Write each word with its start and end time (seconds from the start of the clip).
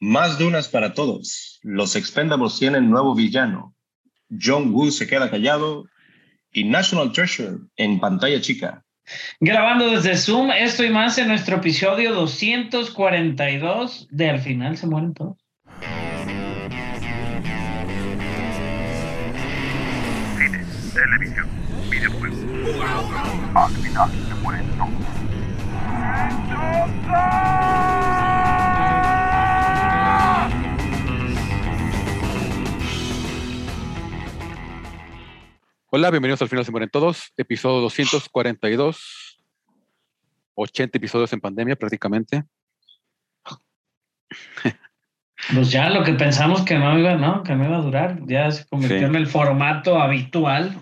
Más 0.00 0.38
dunas 0.38 0.68
para 0.68 0.94
todos. 0.94 1.58
Los 1.62 1.96
Expendables 1.96 2.56
tienen 2.58 2.88
nuevo 2.88 3.16
villano. 3.16 3.74
John 4.30 4.72
Woo 4.72 4.92
se 4.92 5.08
queda 5.08 5.28
callado 5.28 5.86
y 6.52 6.64
National 6.64 7.10
Treasure 7.12 7.58
en 7.76 7.98
pantalla 7.98 8.40
chica. 8.40 8.84
Grabando 9.40 9.90
desde 9.90 10.16
Zoom, 10.16 10.52
esto 10.52 10.84
y 10.84 10.90
más 10.90 11.18
en 11.18 11.26
nuestro 11.28 11.56
episodio 11.56 12.14
242 12.14 14.06
de 14.10 14.30
Al 14.30 14.38
final 14.40 14.76
se 14.76 14.86
mueren 14.86 15.14
todos. 15.14 15.36
Cine, 20.36 20.64
televisión, 20.94 21.48
videojuegos. 21.90 22.38
Al 23.54 23.72
final 23.72 24.10
se 24.28 24.34
mueren 24.42 24.66
todos. 24.76 25.08
Hola, 35.90 36.10
bienvenidos 36.10 36.42
al 36.42 36.48
final 36.48 36.64
se 36.64 36.70
mueren 36.70 36.90
todos, 36.90 37.32
episodio 37.36 37.80
242, 37.82 39.38
80 40.54 40.98
episodios 40.98 41.32
en 41.32 41.40
pandemia 41.40 41.76
prácticamente. 41.76 42.44
Pues 45.54 45.70
ya 45.70 45.88
lo 45.88 46.02
que 46.02 46.14
pensamos 46.14 46.62
que 46.62 46.76
no 46.76 46.98
iba, 46.98 47.14
¿no? 47.14 47.44
Que 47.44 47.54
no 47.54 47.64
iba 47.64 47.76
a 47.76 47.80
durar, 47.80 48.18
ya 48.26 48.50
se 48.50 48.66
convirtió 48.66 48.98
Sí. 48.98 49.04
en 49.04 49.14
el 49.14 49.28
formato 49.28 49.98
habitual. 50.00 50.76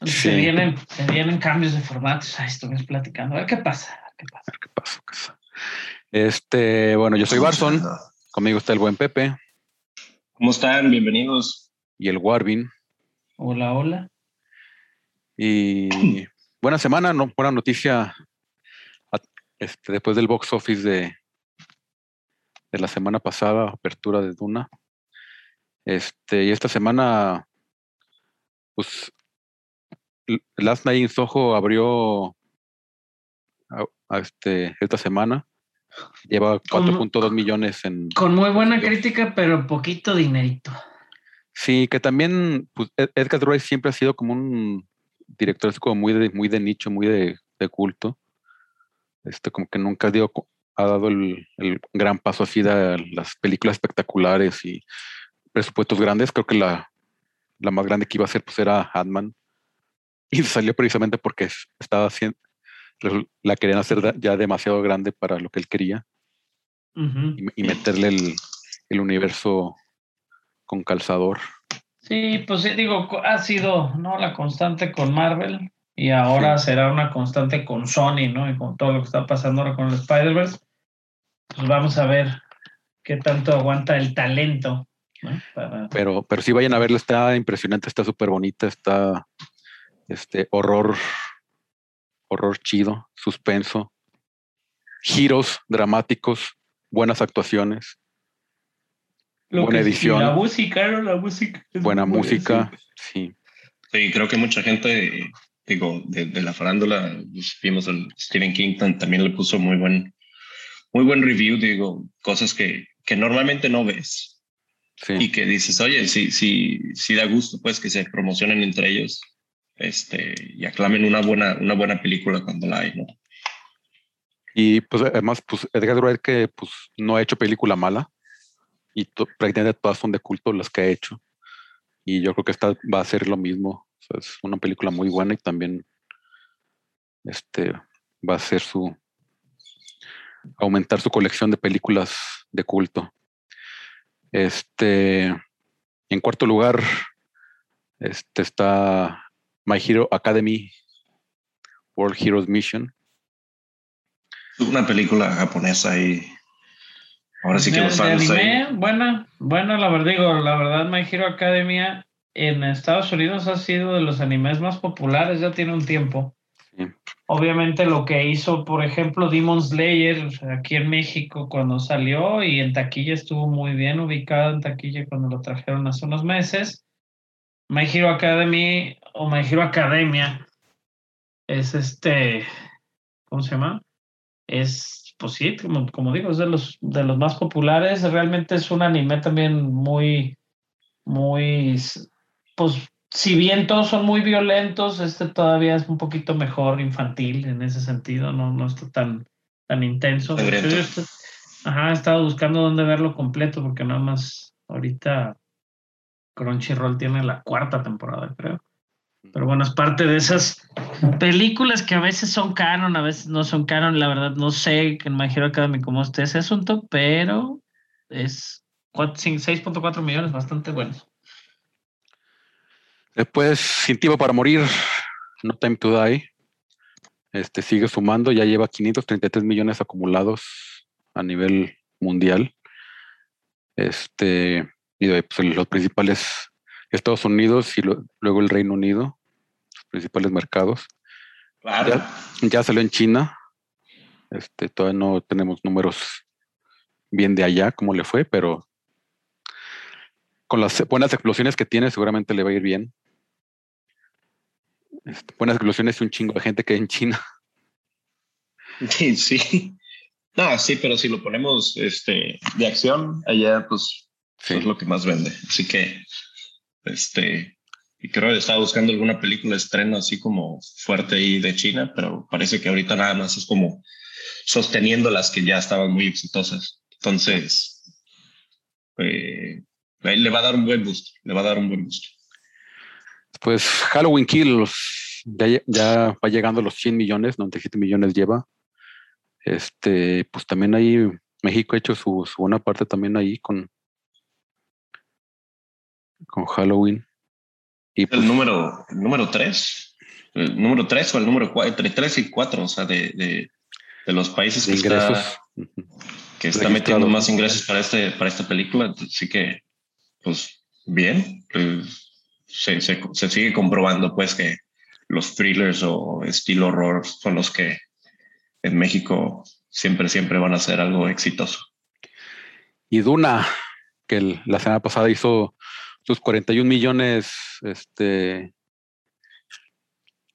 Sí. 0.00 0.10
Se, 0.10 0.36
vienen, 0.36 0.74
se 0.88 1.04
vienen 1.12 1.36
cambios 1.36 1.74
de 1.74 1.80
formatos. 1.82 2.40
Ahí 2.40 2.46
estuvimos 2.46 2.84
platicando. 2.86 3.34
A 3.36 3.40
ver 3.40 3.46
qué 3.46 3.58
pasa. 3.58 3.92
a 3.92 4.04
ver 4.06 4.14
qué 4.16 4.26
pasa. 4.32 4.52
¿Qué 4.58 4.68
pasa? 4.74 5.00
¿Qué 5.00 5.04
pasa? 5.04 5.38
Este, 6.10 6.96
bueno, 6.96 7.18
yo 7.18 7.26
soy 7.26 7.38
Barson, 7.40 7.82
conmigo 8.30 8.56
está 8.56 8.72
el 8.72 8.78
buen 8.78 8.96
Pepe 8.96 9.36
¿Cómo 10.32 10.50
están? 10.50 10.90
Bienvenidos. 10.90 11.70
y 11.98 12.08
el 12.08 12.16
Warvin. 12.16 12.70
Hola, 13.40 13.72
hola. 13.72 14.08
Y 15.36 15.88
buena 16.62 16.78
semana, 16.78 17.12
no, 17.12 17.32
buena 17.36 17.52
noticia 17.52 18.14
este, 19.60 19.92
después 19.92 20.16
del 20.16 20.26
box 20.28 20.52
office 20.52 20.82
de, 20.82 21.16
de 22.72 22.78
la 22.78 22.88
semana 22.88 23.18
pasada, 23.20 23.70
apertura 23.70 24.20
de 24.20 24.32
Duna. 24.34 24.68
Este, 25.84 26.44
y 26.44 26.50
esta 26.50 26.68
semana, 26.68 27.46
pues, 28.74 29.10
Last 30.56 30.84
Night 30.84 31.00
in 31.02 31.08
Soho 31.08 31.56
abrió 31.56 32.36
a- 33.70 33.84
a 34.10 34.18
este, 34.18 34.76
esta 34.80 34.96
semana. 34.98 35.46
Lleva 36.24 36.60
¿Cómo? 36.70 36.86
4.2 37.08 37.32
millones 37.32 37.84
en, 37.84 38.10
Con 38.10 38.34
muy 38.34 38.50
buena 38.50 38.80
crítica, 38.80 39.32
pero 39.34 39.66
poquito 39.66 40.14
dinerito. 40.14 40.70
Sí, 41.60 41.88
que 41.88 41.98
también 41.98 42.68
pues, 42.72 42.88
Ed- 42.96 43.10
Edgar 43.16 43.42
Wright 43.44 43.60
siempre 43.60 43.88
ha 43.88 43.92
sido 43.92 44.14
como 44.14 44.32
un 44.32 44.88
director 45.26 45.70
así 45.70 45.80
como 45.80 45.96
muy 45.96 46.12
de, 46.12 46.30
muy 46.30 46.46
de 46.46 46.60
nicho, 46.60 46.88
muy 46.88 47.08
de, 47.08 47.36
de 47.58 47.68
culto. 47.68 48.16
Este, 49.24 49.50
como 49.50 49.66
que 49.66 49.76
nunca 49.80 50.08
dio, 50.12 50.30
ha 50.76 50.84
dado 50.84 51.08
el, 51.08 51.48
el 51.56 51.80
gran 51.92 52.16
paso 52.20 52.44
así 52.44 52.62
de 52.62 52.96
las 53.12 53.34
películas 53.40 53.74
espectaculares 53.74 54.64
y 54.64 54.80
presupuestos 55.50 56.00
grandes. 56.00 56.30
Creo 56.30 56.46
que 56.46 56.54
la, 56.54 56.92
la 57.58 57.72
más 57.72 57.84
grande 57.86 58.06
que 58.06 58.18
iba 58.18 58.24
a 58.24 58.28
ser 58.28 58.44
pues 58.44 58.56
era 58.60 58.88
Ant-Man. 58.94 59.34
Y 60.30 60.44
salió 60.44 60.74
precisamente 60.74 61.18
porque 61.18 61.44
es- 61.44 61.66
estaba 61.80 62.06
haciendo, 62.06 62.38
la 63.42 63.56
querían 63.56 63.80
hacer 63.80 64.14
ya 64.20 64.36
demasiado 64.36 64.80
grande 64.80 65.10
para 65.10 65.40
lo 65.40 65.50
que 65.50 65.58
él 65.58 65.66
quería 65.66 66.06
y, 67.36 67.62
y 67.62 67.66
meterle 67.66 68.08
el, 68.08 68.36
el 68.90 69.00
universo 69.00 69.74
con 70.68 70.84
calzador. 70.84 71.40
Sí, 72.00 72.44
pues 72.46 72.62
sí, 72.62 72.70
digo, 72.74 73.08
ha 73.24 73.38
sido 73.38 73.94
¿no? 73.96 74.18
la 74.18 74.34
constante 74.34 74.92
con 74.92 75.12
Marvel 75.12 75.72
y 75.96 76.10
ahora 76.10 76.58
será 76.58 76.92
una 76.92 77.10
constante 77.10 77.64
con 77.64 77.88
Sony, 77.88 78.28
¿no? 78.32 78.48
Y 78.48 78.56
con 78.56 78.76
todo 78.76 78.92
lo 78.92 79.00
que 79.00 79.06
está 79.06 79.26
pasando 79.26 79.62
ahora 79.62 79.74
con 79.74 79.88
el 79.88 79.94
Spider-Verse. 79.94 80.58
Pues 81.48 81.66
vamos 81.66 81.98
a 81.98 82.06
ver 82.06 82.28
qué 83.02 83.16
tanto 83.16 83.52
aguanta 83.52 83.96
el 83.96 84.14
talento. 84.14 84.86
¿no? 85.22 85.30
Para- 85.54 85.88
pero, 85.88 86.22
pero 86.22 86.42
sí 86.42 86.52
vayan 86.52 86.74
a 86.74 86.78
verla, 86.78 86.98
está 86.98 87.34
impresionante, 87.34 87.88
está 87.88 88.04
súper 88.04 88.28
bonita, 88.30 88.68
está 88.68 89.26
este 90.06 90.46
horror, 90.50 90.94
horror 92.28 92.58
chido, 92.58 93.08
suspenso, 93.14 93.90
giros 95.02 95.60
dramáticos, 95.66 96.52
buenas 96.90 97.22
actuaciones, 97.22 97.98
lo 99.50 99.62
buena 99.64 99.78
que- 99.80 99.88
edición. 99.88 100.20
La 100.20 100.32
música, 100.32 100.88
¿no? 100.88 101.02
La 101.02 101.16
música. 101.16 101.64
es 101.72 101.82
buena 101.82 102.04
buena, 102.04 102.18
música, 102.18 102.70
sí. 102.96 103.12
sí. 103.12 103.34
Sí, 103.90 104.10
creo 104.12 104.28
que 104.28 104.36
mucha 104.36 104.62
gente, 104.62 105.30
digo, 105.66 106.02
de, 106.06 106.26
de 106.26 106.42
la 106.42 106.52
farándula, 106.52 107.18
pues, 107.32 107.56
vimos 107.62 107.88
el 107.88 108.08
Stephen 108.18 108.52
King 108.52 108.76
tam- 108.76 108.98
también 108.98 109.24
le 109.24 109.30
puso 109.30 109.58
muy 109.58 109.76
buen, 109.78 110.14
muy 110.92 111.04
buen 111.04 111.22
review, 111.22 111.56
digo, 111.56 112.04
cosas 112.22 112.52
que, 112.52 112.86
que 113.06 113.16
normalmente 113.16 113.70
no 113.70 113.84
ves 113.86 114.42
sí. 114.96 115.14
y 115.18 115.32
que 115.32 115.46
dices, 115.46 115.80
oye, 115.80 116.06
sí, 116.06 116.30
sí, 116.30 116.80
sí 116.94 117.14
da 117.14 117.24
gusto, 117.24 117.58
pues, 117.62 117.80
que 117.80 117.88
se 117.88 118.04
promocionen 118.04 118.62
entre 118.62 118.90
ellos, 118.90 119.22
este, 119.76 120.34
y 120.54 120.66
aclamen 120.66 121.04
una 121.06 121.22
buena, 121.22 121.56
una 121.58 121.72
buena 121.74 122.02
película 122.02 122.42
cuando 122.44 122.66
la 122.66 122.80
hay, 122.80 122.92
¿no? 122.94 123.06
Y 124.54 124.80
pues 124.82 125.02
además, 125.02 125.42
pues 125.46 125.68
Edgar 125.72 125.96
Wright 126.02 126.20
que 126.20 126.48
pues 126.48 126.70
no 126.96 127.16
ha 127.16 127.22
hecho 127.22 127.36
película 127.36 127.76
mala 127.76 128.10
y 128.94 129.04
to- 129.06 129.28
prácticamente 129.38 129.78
todas 129.80 129.98
son 129.98 130.12
de 130.12 130.18
culto 130.20 130.52
las 130.52 130.70
que 130.70 130.80
ha 130.80 130.86
hecho. 130.86 131.20
Y 132.04 132.22
yo 132.22 132.32
creo 132.34 132.44
que 132.44 132.52
esta 132.52 132.76
va 132.92 133.00
a 133.00 133.04
ser 133.04 133.28
lo 133.28 133.36
mismo. 133.36 133.86
Es 134.16 134.38
una 134.42 134.56
película 134.56 134.90
muy 134.90 135.08
buena 135.08 135.34
y 135.34 135.36
también 135.36 135.84
este 137.24 137.72
va 138.28 138.36
a 138.36 138.38
ser 138.38 138.60
su 138.60 138.96
aumentar 140.56 141.00
su 141.00 141.10
colección 141.10 141.50
de 141.50 141.56
películas 141.56 142.16
de 142.50 142.64
culto. 142.64 143.12
Este 144.32 145.26
en 146.08 146.20
cuarto 146.20 146.46
lugar 146.46 146.82
este 147.98 148.42
está 148.42 149.24
My 149.66 149.78
Hero 149.78 150.08
Academy 150.10 150.70
World 151.96 152.16
Heroes 152.18 152.48
Mission. 152.48 152.94
Una 154.60 154.86
película 154.86 155.32
japonesa 155.32 155.98
y 155.98 156.32
ahora 157.48 157.58
sí 157.58 157.70
que 157.70 157.78
De- 157.78 157.84
los 157.84 157.96
de 157.98 158.02
fans 158.04 158.30
ahí- 158.30 158.38
anime, 158.40 158.66
buena, 158.78 159.26
buena, 159.38 159.78
la 159.78 159.88
verdad, 159.88 160.10
digo, 160.12 160.32
la 160.34 160.56
verdad, 160.56 160.88
My 160.88 161.00
Hero 161.10 161.26
Academia 161.26 162.06
en 162.34 162.62
Estados 162.62 163.12
Unidos 163.12 163.48
ha 163.48 163.56
sido 163.56 163.94
de 163.94 164.00
los 164.00 164.20
animes 164.20 164.60
más 164.60 164.78
populares, 164.78 165.40
ya 165.40 165.50
tiene 165.50 165.72
un 165.72 165.84
tiempo. 165.84 166.34
Sí. 166.76 166.86
Obviamente 167.26 167.84
lo 167.84 168.04
que 168.04 168.26
hizo, 168.28 168.64
por 168.64 168.84
ejemplo, 168.84 169.28
Demon 169.28 169.60
Slayer 169.60 170.28
aquí 170.50 170.76
en 170.76 170.88
México 170.88 171.48
cuando 171.48 171.78
salió 171.80 172.42
y 172.44 172.60
en 172.60 172.72
taquilla 172.72 173.14
estuvo 173.14 173.48
muy 173.48 173.74
bien 173.74 173.98
ubicado 174.00 174.52
en 174.54 174.60
taquilla 174.60 175.04
cuando 175.06 175.28
lo 175.28 175.40
trajeron 175.42 175.86
hace 175.88 176.06
unos 176.06 176.22
meses. 176.24 176.84
My 177.68 177.84
Hero 177.84 178.10
Academy 178.10 178.96
o 179.14 179.28
My 179.28 179.40
Hero 179.40 179.62
Academia 179.62 180.46
es 181.48 181.74
este, 181.74 182.46
¿cómo 183.24 183.42
se 183.42 183.50
llama? 183.50 183.82
Es, 184.46 185.07
pues 185.18 185.32
sí, 185.34 185.56
como, 185.56 185.90
como 185.90 186.12
digo, 186.12 186.30
es 186.30 186.38
de 186.38 186.46
los, 186.46 186.78
de 186.80 187.04
los 187.04 187.18
más 187.18 187.34
populares. 187.36 188.02
Realmente 188.10 188.54
es 188.54 188.70
un 188.70 188.82
anime 188.82 189.18
también 189.18 189.62
muy, 189.62 190.36
muy, 191.04 191.76
pues 192.54 192.88
si 193.10 193.36
bien 193.36 193.66
todos 193.66 193.88
son 193.88 194.04
muy 194.06 194.20
violentos, 194.20 195.00
este 195.00 195.28
todavía 195.28 195.74
es 195.76 195.88
un 195.88 195.98
poquito 195.98 196.34
mejor 196.34 196.80
infantil 196.80 197.46
en 197.46 197.62
ese 197.62 197.80
sentido, 197.80 198.32
no, 198.32 198.52
no 198.52 198.66
está 198.66 198.88
tan, 198.90 199.26
tan 199.66 199.82
intenso. 199.82 200.36
Estoy- 200.36 201.04
Ajá, 201.64 201.90
he 201.90 201.92
estado 201.92 202.22
buscando 202.22 202.62
dónde 202.62 202.84
verlo 202.84 203.14
completo 203.14 203.62
porque 203.62 203.84
nada 203.84 203.98
más 204.00 204.54
ahorita 204.68 205.36
Crunchyroll 206.34 206.98
tiene 206.98 207.24
la 207.24 207.42
cuarta 207.42 207.82
temporada, 207.82 208.32
creo. 208.36 208.60
Pero 209.32 209.46
bueno, 209.46 209.62
es 209.64 209.70
parte 209.70 210.04
de 210.06 210.16
esas 210.16 210.68
películas 211.20 211.82
que 211.82 211.94
a 211.94 212.00
veces 212.00 212.30
son 212.30 212.52
canon, 212.54 212.96
a 212.96 213.02
veces 213.02 213.26
no 213.26 213.44
son 213.44 213.64
canon. 213.64 213.98
La 213.98 214.08
verdad, 214.08 214.32
no 214.36 214.50
sé 214.50 214.98
que 214.98 215.10
My 215.10 215.26
Hero 215.26 215.46
Academy 215.46 215.80
cómo 215.80 216.02
esté 216.02 216.22
ese 216.22 216.38
asunto, 216.38 216.86
pero 216.90 217.60
es 218.08 218.64
cuat- 218.92 219.16
cin- 219.16 219.38
6.4 219.38 220.02
millones, 220.02 220.32
bastante 220.32 220.70
bueno. 220.70 220.94
Después, 223.14 223.58
Sin 223.58 223.98
Tiempo 223.98 224.16
para 224.16 224.32
Morir, 224.32 224.60
No 225.42 225.54
Time 225.54 225.76
to 225.76 226.02
Die, 226.04 226.30
este, 227.32 227.62
sigue 227.62 227.88
sumando, 227.88 228.32
ya 228.32 228.44
lleva 228.44 228.68
533 228.68 229.44
millones 229.44 229.80
acumulados 229.80 230.86
a 231.14 231.22
nivel 231.22 231.76
mundial. 232.00 232.54
Este, 233.76 234.68
y 234.98 235.08
pues, 235.22 235.54
los 235.54 235.66
principales 235.66 236.50
Estados 236.90 237.24
Unidos 237.24 237.76
y 237.76 237.82
luego 238.20 238.40
el 238.40 238.48
Reino 238.48 238.74
Unido, 238.74 239.17
principales 239.90 240.30
mercados. 240.30 240.86
Claro. 241.60 242.02
Ya 242.42 242.62
salió 242.62 242.80
en 242.80 242.90
China. 242.90 243.36
Este, 244.30 244.68
todavía 244.68 244.98
no 244.98 245.20
tenemos 245.22 245.60
números 245.64 246.24
bien 247.10 247.34
de 247.34 247.44
allá 247.44 247.72
cómo 247.72 247.94
le 247.94 248.04
fue, 248.04 248.24
pero 248.24 248.68
con 250.46 250.60
las 250.60 250.86
buenas 250.88 251.12
explosiones 251.12 251.56
que 251.56 251.64
tiene 251.66 251.90
seguramente 251.90 252.34
le 252.34 252.42
va 252.42 252.50
a 252.50 252.54
ir 252.54 252.62
bien. 252.62 252.92
Este, 255.04 255.34
buenas 255.38 255.56
explosiones 255.56 256.00
y 256.00 256.04
un 256.04 256.10
chingo 256.10 256.34
de 256.34 256.40
gente 256.40 256.64
que 256.64 256.74
hay 256.74 256.80
en 256.80 256.88
China. 256.88 257.20
Sí, 258.90 259.16
sí. 259.16 259.76
No, 260.36 260.56
sí, 260.56 260.76
pero 260.76 260.96
si 260.96 261.08
lo 261.08 261.20
ponemos 261.20 261.76
este, 261.78 262.38
de 262.56 262.66
acción, 262.68 263.24
allá 263.26 263.66
pues 263.66 264.08
Sí. 264.40 264.54
es 264.54 264.64
lo 264.64 264.78
que 264.78 264.86
más 264.86 265.04
vende. 265.04 265.32
Así 265.48 265.66
que, 265.66 266.00
este, 266.84 267.57
y 268.00 268.10
creo 268.10 268.30
que 268.30 268.38
estaba 268.38 268.60
buscando 268.60 268.92
alguna 268.92 269.20
película 269.20 269.52
de 269.52 269.56
estreno 269.58 269.96
así 269.96 270.20
como 270.20 270.60
fuerte 270.76 271.16
ahí 271.16 271.40
de 271.40 271.54
China, 271.56 271.92
pero 271.94 272.26
parece 272.30 272.60
que 272.60 272.68
ahorita 272.68 272.94
nada 272.96 273.14
más 273.14 273.36
es 273.36 273.46
como 273.46 273.82
sosteniendo 274.44 275.10
las 275.10 275.30
que 275.30 275.44
ya 275.44 275.58
estaban 275.58 275.90
muy 275.90 276.06
exitosas. 276.06 276.82
Entonces, 276.92 277.82
eh, 278.98 279.62
le 280.02 280.30
va 280.30 280.38
a 280.38 280.42
dar 280.42 280.54
un 280.54 280.64
buen 280.64 280.84
boost, 280.84 281.16
le 281.24 281.34
va 281.34 281.40
a 281.40 281.44
dar 281.44 281.58
un 281.58 281.68
buen 281.68 281.84
boost. 281.84 282.04
Pues 283.40 283.64
Halloween 283.64 284.26
lle- 285.24 285.62
ya 285.66 286.16
va 286.24 286.28
llegando 286.28 286.60
a 286.60 286.64
los 286.64 286.74
100 286.74 286.96
millones, 286.96 287.38
97 287.38 287.78
millones 287.78 288.14
lleva. 288.14 288.46
Este, 289.44 290.24
pues 290.32 290.46
también 290.46 290.74
ahí 290.74 291.08
México 291.42 291.74
ha 291.74 291.78
hecho 291.78 291.94
su, 291.94 292.24
su 292.26 292.42
buena 292.42 292.58
parte 292.58 292.84
también 292.84 293.16
ahí 293.16 293.38
con, 293.38 293.68
con 296.26 296.44
Halloween. 296.46 297.04
Y 297.98 298.06
pues, 298.06 298.20
El 298.22 298.28
número, 298.28 298.86
el 298.90 299.00
número 299.00 299.28
tres, 299.28 299.96
el 300.32 300.54
número 300.62 300.86
tres 300.86 301.12
o 301.14 301.18
el 301.18 301.26
número 301.26 301.52
cuatro, 301.52 301.68
entre 301.70 301.90
tres 301.90 302.16
y 302.18 302.30
cuatro, 302.30 302.62
o 302.62 302.68
sea, 302.68 302.84
de, 302.84 303.08
de, 303.08 303.50
de 304.06 304.12
los 304.12 304.30
países 304.30 304.66
que 304.66 304.74
ingresos. 304.74 305.18
está, 305.18 305.40
que 306.38 306.48
está 306.48 306.68
metiendo 306.68 307.08
más 307.08 307.28
ingresos 307.28 307.66
para, 307.66 307.80
este, 307.80 308.12
para 308.12 308.28
esta 308.28 308.46
película. 308.46 308.94
Así 308.96 309.28
que, 309.28 309.62
pues, 310.22 310.64
bien. 310.86 311.44
pues, 311.52 312.12
se, 312.46 312.80
se, 312.80 313.00
se 313.14 313.28
sigue 313.28 313.52
comprobando, 313.52 314.14
pues, 314.14 314.36
que 314.36 314.58
los 315.08 315.34
thrillers 315.34 315.82
o 315.82 316.22
estilo 316.24 316.68
horror 316.68 317.04
son 317.04 317.34
los 317.34 317.50
que 317.50 317.78
en 318.62 318.78
México 318.78 319.42
siempre, 319.70 320.08
siempre 320.08 320.38
van 320.38 320.54
a 320.54 320.60
ser 320.60 320.78
algo 320.80 321.08
exitoso. 321.08 321.58
Y 322.88 323.00
Duna, 323.00 323.44
que 324.06 324.18
el- 324.18 324.40
la 324.46 324.60
semana 324.60 324.78
pasada 324.80 325.10
hizo 325.10 325.56
sus 326.08 326.20
41 326.20 326.66
millones 326.66 327.34
este, 327.60 328.54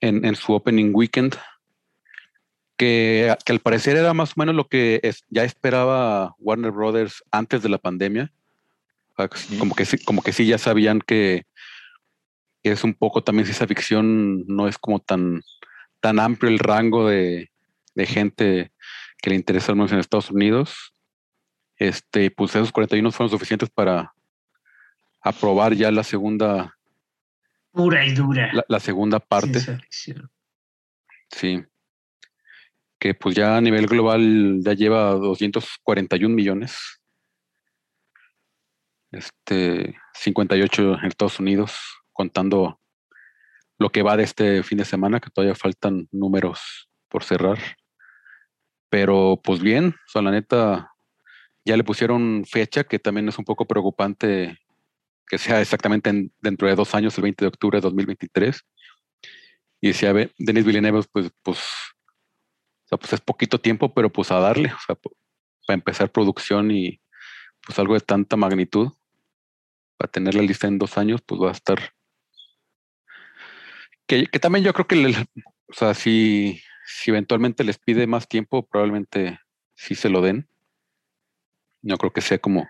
en, 0.02 0.24
en 0.24 0.36
su 0.36 0.54
opening 0.54 0.92
weekend, 0.94 1.36
que, 2.78 3.36
que 3.44 3.52
al 3.54 3.60
parecer 3.60 3.98
era 3.98 4.14
más 4.14 4.32
o 4.32 4.34
menos 4.36 4.54
lo 4.54 4.68
que 4.68 5.00
es- 5.02 5.24
ya 5.30 5.44
esperaba 5.44 6.36
Warner 6.38 6.70
Brothers 6.70 7.24
antes 7.32 7.64
de 7.64 7.70
la 7.70 7.80
pandemia. 7.80 8.32
Como 9.58 9.74
que, 9.74 9.86
sí- 9.86 9.98
como 10.04 10.22
que 10.22 10.32
sí 10.32 10.46
ya 10.46 10.60
sabían 10.60 11.02
que, 11.02 11.44
que 12.62 12.72
es 12.72 12.84
un 12.84 12.94
poco 12.94 13.24
también 13.24 13.48
ciencia 13.48 13.66
ficción, 13.66 14.46
no 14.46 14.68
es 14.68 14.78
como 14.78 15.00
tan, 15.00 15.42
tan 16.02 16.20
amplio 16.20 16.52
el 16.52 16.60
rango 16.60 17.08
de, 17.08 17.50
de 17.96 18.06
gente 18.06 18.72
que 19.18 19.32
le 19.32 19.38
interesa 19.38 19.72
al 19.72 19.78
menos 19.78 19.92
en 19.92 19.98
Estados 19.98 20.30
Unidos. 20.30 20.94
Este, 21.78 22.30
pues 22.30 22.52
esos 22.52 22.72
41 22.72 23.12
fueron 23.12 23.32
suficientes 23.32 23.72
para 23.72 24.14
aprobar 25.24 25.74
ya 25.74 25.92
la 25.92 26.04
segunda, 26.04 26.78
Pura 27.72 28.06
y 28.06 28.14
dura. 28.14 28.52
la, 28.54 28.64
la 28.68 28.80
segunda 28.80 29.20
parte. 29.20 29.60
Sí. 31.30 31.64
Que 33.00 33.14
pues 33.16 33.36
ya 33.36 33.58
a 33.58 33.62
nivel 33.62 33.88
global 33.88 34.60
ya 34.62 34.74
lleva 34.74 35.12
241 35.14 36.34
millones. 36.34 37.02
Este, 39.12 39.96
58 40.14 41.00
en 41.00 41.06
Estados 41.06 41.40
Unidos, 41.40 41.78
contando 42.12 42.80
lo 43.78 43.90
que 43.90 44.04
va 44.04 44.18
de 44.18 44.24
este 44.24 44.64
fin 44.64 44.78
de 44.78 44.86
semana, 44.86 45.20
que 45.20 45.30
todavía 45.30 45.56
faltan 45.56 46.08
números 46.12 46.90
por 47.10 47.24
cerrar. 47.24 47.60
Pero 48.90 49.42
pues 49.44 49.62
bien, 49.62 49.88
o 49.90 50.12
sea, 50.12 50.22
la 50.22 50.32
neta, 50.32 50.92
ya 51.66 51.76
le 51.76 51.84
pusieron 51.84 52.46
fecha, 52.46 52.84
que 52.84 53.00
también 53.00 53.28
es 53.28 53.38
un 53.38 53.46
poco 53.46 53.66
preocupante 53.66 54.60
que 55.28 55.38
sea 55.38 55.62
exactamente 55.62 56.10
en- 56.10 56.34
dentro 56.42 56.68
de 56.68 56.76
dos 56.76 56.94
años, 56.96 57.18
el 57.18 57.24
20 57.24 57.46
de 57.46 57.50
octubre 57.50 57.78
de 57.78 57.82
2023. 57.82 58.62
Y 59.82 59.88
decía 59.90 60.14
Denis 60.38 60.66
Villeneuve, 60.66 61.04
pues, 61.12 61.32
pues, 61.42 61.60
o 61.60 62.88
sea, 62.88 62.98
pues 62.98 63.14
es 63.14 63.22
poquito 63.22 63.60
tiempo, 63.60 63.94
pero 63.94 64.12
pues 64.12 64.32
a 64.32 64.40
darle, 64.40 64.72
o 64.74 64.80
sea, 64.86 64.96
po- 64.96 65.16
para 65.68 65.76
empezar 65.76 66.12
producción 66.12 66.72
y 66.72 67.00
pues 67.66 67.80
algo 67.80 67.94
de 67.94 68.02
tanta 68.02 68.36
magnitud, 68.36 68.92
para 69.98 70.12
tener 70.12 70.36
la 70.36 70.42
lista 70.42 70.68
en 70.68 70.78
dos 70.80 70.98
años, 70.98 71.22
pues 71.26 71.42
va 71.42 71.50
a 71.50 71.54
estar. 71.54 71.94
Que, 74.08 74.26
también 74.40 74.66
yo 74.66 74.74
creo 74.74 74.88
que, 74.88 75.16
o 75.68 75.74
sea, 75.74 75.94
si, 75.94 76.62
si 76.86 77.12
eventualmente 77.12 77.64
les 77.64 77.78
pide 77.78 78.06
más 78.08 78.28
tiempo, 78.28 78.68
probablemente 78.68 79.40
sí 79.76 79.96
se 79.96 80.10
lo 80.10 80.22
den. 80.22 80.48
No 81.82 81.98
creo 81.98 82.12
que 82.14 82.22
sea 82.22 82.38
como. 82.40 82.68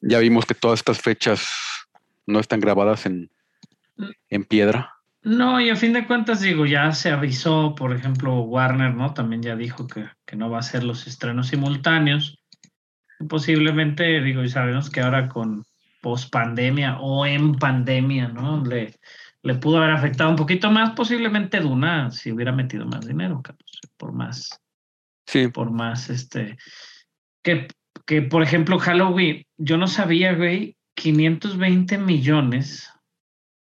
Ya 0.00 0.18
vimos 0.18 0.46
que 0.46 0.54
todas 0.54 0.80
estas 0.80 1.00
fechas 1.00 1.48
no 2.26 2.40
están 2.40 2.60
grabadas 2.60 3.06
en, 3.06 3.30
en 4.28 4.44
piedra. 4.44 4.94
No, 5.22 5.60
y 5.60 5.68
a 5.68 5.76
fin 5.76 5.92
de 5.92 6.06
cuentas, 6.06 6.40
digo, 6.40 6.64
ya 6.64 6.92
se 6.92 7.10
avisó, 7.10 7.74
por 7.74 7.94
ejemplo, 7.94 8.40
Warner, 8.40 8.94
¿no? 8.94 9.12
También 9.12 9.42
ya 9.42 9.54
dijo 9.54 9.86
que, 9.86 10.08
que 10.24 10.36
no 10.36 10.48
va 10.48 10.58
a 10.58 10.60
hacer 10.60 10.82
los 10.82 11.06
estrenos 11.06 11.48
simultáneos. 11.48 12.38
Posiblemente, 13.28 14.22
digo, 14.22 14.42
y 14.42 14.48
sabemos 14.48 14.88
que 14.88 15.02
ahora 15.02 15.28
con 15.28 15.64
post 16.00 16.32
pandemia 16.32 16.98
o 17.00 17.26
en 17.26 17.54
pandemia, 17.56 18.28
¿no? 18.28 18.64
Le, 18.64 18.94
le 19.42 19.54
pudo 19.56 19.78
haber 19.78 19.90
afectado 19.90 20.30
un 20.30 20.36
poquito 20.36 20.70
más. 20.70 20.92
Posiblemente 20.92 21.60
Duna 21.60 22.10
si 22.10 22.32
hubiera 22.32 22.52
metido 22.52 22.86
más 22.86 23.06
dinero, 23.06 23.42
Carlos, 23.42 23.80
por 23.98 24.12
más, 24.12 24.58
Sí, 25.30 25.46
por 25.46 25.70
más, 25.70 26.10
este, 26.10 26.58
que, 27.40 27.68
que 28.06 28.22
por 28.22 28.42
ejemplo, 28.42 28.78
Halloween, 28.78 29.44
yo 29.58 29.76
no 29.76 29.86
sabía, 29.86 30.34
güey, 30.34 30.76
520 30.96 31.98
millones 31.98 32.92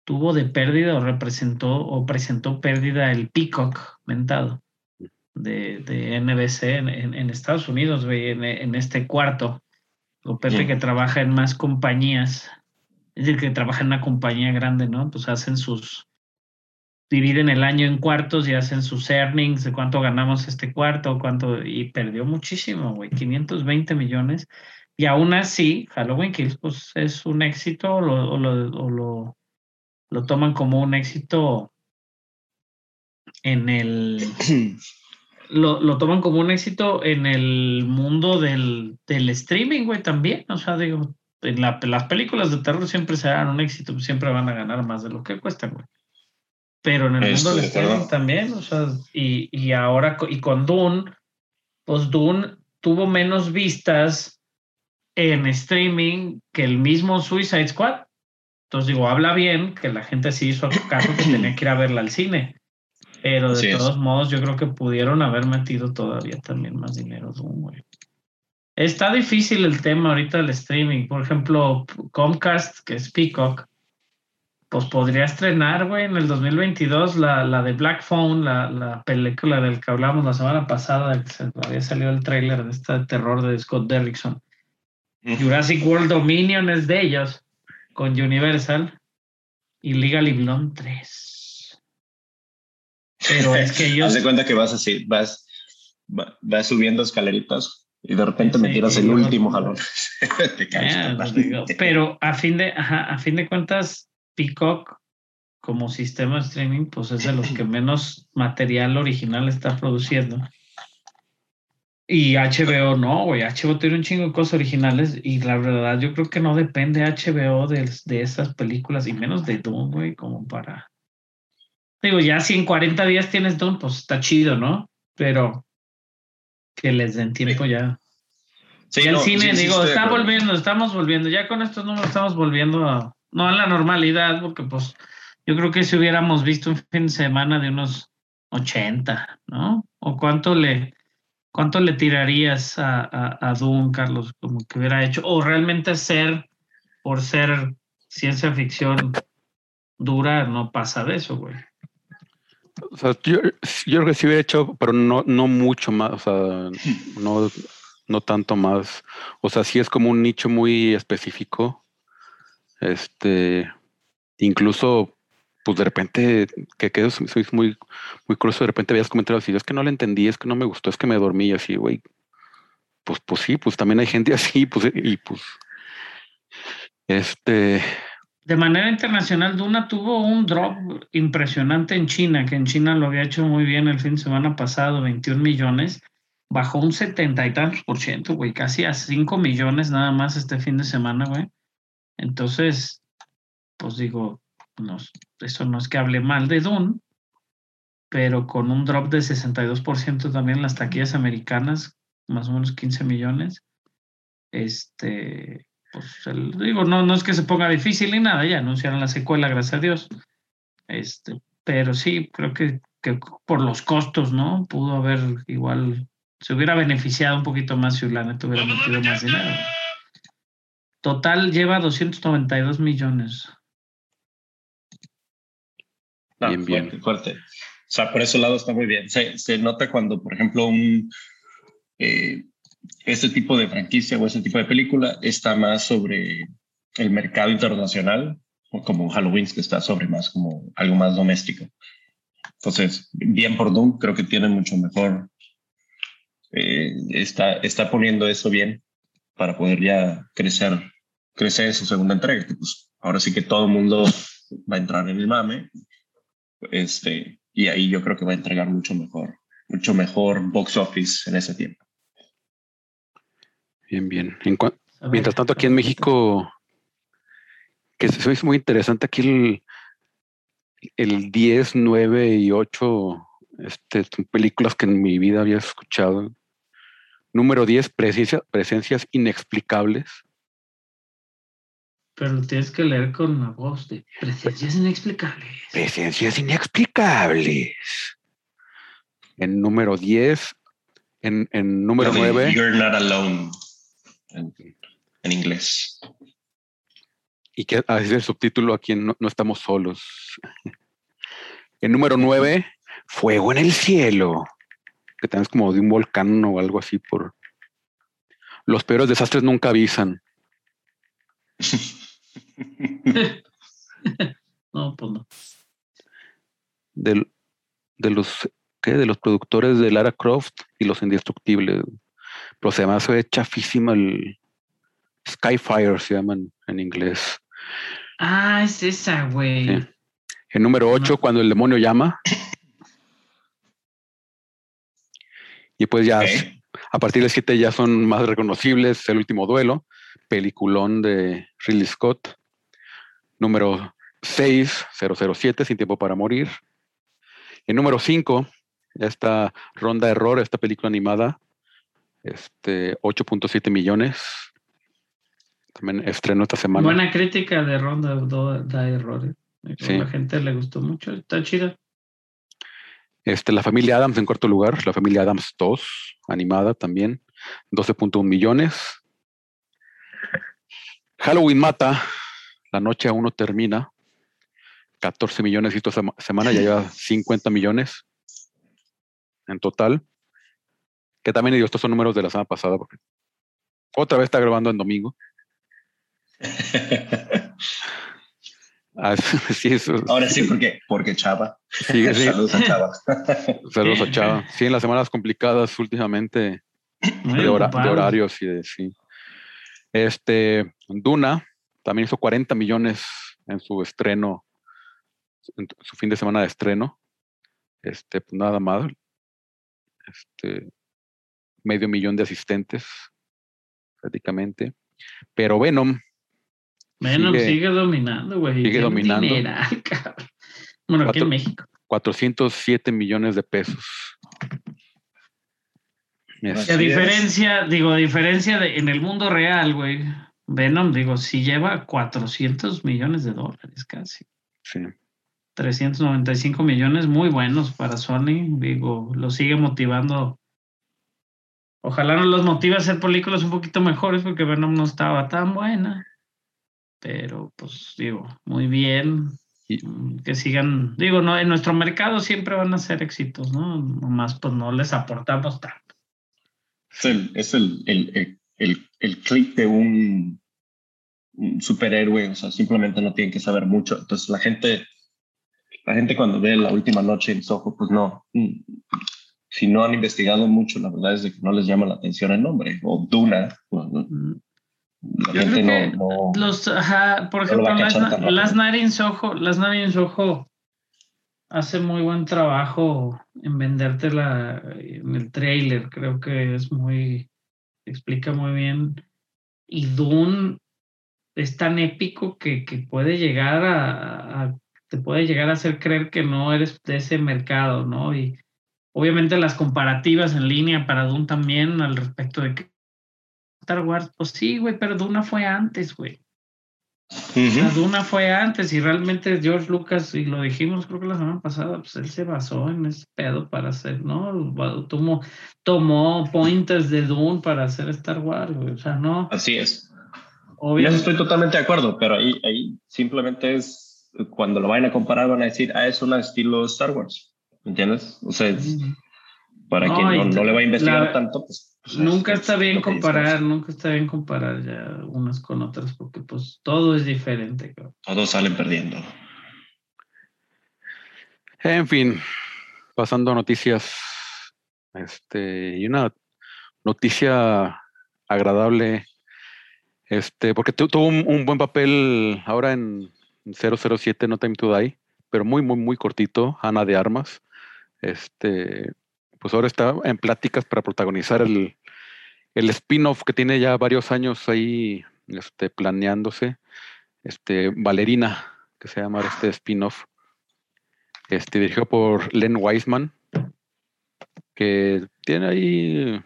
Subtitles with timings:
[0.06, 4.62] tuvo de pérdida o representó o presentó pérdida el Peacock mentado
[5.36, 9.62] de, de NBC en, en- en Estados Unidos, güey, en, en este cuarto.
[10.26, 12.52] O Pepe que trabaja en más compañías,
[13.16, 15.10] es decir, que trabaja en una compañía grande, ¿no?
[15.10, 16.08] Pues hacen sus,
[17.10, 21.64] dividen el año en cuartos y hacen sus earnings de cuánto ganamos este cuarto, cuánto,
[21.64, 24.48] y perdió muchísimo, güey, 520 millones.
[24.96, 29.38] Y aún así, Halloween Kills, pues es un éxito o lo, o lo, o lo,
[30.12, 31.74] lo toman como un éxito
[33.44, 34.24] en el
[35.50, 40.46] lo, lo toman como un éxito en el mundo del, del streaming, güey, también.
[40.50, 44.32] O sea, digo, en la- las películas de terror siempre serán un éxito, pues, siempre
[44.32, 45.86] van a ganar más de lo que cuestan, güey.
[46.82, 50.66] Pero en el mundo del de streaming también, o sea, y, y ahora, y con
[50.66, 51.12] Dune,
[51.84, 54.40] pues Dune tuvo menos vistas
[55.16, 58.04] en streaming que el mismo Suicide Squad.
[58.68, 61.76] Entonces digo, habla bien que la gente sí hizo caso que tenía que ir a
[61.76, 62.56] verla al cine.
[63.22, 63.78] Pero de es.
[63.78, 67.34] todos modos, yo creo que pudieron haber metido todavía también más dinero.
[67.34, 67.84] Doom, güey.
[68.76, 71.08] Está difícil el tema ahorita del streaming.
[71.08, 73.66] Por ejemplo, Comcast, que es Peacock,
[74.70, 79.60] pues podría estrenar, güey, en el 2022 la, la de Black Phone, la, la película
[79.62, 83.42] del que hablamos la semana pasada, que se había salido el tráiler de este terror
[83.42, 84.42] de Scott Derrickson.
[85.24, 87.44] Jurassic World Dominion es de ellos,
[87.94, 88.98] con Universal
[89.82, 91.82] y Legally Blonde 3.
[93.28, 94.08] Pero es que ellos...
[94.08, 95.46] Haz de cuenta que vas así, vas,
[96.18, 99.76] va- vas subiendo escaleritas y de repente me Sí, tiras y el último jalón.
[100.58, 101.34] Te caes Ah, total.
[101.34, 105.00] digo, pero a fin de, ajá, a fin de cuentas, Peacock
[105.62, 110.42] como sistema de streaming, pues es de los que menos material original está produciendo.
[112.08, 113.44] Y HBO no, güey.
[113.44, 117.04] HBO tiene un chingo de cosas originales y la verdad yo creo que no depende
[117.04, 120.90] HBO de, de esas películas y menos de Doom, güey, como para...
[122.02, 124.90] Digo, ya si en 40 días tienes Doom, pues está chido, ¿no?
[125.16, 125.66] Pero
[126.74, 128.00] que les den tiempo ya.
[128.88, 131.30] Sí, el cine, sí, digo, está volviendo, estamos volviendo.
[131.30, 134.96] Ya con estos números estamos volviendo a, no a la normalidad, porque pues
[135.46, 138.10] yo creo que si hubiéramos visto un fin de semana de unos
[138.50, 139.86] 80, ¿no?
[140.00, 140.94] ¿O cuánto le,
[141.52, 145.22] cuánto le tirarías a, a, a Doom, Carlos, como que hubiera hecho?
[145.24, 146.50] O realmente ser,
[147.04, 147.74] por ser
[148.08, 149.14] ciencia ficción
[149.98, 151.56] dura, no pasa de eso, güey.
[153.24, 153.42] Yo,
[153.86, 156.82] yo creo que sí hubiera hecho, pero no, no mucho más, o sea,
[157.20, 157.50] no,
[158.08, 159.04] no tanto más.
[159.42, 161.86] O sea, sí es como un nicho muy específico.
[162.80, 163.72] Este,
[164.38, 165.18] incluso,
[165.66, 167.78] pues de repente, que, que soy muy,
[168.28, 170.56] muy curioso, de repente veías comentarios y es que no le entendí, es que no
[170.56, 172.02] me gustó, es que me dormí así, güey.
[173.04, 175.42] Pues, pues sí, pues también hay gente así, pues, y pues,
[177.08, 177.82] este,
[178.46, 180.78] De manera internacional, Duna tuvo un drop
[181.12, 184.56] impresionante en China, que en China lo había hecho muy bien el fin de semana
[184.56, 186.02] pasado, 21 millones,
[186.52, 190.60] bajó un setenta y tantos por ciento, güey, casi a 5 millones nada más este
[190.60, 191.48] fin de semana, güey.
[192.20, 193.02] Entonces,
[193.78, 194.42] pues digo,
[194.78, 194.98] no,
[195.40, 197.00] eso no es que hable mal de Dune,
[198.10, 201.98] pero con un drop de 62% también en las taquillas americanas,
[202.28, 203.64] más o menos 15 millones,
[204.52, 206.26] este, pues
[206.58, 209.76] digo, no, no es que se ponga difícil ni nada, ya anunciaron la secuela, gracias
[209.76, 210.10] a Dios.
[210.90, 212.82] Este, pero sí, creo que,
[213.46, 214.66] por los costos, ¿no?
[214.66, 216.10] Pudo haber igual,
[216.42, 219.56] se hubiera beneficiado un poquito más si Urlanet hubiera metido más dinero.
[221.02, 223.48] Total lleva 292 millones.
[226.40, 226.90] No, Bien, bien.
[226.90, 227.32] fuerte, fuerte.
[227.34, 229.10] O sea, por ese lado está muy bien.
[229.10, 231.10] Se, se nota cuando, por ejemplo, un
[231.98, 232.44] eh,
[233.06, 236.48] este tipo de franquicia o este tipo de película está más sobre
[236.96, 238.38] el mercado internacional,
[238.72, 241.66] o como Halloween, que está sobre más como algo más doméstico.
[242.54, 245.30] Entonces, bien por Doom, creo que tiene mucho mejor.
[246.52, 248.82] eh, está, está poniendo eso bien
[249.40, 250.78] para poder ya crecer,
[251.34, 252.46] crecer en su segunda entrega.
[252.46, 254.04] que, pues, ahora sí que todo el mundo
[254.70, 255.70] va a entrar en el mame
[256.72, 261.30] este, y ahí yo creo que va a entregar mucho mejor, mucho mejor box office
[261.30, 261.86] en ese tiempo.
[263.90, 264.38] bien, bien.
[264.44, 264.58] En
[265.10, 266.52] Mientras tanto, aquí en México,
[267.98, 269.64] que se es muy interesante aquí el,
[270.98, 273.26] el 10, 9 y 8,
[273.60, 276.30] este, son películas que en mi vida había escuchado.
[277.34, 280.10] Número 10, presencia- presencias inexplicables.
[282.16, 285.48] Pero tienes que leer con la voz de presencias inexplicables.
[285.72, 287.76] Presencias inexplicables.
[289.38, 290.54] En número 10,
[291.22, 293.52] en, en número de 9, You're not alone
[294.32, 294.54] en,
[295.24, 296.00] en inglés.
[297.56, 300.02] y que así es el subtítulo aquí en no, no estamos solos.
[301.82, 302.66] En número 9,
[303.08, 304.44] Fuego en el cielo,
[305.22, 307.36] que también es como de un volcán o algo así por...
[308.66, 310.22] Los peores desastres nunca avisan.
[314.72, 315.28] No, pues no.
[316.94, 317.26] De
[318.10, 318.50] los
[318.82, 318.94] ¿qué?
[318.94, 321.84] de los productores de Lara Croft y los indestructibles.
[322.60, 324.40] Pero se llama se ve chafísima el
[325.28, 327.40] Skyfire se llaman en inglés.
[328.20, 329.68] Ah, es esa, güey.
[329.68, 329.88] Sí.
[330.52, 331.18] En número 8, No.
[331.18, 332.20] cuando el demonio llama.
[335.80, 336.22] Y pues ya
[336.92, 339.08] a partir del 7 ya son más reconocibles.
[339.10, 339.86] El último duelo,
[340.28, 342.36] peliculón de Ridley Scott.
[343.40, 346.50] Número 6, 007, Sin tiempo para morir.
[347.66, 348.46] En número 5,
[348.96, 351.40] esta Ronda de Error, esta película animada,
[352.24, 354.22] este 8.7 millones.
[355.74, 356.84] También estrenó esta semana.
[356.86, 359.34] Buena crítica de Ronda do- da errores.
[359.64, 359.98] A Sí.
[359.98, 361.14] la gente le gustó mucho.
[361.14, 361.78] Está chida.
[363.30, 367.22] Este, la familia Adams en cuarto lugar, la familia Adams 2, animada también,
[367.72, 368.74] 12.1 millones.
[371.20, 372.02] Halloween mata,
[372.72, 373.92] la noche aún no termina,
[375.00, 378.04] 14 millones esta sema- semana, ya lleva 50 millones
[379.46, 380.04] en total.
[381.22, 382.98] Que también digo, estos son números de la semana pasada, porque
[383.96, 385.16] otra vez está grabando en domingo.
[389.02, 389.16] Ah,
[389.54, 391.58] sí, eso, Ahora sí, porque, porque Chava.
[391.70, 392.26] sí, sí.
[392.26, 392.92] Saludos a Chava.
[393.74, 394.46] Saludos a Chava.
[394.50, 396.62] Sí, en las semanas complicadas últimamente
[397.24, 398.94] de, hora- de horarios y de sí.
[399.94, 401.46] Este, Duna
[401.84, 403.04] también hizo 40 millones
[403.48, 404.46] en su estreno,
[405.58, 407.00] en su fin de semana de estreno.
[407.82, 408.96] Este, pues nada mal.
[410.06, 410.70] Este,
[411.64, 412.86] medio millón de asistentes,
[414.02, 414.74] prácticamente.
[415.34, 415.98] Pero Venom,
[417.02, 418.56] Venom sigue- sigue, dominando, güey.
[418.64, 419.28] sigue dominando.
[419.28, 420.28] dineral, cabrón.
[420.88, 421.66] Bueno, aquí en Cuatro- México.
[421.88, 423.86] 407 millones de pesos.
[426.44, 430.04] A diferencia, digo, a diferencia de en el mundo real, güey,
[430.48, 434.26] Venom, digo, sí lleva 400 millones de dólares casi.
[434.64, 434.80] sí.
[435.56, 438.48] 395 millones muy buenos para Sony.
[438.60, 440.40] Digo, lo sigue motivando.
[441.84, 445.54] Ojalá no los motive a hacer películas un poquito mejores porque Venom no estaba tan
[445.54, 446.06] buena.
[447.00, 449.30] Pero, pues, digo, muy bien.
[449.68, 450.96] Y- Mm, Que sigan.
[450.98, 453.78] Digo, no, en nuestro mercado siempre van a ser éxitos, ¿no?
[453.78, 455.96] Nomás, pues, no les aportamos tanto.
[456.92, 460.42] Es el, es el, el, el, el, click de un,
[461.34, 463.98] un superhéroe, o sea, simplemente no tienen que saber mucho.
[464.00, 464.86] Entonces la gente,
[465.86, 468.62] la gente cuando ve la última noche en Soho, pues no, mm,
[469.50, 472.32] si no han investigado mucho, la verdad es de que no les llama la atención
[472.32, 474.42] el nombre, o Duna, pues, no, Mm,
[475.02, 477.94] Yo creo que no, no, Los, ajá, por ejemplo, Las.
[478.34, 480.48] Las Night in Soho, Las Night in Soho
[481.50, 487.30] hace muy buen trabajo en venderte la, en el trailer, creo que es muy,
[487.86, 488.96] explica muy bien.
[489.68, 490.58] Y Dune
[491.36, 494.58] es tan épico que, que puede llegar a, a-
[494.90, 498.16] te puede llegar a hacer creer que no eres de ese mercado, ¿no?
[498.16, 498.40] Y
[498.96, 502.70] obviamente las comparativas en línea para Dune también al respecto de que
[503.62, 506.20] Star Wars, pues sí, güey, pero Duna fue antes, güey.
[507.74, 511.80] Duna fue antes y realmente George Lucas, y lo dijimos creo que la semana pasada,
[511.80, 514.54] pues él se basó en ese pedo para hacer, ¿no?
[514.88, 515.22] Tomó,
[515.64, 518.74] tomó pointers de Dune para hacer Star Wars, güey.
[518.74, 519.86] O sea, no, Así es.
[519.92, 520.98] En eso obviamente.
[520.98, 525.42] estoy totalmente de acuerdo, pero ahí, ahí simplemente es, cuando lo vayan a comparar van
[525.42, 527.34] a decir, ah, es un estilo Star Wars,
[527.66, 528.20] ¿entiendes?
[528.24, 528.78] O sea, es-
[529.68, 531.69] para No, quien no, no le va a investigar la- tanto, pues...
[531.98, 536.20] Nunca es- está es bien comparar, nunca está bien comparar ya unas con otras, porque
[536.22, 537.74] pues todo es diferente.
[538.02, 538.98] Todos salen perdiendo.
[541.64, 542.20] En fin,
[542.96, 543.96] pasando a noticias.
[544.94, 546.14] Este, y una
[546.84, 547.82] noticia
[548.28, 549.06] agradable.
[550.06, 553.12] Este, porque tu- tuvo un, un buen papel ahora en
[553.46, 554.98] 007 No Time to Die,
[555.30, 557.42] pero muy, muy, muy cortito, Ana de Armas.
[558.02, 558.92] Este,
[559.40, 561.78] pues ahora está en pláticas para protagonizar el,
[562.56, 566.58] el spin-off que tiene ya varios años ahí este, planeándose.
[567.24, 570.06] Este, Valerina, que se llama este spin-off
[571.30, 573.14] este, dirigido por Len Wiseman,
[574.56, 576.22] que tiene ahí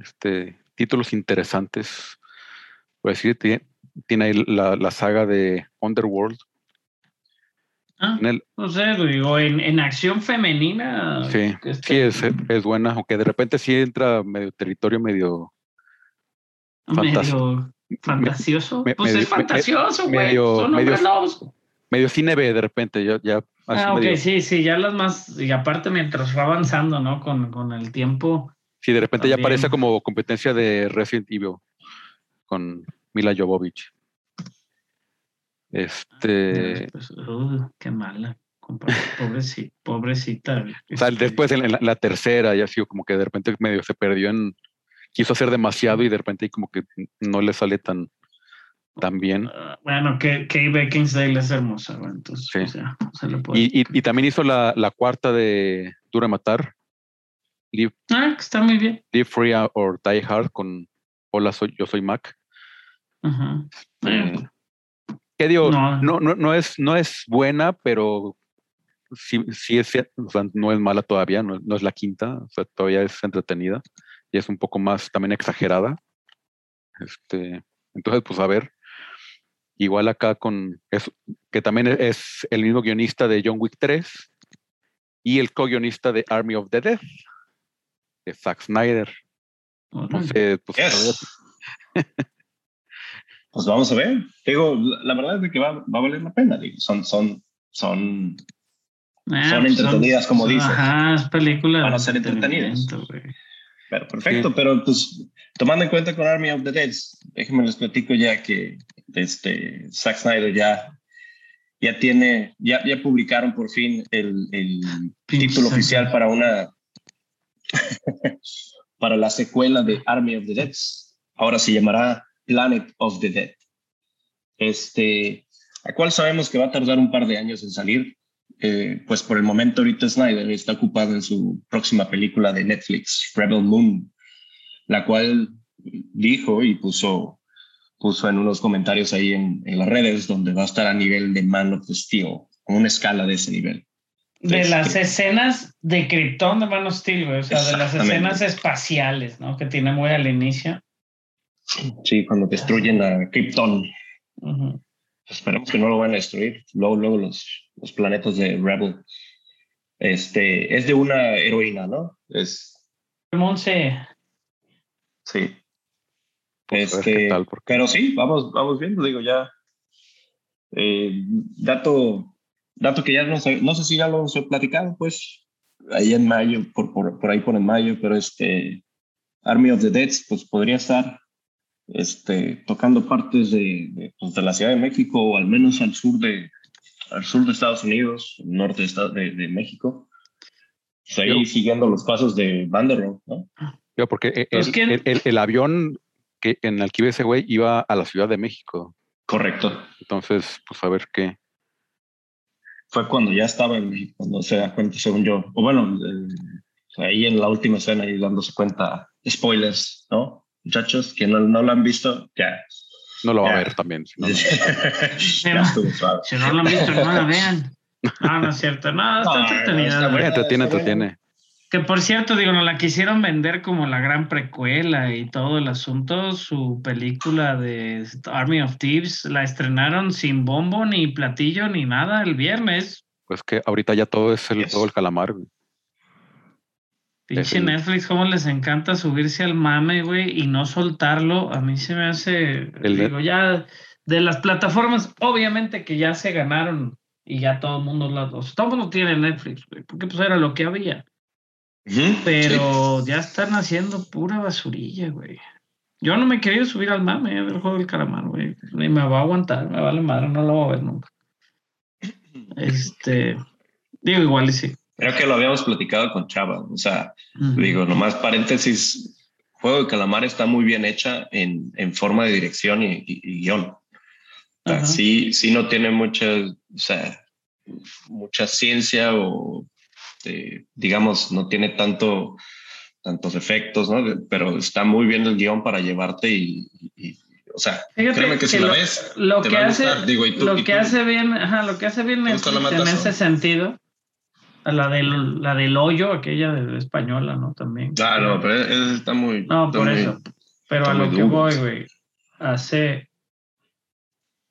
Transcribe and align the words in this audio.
este, 0.00 0.58
títulos 0.74 1.12
interesantes. 1.12 2.18
Por 3.00 3.12
decir, 3.12 3.38
tiene, 3.38 3.66
tiene 4.06 4.24
ahí 4.26 4.44
la, 4.46 4.76
la 4.76 4.90
saga 4.90 5.24
de 5.24 5.66
Underworld. 5.78 6.38
Ah, 8.02 8.16
En 8.18 8.26
el- 8.26 8.42
no 8.56 8.68
sé, 8.68 8.94
digo, 9.06 9.38
en, 9.38 9.60
en 9.60 9.78
acción 9.78 10.22
femenina. 10.22 11.22
sí, 11.30 11.54
sí 11.86 11.96
es, 11.96 12.22
es 12.48 12.62
buena, 12.64 12.92
aunque 12.92 13.18
de 13.18 13.24
repente 13.24 13.58
sí 13.58 13.74
entra 13.76 14.22
medio 14.22 14.50
territorio, 14.52 14.98
medio, 14.98 15.52
fantas- 16.86 17.32
medio 17.34 17.72
fantasioso. 18.02 18.82
me- 18.84 18.94
pues 18.94 19.12
medio- 19.12 19.22
es 19.22 19.28
fantasioso, 19.28 20.04
güey. 20.04 20.16
medio- 20.28 20.56
Son 20.56 20.70
medio- 20.72 20.80
hombres 20.94 21.02
lobos. 21.02 21.44
medio 21.90 22.08
cine 22.08 22.34
B 22.34 22.52
de 22.54 22.60
repente, 22.60 23.04
ya, 23.04 23.20
ya 23.22 23.44
Ah, 23.66 23.92
ok, 23.92 24.00
medio- 24.00 24.16
sí, 24.16 24.40
sí, 24.40 24.62
ya 24.62 24.78
las 24.78 24.94
más, 24.94 25.38
y 25.38 25.50
aparte 25.52 25.90
mientras 25.90 26.36
va 26.36 26.44
avanzando, 26.44 27.00
¿no? 27.00 27.20
Con, 27.20 27.50
con 27.50 27.72
el 27.72 27.92
tiempo. 27.92 28.52
sí, 28.80 28.92
de 28.92 29.00
repente 29.00 29.28
ya 29.28 29.34
también. 29.34 29.44
parece 29.44 29.68
como 29.68 30.00
competencia 30.00 30.54
de 30.54 30.88
Resident 30.88 31.30
Evil 31.30 31.56
con 32.46 32.84
Mila 33.12 33.34
Jovovich. 33.36 33.92
Este, 35.72 36.88
pues, 36.92 37.10
uh, 37.12 37.70
qué 37.78 37.90
mala. 37.90 38.36
Pobrecita, 39.18 39.74
pobrecita. 39.82 40.64
O 40.92 40.96
sea, 40.96 41.08
este, 41.08 41.24
después 41.24 41.50
en 41.50 41.72
la, 41.72 41.78
la 41.80 41.96
tercera 41.96 42.54
ya 42.54 42.66
sido 42.68 42.86
como 42.86 43.04
que 43.04 43.16
de 43.16 43.24
repente 43.24 43.54
medio 43.58 43.82
se 43.82 43.94
perdió 43.94 44.30
en. 44.30 44.54
Quiso 45.12 45.32
hacer 45.32 45.50
demasiado 45.50 46.04
y 46.04 46.08
de 46.08 46.16
repente 46.18 46.48
como 46.50 46.68
que 46.70 46.84
no 47.18 47.40
le 47.40 47.52
sale 47.52 47.78
tan, 47.78 48.08
tan 49.00 49.18
bien. 49.18 49.50
ah, 49.52 49.76
bueno, 49.82 50.18
que 50.20 50.46
Kay 50.46 50.68
Beckinsale 50.68 51.36
es 51.40 51.50
hermosa, 51.50 51.98
entonces, 52.04 52.48
Sí. 52.52 52.78
se 53.14 53.36
puede. 53.38 53.58
Y, 53.60 53.80
y- 53.80 53.84
y 53.92 54.02
también 54.02 54.26
hizo 54.26 54.44
la, 54.44 54.72
la 54.76 54.92
cuarta 54.92 55.32
de 55.32 55.92
Dura 56.12 56.28
Matar, 56.28 56.74
Live, 57.72 57.92
Ah, 58.12 58.36
está 58.38 58.62
muy 58.62 58.78
bien. 58.78 59.02
Live 59.12 59.24
Free 59.24 59.52
or 59.74 60.00
Die 60.04 60.22
Hard 60.24 60.50
con 60.52 60.86
Hola, 61.32 61.50
soy, 61.52 61.74
yo 61.76 61.86
soy 61.86 62.02
Mac. 62.02 62.36
Ajá. 63.22 63.64
Eh, 64.06 64.34
¿Qué 65.40 65.48
digo? 65.48 65.70
No. 65.70 66.02
No, 66.02 66.20
no, 66.20 66.34
no, 66.34 66.52
es, 66.52 66.78
no 66.78 66.96
es 66.96 67.24
buena, 67.26 67.72
pero 67.72 68.36
sí, 69.12 69.42
sí 69.52 69.78
es, 69.78 69.90
o 70.18 70.28
sea, 70.28 70.44
no 70.52 70.70
es 70.70 70.78
mala 70.78 71.00
todavía, 71.00 71.42
no, 71.42 71.58
no 71.64 71.76
es 71.76 71.82
la 71.82 71.92
quinta, 71.92 72.34
o 72.34 72.48
sea, 72.50 72.66
todavía 72.66 73.00
es 73.00 73.24
entretenida 73.24 73.80
y 74.30 74.36
es 74.36 74.50
un 74.50 74.58
poco 74.58 74.78
más 74.78 75.10
también 75.10 75.32
exagerada. 75.32 75.96
Este, 77.00 77.64
entonces, 77.94 78.22
pues 78.22 78.38
a 78.38 78.46
ver, 78.46 78.70
igual 79.78 80.08
acá 80.08 80.34
con, 80.34 80.78
es, 80.90 81.10
que 81.50 81.62
también 81.62 81.86
es 81.86 82.46
el 82.50 82.60
mismo 82.60 82.82
guionista 82.82 83.26
de 83.26 83.40
John 83.42 83.56
Wick 83.58 83.76
3 83.78 84.12
y 85.22 85.38
el 85.38 85.54
co-guionista 85.54 86.12
de 86.12 86.22
Army 86.28 86.56
of 86.56 86.68
the 86.68 86.82
Dead, 86.82 87.00
de 88.26 88.34
Zack 88.34 88.60
Snyder. 88.60 89.10
Entonces, 89.90 90.60
pues, 90.66 90.78
a 90.78 90.82
ver, 90.82 90.92
Yes. 90.92 91.26
Pues 93.52 93.66
vamos 93.66 93.90
a 93.90 93.94
ver. 93.94 94.24
Digo, 94.46 94.76
la, 95.02 95.14
verdad 95.14 95.36
es 95.36 95.42
de 95.42 95.50
que 95.50 95.58
va, 95.58 95.72
va 95.72 95.98
a 95.98 96.02
valer 96.02 96.22
la 96.22 96.32
pena. 96.32 96.56
Digo, 96.56 96.76
son, 96.78 97.04
son, 97.04 97.42
son, 97.70 98.36
Ah, 99.32 99.50
son 99.50 99.62
pues 99.62 99.78
entretenidas, 99.78 100.26
como 100.26 100.46
dices. 100.46 100.64
Ajá, 100.64 101.14
es 101.14 101.28
película. 101.28 101.82
Van 101.82 101.94
a 101.94 101.98
ser 101.98 102.16
entretenidas. 102.16 102.86
pero 103.88 104.08
perfecto. 104.08 104.54
Pero 104.54 104.84
pues, 104.84 105.28
tomando 105.58 105.84
en 105.84 105.90
cuenta 105.90 106.16
con 106.16 106.26
Army 106.26 106.50
of 106.50 106.64
the 106.64 106.72
Dead, 106.72 106.90
déjenme 107.34 107.64
les 107.64 107.76
platico 107.76 108.14
ya 108.14 108.42
que 108.42 108.78
este 109.14 109.86
Zack 109.92 110.16
Snyder 110.16 110.54
ya, 110.54 110.98
ya 111.80 111.98
tiene, 111.98 112.54
ya, 112.58 112.84
ya 112.84 113.02
publicaron 113.02 113.54
por 113.54 113.70
fin 113.70 114.04
el, 114.10 114.48
el 114.52 114.80
título 115.26 115.68
Zack 115.68 115.72
oficial 115.72 116.10
para 116.10 116.28
una 116.28 116.70
para 118.98 119.16
la 119.16 119.30
secuela 119.30 119.82
de 119.82 120.02
Army 120.06 120.36
of 120.36 120.46
the 120.46 120.54
Dead. 120.54 120.72
Ahora 121.36 121.58
se 121.58 121.72
llamará 121.72 122.24
Planet 122.50 122.92
of 122.98 123.20
the 123.20 123.28
Dead. 123.30 123.50
Este, 124.58 125.46
a 125.84 125.94
cual 125.94 126.10
sabemos 126.10 126.50
que 126.50 126.58
va 126.58 126.66
a 126.66 126.72
tardar 126.72 126.98
un 126.98 127.12
par 127.12 127.26
de 127.28 127.38
años 127.38 127.62
en 127.62 127.70
salir. 127.70 128.16
Eh, 128.60 129.02
pues 129.06 129.22
por 129.22 129.36
el 129.36 129.44
momento 129.44 129.82
ahorita 129.82 130.08
Snyder 130.08 130.50
está 130.50 130.72
ocupado 130.72 131.14
en 131.14 131.22
su 131.22 131.62
próxima 131.68 132.10
película 132.10 132.52
de 132.52 132.64
Netflix, 132.64 133.30
Rebel 133.36 133.62
Moon, 133.62 134.12
la 134.88 135.06
cual 135.06 135.50
dijo 135.78 136.62
y 136.64 136.74
puso, 136.74 137.38
puso 137.98 138.28
en 138.28 138.36
unos 138.38 138.60
comentarios 138.60 139.12
ahí 139.12 139.32
en, 139.32 139.62
en 139.64 139.78
las 139.78 139.88
redes 139.88 140.26
donde 140.26 140.52
va 140.52 140.62
a 140.62 140.66
estar 140.66 140.88
a 140.88 140.92
nivel 140.92 141.32
de 141.32 141.42
Man 141.44 141.72
of 141.72 141.86
Steel, 141.88 142.40
con 142.64 142.76
una 142.76 142.88
escala 142.88 143.24
de 143.26 143.34
ese 143.34 143.52
nivel. 143.52 143.86
De 144.40 144.60
Este- 144.62 144.70
las 144.70 144.96
escenas 144.96 145.78
de 145.80 146.08
Krypton 146.08 146.58
de 146.60 146.66
Man 146.66 146.86
of 146.86 146.94
Steel, 146.94 147.26
güey. 147.26 147.38
O 147.38 147.42
sea, 147.44 147.62
de 147.62 147.76
las 147.76 147.94
escenas 147.94 148.42
espaciales, 148.42 149.38
¿no? 149.38 149.56
Que 149.56 149.66
tiene 149.66 149.92
muy 149.92 150.10
al 150.10 150.26
inicio. 150.26 150.82
Sí, 152.04 152.26
cuando 152.26 152.46
destruyen 152.46 153.00
a 153.02 153.30
Krypton. 153.30 153.84
Ujú. 154.36 154.82
Esperemos 155.26 155.70
que 155.70 155.78
no 155.78 155.88
lo 155.88 155.98
van 155.98 156.10
a 156.10 156.14
destruir. 156.14 156.64
Luego, 156.74 156.96
luego 156.96 157.16
los, 157.18 157.70
los 157.76 157.92
planetas 157.92 158.36
de 158.36 158.56
Rebel. 158.56 158.96
Este, 159.98 160.74
es 160.76 160.86
de 160.86 160.94
una 160.94 161.36
heroína, 161.36 161.86
¿no? 161.86 162.18
Es, 162.28 162.76
Monse, 163.32 163.96
sí. 165.24 165.54
Pues 166.66 166.92
Este, 166.94 167.28
tal, 167.28 167.44
porque- 167.46 167.64
pero 167.66 167.86
sí, 167.86 168.14
vamos, 168.14 168.50
vamos 168.52 168.80
viendo, 168.80 169.04
digo, 169.04 169.20
ya. 169.20 169.50
Eh, 170.72 171.22
dato, 171.56 172.34
dato 172.74 173.04
que 173.04 173.12
ya 173.12 173.24
no 173.24 173.38
sé, 173.38 173.60
no 173.60 173.74
sé 173.74 173.84
si 173.84 173.96
ya 173.96 174.08
lo 174.08 174.24
he 174.34 174.42
platicado, 174.42 174.96
pues, 174.98 175.46
ahí 175.92 176.14
en 176.14 176.26
mayo, 176.26 176.64
por, 176.74 176.92
por, 176.92 177.20
por 177.20 177.30
ahí 177.30 177.40
por 177.40 177.54
en 177.54 177.64
mayo, 177.64 177.96
pero 178.00 178.16
este, 178.16 178.82
Army 179.42 179.70
of 179.70 179.80
the 179.82 179.90
Dead, 179.90 180.10
pues 180.28 180.44
podría 180.48 180.76
estar 180.76 181.19
este, 181.94 182.62
tocando 182.66 183.06
partes 183.06 183.50
de, 183.50 183.88
de, 183.92 184.14
pues, 184.18 184.34
de 184.34 184.42
la 184.42 184.52
Ciudad 184.52 184.70
de 184.70 184.76
México 184.76 185.20
o 185.22 185.36
al 185.36 185.46
menos 185.46 185.80
al 185.80 185.94
sur 185.94 186.18
de, 186.18 186.50
al 187.10 187.24
sur 187.24 187.44
de 187.44 187.52
Estados 187.52 187.84
Unidos, 187.84 188.36
norte 188.44 188.86
de, 188.86 189.30
de, 189.32 189.48
México. 189.48 190.08
Pues 191.04 191.18
ahí 191.18 191.28
Yo- 191.28 191.44
siguiendo 191.44 191.88
los 191.88 192.04
pasos 192.04 192.36
de 192.36 192.66
Banderon, 192.68 193.20
¿no? 193.26 193.48
Digo, 193.96 194.06
porque 194.08 194.28
e- 194.28 194.46
Pues, 194.50 194.68
el, 194.76 194.90
el- 194.92 195.02
el- 195.04 195.22
el 195.24 195.38
avión 195.38 195.98
que 196.40 196.58
en 196.62 196.80
el 196.80 196.90
que 196.92 197.02
iba 197.02 197.10
ese 197.10 197.22
güey 197.24 197.44
iba 197.48 197.80
a 197.80 197.96
la 197.96 198.04
Ciudad 198.04 198.28
de 198.28 198.38
México. 198.38 198.94
Correcto. 199.26 199.72
Entonces, 200.00 200.58
pues 200.66 200.82
a 200.82 200.88
ver 200.88 201.06
qué. 201.12 201.36
fue 202.88 203.06
cuando 203.08 203.32
ya 203.32 203.44
estaba 203.44 203.76
en 203.76 203.90
México, 203.90 204.14
cuando 204.16 204.42
se 204.42 204.56
da 204.56 204.74
cuenta, 204.74 204.98
según 204.98 205.24
yo. 205.24 205.44
O 205.54 205.62
bueno, 205.62 205.96
eh, 206.04 207.04
ahí 207.04 207.26
en 207.26 207.38
la 207.38 207.48
última 207.48 207.76
escena, 207.78 208.02
ahí 208.04 208.18
dándose 208.18 208.52
cuenta, 208.54 209.08
spoilers, 209.28 210.06
¿no? 210.10 210.46
Muchachos, 210.64 211.14
que 211.14 211.26
no, 211.26 211.40
no 211.40 211.62
lo 211.62 211.72
han 211.72 211.82
visto, 211.82 212.28
ya. 212.36 212.58
No 213.24 213.34
lo 213.34 213.42
va 213.42 213.50
a 213.52 213.56
ver 213.56 213.74
también. 213.74 214.06
si 214.06 214.20
no, 214.20 214.28
no. 214.28 214.34
si 215.18 216.36
no 216.36 216.52
lo 216.52 216.60
han 216.60 216.66
visto, 216.66 216.90
no 216.92 217.12
la 217.12 217.24
vean. 217.24 217.70
No, 218.20 218.40
no 218.40 218.48
es 218.50 218.56
cierto. 218.56 218.92
No, 218.92 219.20
está 219.22 219.34
No, 219.40 219.48
entretenida. 219.48 220.08
buena. 220.08 220.26
entretiene, 220.28 220.64
entretiene. 220.64 221.16
Que 221.70 221.80
por 221.80 222.00
cierto, 222.00 222.34
digo, 222.34 222.52
nos 222.52 222.64
la 222.64 222.78
quisieron 222.78 223.22
vender 223.22 223.62
como 223.62 223.86
la 223.86 224.00
gran 224.00 224.28
precuela 224.28 225.14
y 225.14 225.30
todo 225.30 225.58
el 225.58 225.68
asunto. 225.68 226.32
Su 226.32 226.80
película 226.82 227.54
de 227.56 228.04
Army 228.24 228.60
of 228.62 228.76
Thieves 228.78 229.24
la 229.26 229.44
estrenaron 229.44 230.12
sin 230.12 230.44
bombo, 230.44 230.84
ni 230.84 231.06
platillo, 231.08 231.68
ni 231.68 231.84
nada 231.84 232.22
el 232.22 232.34
viernes. 232.34 233.04
Pues 233.26 233.42
que 233.44 233.62
ahorita 233.64 233.94
ya 233.94 234.06
todo 234.06 234.32
es 234.34 234.50
el 234.50 234.58
Yes. 234.64 234.72
juego 234.72 234.86
del 234.86 234.92
calamar. 234.94 235.32
güey. 235.32 235.46
Pinche 237.30 237.58
el- 237.58 237.66
Netflix, 237.66 238.08
cómo 238.08 238.24
les 238.24 238.44
encanta 238.46 238.96
subirse 238.96 239.44
al 239.44 239.54
mame, 239.54 240.02
güey, 240.02 240.40
y 240.40 240.48
no 240.48 240.66
soltarlo. 240.66 241.52
A 241.54 241.60
mí 241.60 241.76
se 241.76 241.94
me 241.94 242.06
hace, 242.06 242.72
El 242.82 242.96
digo, 242.96 243.20
ya 243.20 243.66
de 244.04 244.20
las 244.20 244.38
plataformas, 244.38 245.14
obviamente 245.20 245.84
que 245.84 245.96
ya 245.96 246.14
se 246.14 246.32
ganaron 246.32 246.98
y 247.24 247.38
ya 247.38 247.60
todo 247.60 247.78
el 247.78 247.84
mundo, 247.84 248.10
la, 248.10 248.24
o 248.24 248.42
sea, 248.42 248.54
todo 248.56 248.66
el 248.66 248.72
mundo 248.72 248.90
tiene 248.90 249.16
Netflix, 249.16 249.64
güey, 249.70 249.84
porque 249.84 250.08
pues 250.08 250.18
era 250.18 250.36
lo 250.36 250.54
que 250.54 250.64
había. 250.64 251.04
Pero 252.24 253.04
ya 253.06 253.18
están 253.18 253.54
haciendo 253.54 254.04
pura 254.10 254.38
basurilla, 254.40 255.10
güey. 255.10 255.38
Yo 256.00 256.16
no 256.16 256.26
me 256.26 256.36
he 256.36 256.40
querido 256.40 256.64
subir 256.64 256.90
al 256.90 257.02
mame 257.02 257.38
eh, 257.38 257.42
del 257.42 257.60
juego 257.60 257.76
del 257.78 257.86
calamar, 257.86 258.24
güey. 258.24 258.56
Ni 258.72 258.88
me 258.88 259.02
va 259.06 259.18
a 259.18 259.22
aguantar, 259.22 259.68
me 259.70 259.80
vale 259.80 260.00
madre, 260.00 260.28
no 260.28 260.42
lo 260.42 260.52
voy 260.54 260.64
a 260.68 260.70
ver 260.72 260.82
nunca. 260.82 261.08
Este, 262.56 263.36
digo, 264.00 264.20
igual 264.22 264.48
y 264.48 264.52
sí. 264.52 264.74
Creo 264.96 265.16
que 265.16 265.26
lo 265.26 265.34
habíamos 265.34 265.62
platicado 265.62 266.12
con 266.12 266.26
Chava. 266.26 266.60
O 266.60 266.76
sea, 266.76 267.14
Digo, 267.40 267.86
nomás 267.86 268.14
paréntesis, 268.16 269.16
Juego 269.52 269.84
de 269.84 269.86
Calamar 269.88 270.24
está 270.24 270.44
muy 270.46 270.62
bien 270.64 270.84
hecha 270.84 271.26
en, 271.32 271.72
en 271.76 271.94
forma 271.94 272.26
de 272.26 272.32
dirección 272.32 272.82
y, 272.82 273.02
y- 273.06 273.20
y 273.22 273.40
guion. 273.42 273.60
O 273.62 273.80
sea, 274.66 274.76
Ajá. 274.76 274.86
sí, 274.86 275.32
sí 275.32 275.50
no 275.50 275.66
tiene 275.68 275.90
mucha, 275.90 276.26
o 276.36 276.78
sea, 276.78 277.18
mucha 278.08 278.46
ciencia 278.46 279.14
o, 279.14 279.66
eh, 280.24 280.64
digamos, 280.74 281.32
no 281.32 281.48
tiene 281.48 281.70
tanto, 281.70 282.36
tantos 283.02 283.34
efectos, 283.34 283.88
¿no? 283.90 284.04
Pero 284.28 284.58
está 284.58 284.84
muy 284.84 285.06
bien 285.06 285.22
el 285.26 285.36
guion 285.36 285.62
para 285.64 285.80
llevarte 285.80 286.28
y, 286.28 286.68
y- 286.96 287.18
o 287.54 287.58
sea, 287.58 287.80
Fíjate 287.96 288.18
créeme 288.18 288.38
que, 288.38 288.46
si 288.46 288.58
lo, 288.58 288.66
la 288.68 288.74
ves, 288.74 289.12
lo 289.16 289.40
te 289.40 289.48
que 289.48 289.54
va 289.56 289.62
a 289.62 289.66
hace, 289.68 289.84
gustar. 289.84 290.06
Digo, 290.06 290.26
y 290.26 290.36
tú- 290.38 290.44
lo 290.44 290.58
y 290.58 290.62
que 290.62 290.72
tú- 290.74 290.78
hace 290.78 291.04
bien, 291.04 291.32
ajá, 291.32 291.62
lo 291.62 291.78
que 291.78 291.86
hace 291.86 292.02
bien 292.02 292.22
¿Te 292.22 292.32
gusta 292.34 292.52
la 292.52 292.60
Netflix 292.60 292.88
en 292.90 292.96
ese 292.98 293.12
sentido, 293.14 293.79
la 294.72 294.88
del, 294.88 295.40
la 295.40 295.54
del 295.54 295.76
hoyo, 295.76 296.12
aquella 296.12 296.52
de 296.52 296.78
española, 296.78 297.36
¿no? 297.36 297.52
También. 297.54 297.92
Ah, 298.02 298.18
no, 298.20 298.40
pero 298.40 298.54
ese 298.54 298.94
está 298.94 299.12
muy. 299.14 299.46
No, 299.46 299.66
está 299.66 299.78
por 299.78 299.88
muy- 299.90 300.00
eso. 300.00 300.18
Pero 300.68 300.86
a 300.86 300.94
lo 300.94 301.10
que 301.10 301.16
duro. 301.22 301.28
voy, 301.28 301.56
güey, 301.56 301.86
hace, 302.38 303.08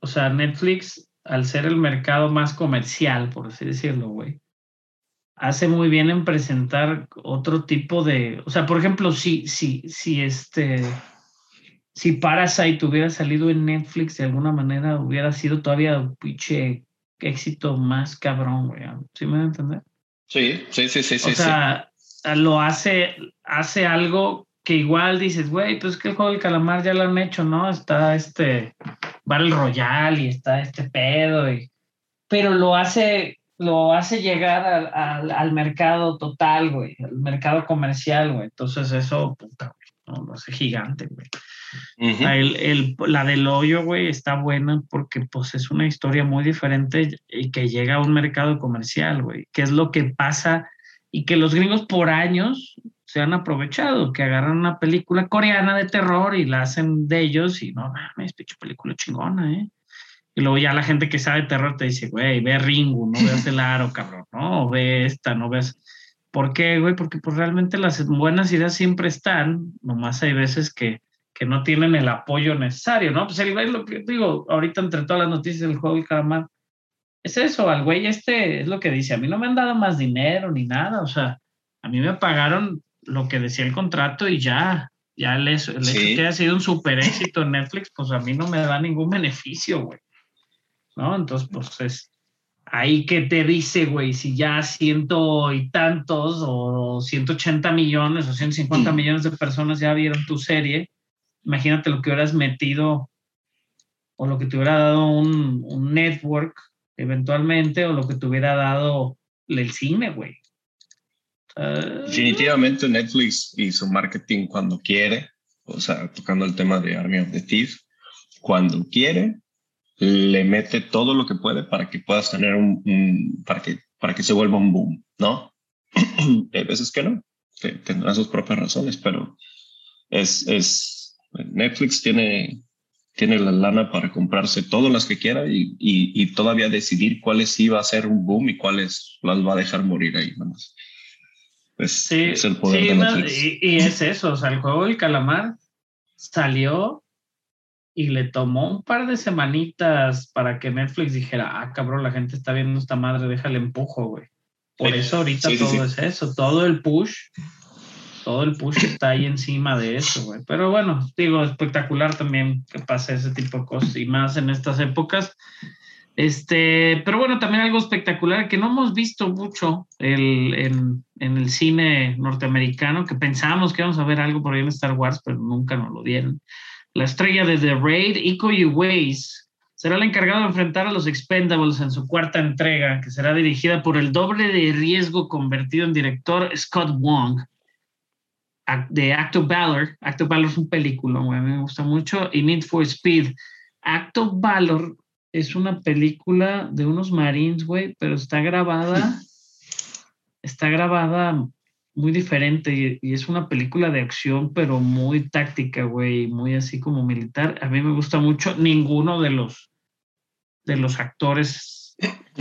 o 0.01 0.07
sea, 0.07 0.29
Netflix, 0.29 1.09
al 1.23 1.45
ser 1.45 1.65
el 1.65 1.77
mercado 1.77 2.29
más 2.29 2.53
comercial, 2.53 3.29
por 3.29 3.47
así 3.47 3.65
decirlo, 3.65 4.09
güey, 4.09 4.39
hace 5.35 5.67
muy 5.69 5.87
bien 5.89 6.09
en 6.09 6.25
presentar 6.25 7.07
otro 7.23 7.63
tipo 7.63 8.03
de, 8.03 8.41
o 8.45 8.49
sea, 8.49 8.65
por 8.65 8.77
ejemplo, 8.79 9.11
si, 9.13 9.47
si, 9.47 9.81
si 9.87 10.21
este, 10.21 10.83
si 11.93 12.13
Parasite 12.13 12.85
hubiera 12.85 13.09
salido 13.09 13.49
en 13.49 13.63
Netflix 13.65 14.17
de 14.17 14.25
alguna 14.25 14.51
manera, 14.51 14.99
hubiera 14.99 15.31
sido 15.31 15.61
todavía 15.61 15.99
un 15.99 16.15
pinche 16.17 16.83
éxito 17.19 17.77
más 17.77 18.17
cabrón, 18.17 18.67
güey. 18.67 18.81
¿Sí 19.13 19.25
me 19.25 19.33
van 19.33 19.41
a 19.41 19.45
entender? 19.45 19.81
Sí, 20.29 20.63
sí, 20.69 20.87
sí, 20.87 21.01
sí, 21.01 21.17
sí. 21.17 21.31
o 21.31 21.35
sea, 21.35 21.91
lo 22.35 22.61
hace, 22.61 23.15
hace 23.43 23.85
algo 23.85 24.47
que 24.63 24.75
igual 24.75 25.17
dices, 25.17 25.49
güey, 25.49 25.79
pues 25.79 25.97
que 25.97 26.09
el 26.09 26.15
juego 26.15 26.31
del 26.31 26.39
calamar 26.39 26.83
ya 26.83 26.93
lo 26.93 27.01
han 27.01 27.17
hecho, 27.17 27.43
¿no? 27.43 27.67
Está 27.69 28.13
este 28.13 28.75
Battle 29.25 29.55
Royale 29.55 30.21
y 30.21 30.27
está 30.27 30.61
este 30.61 30.87
pedo, 30.89 31.51
y, 31.51 31.71
pero 32.27 32.51
lo 32.51 32.75
hace, 32.75 33.39
lo 33.57 33.93
hace 33.93 34.21
llegar 34.21 34.65
al, 34.65 34.91
al, 34.93 35.31
al 35.31 35.51
mercado 35.53 36.19
total, 36.19 36.69
güey, 36.69 36.95
al 37.03 37.13
mercado 37.13 37.65
comercial, 37.65 38.33
güey. 38.33 38.45
Entonces 38.45 38.91
eso, 38.91 39.35
puta, 39.35 39.73
no, 40.09 40.25
lo 40.25 40.33
hace 40.33 40.51
gigante, 40.51 41.07
güey. 41.07 41.27
sí. 41.97 42.23
Ujú. 42.23 42.27
El, 42.27 42.55
el- 42.55 42.95
la 43.07 43.23
del 43.23 43.47
hoyo, 43.47 43.83
güey, 43.83 44.07
está 44.07 44.35
buena 44.35 44.81
porque 44.89 45.21
pues 45.31 45.53
es 45.55 45.69
una 45.71 45.85
historia 45.87 46.23
muy 46.23 46.43
diferente 46.43 47.09
y 47.27 47.51
que 47.51 47.67
llega 47.69 47.95
a 47.95 48.01
un 48.01 48.11
mercado 48.13 48.59
comercial, 48.59 49.21
güey, 49.23 49.47
que 49.53 49.61
es 49.61 49.71
lo 49.71 49.91
que 49.91 50.05
pasa 50.15 50.69
y 51.11 51.25
que 51.25 51.35
los 51.37 51.53
gringos 51.55 51.85
por 51.85 52.09
años 52.09 52.75
se 53.05 53.21
han 53.21 53.33
aprovechado, 53.33 54.13
que 54.13 54.21
agarran 54.23 54.57
una 54.57 54.77
película 54.79 55.27
coreana 55.27 55.75
de 55.75 55.85
terror 55.85 56.35
y 56.35 56.45
la 56.45 56.61
hacen 56.61 57.07
de 57.07 57.21
ellos 57.21 57.63
y 57.63 57.71
no 57.73 57.91
mames, 57.91 58.33
pinche 58.33 58.55
película 58.59 58.93
chingona, 58.95 59.51
¿eh? 59.53 59.69
Y 60.35 60.41
luego 60.41 60.59
ya 60.59 60.73
la 60.73 60.83
gente 60.83 61.09
que 61.09 61.17
sabe 61.19 61.41
terror 61.43 61.75
te 61.75 61.85
dice, 61.85 62.07
güey, 62.09 62.39
ve 62.39 62.59
Ringu, 62.59 63.11
no 63.11 63.19
veas 63.19 63.45
el 63.47 63.59
aro, 63.59 63.91
cabrón, 63.91 64.25
no, 64.31 64.65
o 64.65 64.69
ve 64.69 65.05
esta, 65.05 65.33
no 65.33 65.49
veas... 65.49 65.77
¿Por 66.31 66.53
qué, 66.53 66.79
güey? 66.79 66.95
Porque 66.95 67.19
pues 67.19 67.35
realmente 67.35 67.77
las 67.77 68.05
buenas 68.05 68.51
ideas 68.51 68.75
siempre 68.75 69.07
están, 69.07 69.73
nomás 69.81 70.21
hay 70.21 70.33
veces 70.33 70.73
que, 70.73 71.01
que 71.33 71.45
no 71.45 71.63
tienen 71.63 71.95
el 71.95 72.07
apoyo 72.07 72.55
necesario, 72.55 73.11
¿no? 73.11 73.25
Pues 73.25 73.39
el 73.39 73.53
güey, 73.53 73.71
lo 73.71 73.85
que 73.85 74.03
digo, 74.05 74.45
ahorita 74.49 74.81
entre 74.81 75.03
todas 75.03 75.23
las 75.23 75.29
noticias 75.29 75.67
del 75.67 75.77
juego 75.77 75.95
del 75.95 76.07
calamar, 76.07 76.47
es 77.23 77.37
eso, 77.37 77.69
al 77.69 77.83
güey 77.83 78.05
este 78.05 78.61
es 78.61 78.67
lo 78.67 78.79
que 78.79 78.91
dice, 78.91 79.13
a 79.13 79.17
mí 79.17 79.27
no 79.27 79.37
me 79.37 79.47
han 79.47 79.55
dado 79.55 79.75
más 79.75 79.97
dinero 79.97 80.51
ni 80.51 80.65
nada, 80.65 81.01
o 81.01 81.07
sea, 81.07 81.39
a 81.81 81.89
mí 81.89 81.99
me 81.99 82.13
pagaron 82.13 82.81
lo 83.03 83.27
que 83.27 83.39
decía 83.39 83.65
el 83.65 83.73
contrato 83.73 84.27
y 84.27 84.39
ya, 84.39 84.89
ya 85.17 85.35
el, 85.35 85.47
hecho, 85.47 85.71
el 85.71 85.77
hecho 85.79 85.91
Sí. 85.91 86.15
que 86.15 86.21
haya 86.21 86.31
sido 86.31 86.53
un 86.53 86.61
super 86.61 86.99
éxito 86.99 87.41
en 87.41 87.51
Netflix, 87.51 87.91
pues 87.95 88.11
a 88.11 88.19
mí 88.19 88.33
no 88.33 88.47
me 88.47 88.59
da 88.59 88.79
ningún 88.79 89.09
beneficio, 89.09 89.81
güey, 89.81 89.99
¿no? 90.95 91.15
Entonces, 91.15 91.49
pues 91.51 91.81
es 91.81 92.11
ahí 92.71 93.05
que 93.05 93.21
te 93.21 93.43
dice, 93.43 93.85
güey, 93.85 94.13
si 94.13 94.35
ya 94.35 94.61
ciento 94.61 95.51
y 95.53 95.69
tantos 95.69 96.43
o 96.45 97.01
180 97.01 97.71
millones 97.71 98.27
o 98.27 98.33
150 98.33 98.91
Mm. 98.91 98.95
millones 98.95 99.23
de 99.23 99.31
personas 99.31 99.79
ya 99.79 99.93
vieron 99.93 100.25
tu 100.25 100.37
serie, 100.37 100.89
imagínate 101.43 101.89
lo 101.89 102.01
que 102.01 102.09
hubieras 102.09 102.33
metido 102.33 103.09
o 104.17 104.27
lo 104.27 104.37
que 104.37 104.45
te 104.45 104.57
hubiera 104.57 104.77
dado 104.77 105.07
un, 105.09 105.61
un 105.63 105.93
network 105.93 106.55
eventualmente 106.97 107.85
o 107.85 107.93
lo 107.93 108.07
que 108.07 108.15
te 108.15 108.25
hubiera 108.25 108.55
dado 108.55 109.17
el 109.47 109.71
cine, 109.71 110.09
güey. 110.11 110.35
Ah, 111.55 112.03
Definitivamente 112.05 112.87
Netflix 112.87 113.53
y 113.57 113.71
su 113.71 113.87
marketing 113.87 114.47
cuando 114.47 114.77
quiere, 114.79 115.29
o 115.63 115.79
sea, 115.79 116.11
tocando 116.11 116.45
el 116.45 116.55
tema 116.55 116.79
de 116.79 116.97
Army 116.97 117.19
of 117.19 117.31
the 117.31 117.41
Thieves, 117.41 117.85
cuando 118.41 118.85
quiere, 118.89 119.37
le 119.99 120.43
mete 120.43 120.81
todo 120.81 121.13
lo 121.13 121.25
que 121.25 121.35
puede 121.35 121.63
para 121.63 121.89
que 121.89 121.99
puedas 121.99 122.31
tener 122.31 122.55
un, 122.55 122.81
un- 122.85 123.43
para 123.45 123.61
que 123.61 123.79
para 123.99 124.15
que 124.15 124.23
se 124.23 124.33
vuelva 124.33 124.57
un 124.57 124.71
boom, 124.71 125.03
¿no? 125.17 125.53
Hay 126.53 126.63
veces 126.63 126.91
que 126.91 127.03
no, 127.03 127.21
que 127.61 127.73
tendrá 127.73 128.15
sus 128.15 128.29
propias 128.29 128.59
razones, 128.59 128.95
pero 128.97 129.35
es, 130.09 130.47
es 130.47 131.17
Netflix 131.33 132.01
tiene 132.01 132.63
tiene 133.15 133.37
la 133.37 133.51
lana 133.51 133.91
para 133.91 134.09
comprarse 134.13 134.63
todas 134.63 134.91
las 134.93 135.05
que 135.05 135.19
quiera 135.19 135.45
y, 135.47 135.75
y, 135.77 136.13
y 136.21 136.33
todavía 136.33 136.69
decidir 136.69 137.19
cuáles 137.19 137.57
va 137.69 137.81
a 137.81 137.83
ser 137.83 138.07
un 138.07 138.25
boom 138.25 138.47
y 138.47 138.55
cuáles 138.57 139.19
las 139.21 139.45
va 139.45 139.53
a 139.53 139.57
dejar 139.57 139.83
morir 139.83 140.15
ahí. 140.15 140.31
nomás. 140.37 140.73
Es, 141.77 141.91
Sí, 141.91 142.21
es 142.21 142.45
el 142.45 142.55
poder 142.55 142.81
sí, 142.81 142.87
de 142.87 142.95
Netflix. 142.95 143.43
y, 143.43 143.59
y 143.61 143.75
es 143.77 144.01
eso, 144.01 144.31
o 144.31 144.37
sea, 144.37 144.49
el 144.49 144.61
juego 144.61 144.85
del 144.85 144.95
calamar 144.95 145.55
salió 146.15 147.03
y 147.93 148.07
le 148.09 148.25
tomó 148.25 148.77
un 148.77 148.83
par 148.83 149.07
de 149.07 149.17
semanitas 149.17 150.31
para 150.33 150.59
que 150.59 150.71
Netflix 150.71 151.13
dijera, 151.13 151.61
ah, 151.61 151.73
cabrón, 151.73 152.03
la 152.03 152.11
gente 152.11 152.35
está 152.35 152.53
viendo 152.53 152.79
esta 152.79 152.95
madre, 152.95 153.27
déjale 153.27 153.57
empujo, 153.57 154.05
güey. 154.05 154.25
Por 154.77 154.93
eso 154.93 155.17
ahorita 155.17 155.49
sí, 155.49 155.57
sí, 155.57 155.63
todo 155.63 155.71
sí. 155.71 155.77
es 155.77 155.97
eso, 155.97 156.33
todo 156.33 156.65
el 156.65 156.81
push, 156.81 157.13
todo 158.23 158.43
el 158.43 158.55
push 158.55 158.85
está 158.85 159.09
ahí 159.09 159.25
encima 159.25 159.77
de 159.77 159.97
eso, 159.97 160.23
güey. 160.23 160.41
Pero 160.47 160.71
bueno, 160.71 161.05
digo, 161.17 161.43
espectacular 161.43 162.15
también 162.15 162.63
que 162.71 162.79
pase 162.79 163.15
ese 163.15 163.31
tipo 163.31 163.59
de 163.59 163.65
cosas 163.65 163.95
y 163.97 164.05
más 164.05 164.37
en 164.37 164.49
estas 164.49 164.79
épocas. 164.79 165.35
Este, 166.15 167.01
pero 167.05 167.17
bueno, 167.17 167.39
también 167.39 167.63
algo 167.63 167.77
espectacular 167.77 168.47
que 168.49 168.57
no 168.57 168.67
hemos 168.67 168.93
visto 168.93 169.29
mucho 169.29 169.87
el, 169.99 170.53
en, 170.53 171.05
en 171.19 171.37
el 171.37 171.49
cine 171.49 172.17
norteamericano, 172.17 173.05
que 173.05 173.15
pensábamos 173.15 173.73
que 173.73 173.81
íbamos 173.81 173.99
a 173.99 174.03
ver 174.03 174.19
algo 174.19 174.41
por 174.41 174.53
ahí 174.53 174.61
en 174.61 174.67
Star 174.67 174.93
Wars, 174.93 175.21
pero 175.23 175.37
nunca 175.37 175.75
nos 175.77 175.91
lo 175.91 176.03
dieron. 176.03 176.41
La 176.93 177.03
estrella 177.03 177.45
de 177.45 177.57
The 177.57 177.75
Raid, 177.75 178.17
Iko 178.17 178.47
Uwais, 178.47 179.49
será 179.75 179.97
la 179.97 180.05
encargada 180.05 180.41
de 180.41 180.47
enfrentar 180.47 180.87
a 180.87 180.91
los 180.91 181.07
Expendables 181.07 181.79
en 181.79 181.91
su 181.91 182.07
cuarta 182.07 182.39
entrega, 182.39 182.99
que 183.01 183.11
será 183.11 183.33
dirigida 183.33 183.83
por 183.83 183.95
el 183.95 184.11
doble 184.11 184.47
de 184.47 184.73
riesgo 184.73 185.29
convertido 185.29 185.85
en 185.85 185.93
director 185.93 186.49
Scott 186.57 186.95
Wong, 186.99 187.41
de 188.89 189.13
Acto 189.13 189.45
Valor. 189.45 189.97
Acto 190.01 190.27
Valor 190.27 190.49
es 190.49 190.57
un 190.57 190.69
película, 190.69 191.19
güey, 191.19 191.39
me 191.39 191.61
gusta 191.61 191.83
mucho, 191.83 192.29
y 192.33 192.41
Need 192.41 192.63
for 192.63 192.83
Speed. 192.83 193.33
Acto 193.81 194.31
Valor 194.37 194.97
es 195.31 195.55
una 195.55 195.79
película 195.79 196.67
de 196.71 196.85
unos 196.85 197.11
marines, 197.11 197.65
güey, 197.65 197.95
pero 197.99 198.15
está 198.15 198.41
grabada, 198.41 199.21
está 200.41 200.69
grabada 200.69 201.47
muy 201.99 202.11
diferente 202.13 202.73
y, 202.73 202.99
y 203.01 203.13
es 203.13 203.27
una 203.27 203.49
película 203.49 203.89
de 203.89 204.01
acción, 204.01 204.53
pero 204.53 204.79
muy 204.79 205.29
táctica, 205.29 205.83
güey, 205.83 206.27
muy 206.27 206.55
así 206.55 206.79
como 206.79 207.05
militar. 207.05 207.59
A 207.61 207.67
mí 207.67 207.81
me 207.81 207.91
gusta 207.91 208.19
mucho. 208.19 208.55
Ninguno 208.55 209.21
de 209.21 209.31
los 209.31 209.69
de 210.65 210.77
los 210.77 210.99
actores, 210.99 211.95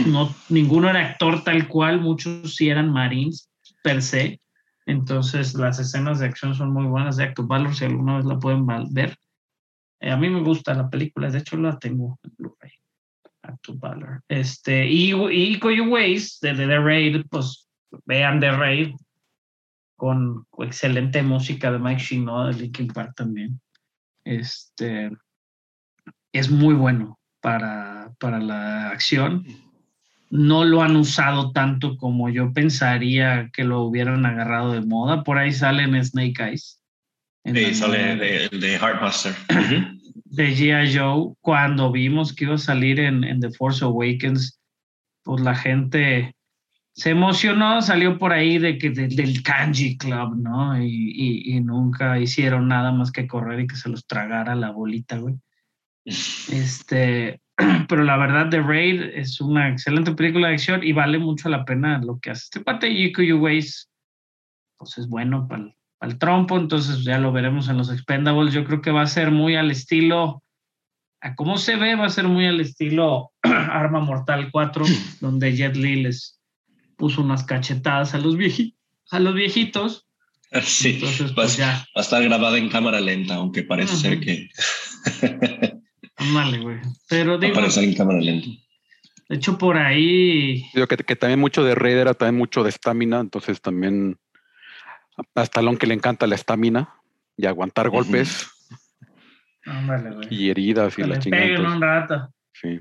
no, 0.05 0.33
ninguno 0.49 0.89
era 0.89 1.09
actor 1.09 1.43
tal 1.43 1.67
cual, 1.67 1.99
muchos 1.99 2.55
sí 2.55 2.69
eran 2.69 2.91
marines 2.91 3.49
per 3.83 4.01
se. 4.01 4.39
Entonces 4.85 5.53
las 5.55 5.79
escenas 5.79 6.19
de 6.19 6.27
acción 6.27 6.55
son 6.55 6.71
muy 6.71 6.85
buenas 6.85 7.17
de 7.17 7.23
Acto 7.23 7.45
Valor, 7.45 7.75
si 7.75 7.85
alguna 7.85 8.17
vez 8.17 8.25
la 8.25 8.39
pueden 8.39 8.65
ver. 8.91 9.15
Eh, 9.99 10.11
a 10.11 10.17
mí 10.17 10.29
me 10.29 10.41
gusta 10.41 10.73
la 10.73 10.89
película, 10.89 11.29
de 11.29 11.39
hecho 11.39 11.57
la 11.57 11.77
tengo 11.77 12.17
en 12.23 12.31
Blu-ray. 12.37 12.71
Acto 13.41 13.73
Valor. 13.75 14.21
Este, 14.27 14.87
y, 14.87 15.13
y 15.31 15.59
Koyu 15.59 15.89
Ways 15.89 16.39
de 16.41 16.53
The 16.53 16.79
Raid, 16.79 17.25
pues 17.29 17.67
vean 18.05 18.39
The 18.39 18.51
Raid 18.51 18.95
con, 19.99 20.47
excelente 20.57 21.21
música 21.21 21.71
de 21.71 21.77
Mike 21.77 22.01
Shinoda 22.01 22.47
de 22.47 22.61
Linkin 22.61 22.87
Park 22.87 23.13
también. 23.15 23.61
Este 24.23 25.11
es 26.31 26.49
muy 26.49 26.73
bueno 26.73 27.19
para, 27.41 28.11
para 28.19 28.39
la 28.39 28.89
acción. 28.89 29.45
No 30.31 30.63
lo 30.63 30.81
han 30.81 30.95
usado 30.95 31.51
tanto 31.51 31.97
como 31.97 32.29
yo 32.29 32.53
pensaría 32.53 33.49
que 33.53 33.63
lo 33.63 33.81
hubieran 33.81 34.25
agarrado 34.25 34.71
de 34.73 34.81
moda. 34.81 35.23
Por 35.23 35.37
ahí 35.37 35.51
salen 35.51 36.03
Snake 36.03 36.41
Eyes. 36.41 36.81
Sí, 37.45 37.73
sale 37.73 38.15
de, 38.15 38.49
de 38.49 38.77
Heartbuster. 38.77 39.35
De 40.25 40.47
G.I. 40.55 40.97
Joe, 40.97 41.33
cuando 41.41 41.91
vimos 41.91 42.33
que 42.33 42.45
iba 42.45 42.55
a 42.55 42.59
salir 42.59 42.99
en, 42.99 43.23
en 43.23 43.39
The 43.39 43.51
Force 43.51 43.83
Awakens, 43.83 44.59
pues 45.23 45.41
la 45.41 45.55
gente 45.55 46.35
se 46.99 47.11
emocionó, 47.11 47.81
salió 47.81 48.17
por 48.17 48.33
ahí 48.33 48.57
de 48.59 48.77
que 48.77 48.89
de- 48.89 49.07
del 49.07 49.41
Kanji 49.41 49.97
Club, 49.97 50.35
¿no? 50.35 50.77
Y, 50.83 50.85
y- 51.15 51.55
y 51.55 51.61
nunca 51.61 52.19
hicieron 52.19 52.67
nada 52.67 52.91
más 52.91 53.09
que 53.13 53.25
correr 53.25 53.61
y 53.61 53.67
que 53.67 53.77
se 53.77 53.87
los 53.87 54.05
tragara 54.05 54.53
la 54.53 54.71
bolita, 54.71 55.17
güey. 55.17 55.35
Este, 56.51 57.41
pero 57.87 58.03
la 58.03 58.17
verdad, 58.17 58.49
The 58.49 58.61
Raid 58.61 59.01
es 59.13 59.39
una 59.39 59.69
excelente 59.69 60.11
película 60.11 60.49
de 60.49 60.55
acción 60.55 60.83
y 60.83 60.91
vale 60.91 61.19
mucho 61.19 61.47
la 61.47 61.63
pena 61.63 61.99
lo 61.99 62.19
que 62.19 62.31
hace 62.31 62.43
este 62.43 62.59
pate. 62.59 62.93
Yiku 62.93 63.21
Ways, 63.37 63.89
pues 64.77 64.97
es 64.97 65.07
bueno 65.07 65.47
para 65.47 65.63
el, 65.63 65.75
el 66.01 66.17
trompo, 66.19 66.57
entonces 66.57 67.05
ya 67.05 67.17
lo 67.17 67.31
veremos 67.31 67.69
en 67.69 67.77
los 67.77 67.89
Expendables. 67.93 68.53
Yo 68.53 68.65
creo 68.65 68.81
que 68.81 68.91
va 68.91 69.03
a 69.03 69.07
ser 69.07 69.31
muy 69.31 69.55
al 69.55 69.71
estilo, 69.71 70.43
a 71.21 71.33
cómo 71.35 71.57
se 71.57 71.77
ve, 71.77 71.95
va 71.95 72.07
a 72.07 72.09
ser 72.09 72.27
muy 72.27 72.45
al 72.45 72.59
estilo 72.59 73.31
Arma 73.43 74.01
Mortal 74.01 74.49
4, 74.51 74.83
donde 75.21 75.55
Jet 75.55 75.77
Li 75.77 76.03
les 76.03 76.38
puso 76.99 77.21
unas 77.23 77.43
cachetadas 77.45 78.13
a 78.13 78.19
los, 78.19 78.35
vieji- 78.37 78.75
a 79.09 79.19
los 79.19 79.33
viejitos. 79.33 80.05
Sí, 80.63 80.95
Entonces, 80.95 81.29
va, 81.31 81.35
pues 81.35 81.57
ya, 81.57 81.85
va 81.95 81.99
a 81.99 82.01
estar 82.01 82.23
grabada 82.23 82.57
en 82.57 82.69
cámara 82.69 82.99
lenta, 82.99 83.35
aunque 83.35 83.61
parece 83.61 83.95
ser 83.95 84.19
que 84.19 84.49
ándale, 86.15 86.57
güey. 86.59 86.77
Pero 87.07 87.31
va 87.33 87.37
a 87.37 87.39
digo, 87.39 87.53
aparecer 87.53 87.83
en 87.83 87.93
cámara 87.93 88.19
lenta. 88.19 88.47
de 89.29 89.35
hecho, 89.35 89.57
por 89.59 89.77
ahí 89.77 90.65
Digo 90.73 90.87
que, 90.87 90.97
que 90.97 91.15
también 91.15 91.39
mucho 91.39 91.63
de 91.63 91.75
Raid 91.75 91.97
era 91.97 92.13
también 92.15 92.37
mucho 92.39 92.63
de 92.63 92.69
estamina, 92.69 93.19
entonces 93.19 93.61
también 93.61 94.17
a 95.35 95.43
Stallone 95.43 95.77
que 95.77 95.85
le 95.85 95.93
encanta 95.93 96.25
la 96.25 96.33
estamina 96.33 96.95
y 97.37 97.45
aguantar 97.45 97.89
golpes 97.89 98.47
Ándale, 99.65 100.15
güey. 100.15 100.27
y 100.31 100.49
heridas 100.49 100.93
y 100.93 101.01
Que 101.03 101.07
la 101.07 101.15
le 101.15 101.21
chingada. 101.21 101.73
un 101.75 101.81
rato. 101.81 102.33
sí. 102.53 102.79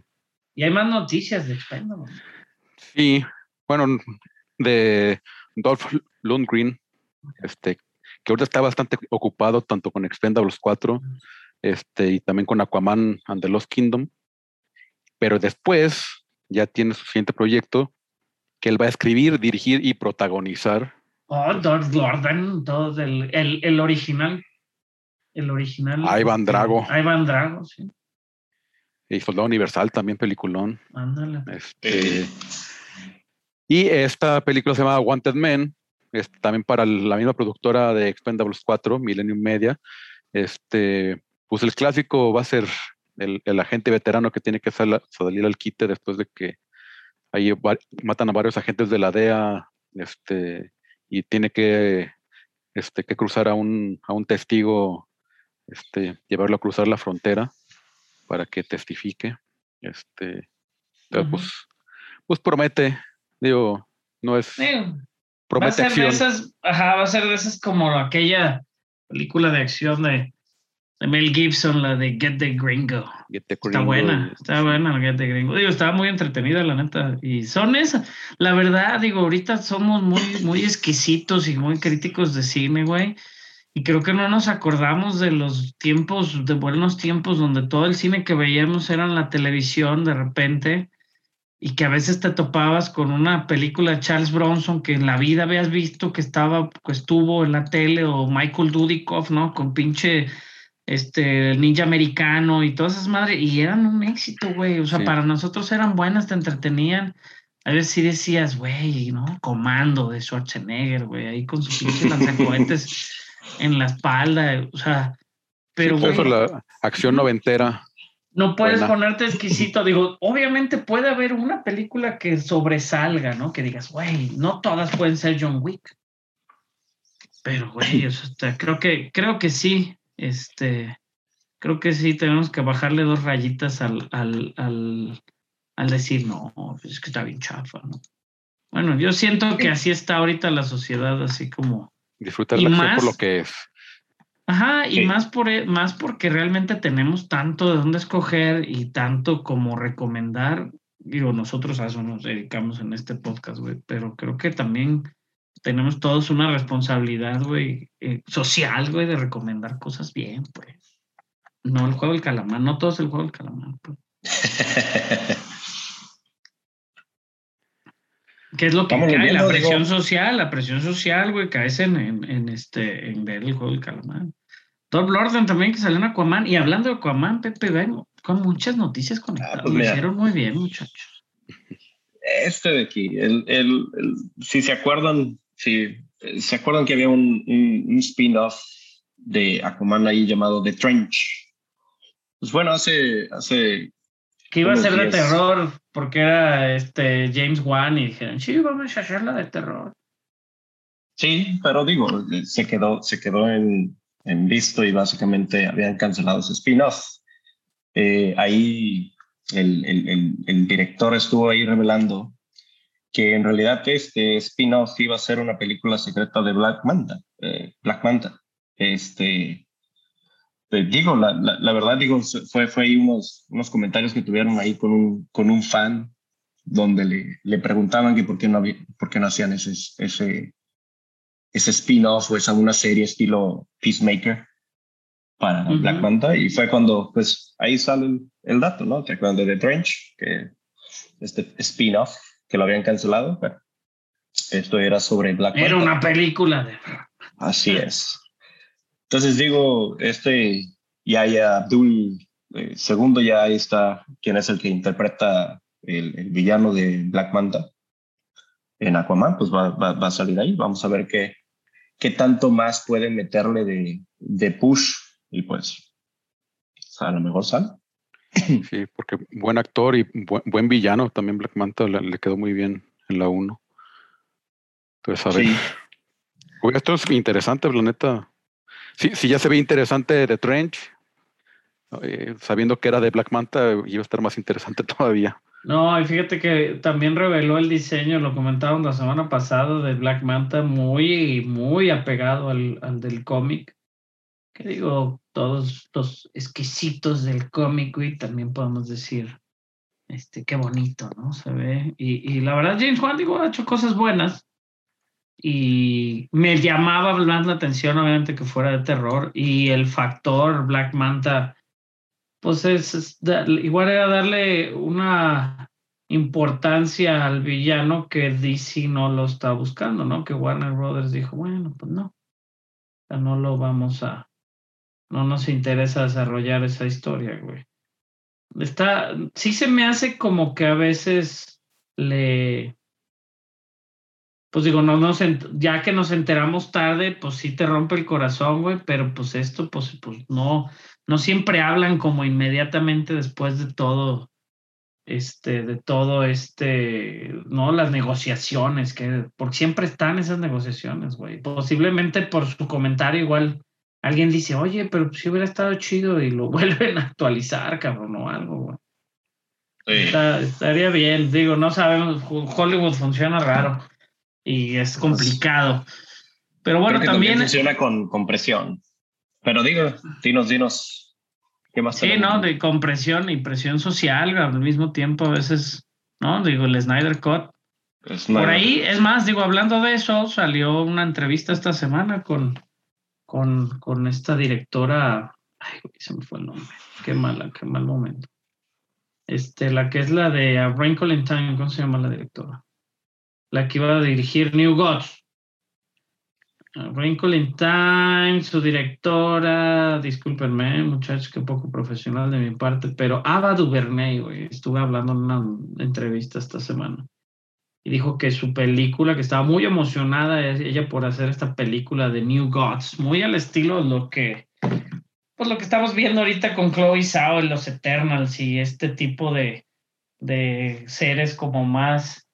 Y 0.54 0.62
hay 0.64 0.70
más 0.70 0.88
noticias 0.88 1.46
de 1.46 1.54
Expendables. 1.54 2.12
Sí, 2.94 3.22
bueno, 3.68 3.98
de 4.58 5.20
Dolph 5.54 5.94
Lundgren, 6.22 6.80
este, 7.42 7.76
que 8.24 8.32
ahorita 8.32 8.44
está 8.44 8.60
bastante 8.60 8.96
ocupado 9.10 9.60
tanto 9.60 9.90
con 9.90 10.04
Expendables 10.04 10.58
4 10.58 11.00
este, 11.62 12.12
y 12.12 12.20
también 12.20 12.46
con 12.46 12.60
Aquaman 12.60 13.20
and 13.26 13.42
the 13.42 13.48
Lost 13.48 13.68
Kingdom, 13.68 14.08
pero 15.18 15.38
después 15.38 16.24
ya 16.48 16.66
tiene 16.66 16.94
su 16.94 17.04
siguiente 17.04 17.32
proyecto 17.32 17.92
que 18.60 18.70
él 18.70 18.80
va 18.80 18.86
a 18.86 18.88
escribir, 18.88 19.38
dirigir 19.38 19.84
y 19.84 19.94
protagonizar. 19.94 20.94
Oh, 21.26 21.52
Dolph 21.54 21.92
Gordon, 21.92 22.64
todo 22.64 23.00
el, 23.02 23.30
el, 23.34 23.60
el 23.62 23.80
original. 23.80 24.44
El 25.34 25.50
original. 25.50 26.04
Ivan 26.20 26.44
Drago. 26.44 26.86
Ivan 26.90 27.26
Drago, 27.26 27.64
sí. 27.64 27.90
Y 29.10 29.20
Soldado 29.20 29.46
Universal 29.46 29.90
también 29.90 30.18
peliculón. 30.18 30.80
Ándale. 30.92 31.42
Este, 31.46 32.26
y 33.68 33.86
esta 33.88 34.40
película 34.40 34.74
se 34.74 34.82
llama 34.82 34.98
Wanted 34.98 35.34
Men, 35.34 35.74
es 36.10 36.30
también 36.40 36.64
para 36.64 36.86
la 36.86 37.16
misma 37.16 37.34
productora 37.34 37.92
de 37.92 38.08
Expendables 38.08 38.62
4, 38.64 38.98
Millennium 38.98 39.40
Media. 39.40 39.78
Este, 40.32 41.22
pues 41.46 41.62
el 41.62 41.74
clásico 41.74 42.32
va 42.32 42.40
a 42.40 42.44
ser 42.44 42.64
el, 43.18 43.42
el 43.44 43.60
agente 43.60 43.90
veterano 43.90 44.30
que 44.30 44.40
tiene 44.40 44.60
que 44.60 44.70
sal- 44.70 45.02
salir 45.10 45.44
al 45.44 45.56
quite 45.56 45.86
después 45.86 46.16
de 46.16 46.26
que 46.34 46.56
ahí 47.32 47.52
va- 47.52 47.76
matan 48.02 48.30
a 48.30 48.32
varios 48.32 48.56
agentes 48.56 48.88
de 48.90 48.98
la 48.98 49.10
DEA 49.10 49.68
este, 49.94 50.72
y 51.10 51.22
tiene 51.22 51.50
que, 51.50 52.10
este, 52.74 53.04
que 53.04 53.16
cruzar 53.16 53.48
a 53.48 53.54
un, 53.54 54.00
a 54.06 54.12
un 54.14 54.24
testigo, 54.24 55.08
este, 55.66 56.18
llevarlo 56.28 56.56
a 56.56 56.60
cruzar 56.60 56.88
la 56.88 56.96
frontera 56.96 57.50
para 58.26 58.46
que 58.46 58.62
testifique. 58.62 59.36
Este, 59.82 60.48
pues, 61.30 61.52
pues 62.26 62.40
promete, 62.40 62.98
digo, 63.40 63.88
no 64.22 64.36
es, 64.38 64.54
Digo, 64.56 64.80
va 64.86 64.90
a 64.90 65.00
promete 65.48 65.72
ser 65.90 65.92
de 65.92 66.08
esas, 66.08 66.54
ajá, 66.62 66.96
va 66.96 67.02
a 67.02 67.06
ser 67.06 67.24
de 67.24 67.34
esas 67.34 67.58
como 67.60 67.90
aquella 67.98 68.62
película 69.08 69.50
de 69.50 69.58
acción 69.62 70.02
de, 70.02 70.32
de 71.00 71.06
Mel 71.06 71.34
Gibson, 71.34 71.80
la 71.82 71.96
de 71.96 72.18
Get 72.20 72.38
the 72.38 72.54
Gringo. 72.54 73.04
Get 73.30 73.44
the 73.46 73.54
Está 73.54 73.68
Gringo 73.70 73.84
buena, 73.86 74.28
y- 74.30 74.34
está 74.34 74.62
buena 74.62 74.92
la 74.92 75.00
Get 75.00 75.16
the 75.16 75.26
Gringo. 75.26 75.54
Digo, 75.54 75.68
estaba 75.70 75.92
muy 75.92 76.08
entretenida, 76.08 76.62
la 76.64 76.74
neta. 76.74 77.16
Y 77.22 77.44
son 77.44 77.76
esas. 77.76 78.06
La 78.38 78.52
verdad, 78.54 79.00
digo, 79.00 79.20
ahorita 79.20 79.58
somos 79.58 80.02
muy, 80.02 80.20
muy 80.42 80.62
exquisitos 80.62 81.48
y 81.48 81.56
muy 81.56 81.78
críticos 81.78 82.34
de 82.34 82.42
cine, 82.42 82.84
güey. 82.84 83.16
Y 83.74 83.84
creo 83.84 84.02
que 84.02 84.12
no 84.12 84.28
nos 84.28 84.48
acordamos 84.48 85.20
de 85.20 85.30
los 85.30 85.76
tiempos, 85.78 86.44
de 86.44 86.54
buenos 86.54 86.96
tiempos, 86.96 87.38
donde 87.38 87.62
todo 87.68 87.86
el 87.86 87.94
cine 87.94 88.24
que 88.24 88.34
veíamos 88.34 88.90
era 88.90 89.04
en 89.04 89.14
la 89.14 89.30
televisión 89.30 90.04
de 90.04 90.14
repente. 90.14 90.90
Y 91.60 91.74
que 91.74 91.84
a 91.84 91.88
veces 91.88 92.20
te 92.20 92.30
topabas 92.30 92.88
con 92.88 93.10
una 93.10 93.46
película 93.46 93.90
de 93.92 94.00
Charles 94.00 94.30
Bronson 94.30 94.80
que 94.80 94.94
en 94.94 95.06
la 95.06 95.16
vida 95.16 95.42
habías 95.42 95.70
visto 95.70 96.12
que 96.12 96.20
estaba, 96.20 96.70
que 96.70 96.92
estuvo 96.92 97.44
en 97.44 97.52
la 97.52 97.64
tele, 97.64 98.04
o 98.04 98.28
Michael 98.28 98.70
Dudikoff, 98.70 99.30
¿no? 99.30 99.52
Con 99.54 99.74
pinche 99.74 100.26
este 100.86 101.54
ninja 101.56 101.82
americano 101.82 102.62
y 102.64 102.74
todas 102.74 102.92
esas 102.92 103.08
madres, 103.08 103.40
y 103.40 103.60
eran 103.60 103.84
un 103.86 104.02
éxito, 104.04 104.54
güey. 104.54 104.78
O 104.80 104.86
sea, 104.86 105.00
Sí. 105.00 105.04
para 105.04 105.22
nosotros 105.22 105.70
eran 105.72 105.96
buenas, 105.96 106.26
te 106.28 106.34
entretenían. 106.34 107.14
A 107.64 107.72
veces 107.72 107.90
sí 107.92 108.02
decías, 108.02 108.56
güey, 108.56 109.10
¿no? 109.10 109.26
Comando 109.40 110.08
de 110.10 110.20
Schwarzenegger, 110.20 111.04
güey, 111.06 111.26
ahí 111.26 111.44
con 111.44 111.62
sus 111.62 111.78
pinches 111.78 112.08
lanzacohetes 112.10 113.10
en 113.58 113.78
la 113.78 113.86
espalda, 113.86 114.66
o 114.72 114.78
sea, 114.78 115.12
pero 115.74 115.96
Sí, 115.96 116.02
por 116.02 116.10
eso 116.12 116.24
la 116.24 116.64
acción 116.82 117.16
noventera. 117.16 117.82
No 118.32 118.54
puedes 118.56 118.80
Buena. 118.80 118.94
ponerte 118.94 119.24
exquisito. 119.26 119.82
Digo, 119.84 120.16
obviamente 120.20 120.78
puede 120.78 121.08
haber 121.08 121.32
una 121.32 121.62
película 121.64 122.18
que 122.18 122.38
sobresalga, 122.38 123.34
¿no? 123.34 123.52
Que 123.52 123.62
digas, 123.62 123.90
güey, 123.90 124.30
no 124.36 124.60
todas 124.60 124.94
pueden 124.96 125.16
ser 125.16 125.36
John 125.40 125.58
Wick. 125.62 125.96
Pero, 127.42 127.70
güey, 127.72 128.06
o 128.06 128.10
sea, 128.10 128.28
está- 128.30 128.56
creo 128.58 128.78
que, 128.78 129.10
creo 129.12 129.38
que 129.38 129.50
sí. 129.50 129.96
Este, 130.16 130.98
creo 131.60 131.78
que 131.78 131.92
sí 131.92 132.14
tenemos 132.14 132.50
que 132.50 132.60
bajarle 132.60 133.04
dos 133.04 133.22
rayitas 133.22 133.80
al, 133.80 134.08
al, 134.10 134.52
al, 134.56 135.22
al 135.76 135.90
decir, 135.90 136.26
no, 136.26 136.52
es 136.82 137.00
que 137.00 137.10
está 137.10 137.22
bien 137.22 137.38
chafa, 137.38 137.80
¿no? 137.84 138.00
Bueno, 138.70 138.98
yo 138.98 139.12
siento 139.12 139.56
que 139.56 139.68
así 139.70 139.90
está 139.90 140.16
ahorita 140.16 140.50
la 140.50 140.62
sociedad, 140.62 141.22
así 141.22 141.48
como. 141.48 141.92
Disfrutar 142.18 142.58
la 142.58 142.68
acción 142.68 142.86
más- 142.86 142.96
por 142.96 143.04
lo 143.04 143.14
que 143.16 143.40
es. 143.40 143.54
Ajá, 144.50 144.88
y 144.88 144.94
Sí. 144.96 145.04
más 145.04 145.26
por 145.26 145.48
e- 145.50 145.66
más 145.66 145.92
porque 145.92 146.30
realmente 146.30 146.74
tenemos 146.74 147.28
tanto 147.28 147.70
de 147.70 147.76
dónde 147.76 147.98
escoger 147.98 148.68
y 148.68 148.86
tanto 148.92 149.44
como 149.44 149.76
recomendar. 149.76 150.72
Digo, 150.98 151.32
nosotros 151.34 151.78
a 151.80 151.86
eso 151.86 152.02
nos 152.02 152.22
dedicamos 152.22 152.80
en 152.80 152.94
este 152.94 153.14
podcast, 153.14 153.60
güey, 153.60 153.76
pero 153.86 154.16
creo 154.16 154.38
que 154.38 154.50
también 154.50 155.02
tenemos 155.62 156.00
todos 156.00 156.30
una 156.30 156.50
responsabilidad, 156.50 157.42
güey, 157.42 157.90
eh, 158.00 158.22
social, 158.26 158.90
güey, 158.90 159.06
de 159.06 159.16
recomendar 159.16 159.78
cosas 159.78 160.14
bien, 160.14 160.44
pues. 160.54 160.98
No 161.62 161.86
el 161.86 161.92
juego 161.92 162.14
del 162.14 162.22
calamar, 162.22 162.60
no 162.62 162.78
todo 162.78 162.90
es 162.90 163.00
el 163.00 163.08
juego 163.08 163.24
del 163.24 163.32
calamar, 163.32 163.74
pues. 163.82 163.98
¿Qué 168.56 168.66
es 168.66 168.74
lo 168.74 168.88
que 168.88 168.96
cae? 168.98 169.06
viendo, 169.08 169.32
la 169.34 169.46
presión 169.46 169.84
digo. 169.84 169.96
social, 169.96 170.36
la 170.38 170.48
presión 170.48 170.80
social, 170.80 171.32
güey, 171.32 171.50
caes 171.50 171.80
en, 171.80 171.96
en, 171.96 172.24
en 172.24 172.48
este, 172.48 173.10
en 173.10 173.24
ver 173.26 173.44
el 173.44 173.52
juego 173.52 173.72
del 173.72 173.80
calamar. 173.80 174.22
Top 174.90 175.08
Lorden 175.10 175.46
también 175.46 175.72
que 175.72 175.78
salió 175.78 175.98
en 175.98 176.04
Aquaman. 176.04 176.46
Y 176.46 176.56
hablando 176.56 176.88
de 176.88 176.94
Aquaman, 176.96 177.40
Pepe, 177.40 177.70
ven 177.70 178.02
con 178.22 178.42
muchas 178.42 178.76
noticias 178.76 179.20
conectadas. 179.20 179.62
pues 179.62 179.74
Lo 179.74 179.80
hicieron 179.84 180.16
muy 180.16 180.32
bien, 180.32 180.54
muchachos. 180.54 181.24
Este 182.44 182.70
de 182.70 182.82
aquí, 182.82 183.16
el, 183.18 183.44
el, 183.46 183.86
el- 183.96 184.14
si 184.40 184.60
se 184.62 184.72
acuerdan, 184.72 185.38
si 185.54 185.96
eh, 186.20 186.40
se 186.40 186.56
acuerdan 186.56 186.84
que 186.84 186.94
había 186.94 187.08
un, 187.08 187.42
un, 187.46 187.84
un 187.88 187.98
spin-off 187.98 188.60
de 189.16 189.60
Aquaman 189.64 190.06
ahí 190.06 190.26
llamado 190.26 190.62
The 190.62 190.72
Trench. 190.72 191.52
Pues 192.40 192.52
bueno, 192.52 192.70
hace, 192.70 193.28
hace 193.32 193.92
Que 194.50 194.60
iba 194.60 194.72
a 194.72 194.76
ser 194.76 194.92
de 194.94 195.06
terror 195.10 195.72
porque 195.92 196.20
era 196.20 196.74
este 196.76 197.30
James 197.32 197.60
Wan 197.60 197.98
y 197.98 198.06
dijeron, 198.08 198.40
sí, 198.40 198.58
vamos 198.58 198.96
a 198.96 199.00
hacerla 199.00 199.32
de 199.32 199.44
terror. 199.46 199.92
Sí, 201.16 201.58
pero 201.62 201.84
digo, 201.84 202.08
se 202.44 202.66
quedó, 202.66 203.02
se 203.02 203.18
quedó 203.20 203.50
en, 203.50 203.96
en 204.28 204.46
visto 204.46 204.84
y 204.84 204.92
básicamente 204.92 205.66
habían 205.66 205.96
cancelado 205.96 206.40
ese 206.40 206.52
spin-off. 206.52 207.02
Eh, 207.94 208.34
ahí 208.36 209.14
el, 209.52 209.84
el, 209.86 210.36
el, 210.46 210.68
director 210.68 211.14
estuvo 211.14 211.48
ahí 211.48 211.64
revelando 211.64 212.34
que 213.10 213.34
en 213.34 213.42
realidad 213.42 213.82
este 213.88 214.36
spin-off 214.36 215.00
iba 215.00 215.16
a 215.16 215.18
ser 215.18 215.40
una 215.40 215.56
película 215.56 215.96
secreta 215.96 216.42
de 216.42 216.52
Black 216.52 216.84
Manta. 216.84 217.18
eh, 217.40 217.72
Black 217.82 218.04
Manta. 218.04 218.38
Este, 218.76 219.66
eh, 220.70 220.84
digo, 220.84 221.16
la, 221.16 221.32
la, 221.32 221.58
la 221.58 221.72
verdad, 221.72 221.96
digo, 221.96 222.20
fue, 222.52 222.68
fue 222.68 222.84
ahí 222.84 222.96
unos, 222.96 223.46
unos 223.48 223.70
comentarios 223.70 224.12
que 224.12 224.22
tuvieron 224.22 224.58
ahí 224.58 224.74
con 224.74 224.92
un, 224.92 225.28
con 225.32 225.50
un 225.50 225.62
fan 225.62 226.12
donde 226.64 227.06
le, 227.06 227.40
le 227.44 227.58
preguntaban 227.58 228.14
que 228.14 228.24
por 228.24 228.36
qué 228.36 228.46
no, 228.46 228.58
había, 228.58 228.76
por 228.98 229.08
qué 229.08 229.18
no 229.18 229.26
hacían 229.26 229.54
ese, 229.54 229.72
ese, 229.96 230.52
ese 231.52 231.70
spin-off 231.70 232.30
o 232.30 232.36
esa 232.36 232.52
una 232.52 232.72
serie 232.72 233.04
estilo 233.04 233.66
Peacemaker 233.80 234.46
para 235.38 235.62
Ujú. 235.62 235.78
Black 235.78 236.00
Manta 236.00 236.36
y 236.36 236.50
fue 236.50 236.68
cuando 236.68 237.10
pues 237.12 237.54
ahí 237.58 237.78
sale 237.78 238.06
el, 238.06 238.20
el 238.42 238.60
dato, 238.60 238.84
¿no? 238.84 239.04
¿Te 239.04 239.14
acuerdas 239.14 239.38
de 239.38 239.46
The 239.46 239.56
Trench? 239.56 240.14
Que 240.18 240.50
este 241.20 241.54
spin-off 241.58 242.16
que 242.48 242.58
lo 242.58 242.64
habían 242.64 242.82
cancelado, 242.82 243.38
pero 243.40 243.60
esto 244.50 244.78
era 244.78 245.00
sobre 245.00 245.34
Black 245.34 245.56
Era 245.56 245.76
Manta. 245.76 245.92
una 245.92 246.00
película 246.00 246.64
de... 246.64 246.78
Así 247.38 247.76
es. 247.76 248.18
Entonces 249.10 249.36
digo, 249.38 249.98
este 250.00 250.64
Yaya 251.04 251.58
Abdul 251.58 252.18
eh, 252.54 252.72
segundo 252.76 253.20
ya 253.20 253.42
ahí 253.42 253.54
está, 253.54 254.04
quien 254.22 254.36
es 254.36 254.48
el 254.48 254.58
que 254.58 254.68
interpreta 254.68 255.60
el, 255.82 256.18
el 256.18 256.30
villano 256.30 256.72
de 256.72 257.04
Black 257.04 257.32
Manta 257.32 257.70
en 258.80 258.96
Aquaman, 258.96 259.36
pues 259.36 259.52
va, 259.52 259.70
va, 259.70 259.92
va 259.92 260.06
a 260.06 260.10
salir 260.10 260.38
ahí. 260.38 260.54
Vamos 260.54 260.84
a 260.84 260.88
ver 260.88 261.06
qué, 261.06 261.34
qué 261.98 262.10
tanto 262.10 262.50
más 262.50 262.84
pueden 262.86 263.14
meterle 263.16 263.64
de, 263.64 264.00
de 264.18 264.50
push 264.50 264.94
y 265.30 265.42
pues 265.42 265.92
a 267.00 267.10
lo 267.10 267.20
mejor 267.20 267.44
sale. 267.44 267.68
Sí, 268.70 268.86
porque 268.94 269.18
buen 269.32 269.58
actor 269.58 269.96
y 269.96 270.06
buen, 270.12 270.42
buen 270.46 270.68
villano 270.68 271.10
también 271.10 271.38
Black 271.38 271.52
Manta 271.54 271.86
le, 271.86 272.00
le 272.00 272.18
quedó 272.18 272.36
muy 272.36 272.52
bien 272.52 272.84
en 273.08 273.18
la 273.18 273.28
1. 273.28 273.60
Entonces, 275.02 275.26
a 275.26 275.36
ver. 275.36 275.46
Sí. 275.46 275.56
Esto 276.74 276.94
es 276.94 277.10
interesante, 277.10 277.72
la 277.72 277.82
neta. 277.82 278.30
Sí, 278.96 279.10
sí, 279.14 279.28
ya 279.28 279.38
se 279.38 279.48
ve 279.48 279.56
interesante 279.56 280.26
de 280.26 280.38
Trench. 280.38 280.78
eh, 282.02 282.34
sabiendo 282.40 282.78
que 282.78 282.88
era 282.88 283.00
de 283.00 283.10
Black 283.10 283.30
Manta, 283.30 283.74
iba 283.86 284.00
a 284.00 284.02
estar 284.02 284.20
más 284.20 284.36
interesante 284.38 284.82
todavía. 284.98 285.40
No, 285.64 286.00
y 286.00 286.04
fíjate 286.04 286.38
que 286.38 286.78
también 286.80 287.16
reveló 287.16 287.58
el 287.58 287.68
diseño, 287.68 288.20
lo 288.20 288.34
comentaron 288.34 288.84
la 288.84 288.92
semana 288.92 289.28
pasada, 289.28 289.82
de 289.82 289.94
Black 289.94 290.22
Manta, 290.22 290.62
muy, 290.62 291.44
muy 291.44 291.90
apegado 291.90 292.48
al, 292.48 292.78
al 292.80 293.00
del 293.00 293.24
cómic. 293.24 293.76
Que 294.54 294.68
digo, 294.68 295.20
todos 295.32 295.88
los 295.92 296.30
exquisitos 296.32 297.24
del 297.24 297.50
cómic, 297.50 297.94
güey, 297.94 298.16
también 298.16 298.52
podemos 298.52 298.88
decir, 298.88 299.38
este, 300.08 300.44
qué 300.44 300.56
bonito, 300.56 301.10
¿no? 301.16 301.32
Se 301.32 301.50
ve. 301.50 301.94
Y, 301.98 302.32
y 302.32 302.40
la 302.40 302.54
verdad, 302.54 302.78
James 302.78 303.00
Wan, 303.00 303.16
digo, 303.16 303.38
ha 303.38 303.48
hecho 303.48 303.64
cosas 303.64 303.94
buenas. 303.94 304.46
Y 305.40 306.28
me 306.32 306.56
llamaba 306.60 307.16
más 307.16 307.46
la 307.46 307.52
atención, 307.52 307.98
obviamente, 307.98 308.34
que 308.34 308.44
fuera 308.44 308.72
de 308.72 308.84
terror. 308.84 309.30
Y 309.34 309.68
el 309.68 309.86
factor 309.86 310.66
Black 310.66 310.94
Manta, 310.94 311.56
pues 312.40 312.64
igual 313.62 313.88
era 313.88 314.06
darle 314.06 314.74
una 314.74 315.70
importancia 316.08 317.26
al 317.26 317.42
villano 317.42 318.08
que 318.08 318.30
DC 318.30 318.88
no 318.88 319.10
lo 319.10 319.26
está 319.26 319.52
buscando, 319.52 320.04
¿no? 320.04 320.24
Que 320.24 320.34
Warner 320.34 320.72
Brothers 320.72 321.12
dijo, 321.12 321.36
bueno, 321.36 321.74
pues 321.78 321.92
no, 321.92 322.14
o 323.10 323.16
no 323.16 323.36
lo 323.36 323.58
vamos 323.58 324.02
a, 324.02 324.28
no 325.10 325.24
nos 325.24 325.48
interesa 325.48 326.04
desarrollar 326.04 326.64
esa 326.64 326.86
historia, 326.86 327.38
güey. 327.42 327.64
Está, 328.58 329.14
sí 329.34 329.52
se 329.52 329.68
me 329.68 329.84
hace 329.84 330.16
como 330.16 330.54
que 330.54 330.66
a 330.66 330.74
veces 330.74 331.60
le, 331.96 332.77
pues 334.50 334.64
digo, 334.64 334.80
no 334.80 334.96
nos, 334.96 335.22
ya 335.54 335.82
que 335.82 335.92
nos 335.92 336.10
enteramos 336.10 336.72
tarde, 336.72 337.12
pues 337.12 337.34
sí 337.34 337.54
te 337.54 337.66
rompe 337.66 337.96
el 337.96 338.06
corazón, 338.06 338.62
güey, 338.62 338.78
pero 338.84 339.12
pues 339.12 339.34
esto, 339.34 339.68
pues, 339.70 339.98
pues 340.00 340.24
no, 340.30 340.70
no 341.06 341.18
siempre 341.18 341.60
hablan 341.60 341.98
como 341.98 342.24
inmediatamente 342.24 343.14
después 343.14 343.58
de 343.58 343.72
todo, 343.74 344.30
este, 345.06 345.62
de 345.64 345.76
todo 345.76 346.24
este, 346.24 347.34
no, 347.44 347.72
las 347.72 347.90
negociaciones, 347.90 348.94
que, 348.94 349.26
porque 349.36 349.56
siempre 349.56 349.84
están 349.84 350.18
esas 350.18 350.38
negociaciones, 350.38 351.16
güey. 351.16 351.42
Posiblemente 351.42 352.22
por 352.22 352.46
su 352.46 352.66
comentario 352.66 353.20
igual 353.20 353.62
alguien 354.02 354.30
dice, 354.30 354.54
oye, 354.54 354.86
pero 354.86 355.12
si 355.12 355.28
hubiera 355.28 355.44
estado 355.44 355.74
chido 355.74 356.22
y 356.22 356.30
lo 356.30 356.48
vuelven 356.50 356.96
a 356.96 357.02
actualizar, 357.02 357.78
cabrón, 357.78 358.16
o 358.16 358.30
algo, 358.30 358.56
güey. 358.56 358.76
Está- 359.86 360.40
estaría 360.40 360.88
bien, 360.90 361.30
digo, 361.30 361.56
no 361.56 361.70
sabemos, 361.70 362.22
Hollywood 362.30 362.92
funciona 362.92 363.38
raro 363.40 363.78
y 364.48 364.78
es 364.78 364.96
complicado. 364.96 365.84
Pero 366.62 366.80
bueno, 366.80 366.98
Creo 366.98 367.10
que 367.10 367.14
también, 367.14 367.38
funciona 367.38 367.76
con, 367.76 368.08
con 368.08 368.26
presión. 368.26 368.82
Pero 369.42 369.62
digo, 369.62 369.92
dinos, 370.22 370.48
dinos, 370.48 371.16
¿qué 371.74 371.82
más 371.82 371.96
sí, 371.96 372.08
tenemos? 372.08 372.36
¿no? 372.36 372.40
De 372.40 372.58
compresión 372.58 373.28
y 373.28 373.36
presión 373.36 373.78
social 373.78 374.36
al 374.38 374.58
mismo 374.58 374.92
tiempo, 374.92 375.26
a 375.26 375.30
veces, 375.30 375.86
¿no? 376.20 376.42
Digo, 376.42 376.64
el 376.64 376.80
Snyder 376.80 377.20
Cut. 377.20 377.50
Es 378.04 378.26
Por 378.26 378.48
ahí, 378.48 378.80
es 378.80 379.00
más, 379.00 379.26
digo, 379.26 379.42
hablando 379.42 379.82
de 379.82 379.92
eso, 379.92 380.26
salió 380.28 380.82
una 380.82 381.02
entrevista 381.02 381.52
esta 381.52 381.74
semana 381.74 382.22
con, 382.22 382.58
con, 383.26 383.78
con 383.80 384.06
esta 384.06 384.34
directora. 384.34 385.34
Ay, 385.60 385.78
güey, 385.82 385.94
se 385.98 386.14
me 386.14 386.24
fue 386.24 386.38
el 386.38 386.46
nombre. 386.46 386.64
Qué 387.04 387.12
mala, 387.12 387.50
qué 387.50 387.66
mal 387.66 387.84
momento. 387.84 388.28
Este, 389.26 389.70
la 389.70 389.90
que 389.90 389.98
es 389.98 390.10
la 390.10 390.30
de 390.30 390.58
A 390.58 390.68
Wrinkle 390.70 391.12
in 391.12 391.24
Time, 391.24 391.56
¿cómo 391.56 391.68
se 391.68 391.82
llama 391.82 391.98
la 391.98 392.08
directora? 392.08 392.64
La 393.50 393.66
que 393.66 393.78
iba 393.78 393.96
a 393.96 394.02
dirigir 394.02 394.54
New 394.54 394.74
Gods. 394.74 395.24
A 396.74 396.88
Wrinkle 396.90 397.36
in 397.36 397.54
Time, 397.56 398.42
su 398.42 398.60
directora, 398.60 399.98
discúlpenme, 400.00 400.82
muchachos, 400.84 401.30
que 401.30 401.40
poco 401.40 401.70
profesional 401.70 402.30
de 402.30 402.38
mi 402.38 402.54
parte, 402.54 402.88
pero 402.90 403.22
Ava 403.24 403.54
DuVernay, 403.54 404.20
güey, 404.20 404.44
estuve 404.44 404.78
hablando 404.78 405.12
en 405.12 405.18
una 405.18 405.42
entrevista 405.78 406.38
esta 406.38 406.60
semana 406.60 407.06
y 407.88 407.90
dijo 407.90 408.18
que 408.18 408.30
su 408.30 408.52
película, 408.52 409.14
que 409.14 409.22
estaba 409.22 409.42
muy 409.42 409.64
emocionada 409.64 410.46
ella 410.46 410.88
por 410.90 411.06
hacer 411.06 411.30
esta 411.30 411.54
película 411.54 412.10
de 412.10 412.20
New 412.20 412.50
Gods, 412.50 413.00
muy 413.00 413.22
al 413.22 413.34
estilo 413.34 413.82
de 413.82 413.88
lo 413.88 414.10
que, 414.10 414.46
pues 415.34 415.48
lo 415.48 415.56
que 415.56 415.64
estamos 415.64 415.94
viendo 415.94 416.20
ahorita 416.20 416.54
con 416.54 416.70
Chloe 416.70 417.02
Zhao 417.02 417.38
en 417.38 417.48
los 417.48 417.66
Eternals 417.66 418.38
y 418.40 418.58
este 418.58 418.90
tipo 418.90 419.32
de, 419.32 419.64
de 420.20 420.84
seres 420.86 421.34
como 421.34 421.64
más, 421.64 422.27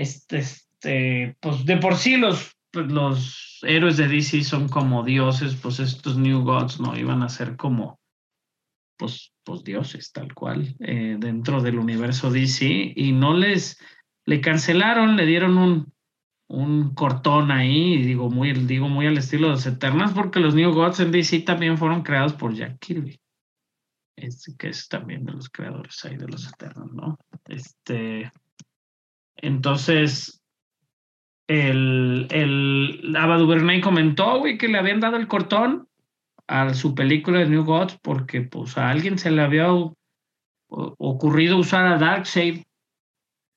este, 0.00 0.38
este, 0.38 1.36
pues 1.40 1.64
de 1.64 1.76
por 1.76 1.96
sí 1.96 2.16
los, 2.16 2.56
pues, 2.70 2.90
los 2.90 3.58
héroes 3.62 3.96
de 3.96 4.08
DC 4.08 4.42
son 4.44 4.68
como 4.68 5.04
dioses, 5.04 5.56
pues 5.56 5.80
estos 5.80 6.16
New 6.16 6.42
Gods 6.42 6.80
no 6.80 6.96
iban 6.96 7.22
a 7.22 7.28
ser 7.28 7.56
como, 7.56 8.00
pues, 8.96 9.32
pues 9.44 9.62
dioses 9.62 10.12
tal 10.12 10.32
cual 10.34 10.74
eh, 10.80 11.16
dentro 11.18 11.60
del 11.60 11.78
universo 11.78 12.30
DC 12.30 12.92
y 12.96 13.12
no 13.12 13.34
les 13.34 13.78
le 14.26 14.40
cancelaron, 14.40 15.16
le 15.16 15.26
dieron 15.26 15.58
un, 15.58 15.92
un 16.48 16.94
cortón 16.94 17.50
ahí, 17.50 18.02
digo 18.02 18.30
muy, 18.30 18.52
digo 18.52 18.88
muy 18.88 19.06
al 19.06 19.18
estilo 19.18 19.48
de 19.48 19.54
los 19.54 19.66
Eternals, 19.66 20.12
porque 20.12 20.40
los 20.40 20.54
New 20.54 20.72
Gods 20.72 21.00
en 21.00 21.10
DC 21.10 21.40
también 21.40 21.78
fueron 21.78 22.02
creados 22.02 22.34
por 22.34 22.54
Jack 22.54 22.78
Kirby, 22.78 23.20
este, 24.16 24.56
que 24.56 24.68
es 24.68 24.88
también 24.88 25.24
de 25.24 25.32
los 25.32 25.48
creadores 25.48 26.04
ahí 26.04 26.16
de 26.16 26.28
los 26.28 26.46
Eternals, 26.46 26.92
¿no? 26.92 27.18
Este, 27.46 28.30
entonces, 29.42 30.42
el, 31.48 32.28
el 32.30 33.16
Ava 33.16 33.38
DuVernay 33.38 33.80
comentó, 33.80 34.42
que 34.58 34.68
le 34.68 34.78
habían 34.78 35.00
dado 35.00 35.16
el 35.16 35.26
cortón 35.26 35.88
a 36.46 36.74
su 36.74 36.94
película 36.94 37.40
de 37.40 37.48
New 37.48 37.64
Gods 37.64 37.98
porque 38.02 38.40
pues 38.40 38.76
a 38.76 38.90
alguien 38.90 39.18
se 39.18 39.30
le 39.30 39.42
había 39.42 39.68
ocurrido 40.68 41.56
usar 41.56 41.86
a 41.86 41.98
Darkseid 41.98 42.62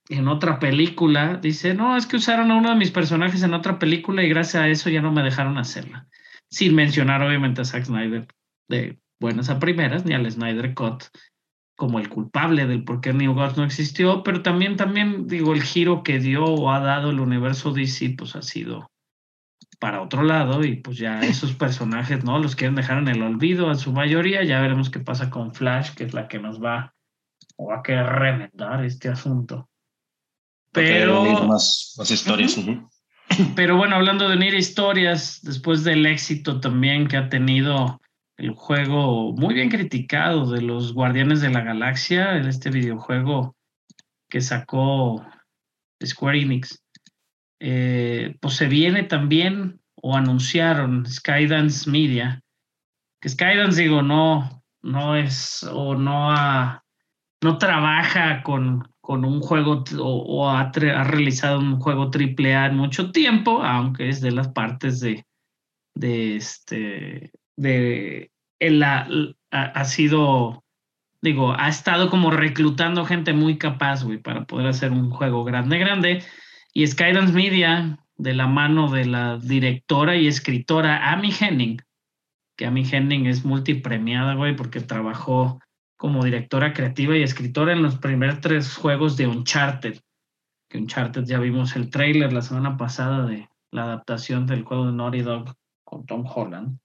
en 0.09 0.27
otra 0.27 0.59
película, 0.59 1.37
dice, 1.37 1.73
no, 1.73 1.95
es 1.95 2.05
que 2.05 2.17
usaron 2.17 2.51
a 2.51 2.55
uno 2.55 2.69
de 2.69 2.75
mis 2.75 2.91
personajes 2.91 3.41
en 3.41 3.53
otra 3.53 3.79
película 3.79 4.23
y 4.23 4.29
gracias 4.29 4.63
a 4.63 4.67
eso 4.67 4.89
ya 4.89 5.01
no 5.01 5.11
me 5.11 5.23
dejaron 5.23 5.57
hacerla. 5.57 6.07
Sin 6.49 6.75
mencionar 6.75 7.21
obviamente 7.23 7.61
a 7.61 7.65
Zack 7.65 7.85
Snyder 7.85 8.27
de 8.67 8.99
buenas 9.19 9.49
a 9.49 9.59
primeras, 9.59 10.05
ni 10.05 10.13
al 10.13 10.29
Snyder 10.29 10.73
Cut 10.73 11.05
como 11.75 11.99
el 11.99 12.09
culpable 12.09 12.67
del 12.67 12.83
por 12.83 13.01
qué 13.01 13.13
New 13.13 13.33
Gods 13.33 13.57
no 13.57 13.63
existió, 13.63 14.23
pero 14.23 14.41
también, 14.41 14.77
también 14.77 15.27
digo, 15.27 15.53
el 15.53 15.63
giro 15.63 16.03
que 16.03 16.19
dio 16.19 16.45
o 16.45 16.71
ha 16.71 16.79
dado 16.79 17.09
el 17.09 17.19
universo 17.19 17.71
DC, 17.71 18.15
pues 18.17 18.35
ha 18.35 18.41
sido 18.41 18.91
para 19.79 20.01
otro 20.01 20.23
lado 20.23 20.63
y 20.63 20.77
pues 20.77 20.97
ya 20.97 21.19
esos 21.21 21.53
personajes, 21.53 22.23
¿no? 22.23 22.39
Los 22.39 22.55
quieren 22.55 22.75
dejar 22.75 22.99
en 22.99 23.07
el 23.07 23.21
olvido 23.21 23.69
a 23.69 23.75
su 23.75 23.91
mayoría, 23.91 24.43
ya 24.43 24.61
veremos 24.61 24.89
qué 24.89 24.99
pasa 24.99 25.29
con 25.29 25.53
Flash, 25.53 25.93
que 25.93 26.05
es 26.05 26.13
la 26.13 26.27
que 26.27 26.39
nos 26.39 26.63
va 26.63 26.93
o 27.57 27.67
va 27.67 27.79
a 27.79 27.83
querer 27.83 28.05
remendar 28.05 28.85
este 28.85 29.09
asunto. 29.09 29.69
Pero. 30.71 31.23
Más, 31.45 31.95
más 31.97 32.11
historias. 32.11 32.57
Pero 33.55 33.77
bueno, 33.77 33.95
hablando 33.95 34.29
de 34.29 34.35
unir 34.35 34.53
historias, 34.53 35.39
después 35.43 35.83
del 35.83 36.05
éxito 36.05 36.59
también 36.59 37.07
que 37.07 37.17
ha 37.17 37.29
tenido 37.29 37.99
el 38.37 38.51
juego 38.51 39.33
muy 39.33 39.53
bien 39.53 39.69
criticado 39.69 40.49
de 40.49 40.61
los 40.61 40.93
Guardianes 40.93 41.41
de 41.41 41.49
la 41.49 41.61
Galaxia, 41.61 42.37
este 42.37 42.69
videojuego 42.69 43.55
que 44.29 44.41
sacó 44.41 45.25
Square 46.03 46.41
Enix, 46.41 46.83
eh, 47.59 48.35
pues 48.41 48.55
se 48.55 48.67
viene 48.67 49.03
también 49.03 49.79
o 49.95 50.15
anunciaron 50.15 51.05
Skydance 51.05 51.89
Media, 51.89 52.41
que 53.21 53.29
Skydance 53.29 53.81
digo 53.81 54.01
no, 54.01 54.63
no 54.81 55.15
es 55.15 55.63
o 55.63 55.95
no 55.95 56.31
ha, 56.31 56.83
no 57.41 57.57
trabaja 57.57 58.43
con, 58.43 58.83
con 58.99 59.23
un 59.23 59.39
juego 59.39 59.83
o, 59.99 60.49
ha, 60.49 60.71
realizado 60.71 61.59
un 61.59 61.79
juego 61.79 62.09
triple 62.09 62.55
A 62.55 62.65
en 62.65 62.77
mucho 62.77 63.11
tiempo, 63.11 63.63
aunque 63.63 64.09
es 64.09 64.19
de 64.19 64.31
las 64.31 64.49
partes 64.49 64.99
de, 64.99 65.25
de 65.95 66.35
este, 66.35 67.31
de, 67.55 68.31
él 68.59 68.83
ha, 68.83 69.07
ha, 69.51 69.85
sido, 69.85 70.63
digo, 71.21 71.53
ha 71.57 71.67
estado 71.67 72.09
como 72.09 72.31
reclutando 72.31 73.05
gente 73.05 73.33
muy 73.33 73.57
capaz, 73.57 74.03
güey, 74.03 74.17
para 74.17 74.45
poder 74.45 74.67
hacer 74.67 74.91
un 74.91 75.09
juego 75.09 75.43
grande, 75.43 75.77
grande. 75.77 76.23
Y 76.73 76.87
Skydance 76.87 77.33
Media, 77.33 77.99
de 78.17 78.33
la 78.33 78.47
mano 78.47 78.89
de 78.89 79.05
la 79.05 79.37
directora 79.37 80.15
y 80.15 80.27
escritora 80.27 81.11
Amy 81.11 81.31
Henning, 81.37 81.81
que 82.55 82.65
Amy 82.65 82.87
Henning 82.89 83.25
es 83.27 83.43
multipremiada, 83.43 84.35
güey, 84.35 84.55
porque 84.55 84.79
trabajó 84.79 85.59
como 85.97 86.23
directora 86.23 86.73
creativa 86.73 87.17
y 87.17 87.23
escritora 87.23 87.73
en 87.73 87.81
los 87.81 87.97
primeros 87.97 88.41
tres 88.41 88.75
juegos 88.75 89.17
de 89.17 89.27
Uncharted. 89.27 89.99
Que 90.69 90.77
Uncharted 90.77 91.23
ya 91.25 91.39
vimos 91.39 91.75
el 91.75 91.89
trailer 91.89 92.33
la 92.33 92.41
semana 92.41 92.77
pasada 92.77 93.25
de 93.25 93.49
la 93.71 93.83
adaptación 93.83 94.45
del 94.45 94.63
juego 94.63 94.87
de 94.87 94.93
Naughty 94.93 95.21
Dog 95.21 95.55
con 95.83 96.05
Tom 96.05 96.25
Holland. 96.27 96.77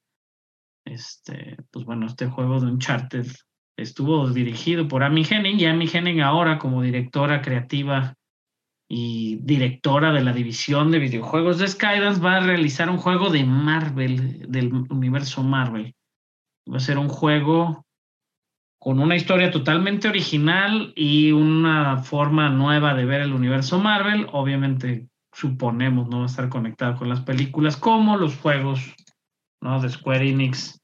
Este, 0.89 1.57
pues 1.71 1.85
bueno, 1.85 2.07
este 2.07 2.27
juego 2.27 2.61
de 2.61 2.67
Uncharted 2.67 3.27
estuvo 3.77 4.29
dirigido 4.31 4.89
por 4.89 5.03
Amy 5.03 5.25
Henning 5.29 5.61
y 5.61 5.67
Amy 5.67 5.89
Henning 5.93 6.21
ahora 6.21 6.59
como 6.59 6.83
directora 6.83 7.43
creativa 7.43 8.15
y 8.89 9.37
directora 9.43 10.13
de 10.13 10.23
la 10.23 10.33
división 10.33 10.91
de 10.91 10.99
videojuegos 10.99 11.59
de 11.59 11.69
Skydance 11.69 12.23
va 12.23 12.37
a 12.37 12.41
realizar 12.41 12.89
un 12.89 12.97
juego 12.97 13.29
de 13.29 13.45
Marvel, 13.45 14.51
del 14.51 14.73
universo 14.73 15.43
Marvel. 15.43 15.95
Va 16.71 16.79
a 16.79 16.81
ser 16.81 16.97
un 16.97 17.09
juego 17.09 17.85
con 18.81 18.99
una 18.99 19.15
historia 19.15 19.51
totalmente 19.51 20.09
original 20.09 20.95
y 20.97 21.33
una 21.33 21.99
forma 21.99 22.49
nueva 22.49 22.95
de 22.95 23.05
ver 23.05 23.21
el 23.21 23.35
universo 23.35 23.79
Marvel. 23.79 24.27
Obviamente, 24.33 25.09
suponemos, 25.33 26.09
no 26.09 26.21
va 26.21 26.23
a 26.25 26.29
estar 26.29 26.49
conectado 26.49 26.97
con 26.97 27.11
las 27.11 27.21
películas 27.21 27.77
como 27.77 28.17
los 28.17 28.37
juegos 28.39 28.95
de 29.61 29.89
Square 29.89 30.31
Enix, 30.31 30.78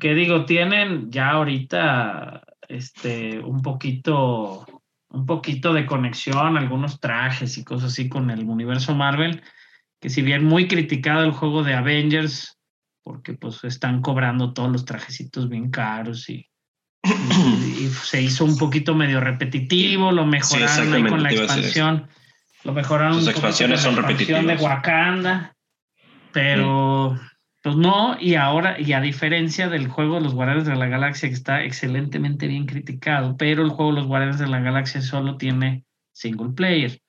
que 0.00 0.14
digo, 0.14 0.44
tienen 0.44 1.10
ya 1.12 1.30
ahorita 1.30 2.42
este, 2.68 3.38
un 3.38 3.62
poquito 3.62 4.66
un 5.12 5.26
poquito 5.26 5.72
de 5.72 5.86
conexión, 5.86 6.56
algunos 6.56 7.00
trajes 7.00 7.58
y 7.58 7.64
cosas 7.64 7.92
así 7.92 8.08
con 8.08 8.30
el 8.30 8.44
universo 8.44 8.94
Marvel, 8.94 9.42
que 10.00 10.08
si 10.08 10.22
bien 10.22 10.44
muy 10.44 10.68
criticado 10.68 11.24
el 11.24 11.32
juego 11.32 11.64
de 11.64 11.74
Avengers, 11.74 12.58
porque 13.02 13.34
pues 13.34 13.64
están 13.64 14.02
cobrando 14.02 14.52
todos 14.52 14.70
los 14.70 14.84
trajecitos 14.84 15.48
bien 15.48 15.70
caros 15.70 16.30
y 16.30 16.50
y, 17.02 17.88
se 17.88 18.20
hizo 18.20 18.44
un 18.44 18.56
poquito 18.56 18.94
medio 18.94 19.20
repetitivo, 19.20 20.12
lo 20.12 20.26
mejoraron 20.26 20.92
ahí 20.92 21.04
con 21.04 21.22
la 21.22 21.32
expansión. 21.32 22.08
Lo 22.64 22.72
mejoraron 22.72 23.16
Las 23.16 23.28
expansiones 23.28 23.80
son 23.80 23.96
repetitivas. 23.96 24.46
de 24.46 24.56
Wakanda, 24.56 25.56
pero 26.32 27.18
pues 27.62 27.76
no, 27.76 28.16
y 28.18 28.36
ahora, 28.36 28.80
y 28.80 28.92
a 28.92 29.00
diferencia 29.00 29.68
del 29.68 29.88
juego 29.88 30.16
de 30.16 30.22
los 30.22 30.34
Guardianes 30.34 30.66
de 30.66 30.76
la 30.76 30.86
Galaxia, 30.86 31.28
que 31.28 31.34
está 31.34 31.62
excelentemente 31.62 32.46
bien 32.46 32.66
criticado, 32.66 33.36
pero 33.36 33.62
el 33.62 33.70
juego 33.70 33.92
de 33.92 34.00
los 34.00 34.06
Guardianes 34.06 34.38
de 34.38 34.48
la 34.48 34.60
Galaxia 34.60 35.02
solo 35.02 35.36
tiene 35.36 35.84
single 36.12 36.52
player. 36.54 37.00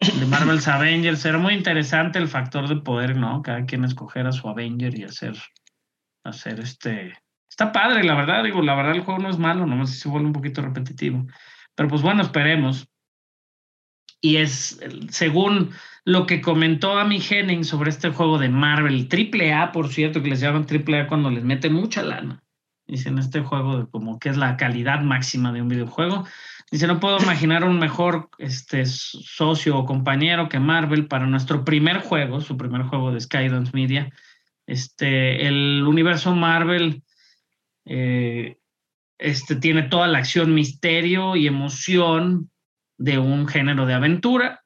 De 0.00 0.26
Marvel's 0.26 0.66
Avengers 0.68 1.24
era 1.24 1.38
muy 1.38 1.54
interesante 1.54 2.18
el 2.18 2.28
factor 2.28 2.68
de 2.68 2.76
poder, 2.76 3.16
¿no? 3.16 3.42
Cada 3.42 3.64
quien 3.64 3.84
escoger 3.84 4.26
a 4.26 4.32
su 4.32 4.48
Avenger 4.48 4.98
y 4.98 5.04
hacer, 5.04 5.36
hacer 6.24 6.60
este, 6.60 7.14
Está 7.54 7.70
padre, 7.70 8.02
la 8.02 8.16
verdad, 8.16 8.42
digo, 8.42 8.62
la 8.62 8.74
verdad 8.74 8.96
el 8.96 9.02
juego 9.02 9.20
no 9.20 9.30
es 9.30 9.38
malo, 9.38 9.64
nomás 9.64 9.90
se 9.96 10.08
vuelve 10.08 10.26
un 10.26 10.32
poquito 10.32 10.60
repetitivo. 10.60 11.24
Pero 11.76 11.88
pues 11.88 12.02
bueno, 12.02 12.20
esperemos. 12.22 12.88
Y 14.24 14.38
es, 14.38 14.80
según 15.10 15.72
lo 16.06 16.24
que 16.24 16.40
comentó 16.40 16.96
Amy 16.96 17.20
Henning 17.20 17.62
sobre 17.62 17.90
este 17.90 18.08
juego 18.08 18.38
de 18.38 18.48
Marvel, 18.48 19.06
triple 19.06 19.52
A, 19.52 19.70
por 19.70 19.90
cierto, 19.90 20.22
que 20.22 20.30
les 20.30 20.40
llaman 20.40 20.64
triple 20.64 20.98
A 20.98 21.06
cuando 21.06 21.30
les 21.30 21.44
meten 21.44 21.74
mucha 21.74 22.02
lana. 22.02 22.42
Dicen 22.86 23.18
este 23.18 23.40
juego 23.40 23.86
como 23.90 24.18
que 24.18 24.30
es 24.30 24.38
la 24.38 24.56
calidad 24.56 25.02
máxima 25.02 25.52
de 25.52 25.60
un 25.60 25.68
videojuego. 25.68 26.26
Dice, 26.70 26.86
no 26.86 27.00
puedo 27.00 27.18
imaginar 27.18 27.64
un 27.64 27.78
mejor 27.78 28.30
este, 28.38 28.86
socio 28.86 29.76
o 29.76 29.84
compañero 29.84 30.48
que 30.48 30.58
Marvel 30.58 31.06
para 31.06 31.26
nuestro 31.26 31.62
primer 31.62 31.98
juego, 31.98 32.40
su 32.40 32.56
primer 32.56 32.84
juego 32.84 33.12
de 33.12 33.20
Skydance 33.20 33.72
Media. 33.74 34.10
Este, 34.66 35.46
el 35.46 35.84
universo 35.86 36.34
Marvel 36.34 37.02
eh, 37.84 38.56
este 39.18 39.56
tiene 39.56 39.82
toda 39.82 40.06
la 40.06 40.16
acción, 40.16 40.54
misterio 40.54 41.36
y 41.36 41.46
emoción 41.46 42.50
de 42.98 43.18
un 43.18 43.46
género 43.46 43.86
de 43.86 43.94
aventura. 43.94 44.60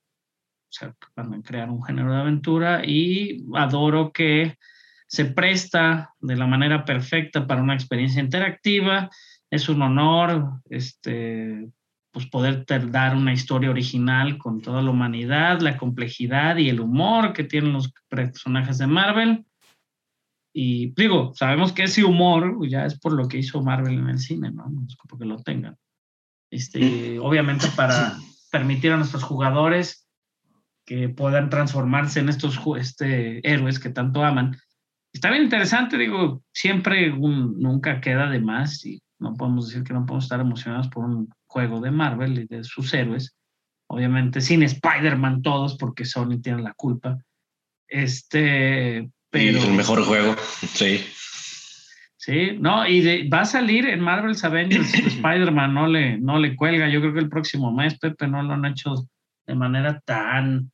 O 0.83 1.21
a 1.21 1.43
crear 1.43 1.71
un 1.71 1.83
género 1.83 2.13
de 2.13 2.21
aventura 2.21 2.83
y 2.85 3.45
adoro 3.55 4.13
que 4.13 4.57
se 5.07 5.25
presta 5.25 6.15
de 6.21 6.37
la 6.37 6.47
manera 6.47 6.85
perfecta 6.85 7.47
para 7.47 7.63
una 7.63 7.75
experiencia 7.75 8.23
interactiva. 8.23 9.09
Es 9.51 9.69
un 9.71 9.81
honor 9.81 10.61
este, 10.69 11.71
pues 12.11 12.27
poder 12.27 12.67
dar 12.91 13.17
una 13.17 13.33
historia 13.33 13.71
original 13.71 14.37
con 14.39 14.61
toda 14.61 14.83
la 14.83 14.91
humanidad, 14.91 15.61
la 15.61 15.77
complejidad 15.77 16.57
y 16.59 16.69
el 16.69 16.81
humor 16.81 17.33
que 17.33 17.45
tienen 17.45 17.73
los 17.73 17.93
personajes 18.09 18.79
de 18.79 18.87
Marvel. 18.87 19.47
Y 20.53 20.93
digo, 20.95 21.33
sabemos 21.35 21.73
que 21.73 21.85
ese 21.85 22.05
humor 22.05 22.59
ya 22.69 22.85
es 22.85 22.99
por 22.99 23.13
lo 23.13 23.29
que 23.29 23.39
hizo 23.39 23.63
Marvel 23.63 23.95
en 23.95 24.09
el 24.09 24.19
cine, 24.19 24.51
¿no? 24.51 24.69
No 24.69 24.85
es 24.87 24.97
porque 25.09 25.25
lo 25.25 25.39
tengan. 25.39 25.77
Este, 26.51 27.19
obviamente 27.19 27.69
para 27.77 28.17
permitir 28.51 28.93
a 28.93 28.97
nuestros 28.97 29.23
jugadores 29.23 30.09
que 30.87 31.09
puedan 31.11 31.51
transformarse 31.51 32.21
en 32.21 32.31
estos 32.31 32.59
este, 32.79 33.47
héroes 33.47 33.79
que 33.79 33.91
tanto 33.91 34.25
aman. 34.25 34.57
Está 35.13 35.31
bien 35.31 35.43
interesante, 35.45 35.99
digo, 35.99 36.43
siempre 36.53 37.13
un- 37.13 37.61
nunca 37.61 38.01
queda 38.01 38.31
de 38.31 38.41
más 38.41 38.85
y 38.87 39.03
no 39.19 39.35
podemos 39.35 39.69
decir 39.69 39.85
que 39.85 39.93
no 39.93 40.07
podemos 40.07 40.25
estar 40.25 40.41
emocionados 40.41 40.89
por 40.89 41.05
un 41.05 41.29
juego 41.47 41.81
de 41.81 41.91
Marvel 41.91 42.39
y 42.39 42.47
de 42.47 42.65
sus 42.65 42.95
héroes. 42.95 43.35
Obviamente 43.91 44.41
sin 44.41 44.63
Spider-Man 44.63 45.43
todos 45.43 45.77
porque 45.77 46.05
Sony 46.05 46.41
tiene 46.43 46.63
la 46.63 46.73
culpa. 46.75 47.19
Este, 47.87 49.11
pero... 49.31 49.63
El 49.63 49.73
mejor 49.73 50.03
juego, 50.05 50.37
sí. 50.75 51.05
Sí, 52.29 52.59
no, 52.61 52.87
y 52.87 53.01
de- 53.01 53.27
va 53.33 53.41
a 53.41 53.45
salir 53.47 53.87
en 53.87 54.01
Marvel's 54.01 54.45
Avengers 54.45 54.93
Spider-Man, 54.93 55.73
no 55.73 55.87
le, 55.87 56.19
no 56.19 56.39
le 56.39 56.55
cuelga. 56.57 56.87
Yo 56.91 57.01
creo 57.01 57.15
que 57.15 57.21
el 57.21 57.31
próximo 57.31 57.73
mes, 57.73 57.99
Pepe, 57.99 58.29
no 58.29 58.43
lo 58.43 58.53
han 58.53 58.67
hecho 58.67 59.09
de 59.47 59.55
manera 59.55 59.99
tan, 60.05 60.71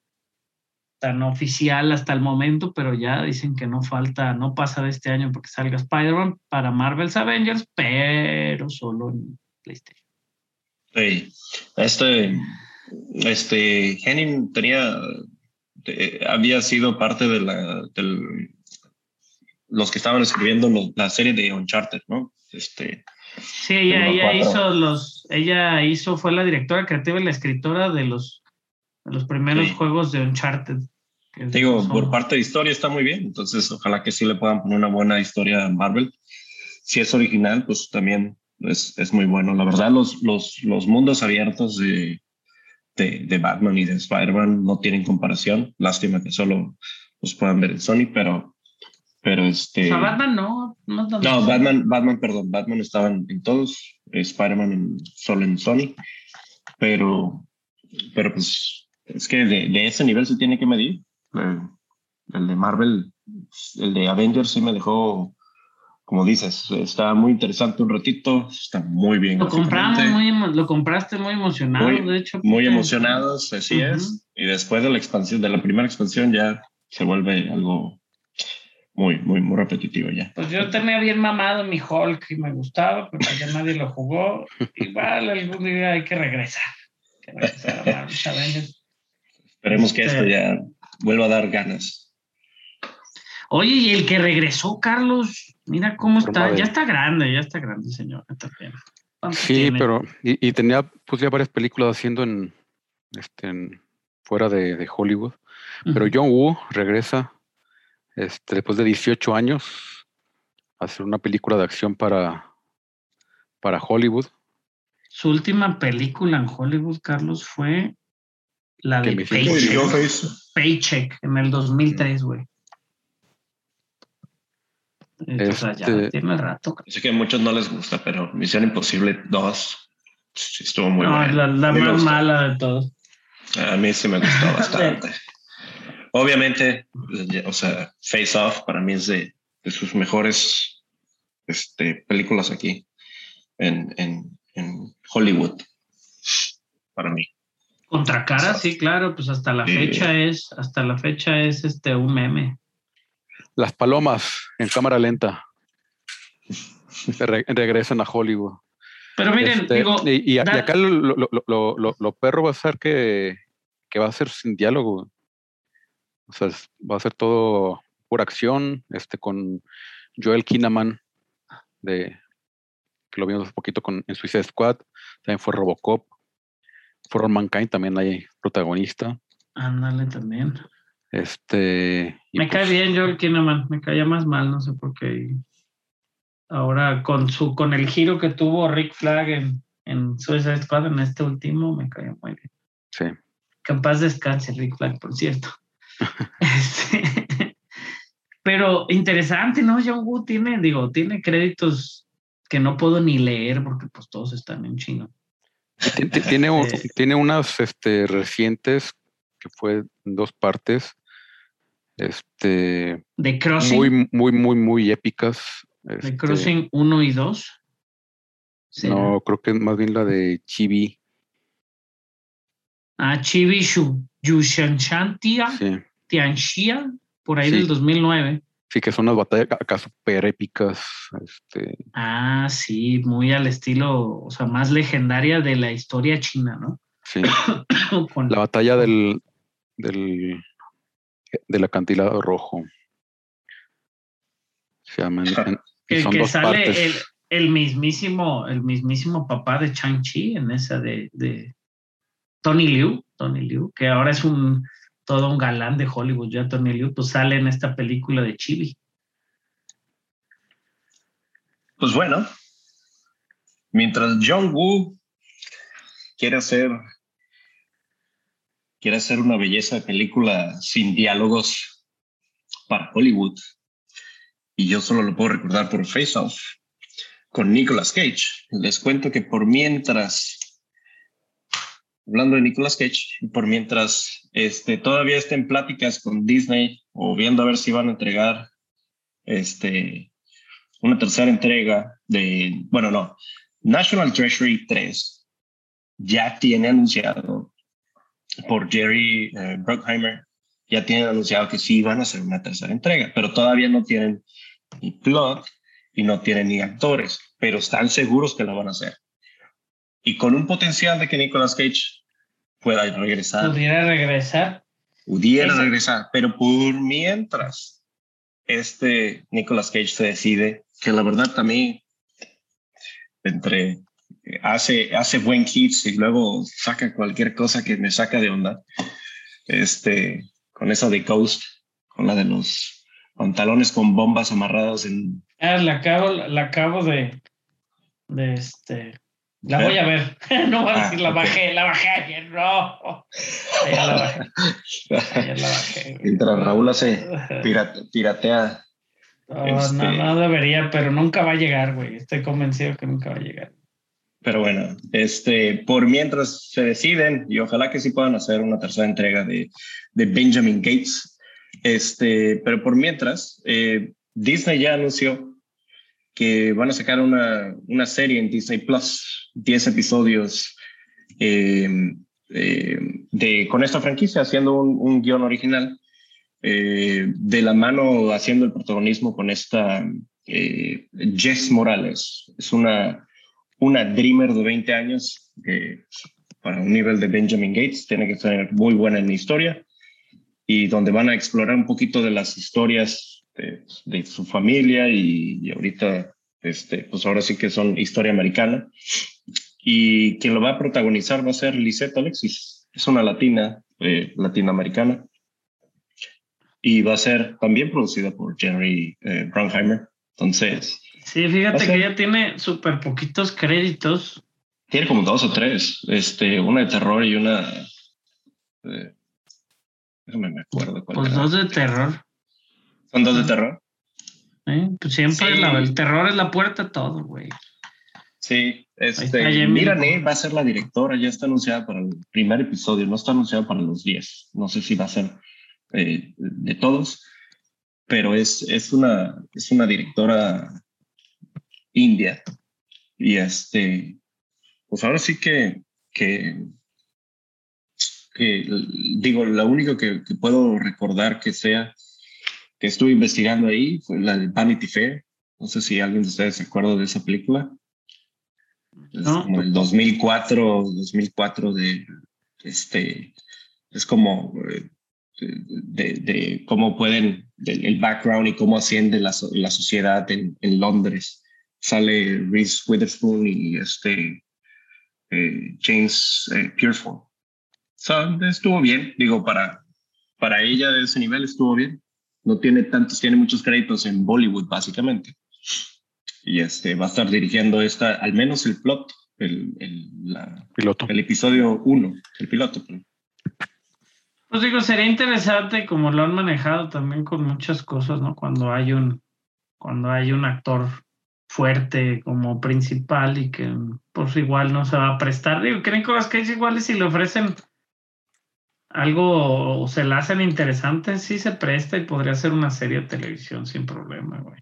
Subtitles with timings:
[0.98, 5.10] tan oficial hasta el momento, pero ya dicen que no falta, no pasa de este
[5.10, 10.04] año porque salga Spider-Man para Marvel's Avengers, pero solo en PlayStation.
[10.92, 11.32] Sí.
[11.76, 12.36] Este,
[13.14, 14.92] este, Henning tenía,
[15.84, 18.50] eh, había sido parte de la, del,
[19.74, 22.32] los que estaban escribiendo lo- la serie de Uncharted, ¿no?
[22.52, 23.04] Este,
[23.36, 28.04] Sí, ella, ella hizo los, ella hizo, fue la directora creativa y la escritora de
[28.04, 28.42] los,
[29.04, 29.74] de los primeros Sí.
[29.74, 30.78] juegos de Uncharted.
[31.48, 34.62] digo, son- por parte de historia está muy bien, entonces ojalá que sí le puedan
[34.62, 36.12] poner una buena historia a Marvel.
[36.84, 39.52] Si es original, pues también es, es muy bueno.
[39.54, 42.20] La verdad, los, los, los mundos abiertos de,
[42.94, 45.74] de, de Batman y de Spider-Man no tienen comparación.
[45.78, 46.76] Lástima que solo
[47.20, 48.53] los puedan ver en Sony, pero,
[49.24, 49.88] pero O este...
[49.88, 50.76] sea, Batman no.
[50.86, 55.94] No, no, No, Batman, Batman, perdón, Batman estaban en todos, Spider-Man en- solo en Sony,
[56.78, 57.44] pero,
[58.14, 61.00] pero pues es que de, de ese nivel se tiene que medir.
[61.32, 61.60] El,
[62.32, 63.12] el de Marvel,
[63.80, 65.34] el de Avengers sí me dejó,
[66.04, 69.38] como dices, está muy interesante un ratito, está muy bien.
[69.38, 72.40] Lo compramos muy, lo compraste muy emocionado, Muy- de hecho.
[72.42, 73.94] muy emocionados, así Ujú.
[73.94, 74.26] es.
[74.34, 77.98] Y después de la expansión, de la primera expansión ya se vuelve algo
[78.94, 80.32] muy, muy, muy repetitivo ya.
[80.34, 84.46] Pues yo tenía bien mamado mi Hulk y me gustaba, pero ya nadie lo jugó.
[84.76, 86.62] Igual algún día hay que regresar.
[87.12, 88.06] Hay que regresar a.
[88.06, 90.58] Esperemos que Este- esto ya
[91.00, 92.14] vuelva a dar ganas.
[93.50, 96.54] Oye, y el que regresó, Carlos, mira cómo está.
[96.54, 98.24] Ya está grande, ya está grande, señor.
[98.38, 98.72] También.
[99.20, 99.78] ¿Cuántos Sí, tiene?
[99.78, 102.52] pero y, y tenía pues ya varias películas haciendo en,
[103.16, 103.80] este, en-
[104.22, 105.32] fuera de, de Hollywood.
[105.84, 106.10] Pero Ujú.
[106.14, 107.32] John Woo regresa
[108.16, 110.06] este, después de 18 años
[110.78, 112.52] hacer una película de acción para,
[113.60, 114.26] para Hollywood.
[115.08, 117.94] Su última película en Hollywood, Carlos, fue
[118.78, 119.78] la de Paycheck.
[120.54, 122.44] Paycheck en el 2003, güey.
[125.18, 126.76] O sea, ya Este- tiene rato.
[126.86, 129.90] Sé que a muchos no les gusta, pero Misión Imposible 2
[130.34, 131.46] sí estuvo muy No, buena.
[131.46, 132.92] la, más mala de todos.
[133.56, 135.12] A mí sí me gustó bastante.
[136.16, 136.86] Obviamente,
[137.44, 139.34] o sea, Face Off para mí es de,
[139.64, 140.84] de sus mejores
[141.48, 142.86] este, películas aquí
[143.58, 145.60] en, en, en Hollywood.
[146.94, 147.24] Para mí.
[147.88, 152.58] Contracara, sí, claro, pues hasta la fecha es, hasta la fecha es este un meme.
[153.56, 155.44] Las palomas en cámara lenta
[157.18, 158.54] Re- regresan a Hollywood.
[159.16, 162.12] Pero miren, Este, digo, y, y a- y acá lo, lo, lo- lo- lo- lo
[162.12, 163.36] perro va a ser que,
[163.90, 165.10] que va a ser sin diálogo.
[166.26, 169.62] O sea, es- va a ser todo por acción, este, con
[170.22, 171.00] Joel Kinnaman,
[171.82, 172.18] de,
[173.10, 174.76] que lo vimos un poquito con, en Suicide Squad,
[175.22, 176.06] también fue Robocop,
[177.10, 179.18] For All Mankind también hay protagonista.
[179.54, 180.54] ándale también.
[181.10, 185.36] Este, Me cae pues, bien Joel Kinnaman, me caía más mal, no sé por qué.
[186.48, 190.98] Ahora con su, con el giro que tuvo Rick Flag en, en Suicide Squad en
[190.98, 192.50] este último, me caía muy bien.
[192.90, 193.04] Sí.
[193.64, 195.48] Que en paz descanse Rick Flag, por cierto.
[196.40, 197.56] Este,
[198.42, 199.78] pero interesante, ¿no?
[199.84, 202.06] John Woo tiene, digo, tiene créditos
[202.48, 205.10] que no puedo ni leer porque pues todos están en chino.
[205.96, 208.92] Ti- ti- Tiene, Este- tiene unas este, recientes
[209.38, 210.92] que fue en dos partes.
[211.96, 215.40] Este, De Crossing, muy, muy, muy, muy épicas.
[215.82, 217.50] de este, Crossing 1 y 2.
[218.68, 218.94] ¿Será?
[218.94, 220.98] no, creo que es más bien la de Chibi.
[222.98, 226.90] Ah, Chibi Shu, Yushanshantia, Sí, Tianxia,
[227.22, 227.56] por ahí Sí.
[227.56, 228.42] del 2009.
[228.70, 230.84] sí, que son unas batallas acá súper épicas.
[231.22, 236.80] Este, Ah, sí, muy al estilo, o sea, más legendaria de la historia china, ¿no?
[237.04, 237.22] sí.
[238.14, 239.20] Con- La batalla del,
[239.76, 240.42] del,
[241.46, 242.64] del acantilado rojo.
[244.82, 245.26] Se llaman.
[245.86, 246.78] que, son que dos sale partes.
[247.30, 251.54] el, el mismísimo, el mismísimo papá de Chang-Chi en esa de, de
[252.42, 254.66] Tony Liu, Tony Liu, que ahora es un
[255.04, 258.76] todo un galán de Hollywood, ya Tony Liu, pues sale en esta película de Chibi.
[261.76, 262.26] Pues bueno,
[263.72, 264.98] mientras John Woo
[266.16, 266.70] quiere hacer
[268.80, 271.86] quiere hacer una belleza de película sin diálogos
[272.68, 273.38] para Hollywood,
[274.56, 276.38] y yo solo lo puedo recordar por Face Off,
[277.30, 278.46] con Nicolas Cage.
[278.50, 280.38] Les cuento que por mientras,
[282.06, 287.46] hablando de Nicolas Cage, por mientras este, todavía estén pláticas con Disney o viendo a
[287.46, 288.48] ver si van a entregar
[289.24, 290.12] este,
[290.82, 293.16] una tercera entrega de, bueno, no,
[293.62, 295.26] National Treasury 3
[295.96, 297.52] ya tiene anunciado
[298.48, 300.24] por Jerry eh, Bruckheimer,
[300.68, 304.22] ya tienen anunciado que sí van a hacer una tercera entrega, pero todavía no tienen
[304.80, 305.46] ni plot
[305.92, 308.94] y no tienen ni actores, pero están seguros que lo van a hacer.
[310.04, 312.04] Y con un potencial de que Nicolas Cage
[312.60, 313.50] pueda regresar.
[313.50, 314.64] Pudiera regresar.
[315.04, 317.82] Pudiera regresar, pero por mientras
[318.46, 321.80] este Nicolas Cage se decide, que la verdad también
[323.22, 323.78] entre
[324.42, 328.62] hace, hace buen hits y luego saca cualquier cosa que me saca de onda.
[329.46, 331.42] Este, con esa de Coast,
[331.88, 335.22] con la de los pantalones con bombas amarradas en...
[335.38, 337.20] Ah, la acabo, la acabo de,
[338.08, 339.00] de este...
[339.46, 340.16] La voy a ver.
[340.48, 343.06] no voy a decir, la bajé, la bajé ayer, no.
[343.70, 344.20] Ya la bajé.
[344.90, 345.98] Ya la bajé.
[346.02, 347.06] Mientras Raúl hace
[347.92, 348.64] piratea.
[349.28, 349.76] No, este...
[349.76, 351.96] no, no debería, pero nunca va a llegar, güey.
[351.96, 353.52] Estoy convencido que nunca va a llegar.
[354.22, 358.86] Pero bueno, este, por mientras se deciden, y ojalá que sí puedan hacer una tercera
[358.86, 359.50] entrega de,
[359.92, 361.18] de Benjamin Gates,
[361.62, 365.34] este, pero por mientras, eh, Disney ya anunció
[366.14, 370.56] que van a sacar una, una serie en Disney Plus, 10 episodios
[371.18, 371.68] eh,
[372.30, 372.78] eh,
[373.10, 375.78] de, con esta franquicia, haciendo un, un guion original,
[376.42, 379.90] de la mano haciendo el protagonismo con esta
[380.26, 382.30] Jess Morales.
[382.36, 383.08] Es una,
[383.60, 385.84] una dreamer de 20 años que
[386.42, 389.64] para un nivel de Benjamin Gates tiene que ser muy buena en la historia
[390.46, 396.14] y donde van a explorar un poquito de las historias de, su familia y, ahorita,
[396.42, 398.68] este, pues ahora sí que son historia americana.
[399.66, 404.12] Y quien lo va a protagonizar va a ser Lisette Alexis, es una latina, eh,
[404.16, 405.04] latinoamericana,
[406.60, 409.88] y va a ser también producida por Jerry eh, Brunheimer.
[410.16, 410.80] Entonces...
[411.04, 414.22] Sí, fíjate que ella tiene súper poquitos créditos.
[414.68, 417.40] Tiene como dos o tres, este, una de terror y una...
[418.64, 418.94] Eh,
[420.06, 420.84] Déjame me acuerdo.
[420.84, 422.04] Cuál pues dos de terror.
[422.90, 423.62] ¿Son dos de terror?
[424.78, 427.28] Pues siempre el terror es la puerta a todo, güey.
[428.18, 432.86] Sí, este, mira, va a ser la directora, ya está anunciada para el primer episodio,
[432.86, 434.30] no está anunciada para los 10.
[434.34, 435.10] No sé si va a ser
[435.72, 437.04] eh, de todos,
[437.86, 440.50] pero es, es, una, es una directora
[441.72, 442.22] india.
[442.98, 443.96] Y este,
[444.68, 445.62] pues ahora sí que,
[445.92, 446.46] que
[448.14, 448.46] que
[448.98, 451.74] digo, lo único que, puedo recordar que sea
[452.58, 455.04] que estuve investigando ahí fue la de Vanity Fair.
[455.40, 457.50] No sé si alguien de ustedes se acuerda de esa película.
[458.92, 461.86] Es como el 2004, 2004 de
[462.44, 463.14] este,
[463.70, 464.70] es como eh,
[465.20, 471.22] de, de, cómo pueden, el background y cómo asciende la, la sociedad en, en, Londres.
[471.60, 474.22] Sale Reese Witherspoon y este
[475.10, 476.52] eh, James eh,
[478.28, 479.64] estuvo bien, digo, para,
[480.18, 481.82] para ella de ese nivel estuvo bien.
[482.22, 485.14] No tiene tantos, tiene muchos créditos en Bollywood, básicamente.
[486.24, 489.90] Y este, va a estar dirigiendo esta, al menos el plot, el, el,
[490.54, 490.86] piloto.
[490.88, 492.62] el episodio 1, el piloto.
[494.28, 498.14] Pues digo, sería interesante como lo han manejado también con muchas cosas, ¿no?
[498.14, 499.00] Cuando hay un,
[499.58, 500.68] cuando hay un actor
[501.28, 503.54] fuerte como principal y que
[503.92, 505.42] pues igual no se va a prestar.
[505.42, 507.34] Digo, creen que las es iguales si le ofrecen
[508.74, 513.46] algo se la hacen interesante, sí se presta y podría ser una serie de televisión
[513.46, 514.40] sin problema, güey.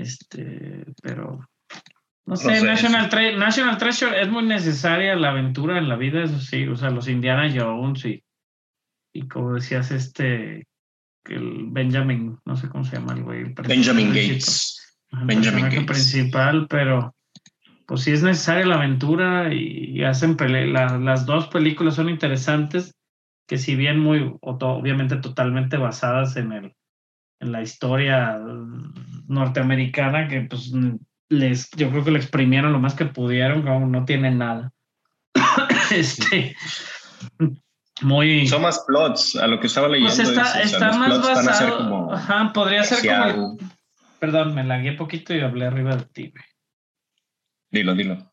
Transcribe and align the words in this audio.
Este, 0.00 0.86
pero 1.02 1.46
no 2.26 2.36
sé, 2.36 2.62
National, 2.62 3.10
National, 3.38 3.78
Treasure 3.78 4.20
es 4.20 4.28
muy 4.28 4.44
necesaria 4.44 5.16
la 5.16 5.30
aventura 5.30 5.78
en 5.78 5.88
la 5.88 5.96
vida, 5.96 6.22
eso 6.22 6.38
sí, 6.38 6.66
o 6.66 6.76
sea, 6.76 6.90
los 6.90 7.08
Indiana 7.08 7.52
Jones 7.52 8.04
y, 8.04 8.22
y 9.12 9.26
como 9.28 9.54
decías, 9.54 9.90
este, 9.90 10.66
el 11.24 11.66
Benjamin, 11.70 12.38
no 12.44 12.56
sé 12.56 12.68
cómo 12.68 12.84
se 12.84 12.96
llama 12.96 13.14
el 13.14 13.24
güey. 13.24 13.54
Benjamin 13.54 14.08
Gates. 14.08 14.98
Benjamin 15.10 15.64
Gates. 15.64 15.84
principal, 15.84 16.66
pero 16.68 17.14
pues 17.86 18.02
sí 18.02 18.12
es 18.12 18.22
necesaria 18.22 18.64
la 18.66 18.76
aventura 18.76 19.52
y, 19.52 20.02
hacen 20.04 20.36
las 20.72 21.26
dos 21.26 21.48
películas 21.48 21.96
son 21.96 22.08
interesantes 22.08 22.94
que 23.48 23.58
si 23.58 23.74
bien 23.74 23.98
muy, 23.98 24.36
obviamente 24.40 25.16
totalmente 25.16 25.76
basadas 25.76 26.36
en, 26.36 26.52
el, 26.52 26.74
en 27.40 27.52
la 27.52 27.62
historia 27.62 28.38
norteamericana, 29.26 30.28
que 30.28 30.42
pues 30.42 30.72
les, 31.28 31.70
yo 31.72 31.90
creo 31.90 32.04
que 32.04 32.10
le 32.10 32.18
exprimieron 32.18 32.72
lo 32.72 32.78
más 32.78 32.94
que 32.94 33.06
pudieron, 33.06 33.62
como 33.62 33.86
no 33.86 34.04
tiene 34.04 34.30
nada. 34.30 34.72
este, 35.90 36.54
muy... 38.02 38.46
Son 38.46 38.62
más 38.62 38.84
plots, 38.86 39.36
a 39.36 39.46
lo 39.46 39.58
que 39.58 39.66
estaba 39.66 39.88
leyendo. 39.88 40.14
Pues 40.14 40.28
está, 40.28 40.42
o 40.42 40.68
sea, 40.68 40.92
más 40.92 41.20
basado. 41.20 41.78
como 41.78 42.12
Ajá, 42.12 42.52
podría 42.52 42.84
ser 42.84 43.06
como. 43.06 43.56
el- 43.58 43.66
Perdón, 44.18 44.54
me 44.54 44.64
lagué 44.64 44.92
poquito 44.92 45.34
y 45.34 45.40
hablé 45.40 45.64
arriba 45.64 45.96
de 45.96 46.04
ti. 46.04 46.32
Dilo, 47.70 47.94
dilo. 47.94 48.30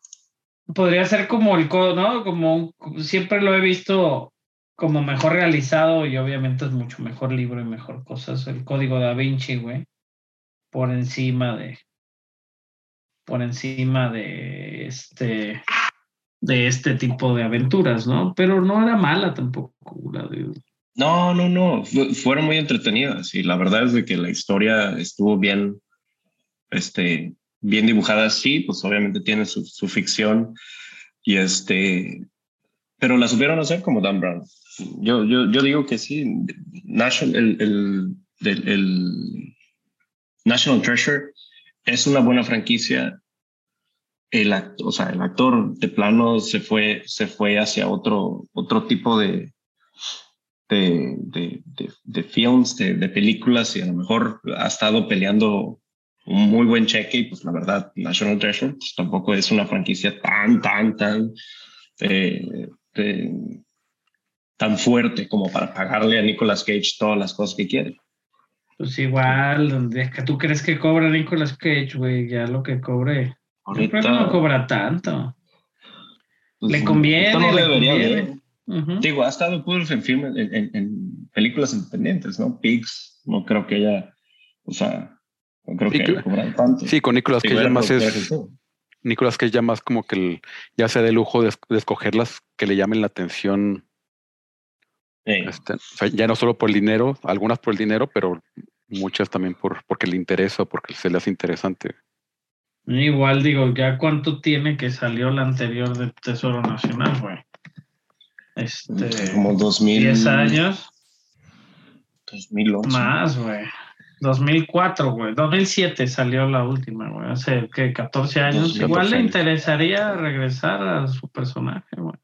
Podría 0.76 1.05
ser 1.05 1.30
como 1.30 1.55
el 1.58 1.70
¿no? 1.70 2.26
Como 2.26 2.74
siempre 2.97 3.41
lo 3.41 3.55
he 3.55 3.62
visto 3.62 4.34
como 4.78 5.02
mejor 5.04 5.34
realizado 5.34 6.06
y 6.06 6.16
obviamente 6.18 6.64
es 6.66 6.72
mucho 6.72 7.02
mejor 7.02 7.32
libro 7.34 7.60
y 7.60 7.66
mejor 7.66 8.04
cosas. 8.06 8.46
El 8.48 8.64
código 8.64 9.00
da 9.00 9.14
Vinci, 9.16 9.56
güey. 9.58 9.86
Por 10.72 10.92
encima 10.92 11.58
de. 11.58 11.80
Por 13.26 13.42
encima 13.42 14.10
de 14.10 14.86
este. 14.86 15.64
De 16.40 16.68
este 16.68 16.94
tipo 16.94 17.36
de 17.36 17.42
aventuras, 17.44 18.06
¿no? 18.06 18.36
Pero 18.36 18.62
no 18.62 18.84
era 18.84 18.96
mala 18.96 19.34
tampoco, 19.34 20.12
la 20.14 20.28
de. 20.28 20.52
No, 20.94 21.34
no, 21.34 21.50
no. 21.50 21.84
fu- 21.84 22.14
fueron 22.14 22.46
muy 22.46 22.58
entretenidas 22.58 23.34
y 23.34 23.42
la 23.42 23.56
verdad 23.58 23.86
es 23.86 23.94
de 23.94 24.06
que 24.06 24.16
la 24.18 24.30
historia 24.30 24.92
estuvo 25.00 25.38
bien, 25.40 25.82
este, 26.70 27.34
bien 27.62 27.88
dibujada. 27.88 28.30
Sí, 28.30 28.60
pues 28.60 28.86
obviamente 28.86 29.22
tiene 29.22 29.46
su, 29.46 29.66
su 29.66 29.88
ficción 29.88 30.54
y 31.24 31.38
este, 31.38 32.28
pero 33.00 33.18
la 33.18 33.28
supieron 33.28 33.58
hacer 33.60 33.82
como 33.82 34.02
Dan 34.02 34.20
Brown. 34.22 34.44
Yo, 35.00 35.24
yo, 35.26 35.52
yo 35.52 35.62
digo 35.62 35.86
que 35.86 35.98
sí. 35.98 36.26
National, 36.84 37.36
el, 37.36 38.16
el, 38.42 38.68
el- 38.70 39.54
National 40.46 40.82
Treasure 40.82 41.32
es 41.86 42.08
una 42.08 42.20
buena 42.20 42.44
franquicia. 42.44 43.22
El 44.32 44.52
act- 44.54 44.82
o 44.84 44.92
sea, 44.92 45.10
el 45.10 45.22
actor 45.22 45.74
de 45.78 45.88
plano 45.90 46.40
se 46.40 46.60
fue, 46.60 47.02
se 47.06 47.28
fue 47.28 47.58
hacia 47.60 47.88
otro, 47.88 48.44
otro 48.54 48.86
tipo 48.86 49.18
de, 49.20 49.54
de, 50.70 51.16
de, 51.20 51.62
de, 51.66 51.90
de 52.04 52.24
films, 52.24 52.76
de, 52.76 52.94
de 52.96 53.10
películas 53.10 53.76
y 53.76 53.82
a 53.82 53.86
lo 53.86 53.94
mejor 53.94 54.42
ha 54.58 54.68
estado 54.68 55.08
peleando 55.08 55.80
un 56.26 56.50
muy 56.50 56.66
buen 56.66 56.86
cheque 56.86 57.20
y 57.20 57.24
pues 57.30 57.46
la 57.46 57.54
verdad 57.54 57.92
National 57.96 58.38
Treasure 58.38 58.74
pues, 58.74 58.94
tampoco 58.96 59.34
es 59.34 59.50
una 59.50 59.66
franquicia 59.66 60.20
tan, 60.22 60.62
tan, 60.62 60.98
tan, 60.98 61.32
eh, 62.02 62.68
tan 64.58 64.78
fuerte 64.78 65.28
como 65.28 65.51
para 65.51 65.74
pagarle 65.74 66.20
a 66.20 66.22
Nicolas 66.24 66.64
Cage 66.64 66.95
todas 66.99 67.18
las 67.18 67.34
cosas 67.34 67.55
que 67.55 67.68
quiere. 67.68 67.97
Pues 68.78 68.97
igual, 68.99 69.70
donde 69.70 70.01
es 70.03 70.12
que 70.12 70.22
tú 70.24 70.38
crees 70.38 70.62
que 70.62 70.78
cobra 70.80 71.10
Nicolas 71.10 71.58
Cage, 71.58 71.91
güey, 71.95 72.28
ya 72.30 72.45
lo 72.47 72.62
que 72.64 72.80
cobre. 72.82 73.36
Yo 73.76 74.12
no 74.12 74.30
cobra 74.30 74.66
tanto. 74.68 75.36
pues, 76.60 76.72
le 76.72 76.84
conviene, 76.84 77.34
no 77.34 77.51
le 77.51 77.62
debería 77.62 77.91
conviene. 77.91 78.16
de. 78.66 78.99
Digo, 78.99 79.24
ha 79.24 79.30
estado 79.30 79.64
puros 79.64 79.89
en 79.91 80.01
filmes, 80.03 80.36
en, 80.36 80.53
en- 80.53 80.72
en 80.76 81.30
películas 81.34 81.74
independientes, 81.74 82.38
¿no? 82.39 82.60
Pigs, 82.60 83.22
no 83.26 83.45
creo 83.45 83.66
que 83.66 83.78
ella, 83.78 84.14
o 84.64 84.72
sea, 84.74 85.18
no 85.66 85.78
creo 85.78 85.91
Sí, 85.91 85.97
que 85.99 86.03
que- 86.05 86.12
haya 86.12 86.22
cobrado 86.24 86.53
tanto. 86.53 86.86
Sí, 86.86 86.99
con 86.99 87.16
Nicolas 87.16 87.43
Cage 87.43 87.55
ya 87.64 87.70
más 87.70 87.89
es. 87.89 88.34
Nicolas 89.03 89.38
Cage 89.38 89.51
ya 89.51 89.62
más 89.62 89.82
como 89.82 90.03
que 90.03 90.16
el- 90.18 90.41
ya 90.76 90.88
sea 90.89 91.01
de 91.01 91.12
lujo 91.14 91.41
de, 91.41 91.53
de 91.70 91.78
escogerlas 91.78 92.41
que 92.58 92.68
le 92.68 92.76
llamen 92.76 92.99
la 93.01 93.08
atención. 93.08 93.86
Este, 95.28 95.74
o 95.74 95.80
sea, 95.80 96.08
ya 96.08 96.26
no 96.26 96.36
solo 96.38 96.58
por 96.58 96.70
el 96.70 96.76
dinero, 96.76 97.18
algunas 97.24 97.60
por 97.60 97.74
el 97.74 97.78
dinero, 97.78 98.08
pero 98.08 98.42
muchas 98.88 99.30
también 99.30 99.56
por 99.56 99.84
porque 99.86 100.08
le 100.08 100.16
interesa 100.16 100.64
o 100.64 100.66
porque 100.66 100.94
se 100.94 101.10
le 101.10 101.18
hace 101.18 101.30
interesante. 101.30 101.96
Igual 102.86 103.44
digo, 103.44 103.74
ya 103.74 103.98
cuánto 103.98 104.40
tiene 104.40 104.78
que 104.78 104.90
salió 104.90 105.30
la 105.30 105.42
anterior 105.42 105.98
de 105.98 106.14
Tesoro 106.22 106.62
Nacional, 106.62 107.20
güey. 107.20 107.38
Este, 108.56 109.34
como 109.34 109.54
2000, 109.54 110.04
10 110.04 110.26
años 110.28 110.90
2011. 112.32 112.90
más, 112.90 113.38
güey. 113.38 113.66
2004, 114.22 115.12
güey. 115.12 115.36
2007 115.36 116.08
salió 116.08 116.50
la 116.50 116.64
última, 116.64 117.10
güey. 117.10 117.30
Hace 117.30 117.70
que 117.74 117.92
14 117.92 118.40
años. 118.40 118.62
2014 118.78 118.86
Igual 118.86 119.10
le 119.12 119.20
interesaría 119.20 120.14
regresar 120.14 120.88
a 120.88 121.08
su 121.08 121.28
personaje, 121.28 121.98
güey. 121.98 122.16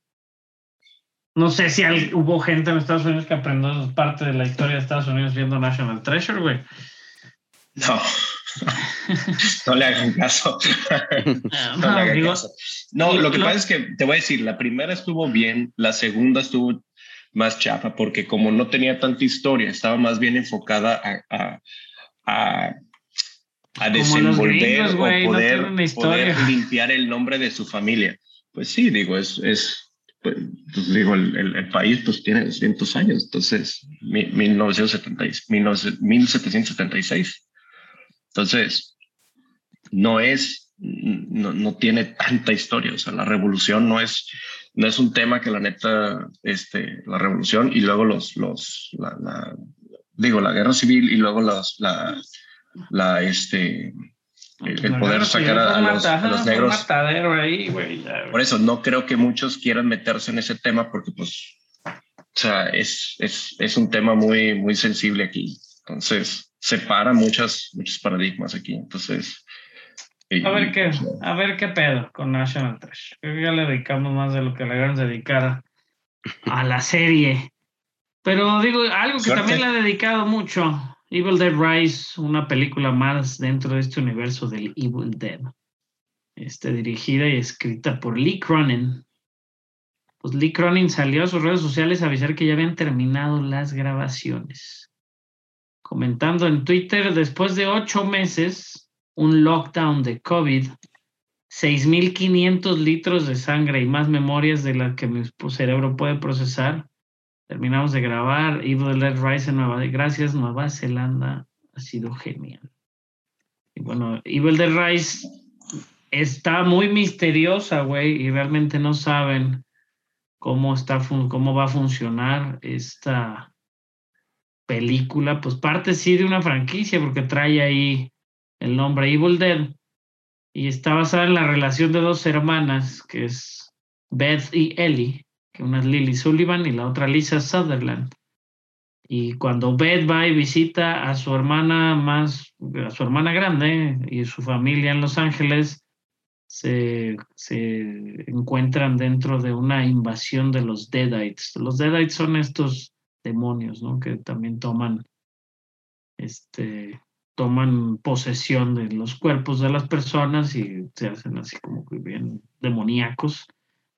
No 1.36 1.50
sé 1.50 1.70
si 1.70 1.84
hay- 1.84 2.12
hubo 2.14 2.40
gente 2.40 2.70
en 2.72 2.78
Estados 2.78 3.06
Unidos 3.06 3.26
que 3.26 3.34
aprendió 3.34 3.94
parte 3.96 4.26
de 4.26 4.34
la 4.34 4.44
historia 4.46 4.76
de 4.76 4.82
Estados 4.82 5.08
Unidos 5.08 5.34
viendo 5.34 5.60
National 5.60 6.04
Treasure, 6.04 6.40
güey. 6.40 6.62
No. 7.76 8.00
no 9.66 9.76
le 9.76 9.86
hagan 9.86 10.14
caso. 10.14 10.60
no 11.78 11.80
le 11.82 11.88
hagan 11.88 12.16
digo, 12.16 12.30
caso. 12.30 12.52
No, 12.92 13.14
lo 13.14 13.32
que 13.32 13.40
lo- 13.40 13.46
pasa 13.46 13.58
es 13.58 13.66
que 13.66 13.80
te 13.98 14.06
voy 14.06 14.14
a 14.14 14.20
decir, 14.20 14.42
la 14.42 14.58
primera 14.60 14.94
estuvo 14.94 15.28
bien, 15.28 15.74
la 15.76 15.92
segunda 15.94 16.42
estuvo 16.42 16.84
más 17.32 17.58
chapa 17.58 17.96
porque 17.96 18.28
como 18.28 18.52
no 18.52 18.68
tenía 18.68 19.00
tanta 19.00 19.24
historia, 19.24 19.72
estaba 19.72 19.98
más 19.98 20.20
bien 20.20 20.38
enfocada 20.38 21.02
a, 21.04 21.36
a, 21.36 21.60
a, 22.28 22.76
a 23.80 23.90
desenvolver 23.90 24.50
gringos, 24.60 24.94
o 24.94 24.98
no 24.98 25.26
poder, 25.26 25.82
historia. 25.82 26.36
poder 26.36 26.40
limpiar 26.48 26.92
el 26.92 27.10
nombre 27.10 27.40
de 27.40 27.50
su 27.50 27.66
familia. 27.66 28.16
Pues 28.52 28.68
sí, 28.70 28.92
digo, 28.92 29.18
es, 29.18 29.40
es 29.40 29.93
pues, 30.24 30.36
pues, 30.74 30.94
digo, 30.94 31.14
el, 31.14 31.36
el- 31.38 31.56
el 31.56 31.70
país 31.70 32.02
pues 32.06 32.24
tiene 32.24 32.46
200 32.46 32.96
años, 32.96 33.26
entonces, 33.26 33.86
mi- 34.02 34.28
1970 34.28 35.26
y- 35.26 35.30
19 35.30 35.98
1776. 36.02 37.48
Entonces, 38.30 38.98
no 39.92 40.20
es, 40.20 40.74
no, 40.78 41.54
no 41.54 41.76
tiene 41.76 42.06
tanta 42.06 42.52
historia, 42.54 42.94
o 42.94 42.98
sea, 42.98 43.14
la 43.14 43.26
revolución 43.26 43.88
no 43.88 44.00
es, 44.02 44.28
no 44.74 44.88
es 44.88 44.98
un 44.98 45.14
tema 45.14 45.40
que 45.42 45.52
la 45.52 45.60
neta, 45.60 46.28
este, 46.42 47.04
la 47.06 47.18
revolución 47.20 47.72
y 47.74 47.82
luego 47.82 48.06
los, 48.06 48.36
los, 48.38 48.90
la, 48.94 49.16
la- 49.22 49.56
digo, 50.14 50.42
la 50.42 50.52
guerra 50.52 50.74
civil 50.74 51.12
y 51.12 51.18
luego 51.18 51.42
los, 51.42 51.76
la, 51.80 52.20
la, 52.90 53.22
este, 53.22 53.94
el, 54.66 55.00
poder 55.00 55.26
sacar 55.26 55.58
a, 55.58 55.78
a 55.78 55.82
los, 55.82 56.06
a 56.06 56.28
los 56.28 56.46
negros. 56.46 56.86
ahí, 56.90 57.70
güey, 57.70 58.04
ya. 58.04 58.26
Por 58.32 58.42
eso 58.42 58.58
no 58.60 58.82
creo 58.82 59.06
que 59.06 59.16
muchos 59.16 59.58
quieran 59.58 59.88
meterse 59.88 60.32
en 60.32 60.40
ese 60.40 60.56
tema 60.56 60.92
porque 60.92 61.12
pues, 61.12 61.58
o 61.86 61.92
sea, 62.34 62.68
es, 62.68 63.16
es, 63.20 63.56
es 63.60 63.78
un 63.78 63.90
tema 63.90 64.16
muy, 64.16 64.56
muy 64.56 64.76
sensible 64.76 65.24
aquí. 65.24 65.58
Entonces, 65.86 66.54
separa 66.60 67.14
muchas, 67.14 67.72
muchos 67.74 68.00
paradigmas 68.00 68.56
aquí. 68.56 68.74
Entonces, 68.74 69.46
y- 70.30 70.46
A 70.46 70.50
ver 70.50 70.72
qué, 70.72 70.86
pues, 70.86 71.02
a 71.22 71.34
ver 71.36 71.58
qué 71.58 71.68
pedo 71.70 72.10
con 72.12 72.32
National 72.32 72.80
Treasure. 72.80 73.18
Creo 73.22 73.36
que 73.36 73.42
ya 73.44 73.52
le 73.52 73.66
dedicamos 73.66 74.14
más 74.14 74.34
de 74.34 74.42
lo 74.42 74.54
que 74.54 74.66
le 74.66 74.76
debemos 74.76 75.00
dedicar 75.00 75.64
a, 76.46 76.64
la 76.64 76.80
serie. 76.80 77.52
Pero 78.24 78.62
digo, 78.62 78.82
algo 78.82 79.18
que 79.18 79.26
Suerte. 79.26 79.42
también 79.42 79.62
le 79.62 79.80
he 79.80 79.82
dedicado 79.84 80.26
mucho, 80.26 80.98
Evil 81.16 81.38
Dead 81.38 81.54
Rise, 81.54 82.20
una 82.20 82.48
película 82.48 82.92
más 82.92 83.38
dentro 83.38 83.76
de 83.76 83.82
este 83.82 84.00
universo 84.00 84.48
del 84.48 84.74
Evil 84.76 85.12
Dead. 85.12 85.42
Este, 86.36 86.74
dirigida 86.74 87.28
y 87.28 87.36
escrita 87.36 88.00
por 88.00 88.18
Lee 88.18 88.40
Cronin. 88.40 89.06
Pues 90.18 90.34
Lee 90.34 90.52
Cronin 90.52 90.90
salió 90.90 91.24
a 91.24 91.28
sus 91.28 91.44
redes 91.44 91.62
sociales 91.62 92.02
a 92.02 92.08
avisar 92.08 92.34
que 92.34 92.48
ya 92.48 92.54
habían 92.54 92.74
terminado 92.74 93.40
las 93.44 93.74
grabaciones. 93.74 94.90
Comentando 95.84 96.48
en 96.48 96.66
Twitter, 96.66 97.14
después 97.14 97.56
de 97.56 97.68
ocho 97.68 98.06
meses, 98.06 98.90
un 99.16 99.44
lockdown 99.44 100.02
de 100.02 100.20
COVID, 100.20 100.68
6.500 101.52 102.76
litros 102.80 103.28
de 103.28 103.36
sangre 103.36 103.82
y 103.82 103.86
más 103.86 104.10
memorias 104.10 104.64
de 104.64 104.74
las 104.74 104.96
que 104.96 105.06
mi 105.06 105.22
cerebro 105.50 105.96
puede 105.96 106.16
procesar. 106.16 106.88
Terminamos 107.54 107.92
de 107.92 108.02
grabar 108.02 108.66
Evil 108.66 109.00
Dead 109.00 109.16
Rise 109.16 109.52
en 109.52 109.58
Nueva 109.58 109.86
Gracias, 109.86 110.34
Nueva 110.34 110.72
Zelanda. 110.72 111.46
Ha 111.76 111.80
sido 111.80 112.12
genial. 112.16 112.72
Y 113.76 113.82
bueno, 113.84 114.22
Evil 114.24 114.58
Dead 114.58 114.76
Rise 114.76 115.28
está 116.10 116.64
muy 116.64 116.90
misteriosa, 116.90 117.82
güey, 117.82 118.24
y 118.24 118.32
realmente 118.32 118.80
no 118.80 118.96
saben 118.96 119.66
cómo, 120.40 120.74
está 120.74 121.00
cómo 121.30 121.54
va 121.54 121.66
a 121.66 121.68
funcionar 121.68 122.58
esta 122.64 123.54
película. 124.66 125.40
Pues 125.40 125.54
parte 125.54 125.94
sí 125.94 126.18
de 126.18 126.26
una 126.26 126.42
franquicia, 126.42 127.00
porque 127.00 127.22
trae 127.22 127.62
ahí 127.62 128.12
el 128.60 128.76
nombre 128.76 129.14
Evil 129.14 129.38
Dead 129.38 129.70
y 130.54 130.70
está 130.70 130.96
basada 130.96 131.26
en 131.26 131.36
la 131.36 131.46
relación 131.46 131.92
de 131.92 132.02
dos 132.02 132.26
hermanas, 132.26 133.04
que 133.04 133.26
es 133.26 133.72
Beth 134.10 134.52
y 134.56 134.74
Ellie, 134.76 135.28
que 135.54 135.64
una 135.64 135.80
es 135.80 135.86
Lily 135.86 136.16
Sullivan 136.16 136.66
y 136.66 136.72
la 136.72 136.88
otra 136.88 137.08
Lisa 137.08 137.40
Sutherland. 137.40 138.12
Y 139.08 139.34
cuando 139.34 139.78
Beth 139.78 140.10
va 140.10 140.28
y 140.28 140.34
visita 140.34 141.10
a 141.10 141.16
su 141.16 141.34
hermana 141.36 141.96
más, 141.96 142.54
a 142.86 142.90
su 142.90 143.04
hermana 143.04 143.32
grande 143.32 144.00
y 144.10 144.26
su 144.26 144.42
familia 144.42 144.92
en 144.92 145.02
Los 145.02 145.18
Ángeles, 145.18 145.86
se, 146.48 147.18
se 147.36 147.82
encuentran 148.28 148.98
dentro 148.98 149.42
de 149.42 149.54
una 149.54 149.86
invasión 149.86 150.52
de 150.52 150.62
los 150.62 150.90
Deadites. 150.90 151.56
Los 151.56 151.78
Deadites 151.78 152.16
son 152.16 152.36
estos 152.36 152.94
demonios, 153.24 153.82
¿no? 153.82 154.00
Que 154.00 154.18
también 154.18 154.60
toman 154.60 155.04
este 156.18 157.02
toman 157.36 157.98
posesión 157.98 158.76
de 158.76 158.90
los 158.90 159.16
cuerpos 159.16 159.60
de 159.60 159.70
las 159.70 159.88
personas 159.88 160.56
y 160.56 160.90
se 160.96 161.08
hacen 161.08 161.38
así 161.38 161.58
como 161.60 161.86
que 161.86 161.98
bien 161.98 162.44
demoníacos. 162.60 163.48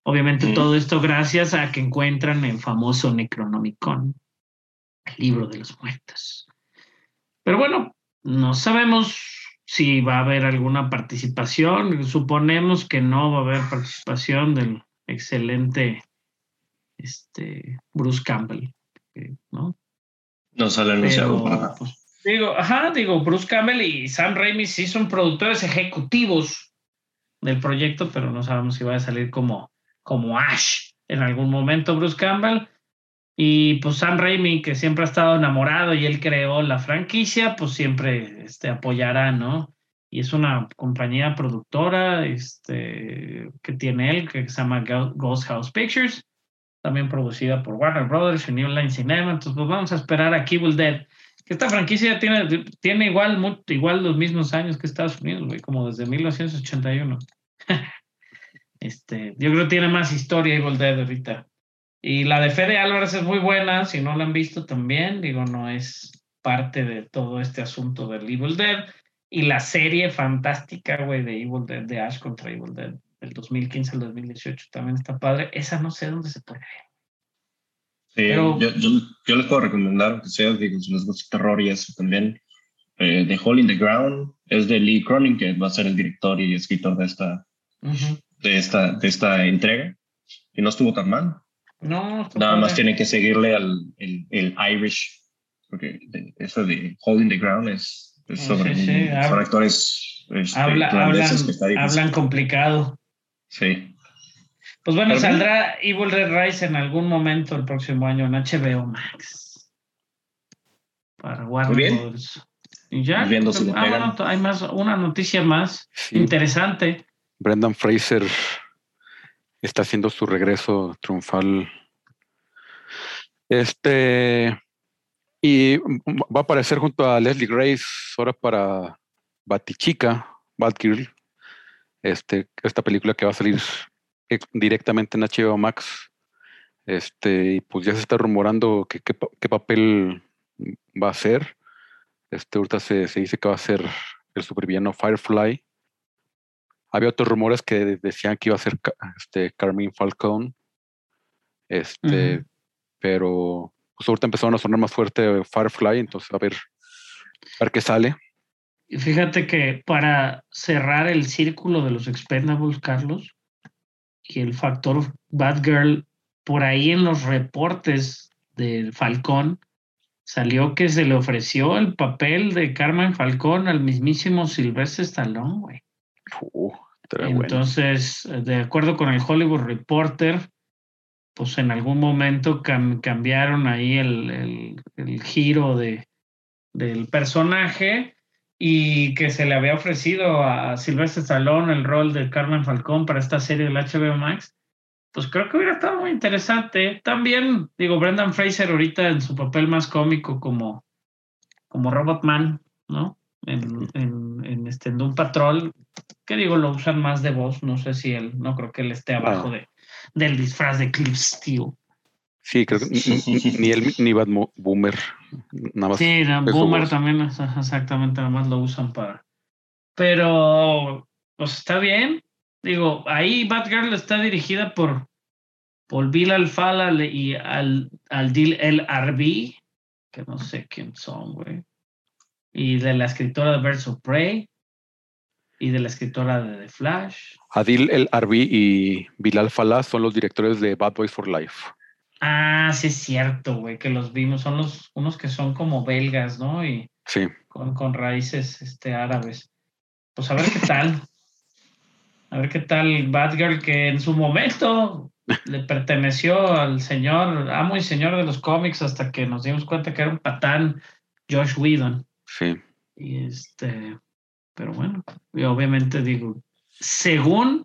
Obviamente 0.08 0.48
Mm. 0.48 0.54
todo 0.54 0.76
esto 0.76 1.02
gracias 1.02 1.54
a 1.54 1.72
que 1.72 1.80
encuentran 1.80 2.46
el 2.46 2.60
famoso 2.60 3.14
Necronomicon, 3.14 4.14
el 5.06 5.16
libro 5.18 5.48
de 5.48 5.60
los 5.60 5.80
muertos. 5.82 6.48
Pero 7.44 7.58
bueno, 7.58 7.96
no 8.24 8.54
sabemos 8.54 9.18
si 9.66 10.02
va 10.02 10.18
a 10.18 10.20
haber 10.20 10.46
alguna 10.46 10.90
participación. 10.90 12.04
Suponemos 12.04 12.88
que 12.88 13.02
no 13.02 13.32
va 13.32 13.40
a 13.40 13.42
haber 13.42 13.70
participación 13.70 14.54
del 14.54 14.84
excelente 15.08 16.04
este, 16.98 17.80
Bruce 17.94 18.22
Campbell, 18.24 18.72
¿no? 19.52 19.76
No 20.52 20.70
sale 20.70 20.94
anunciado 20.94 21.44
para 21.44 21.56
nada. 21.56 21.76
pues, 21.76 22.06
digo, 22.24 22.56
ajá, 22.58 22.92
digo, 22.92 23.24
Bruce 23.24 23.48
Campbell 23.48 23.82
y 23.82 24.08
Sam 24.08 24.36
Raimi 24.36 24.66
sí 24.66 24.88
son 24.88 25.08
productores 25.08 25.64
ejecutivos 25.64 26.74
del 27.42 27.60
proyecto, 27.60 28.10
pero 28.12 28.32
no 28.32 28.44
sabemos 28.44 28.76
si 28.76 28.84
va 28.84 28.96
a 28.96 29.00
salir 29.00 29.30
como, 29.30 29.70
como 30.06 30.40
Ash 30.40 30.92
en 31.10 31.22
algún 31.22 31.50
momento 31.50 31.98
Bruce 31.98 32.16
Campbell. 32.16 32.68
Y 33.36 33.76
pues 33.82 33.98
Sam 33.98 34.18
Raimi, 34.18 34.62
que 34.62 34.76
siempre 34.76 35.04
ha 35.04 35.08
estado 35.08 35.36
enamorado 35.36 35.94
y 35.94 36.06
él 36.06 36.22
creó 36.22 36.62
la 36.62 36.80
franquicia, 36.80 37.58
pues 37.58 37.72
siempre 37.72 38.46
este, 38.46 38.70
apoyará, 38.70 39.34
¿no? 39.34 39.74
Y 40.10 40.22
es 40.22 40.32
una 40.32 40.70
compañía 40.78 41.36
productora 41.36 42.26
este, 42.26 43.50
que 43.62 43.74
tiene 43.74 44.12
él, 44.12 44.30
que 44.30 44.48
se 44.48 44.62
llama 44.62 44.86
Ghost 45.16 45.48
House 45.48 45.72
Pictures, 45.72 46.24
también 46.82 47.10
producida 47.10 47.62
por 47.62 47.74
Warner 47.74 48.06
Brothers 48.06 48.48
y 48.48 48.54
New 48.54 48.70
Line 48.70 48.92
Cinema. 48.92 49.32
Entonces, 49.32 49.54
pues 49.56 49.68
vamos 49.68 49.92
a 49.92 49.96
esperar 49.96 50.34
a 50.34 50.46
Evil 50.50 50.78
Dead. 50.78 51.06
Que 51.46 51.54
esta 51.54 51.70
franquicia 51.70 52.20
tiene, 52.20 52.64
tiene 52.80 53.08
igual, 53.08 53.64
igual 53.68 54.04
los 54.04 54.16
mismos 54.16 54.54
años 54.54 54.78
que 54.78 54.88
Estados 54.88 55.20
Unidos, 55.20 55.48
güey, 55.48 55.60
como 55.60 55.88
desde 55.88 56.06
1981. 56.06 57.20
Este, 58.86 59.36
yo 59.38 59.52
creo 59.52 59.64
que 59.64 59.70
tiene 59.70 59.88
más 59.88 60.12
historia 60.14 60.56
Evil 60.56 60.78
Dead 60.78 61.00
ahorita. 61.00 61.48
Y 62.02 62.24
la 62.24 62.40
de 62.40 62.52
Fede 62.52 62.78
Álvarez 62.78 63.14
es 63.14 63.24
muy 63.24 63.40
buena, 63.40 63.86
si 63.86 64.00
no 64.02 64.16
la 64.16 64.26
han 64.26 64.34
visto 64.34 64.66
también, 64.66 65.22
digo, 65.22 65.44
no 65.46 65.70
es 65.70 66.12
parte 66.42 66.84
de 66.86 67.04
todo 67.04 67.42
este 67.42 67.62
asunto 67.62 68.08
del 68.08 68.30
Evil 68.30 68.56
Dead. 68.58 68.86
Y 69.30 69.42
la 69.44 69.60
serie 69.60 70.12
fantástica, 70.12 71.04
güey, 71.04 71.24
de 71.24 71.42
Evil 71.42 71.66
Dead, 71.66 71.84
de 71.84 72.00
Ash 72.00 72.20
contra 72.20 72.52
Evil 72.52 72.74
Dead, 72.76 72.94
del 73.20 73.34
2015 73.34 73.92
al 73.94 74.00
2018, 74.02 74.68
también 74.72 74.98
está 74.98 75.18
padre. 75.18 75.50
Esa 75.52 75.80
no 75.82 75.90
sé 75.90 76.12
dónde 76.12 76.30
se 76.30 76.42
puede 76.42 76.60
ver. 76.60 76.70
Sí, 78.10 78.14
Pero- 78.30 78.60
yo, 78.60 78.70
yo, 78.76 78.90
yo 79.28 79.36
les 79.36 79.46
puedo 79.48 79.62
recomendar 79.62 80.22
que 80.22 80.30
sea, 80.30 80.54
digo, 80.54 80.80
si 80.80 80.94
les 80.94 81.06
gusta 81.06 81.38
terror 81.38 81.60
y 81.60 81.70
eso 81.70 81.92
también. 81.98 82.40
Eh, 82.98 83.26
The 83.28 83.38
Hole 83.44 83.62
in 83.62 83.68
the 83.68 83.76
Ground 83.76 84.32
es 84.46 84.68
de 84.70 84.80
Lee 84.80 85.04
Cronin, 85.04 85.38
que 85.38 85.52
va 85.54 85.68
a 85.68 85.72
ser 85.72 85.86
el 85.88 85.98
director 85.98 86.40
y 86.40 86.54
escritor 86.54 86.96
de 86.96 87.06
esta, 87.06 87.46
Ujú. 87.82 88.18
De 88.50 88.58
esta, 88.58 88.94
de 88.94 89.08
esta 89.08 89.46
entrega. 89.46 89.96
Y 90.54 90.62
no 90.62 90.70
estuvo 90.70 90.94
tan 90.94 91.10
mal. 91.10 91.36
No, 91.82 92.30
Nada 92.36 92.56
más 92.56 92.74
tienen 92.74 92.96
que 92.96 93.06
seguirle 93.06 93.54
al 93.56 93.78
el, 93.98 94.26
el 94.32 94.56
Irish, 94.72 95.22
porque 95.70 96.00
de- 96.08 96.34
eso 96.38 96.64
de 96.66 96.96
Hole 97.02 97.24
in 97.24 97.30
the 97.30 97.38
Ground 97.38 97.68
es, 97.70 98.24
es 98.28 98.40
Sí, 98.40 98.46
sobre 98.48 98.74
sí, 98.76 99.08
habla- 99.10 99.28
son 99.30 99.40
actores 99.40 100.26
este, 100.30 100.60
Habla- 100.60 100.88
hablan, 100.90 101.28
que 101.46 101.52
está 101.52 101.66
hablan 101.78 102.12
complicado. 102.12 102.98
Sí. 103.50 103.96
Pues 104.84 104.96
bueno, 104.96 105.14
Pero 105.16 105.22
bien. 105.22 105.32
saldrá 105.40 105.76
Evil 105.82 106.10
Dead 106.10 106.30
Rise 106.46 106.66
en 106.66 106.76
algún 106.76 107.08
momento 107.08 107.56
el 107.56 107.66
próximo 107.66 108.08
año 108.08 108.26
en 108.26 108.34
HBO 108.34 108.88
Max. 108.88 109.70
Para 111.18 111.46
Warner 111.46 111.76
bien. 111.76 111.98
Brothers. 111.98 112.42
Y 112.90 113.04
ya. 113.04 113.26
Viendo 113.26 113.52
si 113.52 113.66
le 113.66 113.72
ah, 113.76 113.86
bueno, 113.90 114.16
hay 114.20 114.38
más, 114.38 114.62
una 114.62 114.96
noticia 114.96 115.42
más 115.44 115.90
Sí, 115.94 116.18
interesante. 116.18 117.06
Brendan 117.46 117.76
Fraser 117.76 118.24
está 119.62 119.84
haciendo 119.84 120.10
su 120.10 120.26
regreso 120.26 120.98
triunfal. 121.00 121.72
Este. 123.48 124.60
Y 125.44 125.78
va 125.78 126.40
a 126.40 126.44
aparecer 126.44 126.80
junto 126.80 127.08
a 127.08 127.20
Leslie 127.20 127.46
Grace 127.46 127.84
ahora 128.18 128.34
para 128.34 129.00
Batichica, 129.46 130.28
Batgirl. 130.58 131.08
Este, 132.02 132.50
esta 132.64 132.82
película 132.82 133.14
que 133.14 133.26
va 133.26 133.32
a 133.32 133.36
salir 133.36 133.60
directamente 134.52 135.16
en 135.16 135.24
HBO 135.26 135.56
Max. 135.56 136.10
Este, 136.88 137.54
y 137.54 137.62
pues 137.62 137.86
ya 137.86 137.94
se 137.94 138.00
está 138.00 138.18
rumorando 138.18 138.88
qué 138.90 139.50
papel 139.50 140.24
va 141.00 141.10
a 141.10 141.14
ser. 141.14 141.56
Este, 142.32 142.58
ahorita 142.58 142.80
se, 142.80 143.08
se 143.08 143.20
dice 143.20 143.38
que 143.38 143.50
va 143.50 143.54
a 143.54 143.60
ser 143.60 143.86
el 144.34 144.42
supervillano 144.42 144.94
Firefly. 144.94 145.64
Había 146.96 147.10
otros 147.10 147.28
rumores 147.28 147.62
que 147.62 147.98
decían 148.02 148.38
que 148.38 148.50
iba 148.50 148.56
a 148.56 148.60
ser 148.60 148.80
este, 149.18 149.52
Carmine 149.58 149.92
Falcone. 149.92 150.54
Este, 151.68 152.46
pero 153.00 153.74
pues 153.98 154.08
ahorita 154.08 154.28
empezaron 154.28 154.56
a 154.56 154.58
sonar 154.58 154.80
más 154.80 154.94
fuerte 154.94 155.44
Firefly, 155.44 156.00
entonces 156.00 156.32
a 156.32 156.38
ver, 156.38 156.54
a 156.54 157.66
ver 157.66 157.72
qué 157.72 157.82
sale. 157.82 158.16
Y 158.88 158.98
fíjate 158.98 159.46
que 159.46 159.84
para 159.86 160.44
cerrar 160.52 161.08
el 161.08 161.26
círculo 161.26 161.84
de 161.84 161.92
los 161.92 162.08
Expendables, 162.08 162.80
Carlos, 162.80 163.36
y 164.24 164.40
el 164.40 164.54
factor 164.54 165.14
Batgirl, 165.30 166.06
por 166.44 166.64
ahí 166.64 166.92
en 166.92 167.04
los 167.04 167.24
reportes 167.24 168.30
del 168.56 168.94
Falcón, 168.94 169.60
salió 170.24 170.76
que 170.76 170.90
se 170.90 171.04
le 171.04 171.16
ofreció 171.16 171.78
el 171.78 171.96
papel 171.96 172.54
de 172.54 172.74
Carmen 172.74 173.16
Falcón 173.16 173.68
al 173.68 173.82
mismísimo 173.82 174.48
Sylvester 174.48 175.04
Stallone, 175.04 175.60
güey. 175.60 175.84
Uh, 176.42 176.72
Entonces, 177.44 178.26
eh, 178.26 178.42
de 178.42 178.56
acuerdo 178.56 178.96
con 178.98 179.10
el 179.14 179.22
Hollywood 179.26 179.62
Reporter, 179.62 180.40
pues 181.34 181.58
en 181.58 181.72
algún 181.72 182.00
momento 182.00 182.64
cam- 182.64 183.02
cambiaron 183.02 183.68
ahí 183.68 183.98
el, 183.98 184.30
el- 184.32 184.84
el 184.96 185.22
giro 185.24 185.76
de, 185.78 186.08
del 186.74 187.08
personaje 187.08 188.16
y 188.58 189.14
que 189.16 189.30
se 189.30 189.46
le 189.46 189.54
había 189.56 189.74
ofrecido 189.76 190.42
a 190.44 190.78
Sylvester 190.78 191.24
Stallone 191.24 191.74
el 191.74 191.84
rol 191.84 192.14
de 192.14 192.30
Carmen 192.30 192.64
Falcón 192.64 193.06
para 193.06 193.20
esta 193.20 193.40
serie 193.40 193.66
del 193.66 193.76
HBO 193.78 194.16
Max. 194.18 194.56
Pues 195.12 195.28
creo 195.28 195.50
que 195.50 195.58
hubiera 195.58 195.74
estado 195.74 196.00
muy 196.00 196.10
interesante. 196.12 197.02
También, 197.04 197.70
digo, 197.78 198.00
Brendan 198.00 198.34
Fraser 198.34 198.70
ahorita 198.72 199.08
en 199.10 199.22
su 199.22 199.36
papel 199.36 199.68
más 199.68 199.88
cómico 199.88 200.40
como, 200.40 200.86
como 201.68 201.92
Robotman, 201.92 202.62
¿no? 202.88 203.18
En, 203.46 203.88
en, 203.94 204.44
en 204.46 204.68
este 204.68 204.90
en 204.90 204.98
Doom 204.98 205.16
Patrol, 205.16 205.72
que 206.26 206.36
digo, 206.36 206.58
lo 206.58 206.72
usan 206.72 207.00
más 207.02 207.22
de 207.22 207.32
voz, 207.32 207.64
no 207.64 207.78
sé 207.78 207.94
si 207.94 208.14
él, 208.14 208.34
no 208.40 208.56
creo 208.56 208.72
que 208.72 208.82
él 208.82 208.92
esté 208.92 209.14
abajo 209.16 209.50
Ah. 209.50 209.52
de, 209.52 209.70
del 210.14 210.38
disfraz 210.38 210.80
de 210.80 210.92
Cliff 210.92 211.16
Steele. 211.16 211.72
Sí, 212.42 212.66
creo 212.66 212.80
que 212.80 212.86
ni- 212.90 213.72
él 213.72 213.94
ni 213.98 214.14
Bad 214.14 214.28
Boomer. 214.56 214.96
Nada 215.74 215.90
más. 215.90 215.98
Sí, 215.98 216.24
Boomer 216.52 216.82
voz. 216.82 216.90
también, 216.90 217.22
exactamente, 217.22 218.22
nada 218.22 218.30
más 218.30 218.48
lo 218.48 218.60
usan 218.60 218.94
para. 218.94 219.26
Pero, 219.96 221.08
pues 221.36 221.58
está 221.58 221.80
bien. 221.80 222.22
Digo, 222.62 223.04
ahí 223.08 223.48
Batgirl 223.48 223.94
está 223.94 224.20
dirigida 224.22 224.74
por, 224.74 225.08
por 225.88 226.12
Bill 226.12 226.32
Alfala 226.32 226.92
y 227.06 227.36
al, 227.36 227.90
al 228.10 228.34
Dil 228.34 228.58
El 228.60 228.86
Arbi, 228.88 229.58
que 230.12 230.24
no 230.24 230.38
sé 230.38 230.68
quién 230.68 230.96
son, 230.96 231.34
güey. 231.34 231.64
Y 232.54 232.78
de 232.78 232.94
la 232.94 233.06
escritora 233.06 233.54
de 233.58 233.58
Birds 233.68 233.88
of 233.88 234.00
Prey. 234.02 234.50
Y 235.60 235.70
de 235.70 235.80
la 235.80 235.88
escritora 235.88 236.42
de 236.42 236.58
The 236.66 236.70
Flash. 236.70 237.38
Adil 237.52 237.90
El 237.92 238.10
Arbi 238.12 238.48
y 238.52 239.08
Bilal 239.18 239.50
Fallah 239.50 239.84
son 239.84 240.02
los 240.02 240.14
directores 240.14 240.60
de 240.60 240.76
Bad 240.76 240.94
Boys 240.94 241.12
for 241.12 241.28
Life. 241.28 241.70
Ah, 242.22 242.72
sí 242.74 242.88
es 242.88 242.96
cierto, 242.96 243.56
güey, 243.58 243.78
que 243.78 243.90
los 243.90 244.12
vimos. 244.14 244.42
Son 244.42 244.58
los 244.58 244.92
unos 244.94 245.18
que 245.18 245.28
son 245.30 245.54
como 245.54 245.86
belgas, 245.86 246.40
¿no? 246.40 246.66
Y 246.66 246.90
Sí. 247.06 247.28
con, 247.48 247.74
con 247.74 247.94
raíces 247.94 248.62
este, 248.62 248.94
árabes. 248.94 249.52
Pues 250.14 250.30
a 250.32 250.36
ver 250.36 250.46
qué 250.52 250.60
tal. 250.66 251.02
A 252.32 252.38
ver 252.40 252.50
qué 252.50 252.60
tal 252.60 253.08
Batgirl, 253.10 253.62
que 253.62 253.88
en 253.90 254.00
su 254.00 254.14
momento 254.14 255.12
le 255.46 255.60
perteneció 255.64 256.52
al 256.54 256.82
señor, 256.82 257.50
amo 257.50 257.78
y 257.78 257.82
señor 257.82 258.16
de 258.18 258.24
los 258.24 258.40
cómics, 258.40 258.82
hasta 258.82 259.12
que 259.12 259.26
nos 259.26 259.44
dimos 259.44 259.64
cuenta 259.66 259.94
que 259.94 260.02
era 260.02 260.12
un 260.12 260.20
patán, 260.20 260.82
Josh 261.30 261.58
Whedon. 261.58 262.06
Sí. 262.26 262.56
Y 262.98 263.26
este, 263.26 263.98
pero 264.56 264.74
bueno, 264.74 265.04
y 265.34 265.44
obviamente 265.44 266.02
digo, 266.02 266.42
según 266.70 267.64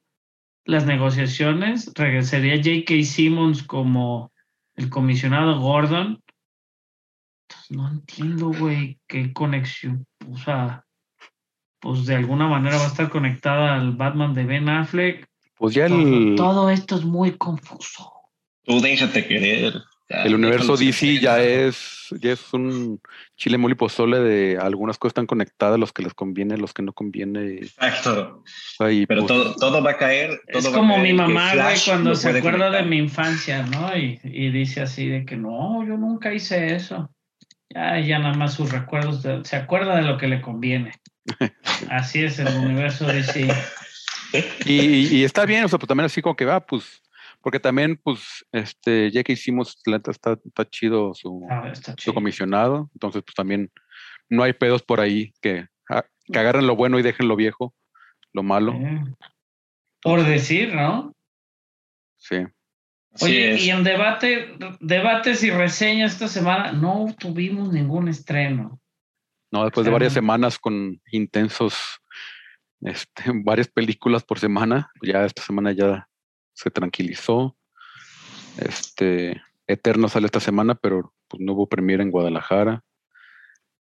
las 0.64 0.86
negociaciones, 0.86 1.90
regresaría 1.94 2.56
J.K. 2.56 3.04
Simmons 3.04 3.62
como 3.62 4.32
el 4.76 4.90
comisionado 4.90 5.58
Gordon. 5.60 6.22
Entonces, 7.48 7.76
no 7.76 7.88
entiendo, 7.88 8.52
güey, 8.52 8.98
qué 9.06 9.32
conexión. 9.32 10.06
O 10.30 10.36
sea, 10.36 10.84
pues 11.80 12.06
de 12.06 12.16
alguna 12.16 12.46
manera 12.46 12.76
va 12.76 12.84
a 12.84 12.88
estar 12.88 13.08
conectada 13.08 13.74
al 13.74 13.96
Batman 13.96 14.34
de 14.34 14.44
Ben 14.44 14.68
Affleck. 14.68 15.28
Pues 15.56 15.74
ya 15.74 15.88
Todo, 15.88 15.98
el. 15.98 16.34
todo 16.36 16.70
esto 16.70 16.96
es 16.96 17.04
muy 17.04 17.32
confuso. 17.32 18.12
Tú 18.62 18.80
déjate 18.80 19.26
querer. 19.26 19.82
Ya, 20.10 20.22
El 20.24 20.34
universo 20.34 20.76
DC 20.76 21.20
ya 21.20 21.40
es, 21.40 22.08
ya 22.20 22.32
es 22.32 22.52
un 22.52 23.00
chile 23.36 23.58
mole 23.58 23.76
pozole 23.76 24.18
de 24.18 24.58
algunas 24.58 24.98
cosas 24.98 25.12
están 25.12 25.26
conectadas, 25.26 25.78
los 25.78 25.92
que 25.92 26.02
les 26.02 26.14
conviene, 26.14 26.56
los 26.56 26.74
que 26.74 26.82
no 26.82 26.92
conviene. 26.92 27.58
Exacto. 27.58 28.42
Pero 28.78 29.06
pues, 29.06 29.26
todo, 29.26 29.54
todo 29.54 29.82
va 29.84 29.92
a 29.92 29.96
caer. 29.96 30.40
Es 30.48 30.66
a 30.66 30.72
como 30.72 30.94
caer 30.96 31.06
mi 31.06 31.12
mamá, 31.12 31.54
güey, 31.54 31.76
cuando 31.86 32.16
se 32.16 32.28
acuerda 32.30 32.70
de 32.70 32.82
mi 32.82 32.98
infancia, 32.98 33.62
¿no? 33.62 33.96
Y, 33.96 34.20
y 34.24 34.50
dice 34.50 34.80
así 34.82 35.06
de 35.06 35.24
que 35.24 35.36
no, 35.36 35.86
yo 35.86 35.96
nunca 35.96 36.34
hice 36.34 36.74
eso. 36.74 37.08
Ya, 37.72 38.00
ya 38.00 38.18
nada 38.18 38.34
más 38.34 38.54
sus 38.54 38.72
recuerdos, 38.72 39.22
de- 39.22 39.44
se 39.44 39.54
acuerda 39.54 39.94
de 39.94 40.02
lo 40.02 40.18
que 40.18 40.26
le 40.26 40.40
conviene. 40.42 40.92
Así 41.88 42.24
es 42.24 42.40
el 42.40 42.48
universo 42.48 43.06
DC. 43.06 43.46
y, 44.64 45.18
y 45.18 45.22
está 45.24 45.46
bien, 45.46 45.64
o 45.64 45.68
sea, 45.68 45.78
pues 45.78 45.86
también 45.86 46.06
así 46.06 46.20
como 46.20 46.34
que 46.34 46.44
va, 46.44 46.58
pues, 46.58 47.00
porque 47.42 47.60
también, 47.60 47.96
pues, 48.02 48.44
este, 48.52 49.10
ya 49.10 49.22
que 49.22 49.32
hicimos, 49.32 49.80
está, 49.86 50.38
está 50.44 50.68
chido 50.68 51.14
su, 51.14 51.46
Ah, 51.50 51.68
está 51.72 51.92
su 51.92 51.96
chido. 51.96 52.14
comisionado, 52.14 52.90
entonces, 52.94 53.22
pues 53.22 53.34
también 53.34 53.70
no 54.28 54.42
hay 54.42 54.52
pedos 54.52 54.82
por 54.82 55.00
ahí 55.00 55.32
que, 55.40 55.66
ah, 55.88 56.04
que 56.32 56.38
agarren 56.38 56.66
lo 56.66 56.76
bueno 56.76 56.98
y 56.98 57.02
dejen 57.02 57.28
lo 57.28 57.36
viejo, 57.36 57.74
lo 58.32 58.42
malo, 58.42 58.72
Eh, 58.74 59.02
Por 60.02 60.24
decir, 60.24 60.74
¿no? 60.74 61.12
sí. 62.16 62.46
Oye, 63.22 63.56
y 63.58 63.70
en 63.70 63.82
debate, 63.82 64.56
debates 64.78 65.42
y 65.42 65.50
reseñas 65.50 66.12
esta 66.12 66.28
semana 66.28 66.70
no 66.70 67.12
tuvimos 67.18 67.72
ningún 67.72 68.06
estreno. 68.06 68.80
No, 69.50 69.64
después 69.64 69.84
de 69.84 69.90
varias 69.90 70.12
semanas 70.12 70.60
con 70.60 71.00
intensos, 71.10 71.98
este, 72.82 73.24
varias 73.44 73.66
películas 73.68 74.22
por 74.22 74.38
semana, 74.38 74.92
ya 75.02 75.24
esta 75.24 75.42
semana 75.42 75.72
ya 75.72 76.08
se 76.60 76.70
tranquilizó. 76.70 77.56
Este, 78.58 79.40
Eterno 79.66 80.08
sale 80.08 80.26
esta 80.26 80.40
semana, 80.40 80.74
pero 80.74 81.14
pues 81.26 81.40
no 81.40 81.54
hubo 81.54 81.68
premiere 81.68 82.02
en 82.02 82.10
Guadalajara. 82.10 82.84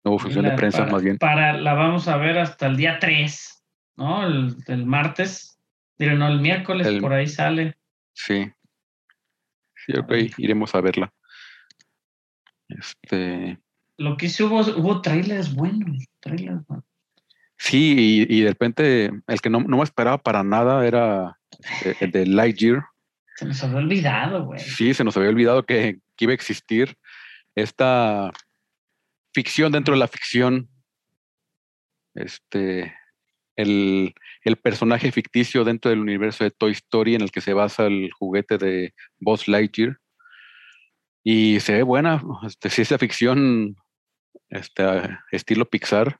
No 0.04 0.12
hubo 0.12 0.18
función 0.20 0.44
de 0.44 0.52
prensa, 0.52 0.78
para, 0.78 0.92
más 0.92 1.02
bien. 1.02 1.18
Para, 1.18 1.54
la 1.54 1.74
vamos 1.74 2.06
a 2.06 2.16
ver 2.16 2.38
hasta 2.38 2.66
el 2.66 2.76
día 2.76 2.98
3, 3.00 3.64
¿no? 3.96 4.24
El, 4.24 4.56
el 4.68 4.86
martes. 4.86 5.58
Digo, 5.98 6.12
no, 6.14 6.28
el 6.28 6.40
miércoles 6.40 6.86
El- 6.86 7.00
por 7.00 7.12
ahí 7.12 7.26
sale. 7.26 7.76
Sí. 8.12 8.50
Sí, 9.74 9.98
ok, 9.98 10.12
iremos 10.38 10.74
a 10.74 10.80
verla. 10.80 11.12
Este, 12.68 13.58
Lo 13.96 14.16
que 14.16 14.28
sí 14.28 14.42
hubo, 14.44 14.60
hubo 14.60 15.00
trailers 15.00 15.54
buenos. 15.54 16.04
Trailers 16.20 16.64
buenos. 16.66 16.84
Sí, 17.60 18.26
y, 18.28 18.38
y 18.38 18.40
de 18.40 18.48
repente 18.48 19.10
el 19.26 19.40
que 19.42 19.50
no, 19.50 19.60
no 19.60 19.76
me 19.76 19.84
esperaba 19.84 20.16
para 20.16 20.42
nada 20.42 20.86
era 20.86 21.38
eh, 21.84 21.94
el 22.00 22.10
de 22.10 22.26
Lightyear. 22.26 22.84
Se 23.36 23.44
nos 23.44 23.62
había 23.62 23.76
olvidado, 23.76 24.46
güey. 24.46 24.60
Sí, 24.60 24.94
se 24.94 25.04
nos 25.04 25.16
había 25.16 25.28
olvidado 25.28 25.64
que, 25.64 25.98
que 26.16 26.24
iba 26.24 26.32
a 26.32 26.34
existir 26.34 26.96
esta 27.54 28.30
ficción 29.34 29.72
dentro 29.72 29.94
de 29.94 30.00
la 30.00 30.08
ficción. 30.08 30.68
Este, 32.14 32.94
el, 33.56 34.14
el 34.42 34.56
personaje 34.56 35.12
ficticio 35.12 35.64
dentro 35.64 35.90
del 35.90 36.00
universo 36.00 36.44
de 36.44 36.50
Toy 36.50 36.72
Story 36.72 37.14
en 37.14 37.20
el 37.20 37.30
que 37.30 37.40
se 37.40 37.52
basa 37.52 37.86
el 37.86 38.10
juguete 38.12 38.58
de 38.58 38.94
Buzz 39.18 39.48
Lightyear. 39.48 39.98
Y 41.22 41.60
se 41.60 41.74
ve 41.74 41.82
buena, 41.82 42.22
este, 42.46 42.70
ciencia 42.70 42.96
ficción 42.96 43.76
este, 44.48 44.82
estilo 45.30 45.66
Pixar, 45.66 46.18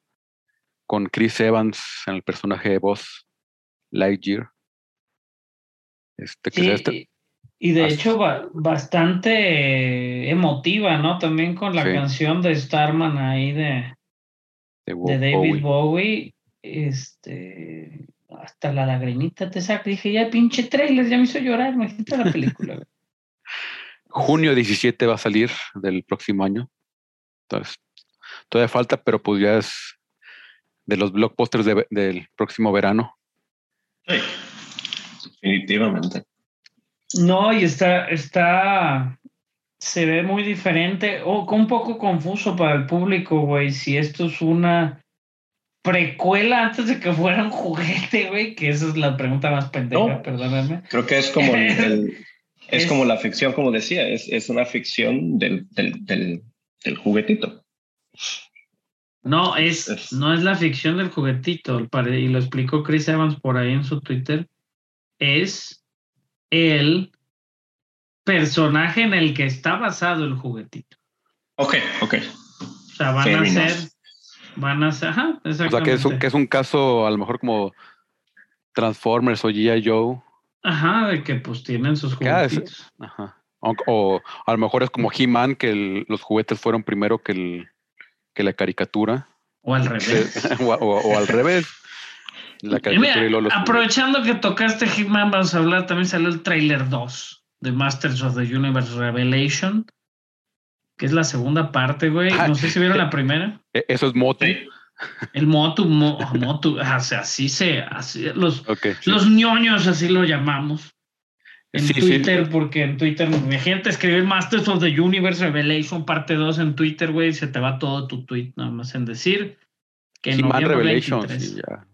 con 0.90 1.06
Chris 1.06 1.38
Evans 1.38 1.80
en 2.08 2.16
el 2.16 2.22
personaje 2.24 2.68
de 2.70 2.78
Buzz 2.78 3.24
Lightyear. 3.92 4.50
Este, 6.18 6.50
que 6.50 6.60
Sí, 6.60 6.66
sea 6.66 6.74
este- 6.74 7.08
y, 7.60 7.70
de 7.70 7.84
As- 7.84 7.92
hecho 7.92 8.18
ba- 8.18 8.48
bastante 8.52 10.28
emotiva, 10.28 10.98
¿no? 10.98 11.18
También 11.18 11.54
con 11.54 11.76
la 11.76 11.84
Sí. 11.84 11.92
canción 11.92 12.42
de 12.42 12.56
Starman 12.56 13.18
ahí 13.18 13.52
de, 13.52 13.94
de 14.84 14.94
de 14.96 15.18
David 15.18 15.32
Bowie. 15.36 15.60
Bowie. 15.60 16.34
Este, 16.60 18.08
hasta 18.28 18.72
la 18.72 18.84
lagrimita 18.84 19.48
te 19.48 19.60
saca. 19.60 19.88
Dije, 19.88 20.10
ya 20.12 20.28
pinche 20.28 20.64
trailer, 20.64 21.08
ya 21.08 21.18
me 21.18 21.22
hizo 21.22 21.38
llorar, 21.38 21.74
imagínate 21.74 22.16
la 22.16 22.32
película. 22.32 22.82
Junio 24.08 24.56
17 24.56 25.06
va 25.06 25.14
a 25.14 25.18
salir 25.18 25.50
del 25.74 26.02
próximo 26.02 26.42
año. 26.44 26.68
Entonces, 27.48 27.76
todavía 28.48 28.68
falta, 28.68 29.00
pero 29.00 29.22
pues 29.22 29.40
ya 29.40 29.58
es 29.58 29.96
de 30.86 30.96
los 30.96 31.12
blockbusters 31.12 31.64
de- 31.64 31.86
del 31.90 32.28
próximo 32.36 32.72
verano. 32.72 33.16
Sí. 34.06 34.16
Definitivamente. 35.42 36.22
No, 37.14 37.52
y 37.52 37.64
está, 37.64 38.06
está, 38.08 39.18
se 39.78 40.04
ve 40.06 40.22
muy 40.22 40.42
diferente, 40.42 41.22
o 41.22 41.44
un 41.54 41.66
poco 41.66 41.98
confuso 41.98 42.54
para 42.56 42.74
el 42.74 42.86
público, 42.86 43.40
güey, 43.40 43.70
si 43.72 43.96
esto 43.96 44.26
es 44.26 44.40
una 44.40 45.02
precuela 45.82 46.66
antes 46.66 46.86
de 46.88 47.00
que 47.00 47.12
fuera 47.12 47.42
un 47.44 47.50
juguete, 47.50 48.28
güey, 48.28 48.54
que 48.54 48.68
esa 48.68 48.88
es 48.88 48.96
la 48.96 49.16
pregunta 49.16 49.50
más 49.50 49.70
pendeja, 49.70 50.06
No. 50.06 50.22
perdóname. 50.22 50.82
Creo 50.90 51.06
que 51.06 51.18
es 51.18 51.30
como 51.30 51.54
el, 51.54 51.70
el- 51.70 52.08
es, 52.68 52.82
Es- 52.84 52.86
como 52.86 53.04
la 53.04 53.16
ficción, 53.16 53.52
como 53.54 53.70
decía, 53.72 54.06
es, 54.06 54.28
es 54.30 54.48
una 54.48 54.64
ficción 54.64 55.38
del, 55.38 55.66
del, 55.70 56.04
del, 56.04 56.42
del 56.84 56.96
juguetito. 56.96 57.64
No, 59.22 59.56
es, 59.56 59.88
Es- 59.88 60.12
no 60.12 60.32
es 60.32 60.42
la 60.42 60.54
ficción 60.54 60.96
del 60.96 61.10
juguetito, 61.10 61.80
y 61.80 62.28
lo 62.28 62.38
explicó 62.38 62.82
Chris 62.82 63.08
Evans 63.08 63.36
por 63.38 63.56
ahí 63.58 63.72
en 63.72 63.84
su 63.84 64.00
Twitter, 64.00 64.48
es 65.18 65.84
el 66.50 67.12
personaje 68.24 69.02
en 69.02 69.14
el 69.14 69.34
que 69.34 69.44
está 69.44 69.76
basado 69.76 70.24
el 70.24 70.34
juguetito. 70.34 70.96
Ok, 71.56 71.74
ok. 72.00 72.14
O 72.62 72.94
sea, 72.94 73.12
van 73.12 73.24
Fair 73.24 73.36
a 73.38 73.46
enough. 73.48 73.68
ser, 73.68 73.90
van 74.56 74.82
a 74.82 74.92
ser, 74.92 75.08
ajá, 75.10 75.40
O 75.44 75.52
sea, 75.52 75.68
que 75.82 75.92
es, 75.92 76.04
un, 76.04 76.18
que 76.18 76.26
es 76.26 76.34
un 76.34 76.46
caso 76.46 77.06
a 77.06 77.10
lo 77.10 77.18
mejor 77.18 77.38
como 77.40 77.72
Transformers 78.74 79.44
o 79.44 79.50
G.I. 79.50 79.82
Joe. 79.84 80.20
Ajá, 80.62 81.08
de 81.08 81.22
que 81.22 81.36
pues 81.36 81.62
tienen 81.64 81.96
sus 81.96 82.14
juguetitos. 82.14 82.86
Ajá. 82.98 83.36
O, 83.60 83.74
o 83.86 84.20
a 84.46 84.52
lo 84.52 84.58
mejor 84.58 84.82
es 84.82 84.90
como 84.90 85.10
He-Man, 85.12 85.54
que 85.56 85.70
el- 85.70 86.06
los 86.08 86.22
juguetes 86.22 86.58
fueron 86.60 86.82
primero 86.82 87.18
que, 87.18 87.32
el, 87.32 87.68
que 88.40 88.44
la 88.44 88.52
caricatura. 88.54 89.28
O 89.62 89.74
al 89.74 89.84
revés. 89.84 90.48
o, 90.60 90.64
o- 90.72 91.00
o 91.12 91.18
al 91.18 91.26
revés. 91.26 91.66
La 92.62 92.78
Y 92.78 92.80
caricatura 92.80 93.14
mira, 93.16 93.26
y 93.26 93.30
los 93.30 93.40
juguetes. 93.42 93.58
aprovechando 93.60 94.22
que 94.22 94.34
tocaste 94.34 94.86
Hitman, 94.86 95.30
vamos 95.30 95.54
a 95.54 95.58
hablar, 95.58 95.86
también 95.86 96.06
salió 96.08 96.28
el 96.28 96.42
trailer 96.42 96.88
2 96.88 97.44
de 97.60 97.72
Masters 97.72 98.22
of 98.22 98.34
the 98.36 98.56
Universe 98.56 98.94
Revelation, 98.98 99.84
que 100.98 101.06
es 101.06 101.12
la 101.12 101.24
segunda 101.24 101.70
parte, 101.72 102.08
güey. 102.08 102.30
Ah, 102.32 102.48
No 102.48 102.54
sé 102.54 102.70
si 102.70 102.78
vieron 102.78 102.96
eh, 102.96 103.00
la 103.02 103.10
primera. 103.10 103.60
E- 103.74 103.84
Eso 103.88 104.06
es 104.08 104.14
Motu. 104.14 104.44
Sí. 104.46 104.56
El 105.34 105.46
Motu, 105.46 105.84
mo- 105.86 106.18
Motu, 106.38 106.78
o 106.78 107.00
sea, 107.00 107.20
así 107.20 107.48
se, 107.48 107.80
así, 107.80 108.24
los, 108.34 108.64
sí. 109.00 109.10
los 109.10 109.28
ñoños, 109.28 109.86
así 109.86 110.08
lo 110.08 110.24
llamamos. 110.24 110.94
En 111.72 111.82
Sí, 111.84 111.94
sí. 111.94 112.00
Twitter, 112.00 112.48
porque 112.50 112.82
en 112.82 112.96
Twitter, 112.96 113.28
imagínate 113.30 113.90
escribir 113.90 114.24
Masters 114.24 114.66
of 114.66 114.80
the 114.80 115.00
Universe 115.00 115.44
Revelation 115.44 116.04
parte 116.04 116.34
2 116.34 116.58
en 116.58 116.74
Twitter, 116.74 117.12
güey, 117.12 117.28
y 117.28 117.32
se 117.32 117.46
te 117.46 117.60
va 117.60 117.78
todo 117.78 118.08
tu 118.08 118.24
tweet, 118.26 118.52
nada 118.56 118.70
más 118.72 118.92
en 118.96 119.04
decir 119.04 119.56
que 120.20 120.32
noviembre 120.36 120.66
Revelation, 120.74 121.20
23. 121.20 121.50
sí, 121.50 121.60
ya. 121.68 121.86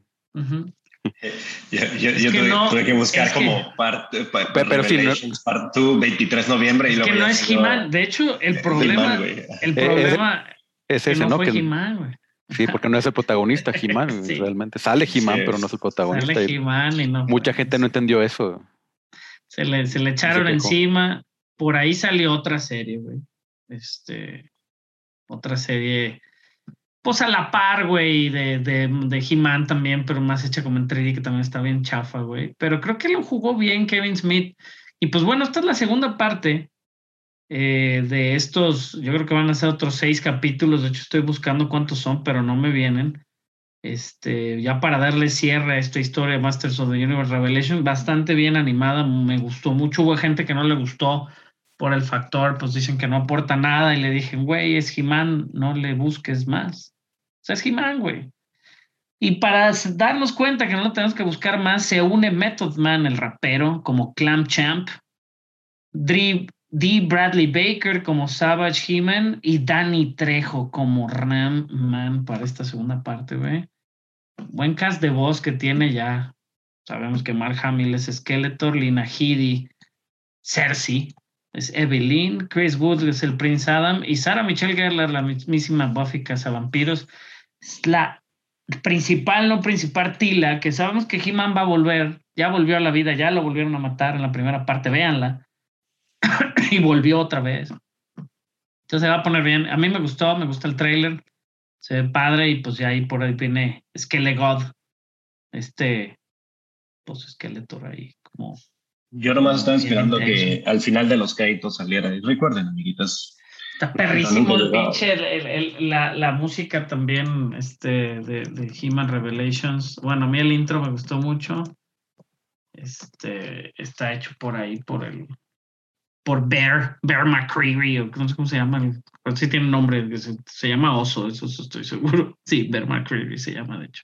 Yo, 1.70 1.78
yo- 2.00 2.10
Es 2.10 2.22
yo 2.22 2.32
que 2.32 2.38
tuve, 2.38 2.48
no, 2.48 2.68
tuve 2.70 2.84
que 2.84 2.92
buscar 2.94 3.26
es 3.28 3.32
que- 3.32 3.38
como 3.44 3.74
parte, 3.76 4.24
pa- 4.24 4.50
Pero- 4.52 4.82
sí, 4.82 4.96
no- 4.98 5.12
Part 5.44 5.74
2, 5.76 6.00
23 6.00 6.48
de 6.48 6.54
noviembre. 6.54 6.88
y 6.88 6.92
Es 6.92 6.98
luego 6.98 7.12
que 7.12 7.18
no 7.20 7.26
es 7.26 7.50
He-Man. 7.50 7.90
De 7.90 8.02
hecho, 8.02 8.40
el 8.40 8.60
problema, 8.60 9.16
el 9.62 9.70
Eh, 9.70 9.72
problema 9.74 10.44
Es 10.88 11.04
que 11.04 11.10
ese, 11.12 11.20
no 11.20 11.28
¿no? 11.28 11.36
fue 11.36 11.48
He-Man, 11.50 12.18
sí, 12.48 12.66
porque 12.66 12.88
no 12.88 12.98
es 12.98 13.06
el 13.06 13.12
protagonista, 13.12 13.72
He-Man, 14.10 14.24
Sí. 14.24 14.34
realmente. 14.36 14.78
Sale 14.78 15.04
He-Man, 15.12 15.36
Sí, 15.36 15.42
pero 15.46 15.58
no 15.58 15.66
es 15.66 15.72
el 15.74 15.78
protagonista. 15.78 16.34
Sale 16.34 16.46
y 16.50 16.54
He-Man 16.56 17.00
y 17.00 17.06
no. 17.08 17.26
Mucha 17.26 17.52
gente 17.52 17.78
no 17.78 17.86
entendió 17.86 18.22
eso. 18.22 18.62
Se 19.56 19.64
le, 19.64 19.86
se 19.86 19.98
le 20.00 20.10
echaron 20.10 20.48
encima. 20.48 21.22
Por 21.56 21.76
ahí 21.76 21.94
salió 21.94 22.34
otra 22.34 22.58
serie, 22.58 22.98
güey. 22.98 23.16
Este. 23.70 24.50
Otra 25.28 25.56
serie. 25.56 26.20
Pues 27.00 27.22
a 27.22 27.28
la 27.28 27.50
par, 27.50 27.86
güey, 27.86 28.28
de, 28.28 28.58
de, 28.58 28.86
de 28.86 29.26
He-Man 29.26 29.66
también, 29.66 30.04
pero 30.04 30.20
más 30.20 30.44
hecha 30.44 30.62
como 30.62 30.76
en 30.76 30.86
3D, 30.88 31.14
que 31.14 31.20
también 31.22 31.40
está 31.40 31.62
bien 31.62 31.82
chafa, 31.82 32.20
güey. 32.20 32.54
Pero 32.58 32.82
creo 32.82 32.98
que 32.98 33.08
lo 33.08 33.22
jugó 33.22 33.56
bien 33.56 33.86
Kevin 33.86 34.18
Smith. 34.18 34.54
Y 35.00 35.06
pues 35.06 35.24
bueno, 35.24 35.44
esta 35.44 35.60
es 35.60 35.64
la 35.64 35.72
segunda 35.72 36.18
parte 36.18 36.70
eh, 37.48 38.04
de 38.06 38.34
estos. 38.34 38.92
Yo 39.00 39.10
creo 39.14 39.24
que 39.24 39.34
van 39.34 39.48
a 39.48 39.54
ser 39.54 39.70
otros 39.70 39.94
seis 39.94 40.20
capítulos. 40.20 40.82
De 40.82 40.88
hecho, 40.88 41.00
estoy 41.00 41.22
buscando 41.22 41.70
cuántos 41.70 42.00
son, 42.00 42.22
pero 42.22 42.42
no 42.42 42.56
me 42.56 42.70
vienen. 42.70 43.24
Este, 43.92 44.60
ya 44.60 44.80
para 44.80 44.98
darle 44.98 45.28
cierre 45.28 45.74
a 45.74 45.78
esta 45.78 46.00
historia 46.00 46.34
de 46.34 46.42
Masters 46.42 46.80
of 46.80 46.90
the 46.90 47.04
Universe 47.04 47.32
Revelation, 47.32 47.84
bastante 47.84 48.34
bien 48.34 48.56
animada, 48.56 49.04
me 49.04 49.38
gustó 49.38 49.72
mucho. 49.72 50.02
Hubo 50.02 50.16
gente 50.16 50.44
que 50.44 50.54
no 50.54 50.64
le 50.64 50.74
gustó 50.74 51.28
por 51.76 51.92
el 51.92 52.02
factor, 52.02 52.58
pues 52.58 52.74
dicen 52.74 52.98
que 52.98 53.06
no 53.06 53.16
aporta 53.16 53.56
nada. 53.56 53.94
Y 53.94 54.00
le 54.00 54.10
dije, 54.10 54.36
güey, 54.36 54.76
es 54.76 54.96
He-Man, 54.96 55.50
no 55.52 55.74
le 55.74 55.94
busques 55.94 56.46
más. 56.46 56.94
O 57.42 57.44
sea, 57.44 57.54
es 57.54 57.64
He-Man, 57.64 58.00
güey. 58.00 58.30
Y 59.18 59.36
para 59.36 59.70
darnos 59.94 60.32
cuenta 60.32 60.66
que 60.66 60.74
no 60.74 60.84
lo 60.84 60.92
tenemos 60.92 61.14
que 61.14 61.22
buscar 61.22 61.58
más, 61.58 61.84
se 61.86 62.02
une 62.02 62.30
Method 62.30 62.76
Man, 62.76 63.06
el 63.06 63.16
rapero, 63.16 63.82
como 63.82 64.12
Clam 64.14 64.46
Champ, 64.46 64.88
D. 65.92 66.46
Bradley 67.08 67.46
Baker 67.46 68.02
como 68.02 68.28
Savage 68.28 68.92
He-Man 68.92 69.38
y 69.40 69.64
Danny 69.64 70.14
Trejo 70.14 70.70
como 70.70 71.08
Ram 71.08 71.68
Man 71.70 72.24
para 72.24 72.44
esta 72.44 72.64
segunda 72.64 73.02
parte, 73.02 73.36
güey. 73.36 73.66
Buen 74.50 74.74
cast 74.74 75.00
de 75.00 75.10
voz 75.10 75.40
que 75.40 75.52
tiene 75.52 75.92
ya. 75.92 76.34
Sabemos 76.86 77.22
que 77.22 77.32
Mark 77.32 77.58
Hamill 77.62 77.94
es 77.94 78.06
Skeletor, 78.06 78.76
Lina 78.76 79.04
Headey, 79.04 79.68
Cersei, 80.42 81.14
es 81.52 81.72
Evelyn, 81.74 82.46
Chris 82.48 82.78
Wood 82.78 83.08
es 83.08 83.22
el 83.22 83.36
Prince 83.36 83.70
Adam 83.70 84.02
y 84.04 84.16
Sarah 84.16 84.42
Michelle 84.42 84.74
Gellar, 84.74 85.10
la 85.10 85.22
mismísima 85.22 85.86
Buffy 85.86 86.22
Vampiros, 86.22 87.08
es 87.60 87.86
la 87.86 88.22
principal, 88.82 89.48
no 89.48 89.60
principal 89.60 90.18
Tila, 90.18 90.60
que 90.60 90.70
sabemos 90.70 91.06
que 91.06 91.16
He-Man 91.16 91.56
va 91.56 91.62
a 91.62 91.64
volver, 91.64 92.20
ya 92.36 92.48
volvió 92.48 92.76
a 92.76 92.80
la 92.80 92.90
vida, 92.90 93.14
ya 93.14 93.30
lo 93.30 93.42
volvieron 93.42 93.74
a 93.74 93.78
matar 93.78 94.16
en 94.16 94.22
la 94.22 94.32
primera 94.32 94.66
parte, 94.66 94.90
véanla, 94.90 95.46
y 96.70 96.78
volvió 96.78 97.18
otra 97.20 97.40
vez. 97.40 97.72
Entonces 98.18 99.06
se 99.06 99.08
va 99.08 99.16
a 99.16 99.22
poner 99.22 99.42
bien. 99.42 99.66
A 99.66 99.76
mí 99.76 99.88
me 99.88 99.98
gustó, 99.98 100.36
me 100.36 100.46
gusta 100.46 100.68
el 100.68 100.76
trailer, 100.76 101.24
se 101.86 102.02
ve 102.02 102.08
padre 102.08 102.50
y 102.50 102.62
pues 102.62 102.78
ya 102.78 102.88
ahí 102.88 103.06
por 103.06 103.22
ahí 103.22 103.34
viene 103.34 103.84
Skelegod, 103.96 104.64
este, 105.52 106.18
pues 107.04 107.20
Skeletor 107.20 107.86
ahí 107.86 108.12
como 108.22 108.56
yo 109.12 109.34
nomás 109.34 109.58
estaba 109.58 109.76
esperando 109.76 110.18
que 110.18 110.64
al 110.66 110.80
final 110.80 111.08
de 111.08 111.16
los 111.16 111.36
créditos 111.36 111.76
saliera. 111.76 112.12
Y 112.12 112.20
recuerden, 112.20 112.66
amiguitas. 112.66 113.36
Está 113.74 113.92
perrísimo 113.92 114.56
el 114.56 114.70
pinche, 114.72 115.80
la, 115.80 116.12
la, 116.12 116.32
música 116.32 116.88
también 116.88 117.54
este, 117.54 118.20
de, 118.20 118.42
de 118.42 118.72
He-Man 118.74 119.08
Revelations. 119.08 119.96
Bueno, 120.02 120.26
a 120.26 120.28
mí 120.28 120.40
el 120.40 120.52
intro 120.52 120.82
me 120.82 120.90
gustó 120.90 121.18
mucho. 121.18 121.62
Este, 122.74 123.72
está 123.80 124.12
hecho 124.12 124.32
por 124.40 124.56
ahí, 124.56 124.80
por 124.80 125.04
el 125.04 125.28
por 126.26 126.48
Bear, 126.48 126.98
Bear 127.02 127.24
McCreary, 127.24 128.00
o 128.00 128.06
no 128.06 128.28
sé 128.28 128.34
cómo 128.34 128.48
se 128.48 128.56
llama, 128.56 128.92
sí 129.36 129.48
tiene 129.48 129.66
un 129.66 129.70
nombre, 129.70 130.04
se, 130.18 130.68
llama 130.68 130.98
Oso, 130.98 131.28
eso, 131.28 131.46
estoy 131.46 131.84
seguro. 131.84 132.36
Sí, 132.44 132.66
Bear 132.68 132.88
McCreary 132.88 133.38
se 133.38 133.52
llama, 133.52 133.78
de 133.78 133.86
hecho. 133.86 134.02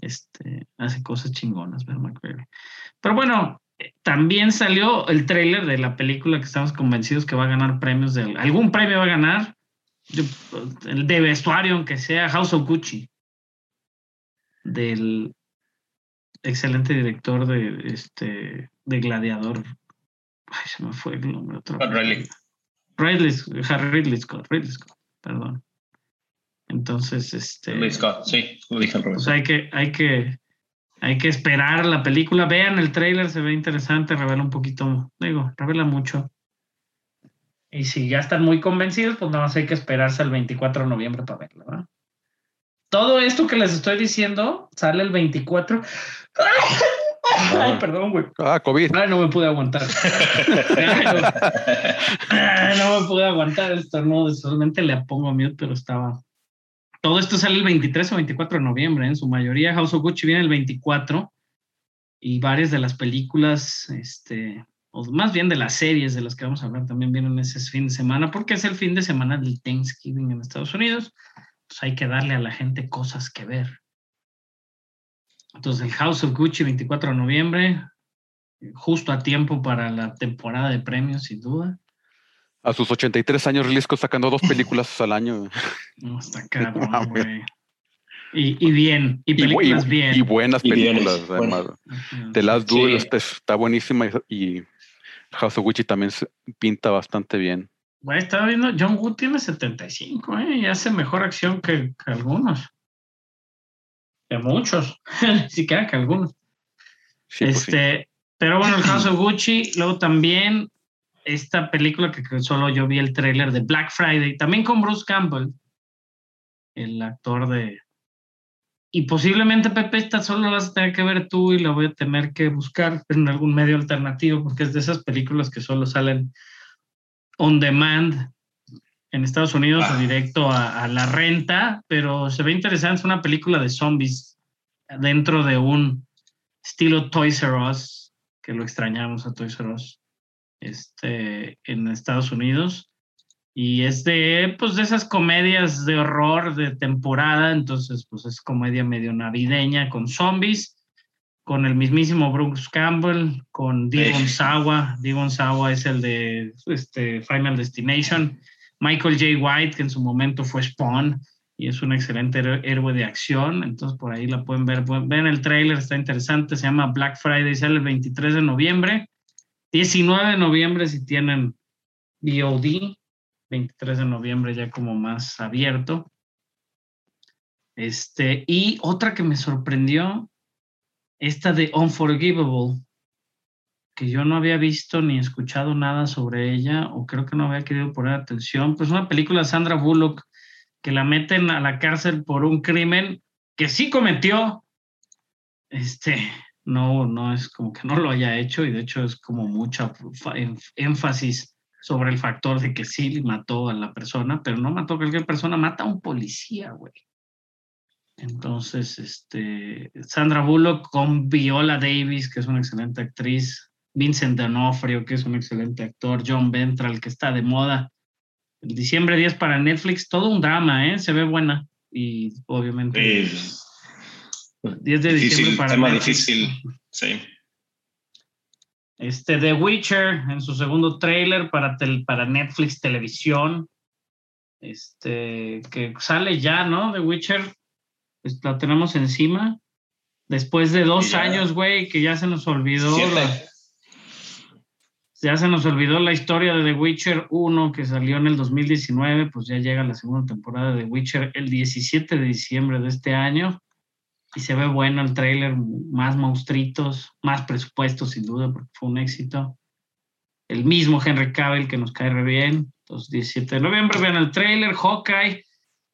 Este, 0.00 0.66
hace 0.76 1.04
cosas 1.04 1.30
chingonas, 1.30 1.84
Bear 1.84 2.00
McCreary. 2.00 2.44
Pero 3.00 3.14
bueno, 3.14 3.62
también 4.02 4.50
salió 4.50 5.06
el 5.06 5.24
tráiler 5.24 5.66
de 5.66 5.78
la 5.78 5.94
película 5.94 6.38
que 6.38 6.46
estamos 6.46 6.72
convencidos 6.72 7.24
que 7.24 7.36
va 7.36 7.44
a 7.44 7.50
ganar 7.50 7.78
premios 7.78 8.14
de 8.14 8.34
algún 8.36 8.72
premio 8.72 8.98
va 8.98 9.04
a 9.04 9.06
ganar 9.06 9.54
el 10.86 11.06
de 11.06 11.20
vestuario 11.20 11.76
aunque 11.76 11.96
sea 11.96 12.28
House 12.28 12.52
of 12.52 12.66
Gucci 12.66 13.08
del 14.64 15.32
excelente 16.42 16.92
director 16.92 17.46
de 17.46 17.86
este 17.86 18.70
de 18.84 19.00
Gladiador 19.00 19.62
ay 20.50 20.66
se 20.66 20.84
me 20.84 20.92
fue 20.92 21.14
el 21.14 21.32
nombre 21.32 21.60
Ridley. 21.66 22.28
Ridley, 22.96 23.32
Ridley 23.92 24.20
Scott 24.20 24.46
Ridley 24.50 24.70
Scott 24.70 24.98
perdón 25.20 25.62
entonces 26.68 27.32
este 27.34 27.74
Ridley 27.74 27.90
Scott 27.90 28.24
sí 28.24 28.60
pues 28.68 29.28
hay 29.28 29.42
que 29.42 29.68
hay 29.72 29.92
que 29.92 30.38
hay 31.00 31.16
que 31.16 31.28
esperar 31.28 31.86
la 31.86 32.02
película. 32.02 32.44
Vean 32.44 32.78
el 32.78 32.92
trailer, 32.92 33.30
se 33.30 33.40
ve 33.40 33.52
interesante, 33.52 34.14
revela 34.14 34.42
un 34.42 34.50
poquito, 34.50 35.10
digo, 35.18 35.52
revela 35.56 35.84
mucho. 35.84 36.30
Y 37.70 37.84
si 37.84 38.08
ya 38.08 38.18
están 38.18 38.42
muy 38.42 38.60
convencidos, 38.60 39.16
pues 39.16 39.30
nada 39.30 39.44
más 39.44 39.56
hay 39.56 39.66
que 39.66 39.74
esperarse 39.74 40.22
el 40.22 40.30
24 40.30 40.82
de 40.82 40.88
noviembre 40.88 41.22
para 41.22 41.38
verlo. 41.38 41.64
¿verdad? 41.66 41.86
Todo 42.90 43.20
esto 43.20 43.46
que 43.46 43.56
les 43.56 43.72
estoy 43.72 43.96
diciendo 43.96 44.68
sale 44.76 45.02
el 45.02 45.10
24. 45.10 45.80
Ay, 47.36 47.78
perdón, 47.78 48.10
güey. 48.10 48.24
Ah, 48.38 48.60
COVID. 48.60 48.94
Ay, 48.94 49.08
no 49.08 49.18
me 49.18 49.28
pude 49.28 49.46
aguantar. 49.46 49.82
no, 52.78 53.00
me 53.00 53.06
pude 53.06 53.24
aguantar 53.24 53.72
esto, 53.72 54.04
no, 54.04 54.30
solamente 54.30 54.82
le 54.82 54.96
pongo 55.04 55.32
mute, 55.32 55.54
pero 55.56 55.74
estaba, 55.74 56.20
todo 57.00 57.18
esto 57.18 57.38
sale 57.38 57.56
el 57.56 57.64
23 57.64 58.12
o 58.12 58.16
24 58.16 58.58
de 58.58 58.64
noviembre, 58.64 59.06
en 59.06 59.16
su 59.16 59.28
mayoría 59.28 59.74
House 59.74 59.94
of 59.94 60.02
Gucci 60.02 60.26
viene 60.26 60.42
el 60.42 60.48
24 60.48 61.32
y 62.20 62.40
varias 62.40 62.70
de 62.70 62.78
las 62.78 62.94
películas, 62.94 63.88
este, 63.90 64.64
o 64.90 65.04
más 65.10 65.32
bien 65.32 65.48
de 65.48 65.56
las 65.56 65.74
series 65.74 66.14
de 66.14 66.20
las 66.20 66.36
que 66.36 66.44
vamos 66.44 66.62
a 66.62 66.66
hablar 66.66 66.86
también 66.86 67.12
vienen 67.12 67.38
ese 67.38 67.60
fin 67.60 67.88
de 67.88 67.94
semana, 67.94 68.30
porque 68.30 68.54
es 68.54 68.64
el 68.64 68.74
fin 68.74 68.94
de 68.94 69.02
semana 69.02 69.38
del 69.38 69.62
Thanksgiving 69.62 70.30
en 70.30 70.40
Estados 70.40 70.74
Unidos, 70.74 71.14
pues 71.66 71.82
hay 71.82 71.94
que 71.94 72.06
darle 72.06 72.34
a 72.34 72.40
la 72.40 72.50
gente 72.50 72.88
cosas 72.88 73.30
que 73.30 73.46
ver. 73.46 73.80
Entonces 75.54 75.86
el 75.86 75.92
House 75.92 76.24
of 76.24 76.32
Gucci 76.32 76.64
24 76.64 77.10
de 77.10 77.16
noviembre, 77.16 77.82
justo 78.74 79.12
a 79.12 79.18
tiempo 79.18 79.62
para 79.62 79.90
la 79.90 80.14
temporada 80.14 80.70
de 80.70 80.80
premios, 80.80 81.24
sin 81.24 81.40
duda. 81.40 81.78
A 82.62 82.72
sus 82.72 82.90
83 82.90 83.46
años, 83.46 83.66
Risco 83.66 83.96
sacando 83.96 84.28
dos 84.30 84.42
películas 84.42 85.00
al 85.00 85.12
año. 85.12 85.48
No, 86.02 86.18
está 86.18 86.48
cabrón, 86.48 87.10
güey. 87.10 87.42
Y, 88.32 88.66
y, 88.66 88.70
bien, 88.72 89.22
y 89.26 89.34
películas 89.34 89.86
bien. 89.86 90.14
Y 90.14 90.22
buenas 90.22 90.62
películas, 90.62 91.20
además. 91.28 91.66
The 92.32 92.42
Last 92.42 92.70
Duel 92.70 92.96
está 92.96 93.54
buenísima 93.54 94.08
y, 94.26 94.62
House 95.32 95.58
of 95.58 95.64
Gucci 95.64 95.84
también 95.84 96.10
pinta 96.58 96.90
bastante 96.90 97.38
bien. 97.38 97.68
Güey, 98.02 98.18
estaba 98.18 98.46
viendo, 98.46 98.72
John 98.78 98.96
Wood 98.98 99.16
tiene 99.16 99.38
75, 99.38 100.38
¿eh? 100.38 100.56
Y 100.56 100.66
hace 100.66 100.90
mejor 100.90 101.22
acción 101.22 101.60
que, 101.60 101.94
algunos. 102.06 102.68
Que 104.30 104.38
muchos, 104.38 104.96
ni 105.22 105.50
siquiera 105.50 105.88
que 105.88 105.96
algunos. 105.96 106.32
Pues 107.38 107.66
este, 107.66 108.08
pero 108.38 108.58
bueno, 108.58 108.76
el 108.76 108.82
House 108.82 109.06
of 109.06 109.18
Gucci, 109.18 109.72
luego 109.76 109.98
también 109.98 110.68
esta 111.24 111.70
película 111.70 112.12
que 112.12 112.22
solo 112.40 112.68
yo 112.68 112.86
vi 112.86 112.98
el 112.98 113.12
tráiler 113.12 113.50
de 113.50 113.60
Black 113.60 113.90
Friday, 113.90 114.36
también 114.36 114.62
con 114.62 114.80
Bruce 114.80 115.04
Campbell, 115.06 115.48
el 116.76 117.02
actor 117.02 117.48
de... 117.48 117.80
Y 118.92 119.02
posiblemente, 119.02 119.70
Pepe, 119.70 119.98
esta 119.98 120.22
solo 120.22 120.50
vas 120.50 120.68
a 120.68 120.72
tener 120.74 120.92
que 120.92 121.02
ver 121.02 121.28
tú 121.28 121.52
y 121.52 121.58
la 121.58 121.70
voy 121.70 121.86
a 121.86 121.92
tener 121.92 122.32
que 122.32 122.48
buscar 122.48 123.02
en 123.08 123.28
algún 123.28 123.54
medio 123.54 123.76
alternativo, 123.76 124.42
porque 124.42 124.62
es 124.62 124.72
de 124.72 124.80
esas 124.80 125.04
películas 125.04 125.50
que 125.50 125.60
solo 125.60 125.86
salen 125.86 126.32
on 127.38 127.60
demand 127.60 128.30
en 129.12 129.24
Estados 129.24 129.54
Unidos 129.54 129.84
o 129.88 129.94
ah. 129.94 129.98
directo 129.98 130.50
a, 130.50 130.82
a, 130.82 130.88
la 130.88 131.06
renta, 131.06 131.82
pero 131.88 132.30
se 132.30 132.42
ve 132.42 132.52
interesante, 132.52 133.00
es 133.00 133.04
una 133.04 133.22
película 133.22 133.58
de 133.58 133.68
zombies 133.68 134.38
dentro 135.00 135.44
de 135.44 135.58
un 135.58 136.06
estilo 136.64 137.10
Toys 137.10 137.42
R 137.42 137.70
Us, 137.70 138.12
que 138.42 138.54
lo 138.54 138.62
extrañamos 138.62 139.26
a 139.26 139.34
Toys 139.34 139.58
R 139.58 139.72
Us 139.72 140.00
este, 140.60 141.58
en 141.64 141.88
Estados 141.88 142.32
Unidos. 142.32 142.90
Y 143.52 143.82
es 143.82 144.04
de, 144.04 144.54
pues, 144.58 144.76
de 144.76 144.82
esas 144.82 145.04
comedias 145.04 145.84
de 145.84 145.98
horror 145.98 146.54
de 146.54 146.76
temporada, 146.76 147.50
entonces, 147.50 148.06
pues 148.08 148.24
es 148.24 148.40
comedia 148.40 148.84
medio 148.84 149.12
navideña 149.12 149.90
con 149.90 150.06
zombies, 150.06 150.76
con 151.44 151.66
el 151.66 151.74
mismísimo 151.74 152.32
Bruce 152.32 152.68
Campbell, 152.70 153.42
con 153.50 153.90
Devon 153.90 154.28
Sawa. 154.28 154.96
Devon 155.00 155.30
Sawa 155.30 155.72
es 155.72 155.84
el 155.84 156.00
de 156.00 156.54
este, 156.66 157.22
Final 157.22 157.56
Destination. 157.56 158.38
Michael 158.80 159.18
J. 159.18 159.38
White, 159.38 159.76
que 159.76 159.82
en 159.82 159.90
su 159.90 160.00
momento 160.00 160.44
fue 160.44 160.62
Spawn 160.62 161.20
y 161.56 161.68
es 161.68 161.82
un 161.82 161.92
excelente 161.92 162.38
héroe 162.38 162.92
de 162.94 163.04
acción. 163.04 163.62
Entonces, 163.62 163.98
por 163.98 164.14
ahí 164.14 164.26
la 164.26 164.42
pueden 164.44 164.64
ver. 164.64 164.82
Ven 164.82 165.26
el 165.26 165.42
trailer, 165.42 165.78
está 165.78 165.94
interesante. 165.94 166.56
Se 166.56 166.62
llama 166.62 166.86
Black 166.86 167.18
Friday, 167.18 167.54
sale 167.54 167.74
el 167.74 167.80
23 167.80 168.34
de 168.34 168.42
noviembre. 168.42 169.10
19 169.72 170.30
de 170.30 170.38
noviembre 170.38 170.88
si 170.88 171.04
tienen 171.04 171.54
VOD, 172.22 172.96
23 173.50 173.98
de 173.98 174.04
noviembre 174.04 174.54
ya 174.54 174.70
como 174.70 174.94
más 174.94 175.38
abierto. 175.38 176.10
Este, 177.76 178.44
y 178.46 178.78
otra 178.82 179.14
que 179.14 179.22
me 179.22 179.36
sorprendió, 179.36 180.30
esta 181.18 181.52
de 181.52 181.70
Unforgivable, 181.74 182.82
que 184.00 184.08
yo 184.08 184.24
no 184.24 184.36
había 184.36 184.56
visto 184.56 185.02
ni 185.02 185.18
escuchado 185.18 185.74
nada 185.74 186.06
sobre 186.06 186.54
ella, 186.54 186.86
o 186.86 187.04
creo 187.04 187.26
que 187.26 187.36
no 187.36 187.48
había 187.48 187.66
querido 187.66 187.92
poner 187.92 188.14
atención, 188.14 188.74
pues 188.74 188.88
una 188.88 189.10
película 189.10 189.40
de 189.40 189.44
Sandra 189.44 189.74
Bullock 189.74 190.22
que 190.80 190.90
la 190.90 191.04
meten 191.04 191.50
a 191.50 191.60
la 191.60 191.78
cárcel 191.78 192.24
por 192.24 192.46
un 192.46 192.62
crimen 192.62 193.22
que 193.58 193.68
sí 193.68 193.90
cometió. 193.90 194.64
Este, 195.68 196.16
no, 196.64 197.04
no 197.04 197.34
es 197.34 197.50
como 197.50 197.74
que 197.74 197.86
no 197.86 197.94
lo 197.96 198.08
haya 198.08 198.38
hecho 198.38 198.64
y 198.64 198.72
de 198.72 198.80
hecho 198.80 199.04
es 199.04 199.16
como 199.16 199.46
mucha 199.46 199.92
énfasis 200.76 201.54
sobre 201.82 202.08
el 202.08 202.16
factor 202.16 202.58
de 202.58 202.72
que 202.72 202.86
sí 202.86 203.20
mató 203.20 203.68
a 203.68 203.74
la 203.74 203.92
persona, 203.92 204.40
pero 204.42 204.56
no 204.56 204.70
mató 204.70 204.94
a 204.94 204.96
cualquier 204.96 205.26
persona, 205.26 205.58
mata 205.58 205.84
a 205.84 205.88
un 205.88 206.00
policía, 206.00 206.70
güey. 206.70 206.94
Entonces, 208.16 208.98
este, 208.98 209.92
Sandra 210.04 210.40
Bullock 210.40 210.88
con 210.88 211.28
Viola 211.28 211.74
Davis, 211.74 212.32
que 212.32 212.40
es 212.40 212.46
una 212.46 212.60
excelente 212.60 213.02
actriz, 213.02 213.69
Vincent 214.00 214.36
D'Onofrio, 214.38 215.04
que 215.04 215.14
es 215.14 215.24
un 215.24 215.34
excelente 215.34 215.82
actor, 215.84 216.22
John 216.26 216.50
Ventral, 216.50 217.00
que 217.00 217.08
está 217.10 217.30
de 217.32 217.42
moda. 217.42 217.90
El 218.62 218.74
diciembre 218.74 219.16
10 219.16 219.34
para 219.34 219.58
Netflix, 219.58 220.08
todo 220.08 220.28
un 220.30 220.40
drama, 220.40 220.88
¿eh? 220.88 220.98
Se 220.98 221.12
ve 221.12 221.24
buena 221.24 221.66
y 221.92 222.32
obviamente... 222.46 222.98
10 224.62 224.82
de 224.82 225.14
difícil, 225.14 225.20
diciembre 225.20 225.56
para 225.56 225.70
tema 225.72 225.90
difícil, 225.90 226.48
sí. 226.90 227.20
Este 228.98 229.38
The 229.38 229.54
Witcher 229.54 230.24
en 230.28 230.40
su 230.42 230.54
segundo 230.54 230.98
trailer 230.98 231.50
para, 231.50 231.76
tel- 231.78 232.04
para 232.04 232.26
Netflix 232.26 232.80
Televisión. 232.80 233.66
Este 234.60 235.62
que 235.70 235.94
sale 235.98 236.38
ya, 236.38 236.64
¿no? 236.66 236.92
The 236.92 237.00
Witcher. 237.00 237.54
pues, 238.22 238.38
la 238.44 238.58
tenemos 238.58 238.94
encima. 238.96 239.58
Después 240.28 240.72
de 240.72 240.84
dos 240.84 241.10
Ya. 241.12 241.22
años, 241.22 241.52
güey, 241.54 241.88
que 241.88 242.02
ya 242.02 242.14
se 242.16 242.26
nos 242.26 242.46
olvidó. 242.46 242.94
Siete. 242.94 243.14
la- 243.14 243.40
ya 245.22 245.36
se 245.36 245.48
nos 245.48 245.66
olvidó 245.66 245.98
la 245.98 246.12
historia 246.12 246.54
de 246.54 246.64
The 246.64 246.78
Witcher 246.78 247.26
1 247.30 247.72
que 247.72 247.84
salió 247.84 248.16
en 248.16 248.26
el 248.26 248.36
2019, 248.36 249.30
pues 249.30 249.46
ya 249.46 249.58
llega 249.58 249.84
la 249.84 249.94
segunda 249.94 250.26
temporada 250.26 250.74
de 250.74 250.84
The 250.84 250.88
Witcher 250.88 251.30
el 251.34 251.50
17 251.50 252.16
de 252.16 252.24
diciembre 252.24 252.80
de 252.80 252.88
este 252.88 253.14
año. 253.14 253.60
Y 254.34 254.40
se 254.40 254.54
ve 254.54 254.66
bueno 254.66 255.02
el 255.02 255.12
tráiler, 255.12 255.56
más 255.90 256.16
monstruitos, 256.16 257.10
más 257.22 257.42
presupuesto 257.42 258.06
sin 258.06 258.24
duda, 258.24 258.52
porque 258.52 258.70
fue 258.72 258.88
un 258.88 258.98
éxito. 258.98 259.58
El 260.48 260.64
mismo 260.64 261.00
Henry 261.04 261.32
Cavill 261.32 261.68
que 261.68 261.76
nos 261.76 261.92
cae 261.92 262.10
re 262.10 262.22
bien. 262.22 262.72
Entonces, 262.84 263.10
17 263.10 263.56
de 263.56 263.60
noviembre, 263.60 264.00
vean 264.00 264.16
el 264.16 264.30
tráiler, 264.30 264.74
Hawkeye, 264.74 265.44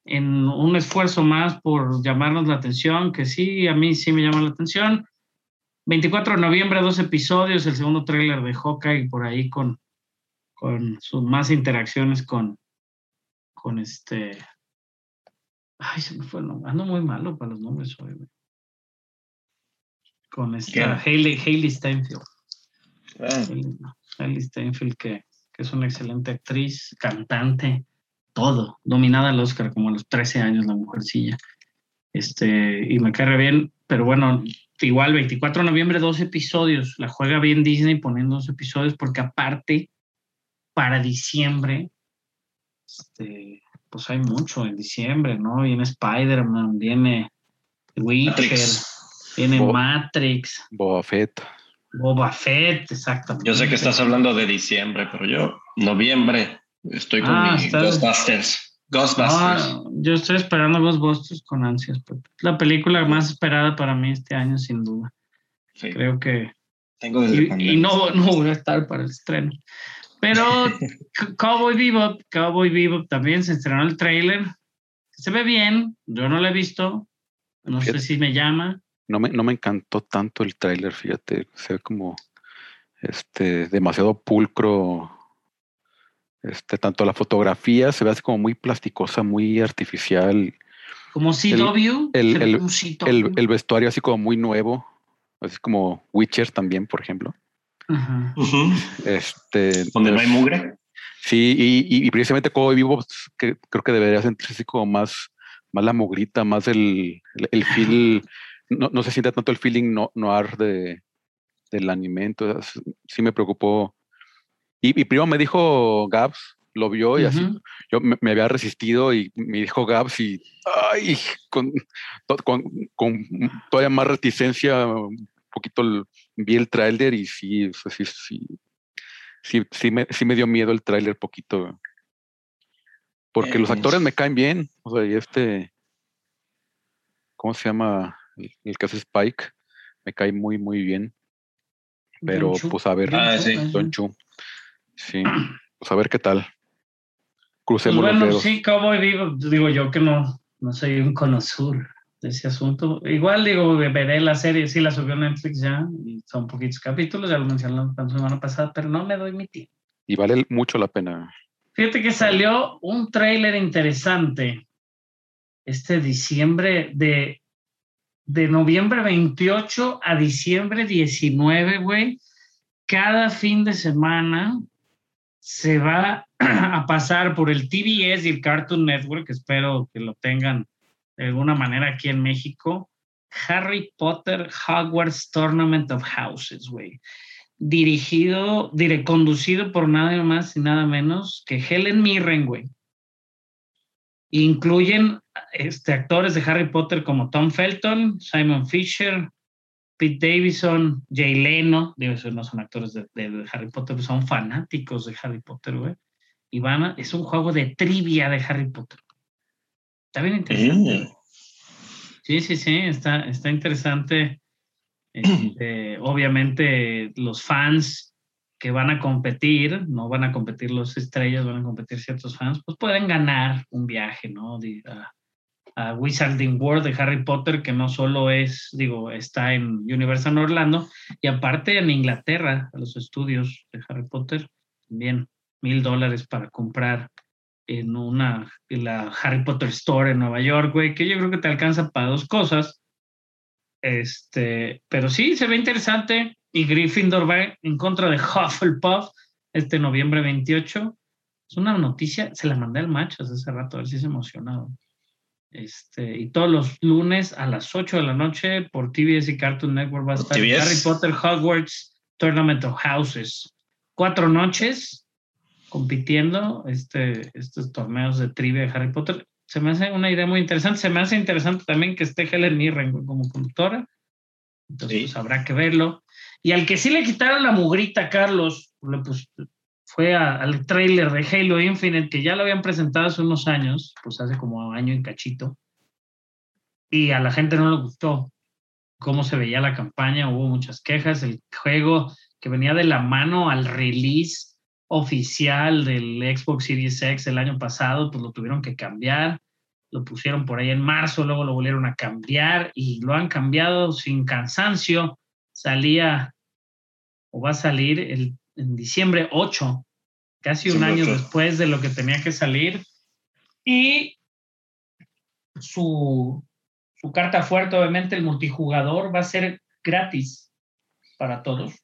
en 0.04 0.48
un 0.48 0.76
esfuerzo 0.76 1.24
más 1.24 1.60
por 1.62 2.02
llamarnos 2.04 2.46
la 2.46 2.54
atención, 2.54 3.12
que 3.12 3.24
sí, 3.24 3.66
a 3.66 3.74
mí 3.74 3.94
sí 3.94 4.12
me 4.12 4.22
llama 4.22 4.42
la 4.42 4.50
atención. 4.50 5.04
24 5.86 6.34
de 6.34 6.40
noviembre, 6.40 6.82
dos 6.82 6.98
episodios, 6.98 7.64
el 7.64 7.76
segundo 7.76 8.04
tráiler 8.04 8.42
de 8.42 8.52
Hawkeye 8.52 9.08
por 9.08 9.24
ahí 9.24 9.48
con, 9.48 9.78
con 10.54 10.98
sus 11.00 11.22
más 11.22 11.50
interacciones 11.50 12.26
con, 12.26 12.58
con 13.54 13.78
este... 13.78 14.36
Ay, 15.78 16.00
se 16.00 16.18
me 16.18 16.24
fue 16.24 16.40
el 16.40 16.48
nombre. 16.48 16.70
Ando 16.70 16.86
muy 16.86 17.00
malo 17.02 17.38
para 17.38 17.52
los 17.52 17.60
nombres 17.60 17.94
hoy, 18.00 18.14
güey. 18.14 18.28
Con 20.30 20.54
esta 20.56 21.00
Hailey, 21.04 21.38
Hailey 21.38 21.70
Steinfeld. 21.70 22.22
Ah, 23.20 23.44
Hailey, 23.48 23.78
Hailey 24.18 24.42
Steinfeld, 24.42 24.96
que, 24.96 25.24
que 25.52 25.62
es 25.62 25.72
una 25.72 25.86
excelente 25.86 26.32
actriz, 26.32 26.96
cantante, 26.98 27.84
todo, 28.32 28.80
dominada 28.82 29.30
al 29.30 29.40
Oscar 29.40 29.72
como 29.72 29.88
a 29.88 29.92
los 29.92 30.06
13 30.08 30.40
años, 30.40 30.66
la 30.66 30.74
mujercilla. 30.74 31.38
Este, 32.12 32.92
y 32.92 32.98
me 32.98 33.12
cae 33.12 33.36
bien, 33.36 33.72
pero 33.86 34.04
bueno, 34.04 34.42
igual 34.80 35.12
24 35.14 35.62
de 35.62 35.70
noviembre, 35.70 35.98
dos 35.98 36.20
episodios. 36.20 36.94
La 36.98 37.08
juega 37.08 37.38
bien 37.38 37.62
Disney 37.62 37.96
poniendo 37.96 38.36
dos 38.36 38.48
episodios, 38.48 38.94
porque 38.96 39.20
aparte, 39.20 39.90
para 40.74 41.00
diciembre, 41.00 41.90
este, 42.86 43.62
pues 43.90 44.08
hay 44.10 44.18
mucho 44.18 44.66
en 44.66 44.76
diciembre, 44.76 45.38
¿no? 45.38 45.62
Viene 45.62 45.82
Spider-Man, 45.82 46.78
viene 46.78 47.28
Witcher, 47.96 48.30
Matrix. 48.50 49.34
viene 49.36 49.58
Bo- 49.58 49.72
Matrix, 49.72 50.62
Boba 50.70 51.02
Fett. 51.02 51.42
Boba 51.92 52.30
Fett, 52.30 52.90
exactamente. 52.92 53.48
Yo 53.48 53.54
sé 53.54 53.68
que 53.68 53.74
estás 53.76 53.98
hablando 54.00 54.34
de 54.34 54.46
diciembre, 54.46 55.08
pero 55.10 55.24
yo, 55.26 55.58
noviembre, 55.76 56.60
estoy 56.84 57.22
con 57.22 57.30
Ah, 57.34 57.56
mi 57.58 57.64
estás- 57.64 57.82
Ghostbusters. 57.82 58.65
Ghostbusters. 58.88 59.32
Ah, 59.32 59.82
yo 59.92 60.14
estoy 60.14 60.36
esperando 60.36 60.80
Ghostbusters 60.80 61.42
con 61.42 61.64
ansias. 61.64 61.98
La 62.40 62.56
película 62.56 63.04
más 63.04 63.30
esperada 63.30 63.74
para 63.74 63.94
mí 63.94 64.12
este 64.12 64.34
año, 64.34 64.58
sin 64.58 64.84
duda. 64.84 65.12
Sí, 65.74 65.90
Creo 65.90 66.18
que. 66.18 66.52
tengo 66.98 67.22
desde 67.22 67.54
Y, 67.58 67.70
y 67.72 67.76
no, 67.76 68.10
no 68.10 68.24
voy 68.26 68.48
a 68.48 68.52
estar 68.52 68.86
para 68.86 69.02
el 69.04 69.10
estreno. 69.10 69.50
Pero 70.20 70.44
Cowboy 71.38 71.76
Bebop, 71.76 72.20
Cowboy 72.30 72.70
Bebop 72.70 73.08
también 73.08 73.42
se 73.44 73.52
estrenó 73.54 73.82
el 73.82 73.96
trailer. 73.96 74.44
Se 75.10 75.30
ve 75.30 75.42
bien, 75.42 75.96
yo 76.06 76.28
no 76.28 76.40
lo 76.40 76.48
he 76.48 76.52
visto. 76.52 77.06
No 77.64 77.80
sé 77.80 77.86
Fíjate. 77.86 78.04
si 78.04 78.18
me 78.18 78.32
llama. 78.32 78.80
No 79.08 79.20
me, 79.20 79.28
no 79.28 79.42
me 79.42 79.52
encantó 79.52 80.00
tanto 80.00 80.42
el 80.42 80.56
tráiler, 80.56 80.92
fíjate. 80.92 81.48
Se 81.54 81.74
ve 81.74 81.78
como 81.80 82.16
este, 83.00 83.68
demasiado 83.68 84.20
pulcro. 84.22 85.15
Este, 86.42 86.78
tanto 86.78 87.04
la 87.04 87.12
fotografía 87.12 87.90
se 87.92 88.04
ve 88.04 88.10
así 88.10 88.22
como 88.22 88.38
muy 88.38 88.54
plasticosa, 88.54 89.22
muy 89.22 89.60
artificial. 89.60 90.54
Como 91.12 91.32
CW. 91.32 92.10
el- 92.12 92.36
como 93.34 93.48
vestuario 93.48 93.88
así 93.88 94.00
como 94.00 94.18
muy 94.18 94.36
nuevo. 94.36 94.86
Así 95.40 95.56
como 95.58 96.04
Witcher 96.12 96.50
también, 96.50 96.86
por 96.86 97.00
ejemplo. 97.00 97.34
Este, 99.04 99.84
Donde 99.92 100.12
no 100.12 100.20
hay 100.20 100.26
mugre. 100.26 100.74
Sí, 101.20 101.54
y, 101.58 101.96
y- 101.96 102.06
y 102.06 102.10
precisamente 102.10 102.50
Cowboy 102.50 102.76
Vivo 102.76 102.96
pues, 102.96 103.08
que, 103.36 103.56
creo 103.70 103.82
que 103.82 103.92
debería 103.92 104.22
sentirse 104.22 104.52
así 104.52 104.64
como 104.64 104.86
más, 104.86 105.28
más 105.72 105.84
la 105.84 105.92
mugrita, 105.92 106.44
más 106.44 106.68
el, 106.68 107.20
el, 107.34 107.48
el 107.50 107.64
feel, 107.64 108.22
no, 108.70 108.90
no 108.92 109.02
se 109.02 109.10
siente 109.10 109.32
tanto 109.32 109.50
el 109.50 109.58
feeling 109.58 109.92
no, 109.92 110.10
noir 110.14 110.56
de, 110.56 111.02
del 111.70 111.90
anime, 111.90 112.24
entonces 112.24 112.80
sí 113.08 113.22
me 113.22 113.32
preocupó. 113.32 113.94
Y, 114.80 115.00
y 115.00 115.04
primero 115.04 115.26
me 115.26 115.38
dijo 115.38 116.06
Gabs, 116.08 116.56
lo 116.74 116.90
vio 116.90 117.18
y 117.18 117.24
así, 117.24 117.40
yo 117.90 118.00
me, 118.00 118.16
me 118.20 118.32
había 118.32 118.48
resistido 118.48 119.14
y 119.14 119.32
me 119.34 119.58
dijo 119.58 119.86
Gabs 119.86 120.20
y, 120.20 120.42
ay, 120.92 121.16
con, 121.50 121.72
to- 122.26 122.36
con, 122.44 122.62
con 122.94 123.24
todavía 123.70 123.88
más 123.88 124.06
reticencia, 124.06 124.86
un 124.86 125.28
poquito 125.50 125.82
el- 125.82 126.04
vi 126.36 126.56
el 126.56 126.68
tráiler 126.68 127.14
y 127.14 127.26
sí, 127.26 127.70
sí, 127.72 128.04
sí, 128.04 128.46
sí, 129.42 129.62
sí 129.70 129.90
me, 129.90 130.06
sí 130.10 130.24
me 130.26 130.34
dio 130.34 130.46
miedo 130.46 130.70
el 130.72 130.82
tráiler 130.82 131.16
poquito. 131.18 131.80
Porque 133.32 133.58
los 133.58 133.70
actores 133.70 134.00
me 134.00 134.12
caen 134.12 134.34
bien. 134.34 134.68
O 134.82 134.94
sea, 134.94 135.04
y 135.06 135.14
este, 135.14 135.72
¿cómo 137.36 137.54
se 137.54 137.68
llama? 137.68 138.18
El, 138.36 138.50
el 138.64 138.76
que 138.78 138.86
hace 138.86 138.98
Spike, 138.98 139.44
me 140.04 140.12
cae 140.12 140.32
muy, 140.32 140.58
muy 140.58 140.82
bien. 140.82 141.14
Pero 142.22 142.52
pues 142.70 142.86
a 142.86 142.94
ver, 142.94 143.10
Ah, 143.14 143.38
sí. 143.38 143.54
Don 143.72 143.90
Chu. 143.90 144.14
Sí, 144.96 145.22
pues 145.78 145.92
a 145.92 145.94
ver 145.94 146.08
qué 146.08 146.18
tal. 146.18 146.46
Pues 147.64 147.82
Crucemos 147.82 148.04
los 148.04 148.12
bueno, 148.12 148.26
dedos. 148.26 148.42
sí, 148.42 148.62
Cowboy 148.62 149.00
Vivo, 149.00 149.34
digo 149.36 149.68
yo 149.68 149.90
que 149.90 150.00
no, 150.00 150.40
no 150.60 150.72
soy 150.72 151.00
un 151.00 151.14
conocedor 151.14 151.88
de 152.20 152.28
ese 152.28 152.48
asunto. 152.48 153.00
Igual 153.04 153.44
digo, 153.44 153.76
veré 153.76 154.20
la 154.20 154.34
serie, 154.34 154.66
sí 154.68 154.80
la 154.80 154.90
subió 154.90 155.16
Netflix 155.16 155.60
ya, 155.60 155.86
y 156.04 156.20
son 156.26 156.46
poquitos 156.46 156.80
capítulos, 156.80 157.30
ya 157.30 157.38
lo 157.38 157.44
mencionaron 157.44 157.94
la 157.96 158.08
semana 158.08 158.40
pasada, 158.40 158.72
pero 158.72 158.88
no 158.88 159.04
me 159.04 159.16
doy 159.16 159.32
mi 159.32 159.46
tiempo. 159.48 159.72
Y 160.06 160.16
vale 160.16 160.46
mucho 160.48 160.78
la 160.78 160.88
pena. 160.88 161.32
Fíjate 161.74 162.02
que 162.02 162.12
salió 162.12 162.78
un 162.80 163.10
tráiler 163.10 163.54
interesante 163.56 164.66
este 165.64 166.00
diciembre 166.00 166.92
de, 166.94 167.42
de 168.24 168.48
noviembre 168.48 169.02
28 169.02 170.00
a 170.02 170.14
diciembre 170.14 170.86
19, 170.86 171.78
güey. 171.78 172.18
Cada 172.86 173.30
fin 173.30 173.64
de 173.64 173.72
semana 173.72 174.60
se 175.46 175.78
va 175.78 176.26
a 176.38 176.86
pasar 176.86 177.36
por 177.36 177.50
el 177.50 177.68
TBS 177.68 178.24
y 178.24 178.30
el 178.30 178.40
Cartoon 178.40 178.84
Network, 178.84 179.30
espero 179.30 179.88
que 179.94 180.00
lo 180.00 180.14
tengan 180.14 180.66
de 181.16 181.26
alguna 181.26 181.54
manera 181.54 181.90
aquí 181.90 182.08
en 182.08 182.20
México. 182.20 182.90
Harry 183.48 183.92
Potter 183.96 184.48
Hogwarts 184.66 185.30
Tournament 185.30 185.90
of 185.92 186.02
Houses, 186.02 186.68
güey 186.68 187.00
dirigido, 187.58 188.70
dire, 188.74 189.04
conducido 189.04 189.72
por 189.72 189.88
nada 189.88 190.22
más 190.22 190.56
y 190.56 190.60
nada 190.60 190.86
menos 190.86 191.42
que 191.46 191.56
Helen 191.56 192.02
Mirren, 192.02 192.46
güey. 192.46 192.68
Incluyen 194.30 195.20
este, 195.52 195.92
actores 195.92 196.34
de 196.34 196.42
Harry 196.42 196.68
Potter 196.68 197.04
como 197.04 197.30
Tom 197.30 197.50
Felton, 197.50 198.20
Simon 198.20 198.66
Fisher, 198.66 199.30
Pete 199.96 200.26
Davidson, 200.26 201.04
Jay 201.10 201.34
Leno, 201.34 201.94
digo, 201.96 202.14
no 202.32 202.44
son 202.44 202.60
actores 202.60 202.92
de, 202.92 203.06
Harry 203.52 203.70
Potter, 203.70 204.02
son 204.02 204.26
fanáticos 204.26 205.06
de 205.06 205.16
Harry 205.22 205.40
Potter, 205.40 205.76
güey. 205.76 205.94
Y 206.50 206.60
van 206.60 206.84
a- 206.84 206.94
es 206.98 207.14
un 207.14 207.24
juego 207.24 207.52
de 207.52 207.74
trivia 207.76 208.28
de 208.28 208.36
Harry 208.36 208.70
Potter. 208.70 209.00
Está 210.08 210.22
bien 210.22 210.36
interesante. 210.36 211.12
Sí, 212.22 212.40
sí, 212.40 212.56
sí, 212.56 212.76
está, 212.78 213.20
está 213.20 213.50
interesante. 213.50 214.40
Este, 215.12 215.98
obviamente 216.00 217.12
los 217.16 217.42
fans 217.42 218.14
que 218.58 218.70
van 218.70 218.90
a 218.90 218.98
competir, 218.98 219.86
no 219.88 220.08
van 220.08 220.24
a 220.24 220.32
competir 220.32 220.70
los 220.70 220.96
estrellas, 220.96 221.44
van 221.44 221.58
a 221.58 221.62
competir 221.62 222.00
ciertos 222.00 222.36
fans, 222.36 222.62
pues 222.64 222.78
pueden 222.78 223.06
ganar 223.06 223.64
un 223.70 223.86
viaje, 223.86 224.28
¿no? 224.28 224.56
A, 224.56 225.12
a 225.76 225.92
Wizarding 225.92 226.60
World 226.60 226.84
de 226.84 227.00
Harry 227.00 227.22
Potter, 227.22 227.62
que 227.62 227.72
no 227.72 227.88
solo 227.88 228.30
es, 228.30 228.70
digo, 228.72 229.10
está 229.10 229.52
en 229.52 229.80
Universal 229.80 230.38
Orlando, 230.38 230.88
y 231.20 231.28
aparte 231.28 231.78
en 231.78 231.90
Inglaterra, 231.90 232.70
a 232.72 232.78
los 232.78 232.96
estudios 232.96 233.66
de 233.72 233.80
Harry 233.88 234.08
Potter, 234.08 234.48
también 234.88 235.28
mil 235.62 235.82
dólares 235.82 236.26
para 236.26 236.48
comprar 236.48 237.10
en 237.66 237.94
una, 237.94 238.50
en 238.68 238.84
la 238.84 239.12
Harry 239.22 239.44
Potter 239.44 239.68
Store 239.68 240.12
en 240.12 240.20
Nueva 240.20 240.40
York, 240.40 240.72
güey, 240.72 240.94
que 240.94 241.06
yo 241.06 241.18
creo 241.18 241.30
que 241.30 241.38
te 241.38 241.48
alcanza 241.48 241.90
para 241.90 242.06
dos 242.06 242.26
cosas. 242.26 242.80
Este, 243.82 244.82
pero 244.88 245.10
sí, 245.10 245.36
se 245.36 245.46
ve 245.46 245.56
interesante. 245.56 246.38
Y 246.52 246.64
Gryffindor 246.64 247.28
va 247.28 247.54
en 247.60 247.76
contra 247.76 248.08
de 248.08 248.16
Hufflepuff 248.16 249.10
este 249.52 249.78
noviembre 249.78 250.22
28. 250.22 250.96
Es 251.50 251.56
una 251.56 251.76
noticia, 251.76 252.34
se 252.34 252.46
la 252.46 252.56
mandé 252.56 252.80
al 252.80 252.88
macho 252.88 253.22
hace 253.22 253.50
rato, 253.50 253.76
a 253.76 253.80
ver 253.80 253.88
si 253.88 253.98
se 253.98 254.06
emocionado. 254.06 254.70
Este, 255.50 256.16
y 256.18 256.30
todos 256.30 256.50
los 256.50 256.76
lunes 256.82 257.32
a 257.32 257.46
las 257.46 257.74
8 257.74 257.96
de 257.98 258.02
la 258.02 258.14
noche 258.14 258.62
por 258.72 258.92
TBS 258.92 259.28
y 259.30 259.36
Cartoon 259.38 259.74
Network 259.74 260.06
va 260.08 260.12
a 260.14 260.16
¿Por 260.16 260.24
estar 260.24 260.38
TBS? 260.38 260.60
Harry 260.60 260.76
Potter 260.82 261.12
Hogwarts 261.14 261.94
Tournament 262.18 262.64
of 262.64 262.74
Houses. 262.82 263.54
Cuatro 263.94 264.28
noches 264.28 265.06
compitiendo 265.68 266.64
este, 266.68 267.30
estos 267.34 267.72
torneos 267.72 268.18
de 268.18 268.28
trivia 268.28 268.62
de 268.62 268.70
Harry 268.70 268.92
Potter. 268.92 269.26
Se 269.46 269.60
me 269.60 269.70
hace 269.70 269.90
una 269.92 270.10
idea 270.10 270.26
muy 270.26 270.40
interesante. 270.40 270.78
Se 270.78 270.90
me 270.90 271.00
hace 271.00 271.16
interesante 271.16 271.64
también 271.66 271.94
que 271.96 272.04
esté 272.04 272.22
Helen 272.24 272.56
Mirren 272.56 272.92
como 273.06 273.28
conductora. 273.28 273.86
Entonces, 274.68 274.98
Sí. 274.98 275.04
pues, 275.04 275.16
habrá 275.16 275.44
que 275.44 275.52
verlo. 275.52 276.02
Y 276.42 276.52
al 276.52 276.66
que 276.66 276.76
sí 276.76 276.90
le 276.90 277.04
quitaron 277.04 277.42
la 277.42 277.52
mugrita, 277.52 278.08
Carlos, 278.10 278.74
le 278.82 278.98
pus- 278.98 279.28
fue 279.86 280.14
al 280.16 280.66
trailer 280.66 281.10
de 281.12 281.26
Halo 281.26 281.60
Infinite, 281.60 282.10
que 282.10 282.22
ya 282.22 282.34
lo 282.34 282.42
habían 282.42 282.60
presentado 282.60 283.06
hace 283.06 283.22
unos 283.22 283.46
años, 283.46 283.94
pues 284.02 284.20
hace 284.20 284.36
como 284.36 284.72
año 284.72 284.92
y 284.92 285.02
cachito. 285.02 285.56
Y 286.90 287.12
a 287.12 287.20
la 287.20 287.30
gente 287.30 287.56
no 287.56 287.70
le 287.70 287.82
gustó 287.82 288.32
cómo 288.98 289.22
se 289.22 289.36
veía 289.36 289.60
la 289.60 289.74
campaña, 289.74 290.28
hubo 290.28 290.48
muchas 290.48 290.80
quejas. 290.82 291.22
El 291.22 291.40
juego 291.62 292.12
que 292.40 292.48
venía 292.48 292.74
de 292.74 292.82
la 292.82 292.98
mano 292.98 293.48
al 293.48 293.64
release 293.64 294.56
oficial 294.88 295.84
del 295.84 296.36
Xbox 296.36 296.64
Series 296.64 297.00
X 297.00 297.26
el 297.28 297.38
año 297.38 297.56
pasado, 297.58 298.10
pues 298.10 298.22
lo 298.22 298.32
tuvieron 298.32 298.62
que 298.62 298.74
cambiar. 298.74 299.38
Lo 299.92 300.04
pusieron 300.04 300.44
por 300.44 300.58
ahí 300.58 300.70
en 300.70 300.80
marzo, 300.80 301.24
luego 301.24 301.44
lo 301.44 301.54
volvieron 301.54 301.86
a 301.86 301.94
cambiar 301.94 302.72
y 302.74 303.00
lo 303.02 303.14
han 303.14 303.28
cambiado 303.28 303.92
sin 303.92 304.24
cansancio. 304.24 305.20
Salía 305.52 306.34
o 307.30 307.40
va 307.40 307.50
a 307.50 307.54
salir 307.54 308.00
el, 308.00 308.36
en 308.56 308.74
diciembre 308.76 309.28
8, 309.32 309.84
casi 310.40 310.70
un 310.70 310.82
año 310.82 311.04
8. 311.04 311.12
después 311.12 311.58
de 311.58 311.66
lo 311.66 311.80
que 311.80 311.88
tenía 311.88 312.22
que 312.22 312.32
salir. 312.32 312.84
Y 313.64 314.18
su, 315.60 316.44
su 316.94 317.12
carta 317.12 317.42
fuerte, 317.42 317.76
obviamente, 317.76 318.16
el 318.16 318.22
multijugador 318.22 319.14
va 319.14 319.20
a 319.20 319.24
ser 319.24 319.60
gratis 319.82 320.52
para 321.18 321.42
todos. 321.42 321.74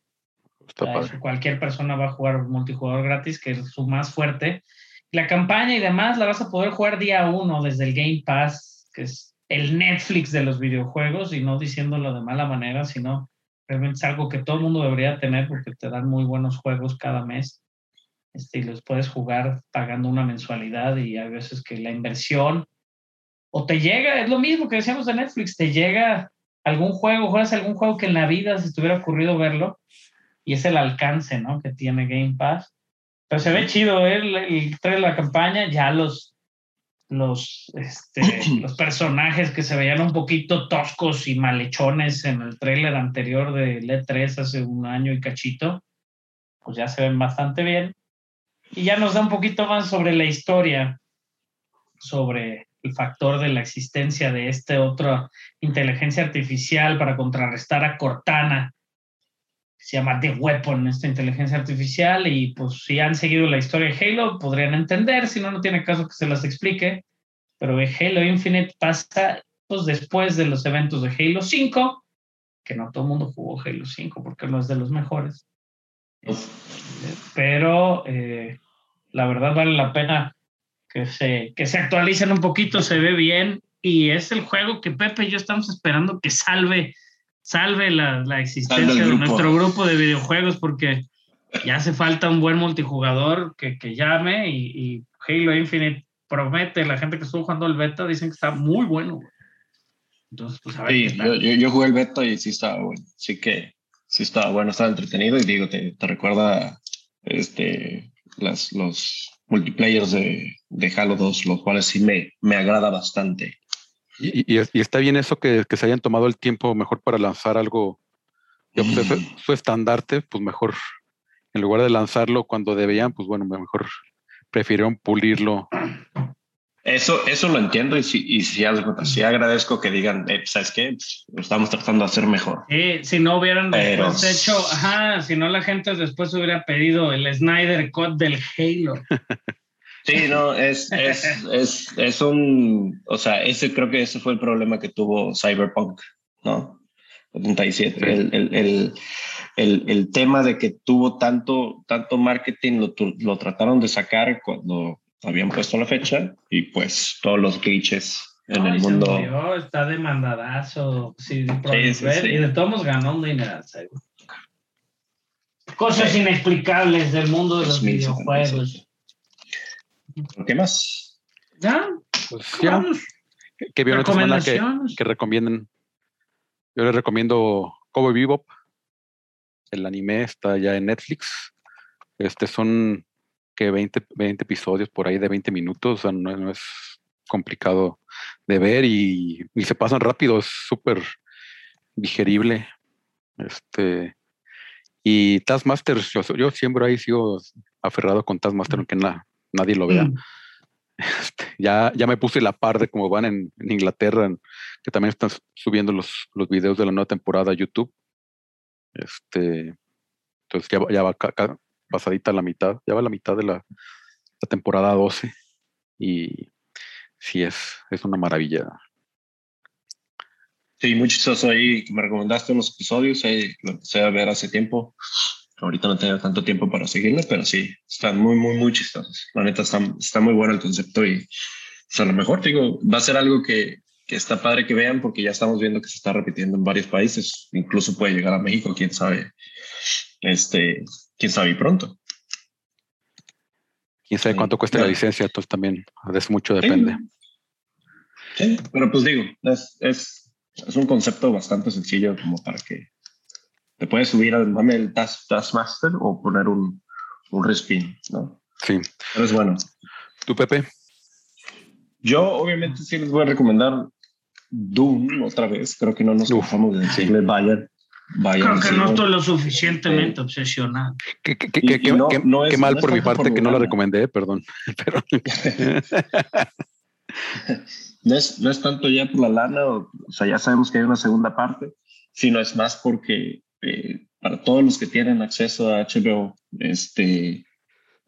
O 0.80 1.02
sea, 1.04 1.18
Cualquier 1.18 1.58
persona 1.58 1.96
va 1.96 2.06
a 2.06 2.12
jugar 2.12 2.44
multijugador 2.44 3.04
gratis, 3.04 3.40
que 3.40 3.52
es 3.52 3.70
su 3.70 3.86
más 3.86 4.14
fuerte. 4.14 4.64
La 5.10 5.26
campaña 5.26 5.76
y 5.76 5.80
demás 5.80 6.18
la 6.18 6.26
vas 6.26 6.40
a 6.40 6.50
poder 6.50 6.70
jugar 6.70 6.98
día 6.98 7.28
uno 7.28 7.62
desde 7.62 7.84
el 7.84 7.94
Game 7.94 8.22
Pass, 8.24 8.88
que 8.94 9.02
es 9.02 9.34
el 9.48 9.78
Netflix 9.78 10.32
de 10.32 10.44
los 10.44 10.58
videojuegos, 10.58 11.32
y 11.34 11.42
no 11.42 11.58
diciéndolo 11.58 12.14
de 12.14 12.22
mala 12.22 12.46
manera, 12.46 12.84
sino 12.84 13.30
realmente 13.72 13.96
es 13.96 14.04
algo 14.04 14.28
que 14.28 14.42
todo 14.42 14.56
el 14.56 14.62
mundo 14.62 14.82
debería 14.82 15.18
tener 15.18 15.48
porque 15.48 15.72
te 15.72 15.88
dan 15.88 16.06
muy 16.06 16.24
buenos 16.24 16.58
juegos 16.58 16.98
cada 16.98 17.24
mes. 17.24 17.62
Este, 18.34 18.58
y 18.58 18.62
los 18.64 18.82
puedes 18.82 19.08
jugar 19.08 19.62
pagando 19.70 20.10
una 20.10 20.24
mensualidad 20.24 20.96
y 20.96 21.16
hay 21.16 21.30
veces 21.30 21.62
que 21.62 21.78
la 21.78 21.90
inversión 21.90 22.66
o 23.50 23.64
te 23.64 23.80
llega, 23.80 24.20
es 24.20 24.28
lo 24.28 24.38
mismo 24.38 24.68
que 24.68 24.76
decíamos 24.76 25.06
de 25.06 25.14
Netflix, 25.14 25.56
te 25.56 25.72
llega 25.72 26.30
algún 26.64 26.92
juego, 26.92 27.30
juegas 27.30 27.52
algún 27.52 27.74
juego 27.74 27.96
que 27.96 28.06
en 28.06 28.14
la 28.14 28.26
vida 28.26 28.58
se 28.58 28.72
te 28.72 28.80
hubiera 28.80 28.98
ocurrido 28.98 29.38
verlo 29.38 29.78
y 30.44 30.54
es 30.54 30.64
el 30.64 30.76
alcance, 30.76 31.40
¿no? 31.40 31.62
Que 31.62 31.72
tiene 31.72 32.06
Game 32.06 32.34
Pass. 32.36 32.74
Pero 33.28 33.40
se 33.40 33.52
ve 33.52 33.66
chido, 33.66 34.06
¿eh? 34.06 34.16
el, 34.16 34.36
el 34.36 35.02
la 35.02 35.16
campaña, 35.16 35.70
ya 35.70 35.90
los, 35.90 36.34
los, 37.12 37.70
este, 37.74 38.22
los 38.60 38.74
personajes 38.74 39.50
que 39.50 39.62
se 39.62 39.76
veían 39.76 40.00
un 40.00 40.12
poquito 40.12 40.68
toscos 40.68 41.28
y 41.28 41.38
malhechones 41.38 42.24
en 42.24 42.42
el 42.42 42.58
trailer 42.58 42.94
anterior 42.96 43.52
de 43.52 43.80
E3 43.80 44.38
hace 44.38 44.62
un 44.62 44.86
año 44.86 45.12
y 45.12 45.20
cachito, 45.20 45.82
pues 46.60 46.76
ya 46.76 46.88
se 46.88 47.02
ven 47.02 47.18
bastante 47.18 47.62
bien. 47.62 47.92
Y 48.70 48.84
ya 48.84 48.96
nos 48.96 49.14
da 49.14 49.20
un 49.20 49.28
poquito 49.28 49.66
más 49.66 49.90
sobre 49.90 50.14
la 50.14 50.24
historia, 50.24 50.98
sobre 51.98 52.68
el 52.82 52.94
factor 52.94 53.38
de 53.38 53.48
la 53.48 53.60
existencia 53.60 54.32
de 54.32 54.48
esta 54.48 54.80
otra 54.80 55.30
inteligencia 55.60 56.24
artificial 56.24 56.98
para 56.98 57.16
contrarrestar 57.16 57.84
a 57.84 57.98
Cortana, 57.98 58.72
se 59.82 59.96
llama 59.96 60.20
The 60.20 60.34
Weapon, 60.34 60.86
esta 60.86 61.08
inteligencia 61.08 61.58
artificial, 61.58 62.26
y 62.28 62.54
pues 62.54 62.84
si 62.84 63.00
han 63.00 63.16
seguido 63.16 63.48
la 63.48 63.58
historia 63.58 63.88
de 63.88 64.12
Halo, 64.12 64.38
podrían 64.38 64.74
entender, 64.74 65.26
si 65.26 65.40
no, 65.40 65.50
no 65.50 65.60
tiene 65.60 65.82
caso 65.82 66.06
que 66.06 66.14
se 66.14 66.28
las 66.28 66.44
explique, 66.44 67.04
pero 67.58 67.76
Halo 67.76 68.22
Infinite 68.22 68.74
pasa 68.78 69.42
pues, 69.66 69.84
después 69.84 70.36
de 70.36 70.46
los 70.46 70.64
eventos 70.66 71.02
de 71.02 71.08
Halo 71.08 71.42
5, 71.42 72.04
que 72.64 72.76
no 72.76 72.92
todo 72.92 73.02
el 73.02 73.08
mundo 73.08 73.32
jugó 73.34 73.60
Halo 73.60 73.84
5 73.84 74.22
porque 74.22 74.46
no 74.46 74.60
es 74.60 74.68
de 74.68 74.76
los 74.76 74.92
mejores, 74.92 75.48
pero 77.34 78.04
eh, 78.06 78.60
la 79.10 79.26
verdad 79.26 79.52
vale 79.52 79.72
la 79.72 79.92
pena 79.92 80.36
que 80.88 81.06
se, 81.06 81.52
que 81.56 81.66
se 81.66 81.78
actualicen 81.78 82.30
un 82.30 82.40
poquito, 82.40 82.82
se 82.82 83.00
ve 83.00 83.14
bien 83.14 83.60
y 83.80 84.10
es 84.10 84.30
el 84.30 84.42
juego 84.42 84.80
que 84.80 84.92
Pepe 84.92 85.24
y 85.24 85.30
yo 85.30 85.38
estamos 85.38 85.68
esperando 85.68 86.20
que 86.20 86.30
salve, 86.30 86.94
salve 87.42 87.90
la, 87.90 88.24
la 88.24 88.40
existencia 88.40 89.04
de 89.04 89.14
nuestro 89.14 89.54
grupo 89.54 89.84
de 89.84 89.96
videojuegos 89.96 90.56
porque 90.56 91.04
ya 91.64 91.76
hace 91.76 91.92
falta 91.92 92.30
un 92.30 92.40
buen 92.40 92.56
multijugador 92.56 93.54
que, 93.56 93.78
que 93.78 93.94
llame 93.94 94.48
y, 94.50 94.66
y 94.74 95.04
Halo 95.28 95.54
Infinite 95.54 96.06
promete, 96.28 96.84
la 96.84 96.96
gente 96.96 97.18
que 97.18 97.24
estuvo 97.24 97.42
jugando 97.42 97.66
el 97.66 97.76
beta 97.76 98.06
dicen 98.06 98.30
que 98.30 98.34
está 98.34 98.52
muy 98.52 98.86
bueno. 98.86 99.16
güey. 99.16 99.28
Entonces, 100.30 100.60
pues 100.62 100.78
a 100.78 100.84
ver 100.84 101.10
Sí, 101.10 101.16
yo, 101.16 101.34
yo, 101.34 101.52
yo 101.52 101.70
jugué 101.70 101.88
el 101.88 101.92
beta 101.92 102.24
y 102.24 102.38
sí 102.38 102.50
estaba 102.50 102.82
bueno. 102.82 103.02
Sí 103.16 103.38
que 103.38 103.74
sí 104.06 104.22
estaba 104.22 104.50
bueno, 104.50 104.70
estaba 104.70 104.88
entretenido 104.88 105.36
y 105.36 105.44
digo, 105.44 105.68
te, 105.68 105.92
te 105.92 106.06
recuerda 106.06 106.80
este, 107.22 108.12
las, 108.38 108.72
los 108.72 109.30
multiplayers 109.48 110.12
de, 110.12 110.56
de 110.70 110.92
Halo 110.96 111.16
2, 111.16 111.46
los 111.46 111.62
cuales 111.62 111.86
sí 111.86 112.00
me, 112.00 112.30
me 112.40 112.56
agrada 112.56 112.88
bastante. 112.88 113.58
Y, 114.22 114.54
y- 114.58 114.62
y 114.72 114.80
está 114.80 114.98
bien 114.98 115.16
eso 115.16 115.36
que, 115.36 115.64
que 115.68 115.76
se 115.76 115.86
hayan 115.86 116.00
tomado 116.00 116.26
el 116.26 116.36
tiempo 116.38 116.74
mejor 116.74 117.00
para 117.02 117.18
lanzar 117.18 117.58
algo. 117.58 118.00
ya, 118.74 118.84
pues, 118.84 118.98
eso- 119.10 119.20
su 119.44 119.52
estandarte, 119.52 120.22
pues 120.22 120.42
mejor, 120.42 120.74
en 121.52 121.60
lugar 121.60 121.82
de 121.82 121.90
lanzarlo 121.90 122.44
cuando 122.44 122.74
debían, 122.74 123.12
pues 123.12 123.28
bueno, 123.28 123.44
mejor 123.44 123.86
prefirieron 124.50 124.96
pulirlo. 124.96 125.68
Eso, 126.84 127.24
eso 127.28 127.48
lo 127.48 127.58
entiendo 127.60 127.96
y 127.96 128.02
sí, 128.02 128.24
y 128.26 128.42
cuenta, 128.82 129.04
sí 129.04 129.22
agradezco 129.22 129.80
que 129.80 129.90
digan, 129.92 130.28
eh, 130.28 130.42
¿sabes 130.46 130.72
qué? 130.72 130.88
Pues, 130.92 131.24
lo 131.32 131.40
estamos 131.42 131.70
tratando 131.70 132.00
de 132.04 132.06
hacer 132.10 132.26
mejor. 132.26 132.64
Sí, 132.68 133.04
si 133.04 133.18
no 133.20 133.38
hubieran 133.38 133.70
Pero- 133.70 134.06
después 134.06 134.24
hecho, 134.32 134.56
ajá, 134.58 135.22
si 135.22 135.36
no 135.36 135.48
la 135.48 135.62
gente 135.62 135.94
después 135.94 136.34
hubiera 136.34 136.64
pedido 136.64 137.12
el 137.12 137.32
Snyder 137.34 137.90
Cut 137.92 138.16
del 138.18 138.38
Halo. 138.58 138.94
Sí, 140.04 140.26
no, 140.28 140.52
es, 140.54 140.90
es, 140.92 141.24
es, 141.52 141.98
es 141.98 142.20
un, 142.20 143.02
o 143.06 143.16
sea, 143.18 143.42
ese 143.42 143.72
creo 143.72 143.88
que 143.90 144.02
ese 144.02 144.18
fue 144.20 144.32
el 144.32 144.40
problema 144.40 144.78
que 144.78 144.88
tuvo 144.88 145.32
Cyberpunk, 145.34 146.00
¿no? 146.42 146.80
77. 147.32 147.98
Sí. 147.98 148.04
El, 148.04 148.34
el, 148.34 148.54
el, 148.54 148.92
el, 149.56 149.84
el 149.88 150.10
tema 150.10 150.42
de 150.42 150.58
que 150.58 150.76
tuvo 150.84 151.18
tanto, 151.18 151.84
tanto 151.86 152.18
marketing, 152.18 152.78
lo, 152.80 152.94
lo 153.20 153.38
trataron 153.38 153.80
de 153.80 153.88
sacar 153.88 154.40
cuando 154.44 155.00
habían 155.22 155.48
puesto 155.50 155.78
la 155.78 155.86
fecha 155.86 156.34
y 156.50 156.62
pues 156.62 157.18
todos 157.22 157.38
los 157.38 157.60
glitches 157.60 158.22
en 158.48 158.62
Ay, 158.66 158.72
el 158.72 158.80
mundo. 158.80 159.06
murió, 159.12 159.54
está 159.54 159.86
demandadazo. 159.86 161.14
Sí, 161.16 161.46
Sí, 161.70 161.94
sí. 161.94 162.06
Y 162.24 162.36
de 162.38 162.48
todos 162.48 162.70
modos 162.70 162.84
ganó 162.84 163.14
un 163.14 163.22
dinero. 163.22 163.60
Cosas 165.76 166.14
inexplicables 166.16 167.12
del 167.12 167.28
mundo 167.28 167.60
de 167.60 167.66
los 167.66 167.80
2077. 167.80 167.86
videojuegos. 167.86 168.88
¿Qué 170.46 170.54
más? 170.54 171.20
¿Ya? 171.58 171.88
Pues, 172.30 172.46
ya, 172.60 172.82
que 173.74 173.84
vieron 173.84 174.00
esta 174.00 174.12
semana 174.12 174.40
que, 174.40 174.60
que 174.96 175.04
recomienden. 175.04 175.68
Yo 176.74 176.84
les 176.84 176.94
recomiendo 176.94 177.72
Cowboy 177.90 178.14
Bebop. 178.14 178.46
El 179.70 179.86
anime 179.86 180.22
está 180.22 180.58
ya 180.58 180.76
en 180.76 180.86
Netflix. 180.86 181.52
Este 182.18 182.46
son 182.46 183.04
que 183.54 183.70
20, 183.70 184.06
20 184.16 184.44
episodios 184.44 184.88
por 184.88 185.06
ahí 185.06 185.18
de 185.18 185.28
20 185.28 185.50
minutos. 185.50 186.00
O 186.00 186.02
sea, 186.02 186.12
no, 186.12 186.36
no 186.36 186.50
es 186.50 186.60
complicado 187.28 188.00
de 188.46 188.58
ver 188.58 188.84
y, 188.84 189.46
y 189.54 189.62
se 189.64 189.74
pasan 189.74 190.00
rápido. 190.00 190.38
Es 190.38 190.46
súper 190.46 191.02
digerible. 191.94 192.68
Este. 193.38 194.16
Y 195.04 195.40
Taskmaster, 195.40 195.98
yo, 195.98 196.22
yo 196.36 196.50
siempre 196.50 196.86
ahí 196.86 196.98
sigo 196.98 197.40
aferrado 197.82 198.24
con 198.24 198.38
Taskmaster, 198.38 198.78
aunque 198.78 198.96
na- 198.96 199.26
nadie 199.52 199.74
lo 199.76 199.86
vea. 199.86 200.04
Mm. 200.04 200.14
Este, 200.98 201.44
ya, 201.58 201.90
ya 201.96 202.06
me 202.06 202.16
puse 202.16 202.40
la 202.40 202.52
par 202.52 202.78
de 202.78 202.88
cómo 202.88 203.08
van 203.08 203.24
en, 203.24 203.52
en 203.58 203.72
Inglaterra, 203.72 204.26
en- 204.26 204.40
que 204.82 204.90
también 204.90 205.08
están 205.10 205.30
subiendo 205.54 205.92
los, 205.92 206.28
los 206.34 206.48
videos 206.48 206.76
de 206.78 206.86
la 206.86 206.92
nueva 206.92 207.06
temporada 207.06 207.50
a 207.52 207.54
YouTube. 207.54 207.92
Este, 208.94 209.74
entonces 210.48 210.68
ya, 210.70 210.78
va- 210.78 210.92
ya 210.92 211.02
va 211.02 211.14
ca- 211.14 211.32
ca- 211.32 211.56
pasadita 211.88 212.32
la 212.32 212.42
mitad, 212.42 212.76
ya 212.86 212.94
va 212.94 213.02
la 213.02 213.08
mitad 213.10 213.36
de 213.36 213.42
la, 213.44 213.54
la 213.54 214.48
temporada 214.48 214.92
12. 214.92 215.32
Y 215.98 216.52
sí, 217.18 217.42
es, 217.42 217.76
es 217.90 218.04
una 218.04 218.16
maravilla. 218.16 218.68
Sí, 220.80 220.94
muy 220.96 221.08
chistoso 221.08 221.48
ahí 221.48 221.84
que 221.84 221.92
me 221.92 222.02
recomendaste 222.02 222.52
unos 222.52 222.74
episodios, 222.74 223.24
ahí 223.24 223.54
lo 223.62 223.72
empecé 223.72 224.02
a 224.02 224.10
ver 224.10 224.28
hace 224.28 224.48
tiempo. 224.48 224.96
Ahorita 225.62 225.88
no 225.88 225.96
tengo 225.96 226.18
tanto 226.18 226.44
tiempo 226.44 226.70
para 226.70 226.86
seguirlo, 226.86 227.22
pero 227.28 227.44
sí, 227.44 227.74
están 227.88 228.18
muy, 228.18 228.36
muy, 228.36 228.56
muy 228.56 228.72
chistosos. 228.72 229.28
La 229.32 229.44
neta 229.44 229.62
está, 229.62 229.80
está 229.98 230.20
muy 230.20 230.34
bueno 230.34 230.52
el 230.52 230.60
concepto 230.60 231.06
y 231.06 231.16
pues, 231.16 232.00
a 232.00 232.04
lo 232.04 232.12
mejor, 232.12 232.42
digo, 232.42 232.78
va 232.86 232.98
a 232.98 233.00
ser 233.00 233.16
algo 233.16 233.42
que, 233.42 233.78
que 234.06 234.16
está 234.16 234.42
padre 234.42 234.66
que 234.66 234.74
vean 234.74 235.00
porque 235.00 235.22
ya 235.22 235.30
estamos 235.30 235.60
viendo 235.60 235.80
que 235.80 235.88
se 235.88 235.96
está 235.96 236.12
repitiendo 236.12 236.58
en 236.58 236.64
varios 236.64 236.86
países. 236.88 237.48
Incluso 237.52 237.96
puede 237.96 238.12
llegar 238.12 238.34
a 238.34 238.38
México, 238.38 238.74
quién 238.76 238.92
sabe 238.92 239.32
este, 240.22 240.84
quién 241.18 241.32
sabe 241.32 241.50
y 241.50 241.54
pronto. 241.54 241.98
Quién 244.06 244.20
sabe 244.20 244.36
cuánto 244.36 244.58
cuesta 244.58 244.78
la 244.78 244.86
licencia, 244.86 245.24
entonces 245.24 245.48
también 245.48 245.84
eso 246.14 246.32
mucho 246.32 246.54
depende. 246.54 246.96
Sí, 248.36 248.58
pero 248.72 248.90
pues 248.90 249.04
digo, 249.04 249.24
es, 249.42 249.76
es, 249.80 250.32
es 250.54 250.76
un 250.76 250.86
concepto 250.86 251.32
bastante 251.32 251.70
sencillo 251.70 252.16
como 252.16 252.36
para 252.42 252.58
que 252.58 252.88
te 253.82 253.88
puedes 253.88 254.10
subir 254.10 254.32
al 254.32 254.46
mame 254.46 254.74
del 254.74 254.94
Task, 254.94 255.26
Taskmaster 255.28 255.90
o 255.98 256.22
poner 256.22 256.46
un, 256.46 256.80
un 257.32 257.44
respin, 257.44 257.98
¿no? 258.10 258.40
Sí. 258.64 258.78
Pero 259.12 259.24
es 259.24 259.32
bueno. 259.32 259.56
¿Tú, 260.24 260.36
Pepe? 260.36 260.62
Yo 261.98 262.22
obviamente 262.34 262.80
sí 262.84 262.96
les 262.96 263.10
voy 263.10 263.22
a 263.22 263.24
recomendar 263.24 263.88
Doom 264.50 265.24
otra 265.24 265.48
vez. 265.48 265.76
Creo 265.76 265.96
que 265.96 266.04
no 266.04 266.14
nos 266.14 266.30
Uf, 266.30 266.42
cansamos 266.42 266.78
de 266.78 266.86
decirle 266.86 267.22
vayan. 267.22 267.68
Vayan. 268.18 268.46
Creo 268.50 268.60
que 268.60 268.68
sí, 268.68 268.76
no 268.76 268.84
estoy 268.90 269.10
lo 269.10 269.20
suficientemente 269.20 270.20
obsesionado. 270.20 270.94
Qué, 271.24 271.36
qué- 271.36 271.50
qué- 271.50 271.80
qué- 271.80 271.92
no- 271.92 272.06
qué- 272.06 272.20
no 272.24 272.44
es- 272.46 272.52
qué 272.52 272.58
mal 272.58 272.76
no 272.76 272.80
por 272.80 272.92
mi 272.92 273.00
parte 273.00 273.24
por 273.24 273.34
que 273.34 273.42
no 273.42 273.50
la 273.50 273.58
recomendé, 273.58 274.06
perdón. 274.06 274.44
Pero, 274.86 275.02
no 278.04 278.14
es, 278.14 278.38
no 278.38 278.48
es 278.48 278.62
tanto 278.62 278.88
ya 278.88 279.10
por 279.10 279.22
la 279.22 279.28
lana, 279.28 279.64
o, 279.66 279.90
o 280.06 280.12
sea, 280.12 280.28
ya 280.28 280.38
sabemos 280.38 280.70
que 280.70 280.78
hay 280.78 280.84
una 280.84 280.94
segunda 280.94 281.34
parte, 281.34 281.72
sino 282.12 282.38
es 282.38 282.54
más 282.54 282.76
porque 282.76 283.42
eh, 283.62 284.06
para 284.20 284.42
todos 284.42 284.62
los 284.62 284.78
que 284.78 284.86
tienen 284.86 285.22
acceso 285.22 285.74
a 285.74 285.86
HBO, 285.86 286.34
este, 286.58 287.46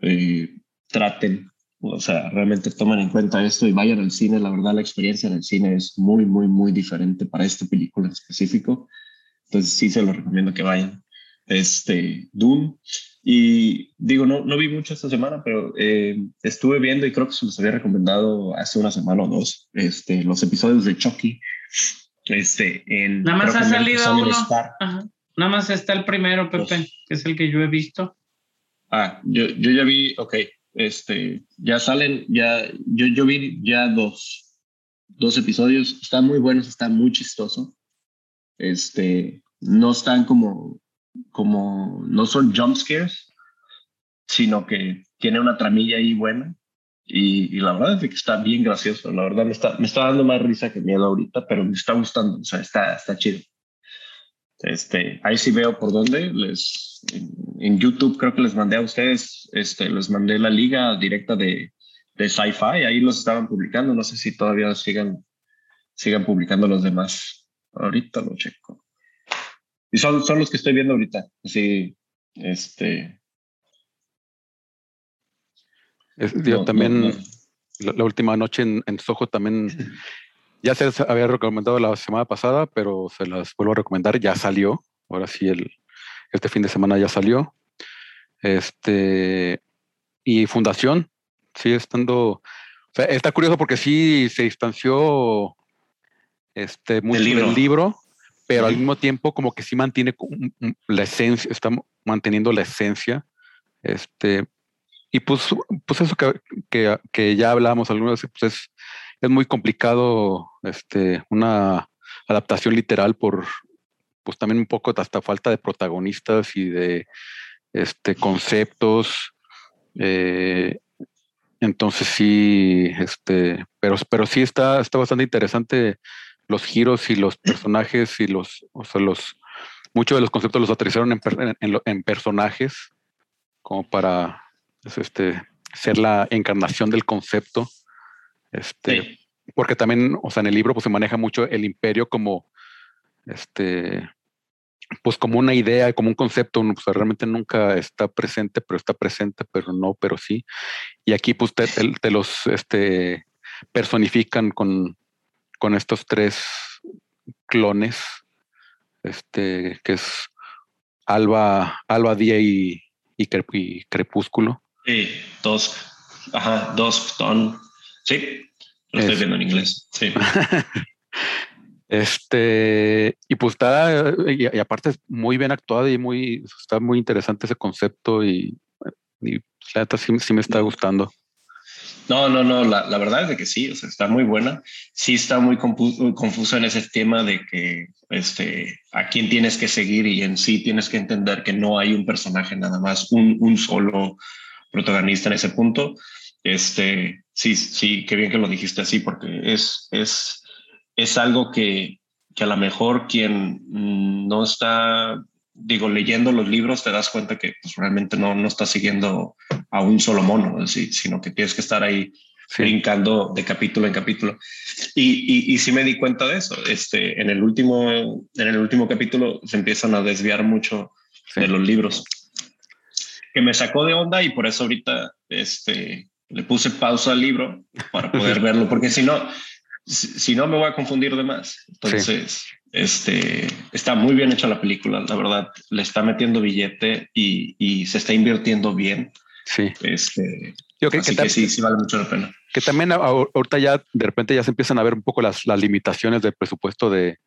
eh, 0.01 0.49
traten, 0.89 1.51
o 1.81 2.01
sea, 2.01 2.31
realmente 2.31 2.71
tomen 2.71 2.99
en 3.01 3.11
cuenta 3.11 3.45
esto 3.45 3.67
y 3.67 3.73
vayan 3.73 3.99
al 3.99 4.11
cine. 4.11 4.39
La 4.41 4.51
verdad, 4.51 4.75
la 4.75 4.81
experiencia 4.81 5.29
en 5.29 5.35
el 5.35 5.43
cine 5.43 5.75
es 5.77 5.99
muy, 5.99 6.25
muy, 6.25 6.49
muy 6.49 6.73
diferente 6.73 7.27
para 7.27 7.45
esta 7.45 7.67
película 7.67 8.07
en 8.07 8.13
específico. 8.13 8.89
Entonces, 9.47 9.73
sí 9.73 9.91
se 9.91 10.03
lo 10.03 10.13
recomiendo 10.13 10.55
que 10.55 10.63
vayan. 10.63 11.03
Este, 11.47 12.29
Doom. 12.33 12.77
Y 13.23 13.95
digo, 13.99 14.27
no, 14.27 14.45
no 14.45 14.57
vi 14.57 14.69
mucho 14.69 14.95
esta 14.95 15.11
semana, 15.11 15.43
pero 15.45 15.75
eh, 15.79 16.17
estuve 16.43 16.79
viendo 16.79 17.07
y 17.07 17.13
creo 17.13 17.27
que 17.27 17.33
se 17.33 17.47
los 17.47 17.59
había 17.59 17.73
recomendado 17.73 18.57
hace 18.57 18.79
una 18.79 18.91
semana 18.91 19.23
o 19.23 19.29
dos, 19.29 19.69
este, 19.73 20.23
los 20.25 20.43
episodios 20.43 20.85
de 20.85 20.97
Chucky. 20.97 21.41
Este, 22.27 22.83
en, 22.87 23.23
Nada 23.23 23.39
más 23.39 23.57
ha 23.57 23.65
salido 23.65 24.17
uno. 24.17 24.31
Star. 24.31 24.73
Ajá. 24.81 25.07
Nada 25.37 25.51
más 25.51 25.71
está 25.71 25.93
el 25.93 26.05
primero, 26.05 26.51
Pepe, 26.51 26.79
Dos. 26.79 27.05
que 27.07 27.15
es 27.15 27.27
el 27.27 27.37
que 27.37 27.51
yo 27.51 27.61
he 27.61 27.67
visto. 27.67 28.17
Ah, 28.91 29.21
yo, 29.25 29.47
yo 29.49 29.71
ya 29.71 29.83
vi, 29.83 30.15
ok, 30.17 30.35
este, 30.75 31.45
ya 31.57 31.79
salen, 31.79 32.27
ya, 32.29 32.71
yo, 32.87 33.07
yo 33.07 33.27
vi 33.27 33.61
ya 33.63 33.89
dos, 33.89 34.59
dos 35.09 35.37
episodios, 35.39 36.01
están 36.03 36.27
muy 36.27 36.39
buenos, 36.39 36.69
está 36.69 36.89
muy 36.89 37.13
chistoso. 37.13 37.75
Este, 38.59 39.43
no 39.61 39.93
están 39.93 40.25
como, 40.25 40.81
como, 41.31 42.05
no 42.07 42.27
son 42.27 42.55
jump 42.55 42.77
scares, 42.77 43.33
sino 44.29 44.67
que 44.67 45.03
tiene 45.19 45.41
una 45.41 45.57
tramilla 45.57 45.97
ahí 45.97 46.15
buena. 46.15 46.55
Y, 47.07 47.57
y 47.57 47.61
la 47.61 47.75
verdad 47.75 48.03
es 48.03 48.09
que 48.09 48.15
está 48.15 48.43
bien 48.43 48.65
gracioso. 48.65 49.13
La 49.13 49.25
verdad 49.25 49.45
me 49.45 49.53
está, 49.53 49.77
me 49.79 49.87
está 49.87 50.07
dando 50.07 50.25
más 50.25 50.41
risa 50.41 50.73
que 50.73 50.81
miedo 50.81 51.05
ahorita, 51.05 51.47
pero 51.47 51.65
me 51.65 51.73
está 51.73 51.93
gustando. 51.93 52.39
O 52.39 52.45
sea, 52.45 52.61
está, 52.61 52.95
está 52.95 53.17
chido. 53.17 53.41
Este, 54.65 55.21
ahí 55.25 55.37
sí 55.37 55.51
veo 55.51 55.79
por 55.79 55.93
dónde. 55.93 56.33
Les, 56.33 57.05
en, 57.61 57.79
YouTube 57.79 58.17
creo 58.19 58.35
que 58.35 58.41
les 58.41 58.55
mandé 58.55 58.77
a 58.77 58.81
ustedes, 58.81 59.49
este, 59.53 59.91
les 59.91 60.09
mandé 60.09 60.39
la 60.39 60.51
liga 60.51 60.97
directa 60.97 61.37
de, 61.37 61.73
de 62.15 62.29
Sci-Fi. 62.29 62.85
Ahí 62.87 63.01
los 63.01 63.19
estaban 63.19 63.47
publicando. 63.47 63.95
No 63.95 64.03
sé 64.03 64.17
si 64.17 64.37
todavía 64.37 64.75
sigan, 64.75 65.25
sigan 65.95 66.25
publicando 66.25 66.67
los 66.67 66.83
demás. 66.83 67.47
Ahorita 67.75 68.23
lo 68.23 68.35
checo. 68.37 68.85
Y 69.93 69.99
son, 69.99 70.25
son 70.25 70.39
los 70.39 70.51
que 70.51 70.57
estoy 70.57 70.73
viendo 70.73 70.95
ahorita. 70.95 71.27
Sí, 71.45 71.97
este. 72.35 73.21
es- 76.17 76.35
yo 76.43 76.59
no- 76.59 76.65
también, 76.65 77.01
no- 77.01 77.09
no. 77.11 77.15
La, 77.81 77.93
la 77.93 78.05
última 78.05 78.37
noche 78.37 78.63
en, 78.63 78.83
en 78.87 78.99
Soho 78.99 79.27
también, 79.27 79.69
ya 80.65 80.75
se 80.75 80.87
les 80.87 80.99
había 80.99 81.27
recomendado 81.27 81.79
la 81.79 81.95
semana 81.95 82.25
pasada, 82.25 82.65
pero 82.65 83.09
se 83.15 83.27
las 83.27 83.55
vuelvo 83.55 83.73
a 83.73 83.77
recomendar, 83.77 84.19
ya 84.19 84.35
salió. 84.35 84.83
Ahora 85.11 85.27
sí, 85.27 85.47
el, 85.47 85.71
este 86.33 86.49
fin 86.49 86.63
de 86.63 86.71
semana 86.71 86.97
ya 86.97 87.07
salió. 87.07 87.55
Este, 88.41 89.61
y 90.25 90.47
Fundación, 90.47 91.11
sigue 91.55 91.77
estando, 91.77 92.17
o 92.17 92.43
sea, 92.95 93.05
está 93.05 93.31
curioso 93.31 93.59
porque 93.59 93.77
sí 93.77 94.31
se 94.31 94.45
distanció 94.45 95.55
este, 96.55 97.03
mucho 97.03 97.21
libro. 97.21 97.47
del 97.47 97.55
libro, 97.55 97.97
pero 98.47 98.65
al 98.65 98.73
Ujú. 98.73 98.79
mismo 98.79 98.97
tiempo 98.97 99.35
como 99.35 99.53
que 99.53 99.63
sí 99.63 99.77
mantiene 99.77 100.17
la 100.89 101.03
esencia, 101.03 101.51
está 101.53 101.69
manteniendo 102.07 102.51
la 102.53 102.63
esencia. 102.63 103.27
Este, 103.83 104.47
y 105.11 105.21
pues, 105.21 105.55
pues 105.85 106.01
eso 106.01 106.17
que, 106.17 106.41
que, 106.71 106.99
que 107.13 107.37
ya 107.37 107.51
hablábamos 107.51 107.91
algunas 107.91 108.13
veces, 108.13 108.31
pues 108.31 108.55
es, 108.55 108.71
es 109.25 109.31
muy 109.31 109.45
complicado 109.47 110.51
este, 110.63 111.23
una 111.31 111.89
adaptación 112.29 112.75
literal 112.75 113.15
por 113.15 113.47
pues 114.23 114.39
también 114.39 114.59
un 114.59 114.67
poco 114.67 114.93
hasta 114.97 115.21
falta 115.21 115.51
de 115.51 115.59
protagonistas 115.59 116.57
y 116.57 116.69
de 116.71 117.07
este, 117.73 118.15
conceptos. 118.15 119.33
eh, 119.99 120.79
entonces 121.61 122.07
sí, 122.09 122.91
este, 122.99 123.65
pero, 123.81 123.97
pero 124.11 124.27
sí 124.27 124.43
está, 124.43 124.81
está 124.81 124.99
bastante 124.99 125.25
interesante 125.25 125.97
los 126.49 126.65
giros 126.65 127.09
y 127.11 127.17
los 127.17 127.37
personajes 127.39 128.21
y 128.21 128.27
los, 128.27 128.67
o 128.73 128.85
sea, 128.85 129.01
los, 129.01 129.37
muchos 129.95 130.17
de 130.17 130.21
los 130.21 130.31
conceptos 130.31 130.61
los 130.61 130.71
aterrizaron 130.71 131.13
en, 131.13 131.21
en- 131.61 131.81
en 131.85 132.03
personajes 132.03 132.91
como 133.63 133.89
para 133.89 134.43
pues, 134.83 134.99
este, 134.99 135.43
ser 135.75 135.97
la 135.99 136.27
encarnación 136.31 136.91
del 136.91 137.05
concepto. 137.07 137.69
Este, 138.55 139.03
Sí. 139.03 139.19
porque 139.55 139.77
también, 139.77 140.17
o 140.23 140.31
sea, 140.31 140.41
en 140.41 140.47
el 140.47 140.55
libro 140.55 140.73
pues 140.75 140.85
se 140.85 140.91
maneja 140.91 141.17
mucho 141.17 141.45
el 141.49 141.65
imperio 141.65 142.09
como 142.09 142.47
este 143.27 144.09
pues 145.03 145.17
como 145.17 145.39
una 145.39 145.55
idea, 145.55 145.93
como 145.95 146.09
un 146.11 146.15
concepto, 146.15 146.63
no, 146.63 146.75
pues, 146.75 146.85
realmente 146.95 147.25
nunca 147.27 147.75
está 147.77 148.07
presente, 148.07 148.61
pero 148.61 148.77
está 148.77 148.93
presente, 148.93 149.45
pero 149.51 149.73
no, 149.73 149.95
pero 149.95 150.19
sí. 150.19 150.45
Y 151.07 151.15
aquí 151.15 151.33
pues 151.35 151.55
te, 151.55 151.67
te- 151.67 151.93
te 152.01 152.11
los 152.11 152.47
este, 152.47 153.25
personifican 153.73 154.51
con, 154.51 154.97
con 155.59 155.75
estos 155.75 156.05
tres 156.07 156.45
clones, 157.47 157.99
este, 159.03 159.81
que 159.83 159.95
es 159.95 160.27
Alba, 161.07 161.81
Alba, 161.89 162.15
Día 162.15 162.39
y, 162.39 162.83
y, 163.17 163.27
Crep- 163.27 163.49
y 163.55 163.85
Crepúsculo. 163.85 164.63
Sí, 164.85 165.09
dos. 165.43 165.77
Ajá, 166.35 166.75
dos 166.77 167.17
ton. 167.17 167.59
Sí, 168.05 168.43
lo 168.93 169.01
estoy 169.01 169.15
Es- 169.15 169.19
viendo 169.19 169.37
en 169.37 169.43
inglés. 169.43 169.89
Sí. 169.93 170.13
Este, 171.87 173.17
y 173.29 173.35
pues 173.37 173.53
está, 173.55 174.13
y, 174.27 174.45
y 174.57 174.59
aparte 174.59 174.91
es 174.91 174.99
muy 175.07 175.37
bien 175.37 175.53
actuado 175.53 175.89
y 175.89 175.99
muy, 175.99 176.43
está 176.61 176.81
muy 176.81 176.99
interesante 176.99 177.47
ese 177.47 177.55
concepto 177.55 178.25
y, 178.25 178.57
y 179.21 179.35
la 179.75 179.83
neta 179.83 179.97
sí, 179.99 180.19
sí 180.19 180.33
me 180.33 180.41
está 180.41 180.61
gustando. 180.61 181.13
No, 182.09 182.29
no, 182.29 182.43
no, 182.43 182.65
la, 182.65 182.87
la 182.89 182.99
verdad 182.99 183.23
es 183.23 183.29
de 183.29 183.37
que 183.37 183.47
sí, 183.47 183.71
o 183.71 183.77
sea, 183.77 183.89
está 183.89 184.09
muy 184.09 184.25
buena. 184.25 184.63
Sí 184.93 185.15
está 185.15 185.39
muy 185.41 185.57
confuso 185.57 186.57
en 186.57 186.65
ese 186.65 186.83
tema 186.89 187.23
de 187.23 187.41
que 187.47 187.87
este, 188.11 188.81
a 188.93 189.09
quién 189.09 189.29
tienes 189.29 189.57
que 189.57 189.69
seguir 189.69 190.07
y 190.07 190.23
en 190.23 190.37
sí 190.37 190.63
tienes 190.63 190.89
que 190.89 190.97
entender 190.97 191.43
que 191.43 191.53
no 191.53 191.79
hay 191.79 191.93
un 191.95 192.05
personaje 192.05 192.57
nada 192.57 192.81
más, 192.81 193.13
un, 193.13 193.37
un 193.41 193.57
solo 193.57 194.17
protagonista 194.73 195.29
en 195.29 195.35
ese 195.35 195.51
punto. 195.51 195.95
Este, 196.45 197.25
sí, 197.33 197.57
sí, 197.57 198.07
qué 198.07 198.17
bien 198.17 198.31
que 198.31 198.39
lo 198.39 198.49
dijiste 198.49 198.83
así, 198.83 199.01
porque 199.01 199.41
es, 199.43 199.89
es, 199.91 200.45
es 200.95 201.19
algo 201.19 201.51
que, 201.51 202.01
que 202.35 202.45
a 202.45 202.49
lo 202.49 202.57
mejor 202.57 203.09
quien 203.09 203.63
mm, 203.67 204.29
no 204.29 204.45
está, 204.45 205.21
digo, 205.55 205.89
leyendo 205.89 206.31
los 206.31 206.47
libros, 206.47 206.85
te 206.85 206.93
das 206.93 207.09
cuenta 207.09 207.39
que 207.39 207.55
pues, 207.63 207.75
realmente 207.77 208.17
no, 208.17 208.35
no 208.35 208.47
está 208.47 208.67
siguiendo 208.67 209.37
a 209.71 209.81
un 209.81 209.99
solo 209.99 210.23
mono, 210.23 210.67
¿sí? 210.67 210.93
sino 210.93 211.21
que 211.21 211.31
tienes 211.31 211.55
que 211.55 211.63
estar 211.63 211.83
ahí 211.83 212.13
Sí, 212.47 212.63
brincando 212.63 213.33
de 213.35 213.45
capítulo 213.45 213.87
en 213.87 213.93
capítulo. 213.93 214.39
Y, 214.95 215.51
y, 215.51 215.55
y 215.55 215.59
sí 215.59 215.73
me 215.73 215.85
di 215.85 215.99
cuenta 215.99 216.27
de 216.27 216.39
eso. 216.39 216.57
Este, 216.67 217.21
en, 217.21 217.31
el 217.31 217.43
último, 217.43 217.91
en 217.91 218.49
el 218.49 218.59
último 218.59 218.87
capítulo 218.87 219.41
se 219.45 219.57
empiezan 219.57 219.95
a 219.95 220.03
desviar 220.03 220.43
mucho 220.43 220.93
sí. 221.33 221.41
de 221.41 221.49
los 221.49 221.61
libros, 221.61 222.05
que 223.33 223.41
me 223.41 223.55
sacó 223.55 223.85
de 223.85 223.95
onda 223.95 224.23
y 224.23 224.31
por 224.31 224.47
eso 224.47 224.65
ahorita 224.65 225.13
este, 225.29 226.11
le 226.29 226.43
puse 226.43 226.71
pausa 226.71 227.13
al 227.13 227.21
libro 227.21 227.65
para 227.93 228.11
poder 228.11 228.41
verlo, 228.41 228.69
porque 228.69 228.91
si 228.91 229.03
no, 229.03 229.29
si, 229.87 230.07
si 230.07 230.35
no 230.35 230.47
me 230.47 230.57
voy 230.59 230.67
a 230.67 230.75
confundir 230.75 231.15
de 231.17 231.23
más. 231.23 231.65
Entonces, 231.69 232.45
este, 232.73 233.47
está 233.73 233.95
muy 233.95 234.15
bien 234.15 234.33
hecha 234.33 234.49
la 234.49 234.61
película, 234.61 235.01
la 235.01 235.15
verdad, 235.15 235.49
le 235.71 235.83
está 235.83 236.03
metiendo 236.03 236.41
billete 236.41 237.11
y, 237.15 237.55
y 237.59 237.87
se 237.87 237.99
está 237.99 238.13
invirtiendo 238.13 238.75
bien. 238.75 239.13
sí. 239.45 239.73
Este, 239.83 240.55
Yo 240.81 240.91
creo 240.91 241.01
así 241.01 241.15
que, 241.15 241.23
que, 241.23 241.29
sí, 241.29 241.49
sí 241.49 241.61
vale 241.61 241.77
mucho 241.77 241.99
la 241.99 242.09
pena. 242.09 242.35
que 242.53 242.61
también 242.61 242.93
ahorita 242.93 243.59
ya 243.59 243.83
de 243.93 244.07
repente 244.07 244.35
ya 244.35 244.43
se 244.43 244.51
empiezan 244.51 244.79
a 244.79 244.83
ver 244.83 244.95
un 244.95 245.03
poco 245.03 245.23
las, 245.23 245.47
las 245.47 245.61
limitaciones 245.61 246.23
del 246.23 246.35
presupuesto 246.35 246.91
de, 246.91 247.19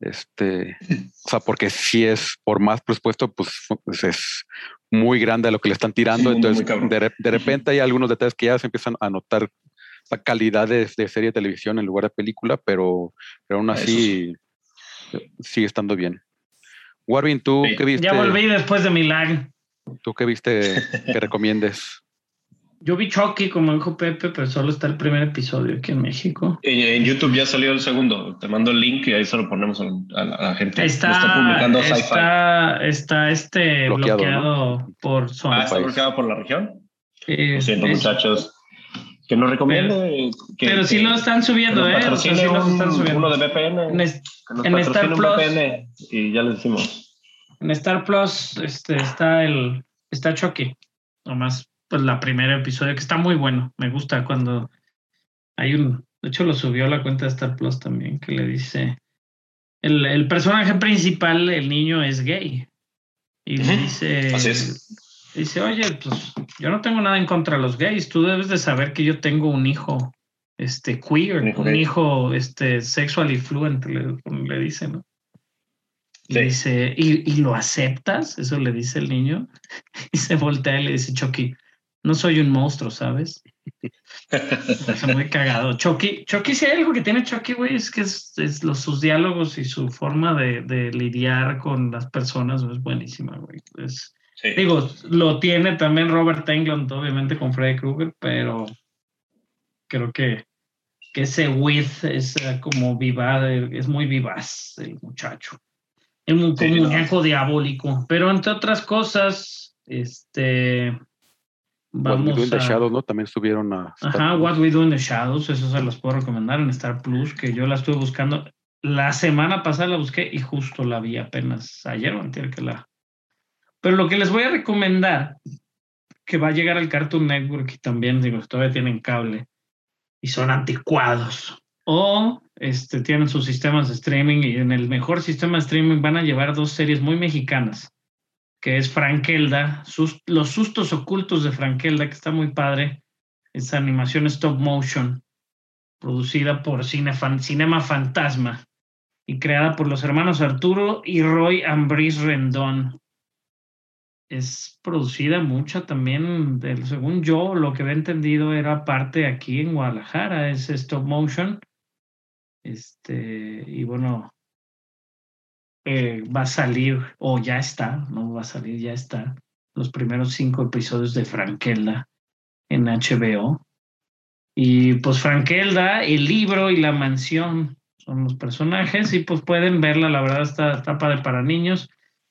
Este, 0.00 0.76
o 1.24 1.28
sea, 1.28 1.40
porque 1.40 1.70
si 1.70 2.04
es 2.04 2.36
por 2.42 2.58
más 2.58 2.80
presupuesto, 2.80 3.32
pues, 3.32 3.50
pues 3.84 4.04
es 4.04 4.44
muy 4.92 5.18
grande 5.18 5.50
lo 5.50 5.58
que 5.58 5.70
le 5.70 5.72
están 5.72 5.92
tirando. 5.92 6.30
Sí, 6.30 6.36
Entonces, 6.36 6.66
de, 6.66 7.10
de 7.18 7.30
repente 7.30 7.70
hay 7.72 7.78
algunos 7.80 8.08
detalles 8.10 8.34
que 8.34 8.46
ya 8.46 8.58
se 8.58 8.66
empiezan 8.68 8.94
a 9.00 9.10
notar 9.10 9.48
la 10.10 10.22
calidad 10.22 10.68
de, 10.68 10.88
de 10.96 11.08
serie 11.08 11.28
de 11.28 11.32
televisión 11.32 11.78
en 11.78 11.86
lugar 11.86 12.04
de 12.04 12.10
película, 12.10 12.56
pero, 12.58 13.14
pero 13.46 13.58
aún 13.60 13.70
Eso 13.70 13.82
así 13.82 14.34
sigue 15.40 15.66
estando 15.66 15.96
bien. 15.96 16.20
Warvin, 17.06 17.40
¿tú 17.40 17.64
Sí. 17.68 17.76
qué 17.76 17.84
viste? 17.84 18.06
Ya 18.06 18.12
volví 18.12 18.46
después 18.46 18.84
de 18.84 18.90
Milán. 18.90 19.52
¿Tú 20.02 20.12
qué 20.14 20.24
viste 20.26 20.74
que 21.06 21.20
recomiendes? 21.20 22.01
Yo 22.84 22.96
vi 22.96 23.08
Chucky, 23.08 23.48
como 23.48 23.72
dijo 23.74 23.96
Pepe, 23.96 24.30
pero 24.30 24.46
solo 24.46 24.70
está 24.70 24.88
el 24.88 24.96
primer 24.96 25.22
episodio 25.22 25.76
aquí 25.78 25.92
en 25.92 26.02
México. 26.02 26.58
En 26.62 27.04
YouTube 27.04 27.34
ya 27.34 27.46
salió 27.46 27.70
el 27.70 27.78
segundo. 27.80 28.36
Te 28.38 28.48
mando 28.48 28.72
el 28.72 28.80
link 28.80 29.06
y 29.06 29.12
ahí 29.12 29.24
se 29.24 29.36
lo 29.36 29.48
ponemos 29.48 29.80
a, 29.80 29.84
a 30.20 30.24
la, 30.24 30.34
a 30.36 30.42
la 30.50 30.54
gente. 30.56 30.80
Lo 30.80 30.86
Está, 30.86 31.12
está 31.12 31.34
publicando 31.34 31.80
Sci-Fi. 31.82 32.00
está, 32.00 32.76
está 32.86 33.30
este 33.30 33.86
Bloqueado, 33.88 34.16
bloqueado, 34.18 34.88
por 35.00 35.28
Sony. 35.32 35.50
Ah, 35.52 35.58
está 35.64 35.74
país. 35.76 35.84
bloqueado 35.86 36.16
por 36.16 36.28
la 36.28 36.34
región. 36.34 36.70
Eh, 37.28 37.54
Lo 37.54 37.60
siento, 37.60 37.86
es- 37.86 37.98
muchachos. 37.98 38.52
Que 39.28 39.36
nos 39.36 39.48
recomiende. 39.50 40.30
que, 40.58 40.66
pero 40.66 40.82
sí 40.84 40.96
que- 40.98 41.02
lo 41.04 41.14
están 41.14 41.40
que 41.40 41.46
subiendo, 41.46 41.88
nos 41.88 41.90
¿eh? 42.04 42.08
O 42.08 42.16
sea, 42.16 42.34
sí 42.34 42.46
un- 42.46 42.56
están 42.72 42.92
subiendo. 42.92 43.18
uno 43.18 43.30
de 43.36 43.46
VPN. 43.46 43.82
En, 43.94 44.00
es- 44.00 44.20
que 44.48 44.54
nos 44.54 44.66
en 44.66 44.78
Star 44.78 45.06
Plus. 45.14 45.20
VPN 45.36 45.88
y 46.10 46.32
ya 46.32 46.42
le 46.42 46.50
decimos. 46.50 47.14
en 47.60 47.70
Star 47.70 48.02
Plus 48.04 48.56
este, 48.58 48.96
está 48.96 49.44
el 49.44 49.84
está 50.10 50.34
Chucky. 50.34 50.74
Nomás, 51.24 51.68
pues 51.92 52.00
la 52.00 52.20
primera 52.20 52.56
episodio 52.56 52.94
que 52.94 53.00
está 53.00 53.18
muy 53.18 53.34
bueno. 53.34 53.70
Me 53.76 53.90
gusta 53.90 54.24
cuando 54.24 54.70
hay 55.58 55.74
un. 55.74 56.06
De 56.22 56.30
hecho, 56.30 56.42
lo 56.42 56.54
subió 56.54 56.86
a 56.86 56.88
la 56.88 57.02
cuenta 57.02 57.26
de 57.26 57.32
Star 57.32 57.54
Plus 57.54 57.78
también, 57.78 58.18
que 58.18 58.32
le 58.32 58.46
dice. 58.46 58.96
El, 59.82 60.06
el 60.06 60.26
personaje 60.26 60.72
principal, 60.76 61.50
el 61.50 61.68
niño, 61.68 62.02
es 62.02 62.24
gay. 62.24 62.66
Y 63.44 63.58
le 63.58 63.74
Ujú, 63.74 63.82
dice. 63.82 64.34
así 64.34 64.48
es. 64.48 65.32
Dice, 65.34 65.60
oye, 65.60 65.82
pues 66.02 66.32
yo 66.58 66.70
no 66.70 66.80
tengo 66.80 67.02
nada 67.02 67.18
en 67.18 67.26
contra 67.26 67.56
de 67.56 67.62
los 67.62 67.76
gays. 67.76 68.08
Tú 68.08 68.22
debes 68.22 68.48
de 68.48 68.56
saber 68.56 68.94
que 68.94 69.04
yo 69.04 69.20
tengo 69.20 69.50
un 69.50 69.66
hijo 69.66 70.14
este 70.56 70.98
queer, 70.98 71.42
Un 71.58 71.76
hijo 71.76 72.32
este 72.32 72.80
sexual 72.80 73.30
y 73.32 73.36
fluent, 73.36 73.84
le, 73.84 74.16
le 74.24 74.58
dice, 74.60 74.88
¿no? 74.88 75.04
Sí. 76.30 76.40
dice, 76.40 76.94
¿Y, 76.96 77.30
¿y 77.30 77.36
lo 77.42 77.54
aceptas? 77.54 78.38
Eso 78.38 78.58
le 78.58 78.72
dice 78.72 78.98
el 78.98 79.10
niño. 79.10 79.46
Y 80.10 80.16
se 80.16 80.36
voltea 80.36 80.80
y 80.80 80.84
le 80.84 80.92
dice, 80.92 81.12
Chucky, 81.12 81.54
no 82.02 82.14
soy 82.14 82.40
un 82.40 82.50
monstruo, 82.50 82.90
¿sabes? 82.90 83.42
Es 84.30 85.06
muy 85.06 85.28
cagado. 85.30 85.74
Chucky, 85.76 86.24
Chucky, 86.24 86.54
si 86.54 86.66
hay 86.66 86.78
algo 86.78 86.92
que 86.92 87.00
tiene 87.02 87.22
Chucky, 87.22 87.52
güey, 87.52 87.76
es 87.76 87.90
que 87.90 88.00
es, 88.02 88.32
es 88.38 88.64
los, 88.64 88.80
sus 88.80 89.00
diálogos 89.00 89.56
y 89.58 89.64
su 89.64 89.88
forma 89.88 90.34
de, 90.34 90.62
de 90.62 90.90
lidiar 90.92 91.58
con 91.58 91.90
las 91.90 92.06
personas 92.10 92.62
es 92.62 92.80
buenísima, 92.80 93.36
güey. 93.38 93.60
Es, 93.78 94.14
Sí. 94.34 94.48
Digo, 94.56 94.88
lo 95.10 95.38
tiene 95.38 95.76
también 95.76 96.08
Robert 96.08 96.48
Englund, 96.48 96.90
obviamente 96.90 97.38
con 97.38 97.52
Freddy 97.52 97.76
Krueger, 97.76 98.12
pero 98.18 98.66
creo 99.88 100.10
que, 100.10 100.46
que 101.12 101.22
ese 101.22 101.48
With 101.48 102.02
es 102.04 102.34
como 102.60 102.96
vivaz, 102.96 103.44
es 103.70 103.86
muy 103.86 104.06
vivaz 104.06 104.74
el 104.78 104.98
muchacho. 105.00 105.58
Es 106.26 106.34
un 106.34 106.56
Sí, 106.56 106.64
como 106.70 106.82
no. 106.82 106.88
muñeco 106.88 107.22
diabólico. 107.22 108.04
Pero 108.08 108.30
entre 108.30 108.52
otras 108.52 108.82
cosas, 108.82 109.76
este 109.86 110.98
What 111.92 112.20
We 112.20 112.24
Do 112.24 112.30
vamos 112.30 112.44
in 112.44 112.50
the. 112.50 112.58
Shadows, 112.58 112.92
¿no? 112.92 113.02
También 113.02 113.26
estuvieron 113.26 113.72
a. 113.72 113.94
Ajá, 114.00 114.36
What 114.36 114.58
We 114.58 114.70
Do 114.70 114.82
in 114.82 114.90
the 114.90 114.98
Shadows, 114.98 115.50
eso 115.50 115.70
se 115.70 115.82
los 115.82 115.98
puedo 116.00 116.16
recomendar 116.16 116.60
en 116.60 116.70
Star 116.70 117.02
Plus, 117.02 117.34
que 117.34 117.52
yo 117.52 117.66
la 117.66 117.74
estuve 117.74 117.96
buscando. 117.96 118.50
La 118.82 119.12
semana 119.12 119.62
pasada 119.62 119.90
la 119.90 119.96
busqué 119.96 120.28
y 120.32 120.38
justo 120.38 120.84
la 120.84 121.00
vi 121.00 121.16
apenas 121.16 121.84
ayer 121.86 122.14
o 122.14 122.20
antier 122.20 122.50
que 122.50 122.62
la. 122.62 122.88
Pero 123.80 123.96
lo 123.96 124.08
que 124.08 124.16
les 124.16 124.30
voy 124.30 124.44
a 124.44 124.50
recomendar, 124.50 125.36
que 126.24 126.38
va 126.38 126.48
a 126.48 126.52
llegar 126.52 126.78
al 126.78 126.88
Cartoon 126.88 127.26
Network 127.26 127.72
y 127.74 127.78
también, 127.78 128.20
digo, 128.20 128.40
todavía 128.48 128.72
tienen 128.72 129.00
cable 129.00 129.46
y 130.20 130.28
son 130.28 130.50
anticuados. 130.50 131.58
O 131.84 132.40
este, 132.56 133.00
tienen 133.00 133.28
sus 133.28 133.44
sistemas 133.44 133.88
de 133.88 133.94
streaming 133.94 134.42
y 134.44 134.56
en 134.56 134.72
el 134.72 134.88
mejor 134.88 135.20
sistema 135.20 135.58
de 135.58 135.64
streaming 135.64 136.00
van 136.00 136.16
a 136.16 136.22
llevar 136.22 136.54
dos 136.54 136.70
series 136.70 137.00
muy 137.00 137.16
mexicanas, 137.16 137.92
que 138.62 138.76
es 138.76 138.88
Frankelda, 138.88 139.82
Los 140.26 140.50
sustos 140.50 140.92
ocultos 140.92 141.42
de 141.42 141.50
Frankelda, 141.50 142.06
que 142.06 142.12
está 142.12 142.30
muy 142.30 142.52
padre. 142.52 143.02
Esa 143.52 143.76
animación 143.76 144.26
stop 144.26 144.58
motion, 144.58 145.22
producida 146.00 146.62
por 146.62 146.84
Cine 146.84 147.12
Fan- 147.12 147.40
Cinema 147.40 147.80
Fantasma 147.80 148.64
y 149.26 149.38
creada 149.38 149.76
por 149.76 149.88
los 149.88 150.04
hermanos 150.04 150.40
Arturo 150.40 151.02
y 151.04 151.22
Roy 151.22 151.62
Ambris 151.62 152.20
Rendón. 152.20 152.98
Es 154.30 154.78
producida 154.82 155.40
mucho 155.40 155.82
también, 155.82 156.58
del, 156.58 156.86
según 156.86 157.22
yo, 157.22 157.54
lo 157.54 157.72
que 157.72 157.82
había 157.82 157.94
entendido 157.94 158.54
era 158.54 158.84
parte 158.84 159.26
aquí 159.26 159.60
en 159.60 159.74
Guadalajara, 159.74 160.48
es 160.48 160.70
stop 160.70 161.04
motion. 161.04 161.60
Este, 162.64 163.64
y 163.66 163.84
bueno, 163.84 164.31
eh, 165.84 166.22
va 166.34 166.42
a 166.42 166.46
salir, 166.46 167.00
o 167.18 167.38
ya 167.38 167.58
está, 167.58 168.06
no 168.10 168.32
va 168.32 168.42
a 168.42 168.44
salir, 168.44 168.78
ya 168.78 168.92
está, 168.92 169.34
los 169.74 169.90
primeros 169.90 170.32
cinco 170.32 170.62
episodios 170.62 171.14
de 171.14 171.24
Frankelda 171.24 172.08
en 172.68 172.84
HBO. 172.84 173.66
Y 174.54 174.94
pues 174.94 175.20
Frankelda, 175.20 176.04
el 176.04 176.24
libro 176.24 176.70
y 176.70 176.76
la 176.76 176.92
mansión 176.92 177.76
son 177.96 178.24
los 178.24 178.34
personajes 178.34 179.12
y 179.12 179.20
pues 179.20 179.40
pueden 179.42 179.80
verla, 179.80 180.08
la 180.08 180.22
verdad 180.22 180.42
está, 180.42 180.72
está 180.72 180.98
padre 180.98 181.22
para 181.22 181.42
niños. 181.42 181.88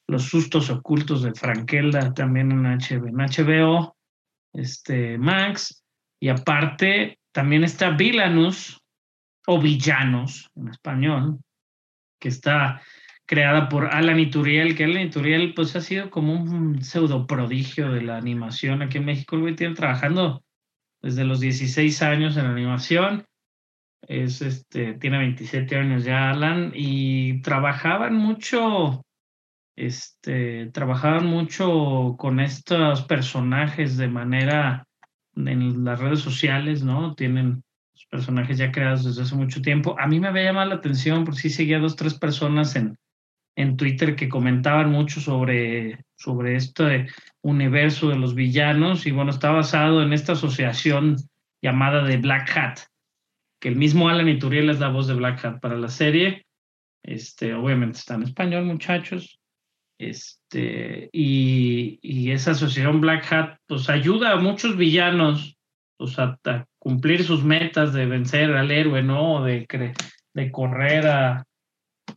Los 0.07 0.23
sustos 0.23 0.69
ocultos 0.69 1.23
de 1.23 1.33
Frankelda 1.33 2.13
también 2.13 2.51
en 2.51 2.63
HBO, 2.63 3.95
este, 4.53 5.17
Max. 5.17 5.83
Y 6.19 6.29
aparte 6.29 7.19
también 7.31 7.63
está 7.63 7.91
Villainous 7.91 8.81
o 9.47 9.59
Villanos 9.59 10.49
en 10.55 10.67
español, 10.67 11.39
que 12.19 12.27
está 12.27 12.81
creada 13.31 13.69
por 13.69 13.85
Alan 13.85 14.19
Ituriel, 14.19 14.75
que 14.75 14.83
Alan 14.83 15.03
Ituriel 15.03 15.53
pues 15.53 15.73
ha 15.77 15.79
sido 15.79 16.09
como 16.09 16.33
un 16.33 16.83
pseudo 16.83 17.27
prodigio 17.27 17.89
de 17.89 18.01
la 18.01 18.17
animación 18.17 18.81
aquí 18.81 18.97
en 18.97 19.05
México. 19.05 19.37
El 19.37 19.43
güey 19.43 19.55
tiene 19.55 19.73
trabajando 19.73 20.43
desde 21.01 21.23
los 21.23 21.39
16 21.39 22.01
años 22.01 22.35
en 22.35 22.45
animación. 22.45 23.25
Es 24.01 24.41
este, 24.41 24.95
tiene 24.95 25.17
27 25.19 25.77
años 25.77 26.03
ya 26.03 26.29
Alan 26.29 26.73
y 26.75 27.41
trabajaban 27.41 28.15
mucho, 28.15 29.05
este, 29.77 30.65
trabajaban 30.73 31.25
mucho 31.25 32.17
con 32.17 32.41
estos 32.41 33.03
personajes 33.03 33.95
de 33.95 34.09
manera 34.09 34.85
en 35.37 35.85
las 35.85 36.01
redes 36.01 36.19
sociales, 36.19 36.83
¿no? 36.83 37.15
Tienen 37.15 37.63
personajes 38.09 38.57
ya 38.57 38.73
creados 38.73 39.05
desde 39.05 39.21
hace 39.21 39.35
mucho 39.35 39.61
tiempo. 39.61 39.95
A 39.97 40.05
mí 40.05 40.19
me 40.19 40.27
había 40.27 40.43
llamado 40.43 40.67
la 40.67 40.75
atención 40.75 41.23
porque 41.23 41.39
sí 41.39 41.49
seguía 41.49 41.79
dos, 41.79 41.95
tres 41.95 42.15
personas 42.15 42.75
en, 42.75 42.97
en 43.61 43.77
Twitter 43.77 44.15
que 44.15 44.29
comentaban 44.29 44.91
mucho 44.91 45.21
sobre, 45.21 46.03
sobre 46.17 46.55
este 46.55 47.07
universo 47.41 48.09
de 48.09 48.17
los 48.17 48.35
villanos 48.35 49.05
y 49.05 49.11
bueno, 49.11 49.31
está 49.31 49.51
basado 49.51 50.01
en 50.01 50.13
esta 50.13 50.33
asociación 50.33 51.17
llamada 51.61 52.03
de 52.03 52.17
Black 52.17 52.55
Hat, 52.57 52.79
que 53.59 53.69
el 53.69 53.75
mismo 53.75 54.09
Alan 54.09 54.27
Ituriel 54.27 54.69
es 54.69 54.79
la 54.79 54.89
voz 54.89 55.07
de 55.07 55.13
Black 55.13 55.45
Hat 55.45 55.59
para 55.59 55.77
la 55.77 55.89
serie. 55.89 56.45
Este, 57.03 57.53
obviamente 57.53 57.99
está 57.99 58.15
en 58.15 58.23
español, 58.23 58.65
muchachos. 58.65 59.39
Este, 59.99 61.09
y, 61.13 61.99
y 62.01 62.31
esa 62.31 62.51
asociación 62.51 63.01
Black 63.01 63.31
Hat 63.31 63.57
pues 63.67 63.87
ayuda 63.89 64.31
a 64.31 64.37
muchos 64.37 64.75
villanos 64.75 65.55
pues, 65.97 66.17
a, 66.17 66.39
a 66.45 66.65
cumplir 66.79 67.23
sus 67.23 67.43
metas 67.43 67.93
de 67.93 68.07
vencer 68.07 68.51
al 68.53 68.71
héroe, 68.71 69.03
¿no? 69.03 69.43
De, 69.43 69.67
de 70.33 70.51
correr 70.51 71.05
a, 71.05 71.45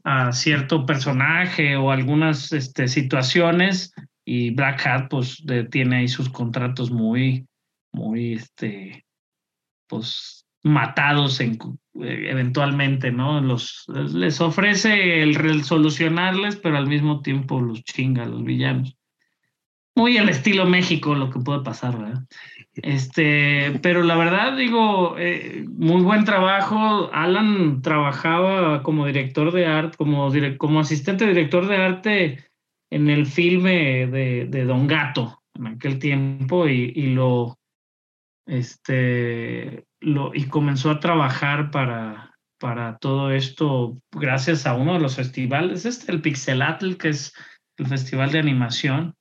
a 0.03 0.33
cierto 0.33 0.87
personaje 0.87 1.77
o 1.77 1.91
algunas 1.91 2.53
este, 2.53 2.89
situaciones 2.89 3.95
y 4.25 4.51
Black 4.51 4.87
Hat 4.87 5.09
pues 5.11 5.45
tiene 5.71 5.97
ahí 5.97 6.09
sus 6.09 6.29
contratos 6.31 6.91
muy, 6.91 7.47
muy, 7.93 8.35
este, 8.35 9.05
pues 9.89 10.47
matados 10.63 11.41
en, 11.41 11.59
eh, 12.01 12.27
eventualmente, 12.31 13.13
¿no? 13.13 13.41
Les 13.43 14.41
ofrece 14.41 15.23
el, 15.23 15.37
el 15.37 15.63
solucionarles, 15.63 16.57
pero 16.57 16.79
al 16.79 16.87
mismo 16.87 17.21
tiempo 17.21 17.61
los 17.61 17.85
chinga 17.85 18.25
los 18.25 18.43
villanos. 18.43 18.97
Muy 19.97 20.19
al 20.19 20.29
estilo 20.29 20.67
México 20.67 21.15
lo 21.15 21.31
que 21.31 21.39
puede 21.39 21.63
pasar, 21.63 21.99
¿verdad? 21.99 22.25
Este, 22.75 23.79
pero 23.81 24.03
la 24.03 24.17
verdad, 24.17 24.57
digo, 24.57 25.17
eh, 25.19 25.65
muy 25.69 26.03
buen 26.03 26.25
trabajo. 26.25 27.11
Alan 27.13 27.81
trabajaba 27.83 28.83
como 28.83 29.07
director 29.07 29.53
de 29.53 29.67
arte, 29.67 29.97
como, 29.97 30.33
como 30.59 30.81
asistente 30.81 31.27
director 31.27 31.69
de 31.69 31.77
arte 31.77 32.45
en 32.91 33.09
el 33.09 33.27
filme 33.27 34.07
de, 34.09 34.47
de 34.47 34.65
Don 34.65 34.87
Gato 34.87 35.41
en 35.55 35.69
aquel 35.69 35.99
tiempo 36.01 36.69
y, 36.69 36.93
y 36.95 37.15
lo, 37.15 37.57
este, 38.47 39.85
lo, 40.01 40.35
y 40.35 40.45
comenzó 40.45 40.91
a 40.91 41.01
trabajar 41.01 41.71
para, 41.71 42.35
para 42.59 42.99
todo 42.99 43.31
esto 43.31 43.99
gracias 44.13 44.67
a 44.67 44.75
uno 44.75 44.95
de 44.95 45.01
los 45.01 45.17
festivales, 45.17 45.87
este, 45.87 46.13
el 46.13 46.21
Pixelatl, 46.21 46.95
que 46.95 47.11
es 47.11 47.33
el 47.79 47.87
festival 47.87 48.33
de 48.33 48.39
animación, 48.41 49.15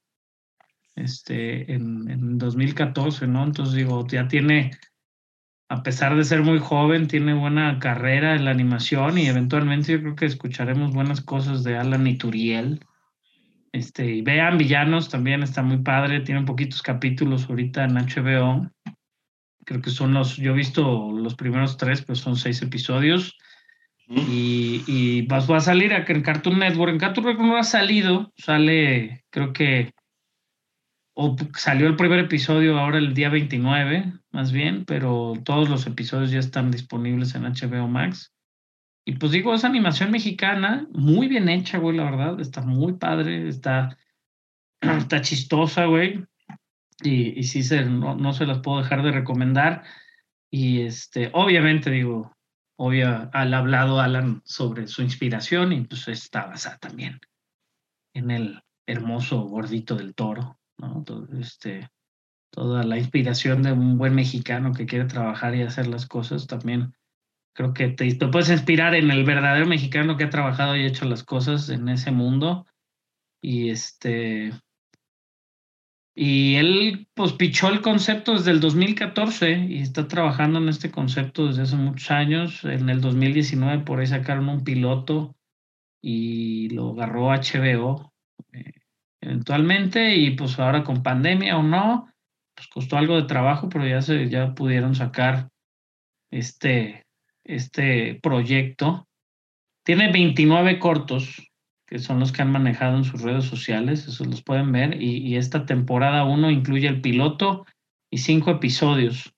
este, 0.96 1.72
en, 1.74 2.10
en 2.10 2.38
2014, 2.38 3.28
¿no? 3.28 3.44
Entonces 3.44 3.76
digo, 3.76 4.06
ya 4.08 4.28
tiene, 4.28 4.72
a 5.70 5.84
pesar 5.84 6.16
de 6.16 6.24
ser 6.24 6.42
muy 6.42 6.60
joven, 6.60 7.08
tiene 7.08 7.34
buena 7.34 7.80
carrera 7.80 8.36
en 8.36 8.46
la 8.46 8.52
animación 8.52 9.18
y 9.18 9.28
eventualmente 9.28 9.94
yo 9.94 10.00
creo 10.02 10.16
que 10.16 10.26
escucharemos 10.26 10.94
buenas 10.94 11.22
cosas 11.22 11.64
de 11.64 11.78
Alan 11.78 12.08
Ituriel. 12.08 12.80
Este, 13.72 14.06
y 14.06 14.22
vean 14.22 14.58
Villanos 14.58 15.10
también 15.10 15.42
está 15.42 15.64
muy 15.64 15.78
padre, 15.78 16.22
tiene 16.22 16.44
poquitos 16.44 16.82
capítulos 16.82 17.50
ahorita 17.50 17.86
en 17.86 17.96
HBO 17.96 18.72
creo 19.66 19.82
que 19.82 19.90
son 19.90 20.14
los, 20.14 20.38
yo 20.38 20.52
he 20.52 20.56
visto 20.56 21.12
los 21.12 21.36
primeros 21.36 21.78
tres, 21.78 22.02
pues 22.02 22.20
son 22.20 22.36
seis 22.36 22.62
episodios. 22.62 23.38
Y, 24.08 24.84
y 24.86 25.26
va, 25.28 25.38
a 25.38 25.60
salir 25.60 25.94
en 25.94 26.22
Cartoon 26.22 26.60
Network. 26.60 26.92
En 26.92 27.00
Cartoon 27.00 27.26
Network 27.26 27.48
no 27.48 27.58
ha 27.58 27.64
salido, 27.64 28.32
sale, 28.38 29.24
creo 29.30 29.54
que, 29.54 29.94
o 31.16 31.36
salió 31.56 31.88
el 31.88 31.96
primer 31.96 32.20
episodio 32.20 32.80
ahora 32.80 32.98
el 32.98 33.14
día 33.14 33.30
29, 33.30 34.14
más 34.32 34.52
bien, 34.52 34.86
pero 34.86 35.34
todos 35.44 35.70
los 35.70 35.86
episodios 35.88 36.32
ya 36.32 36.40
están 36.40 36.72
disponibles 36.72 37.36
en 37.36 37.44
HBO 37.44 37.88
Max. 37.88 38.34
Y 39.06 39.14
pues 39.14 39.32
digo, 39.32 39.54
es 39.54 39.66
animación 39.66 40.12
mexicana, 40.12 40.88
muy 40.92 41.28
bien 41.28 41.50
hecha, 41.50 41.78
güey, 41.78 41.98
la 41.98 42.06
verdad, 42.06 42.40
está 42.40 42.62
muy 42.62 42.94
padre, 42.94 43.48
está, 43.48 43.98
está 44.82 45.22
chistosa, 45.22 45.86
güey 45.86 46.26
y, 47.02 47.40
y 47.40 47.44
sí 47.44 47.64
se, 47.64 47.86
no, 47.86 48.16
no, 48.16 48.34
se 48.34 48.46
las 48.46 48.60
puedo 48.60 48.80
dejar 48.80 49.04
de 49.04 49.12
recomendar. 49.12 49.84
Y 50.52 50.82
este, 50.82 51.30
obviamente 51.34 51.90
digo, 51.90 52.36
obvio, 52.78 53.30
al 53.34 53.54
hablado 53.54 54.00
Alan 54.00 54.42
sobre 54.46 54.88
su 54.88 55.02
inspiración 55.02 55.74
y 55.74 55.82
pues 55.82 56.08
está 56.08 56.46
basada 56.46 56.78
también 56.78 57.20
en 58.14 58.32
el 58.32 58.64
hermoso 58.86 59.42
gordito 59.42 59.96
del 59.96 60.14
toro, 60.14 60.60
¿no? 60.78 61.04
Todo, 61.04 61.28
este, 61.40 61.90
toda 62.52 62.84
la 62.84 62.98
inspiración 62.98 63.64
de 63.64 63.72
un 63.72 63.98
buen 63.98 64.16
mexicano 64.16 64.74
que 64.74 64.86
quiere 64.86 65.06
trabajar 65.06 65.56
y 65.56 65.62
hacer 65.62 65.88
las 65.88 66.06
cosas 66.06 66.48
también. 66.48 66.94
Creo 67.56 67.74
que 67.74 67.90
te, 67.90 68.14
te 68.14 68.28
puedes 68.28 68.50
inspirar 68.50 68.96
en 68.96 69.12
el 69.12 69.24
verdadero 69.24 69.66
mexicano 69.66 70.18
que 70.18 70.26
ha 70.26 70.30
trabajado 70.30 70.76
y 70.76 70.86
hecho 70.86 71.06
las 71.06 71.24
cosas 71.24 71.70
en 71.70 71.90
ese 71.90 72.12
mundo. 72.12 72.66
Y 73.42 73.70
este, 73.70 74.52
y 76.16 76.56
él, 76.56 77.08
pues, 77.16 77.34
pichó 77.34 77.70
el 77.70 77.82
concepto 77.82 78.34
desde 78.34 78.52
el 78.52 78.60
2014 78.60 79.66
y 79.70 79.80
está 79.80 80.08
trabajando 80.08 80.60
en 80.60 80.70
este 80.70 80.92
concepto 80.92 81.48
desde 81.48 81.64
hace 81.64 81.76
muchos 81.76 82.12
años. 82.12 82.64
En 82.66 82.90
el 82.90 83.02
2019 83.02 83.84
por 83.84 84.00
ahí 84.00 84.08
sacaron 84.08 84.50
un 84.50 84.64
piloto 84.64 85.36
y 86.02 86.70
lo 86.70 86.92
agarró 86.92 87.30
HBO 87.30 88.14
eh, 88.52 88.74
eventualmente 89.24 90.16
y 90.16 90.32
pues 90.32 90.60
ahora 90.60 90.84
con 90.84 91.02
pandemia 91.02 91.58
o 91.58 91.64
no, 91.64 92.10
pues 92.56 92.68
costó 92.68 92.98
algo 92.98 93.16
de 93.16 93.28
trabajo, 93.28 93.70
pero 93.70 93.88
ya, 93.88 94.02
se, 94.02 94.30
ya 94.30 94.54
pudieron 94.54 94.96
sacar 94.96 95.50
este, 96.32 97.06
este 97.46 98.20
proyecto. 98.22 99.08
Tiene 99.86 100.12
29 100.12 100.78
cortos, 100.80 101.42
que 101.88 102.00
son 102.00 102.20
los 102.20 102.32
que 102.32 102.42
han 102.42 102.52
manejado 102.52 102.98
en 102.98 103.06
sus 103.06 103.22
redes 103.22 103.46
sociales, 103.46 104.08
eso 104.08 104.26
los 104.26 104.44
pueden 104.44 104.72
ver, 104.72 105.02
y, 105.02 105.36
esta 105.36 105.66
temporada 105.66 106.26
uno 106.26 106.52
incluye 106.52 106.88
el 106.88 107.02
piloto 107.02 107.66
y 108.12 108.20
cinco 108.20 108.52
episodios. 108.52 109.34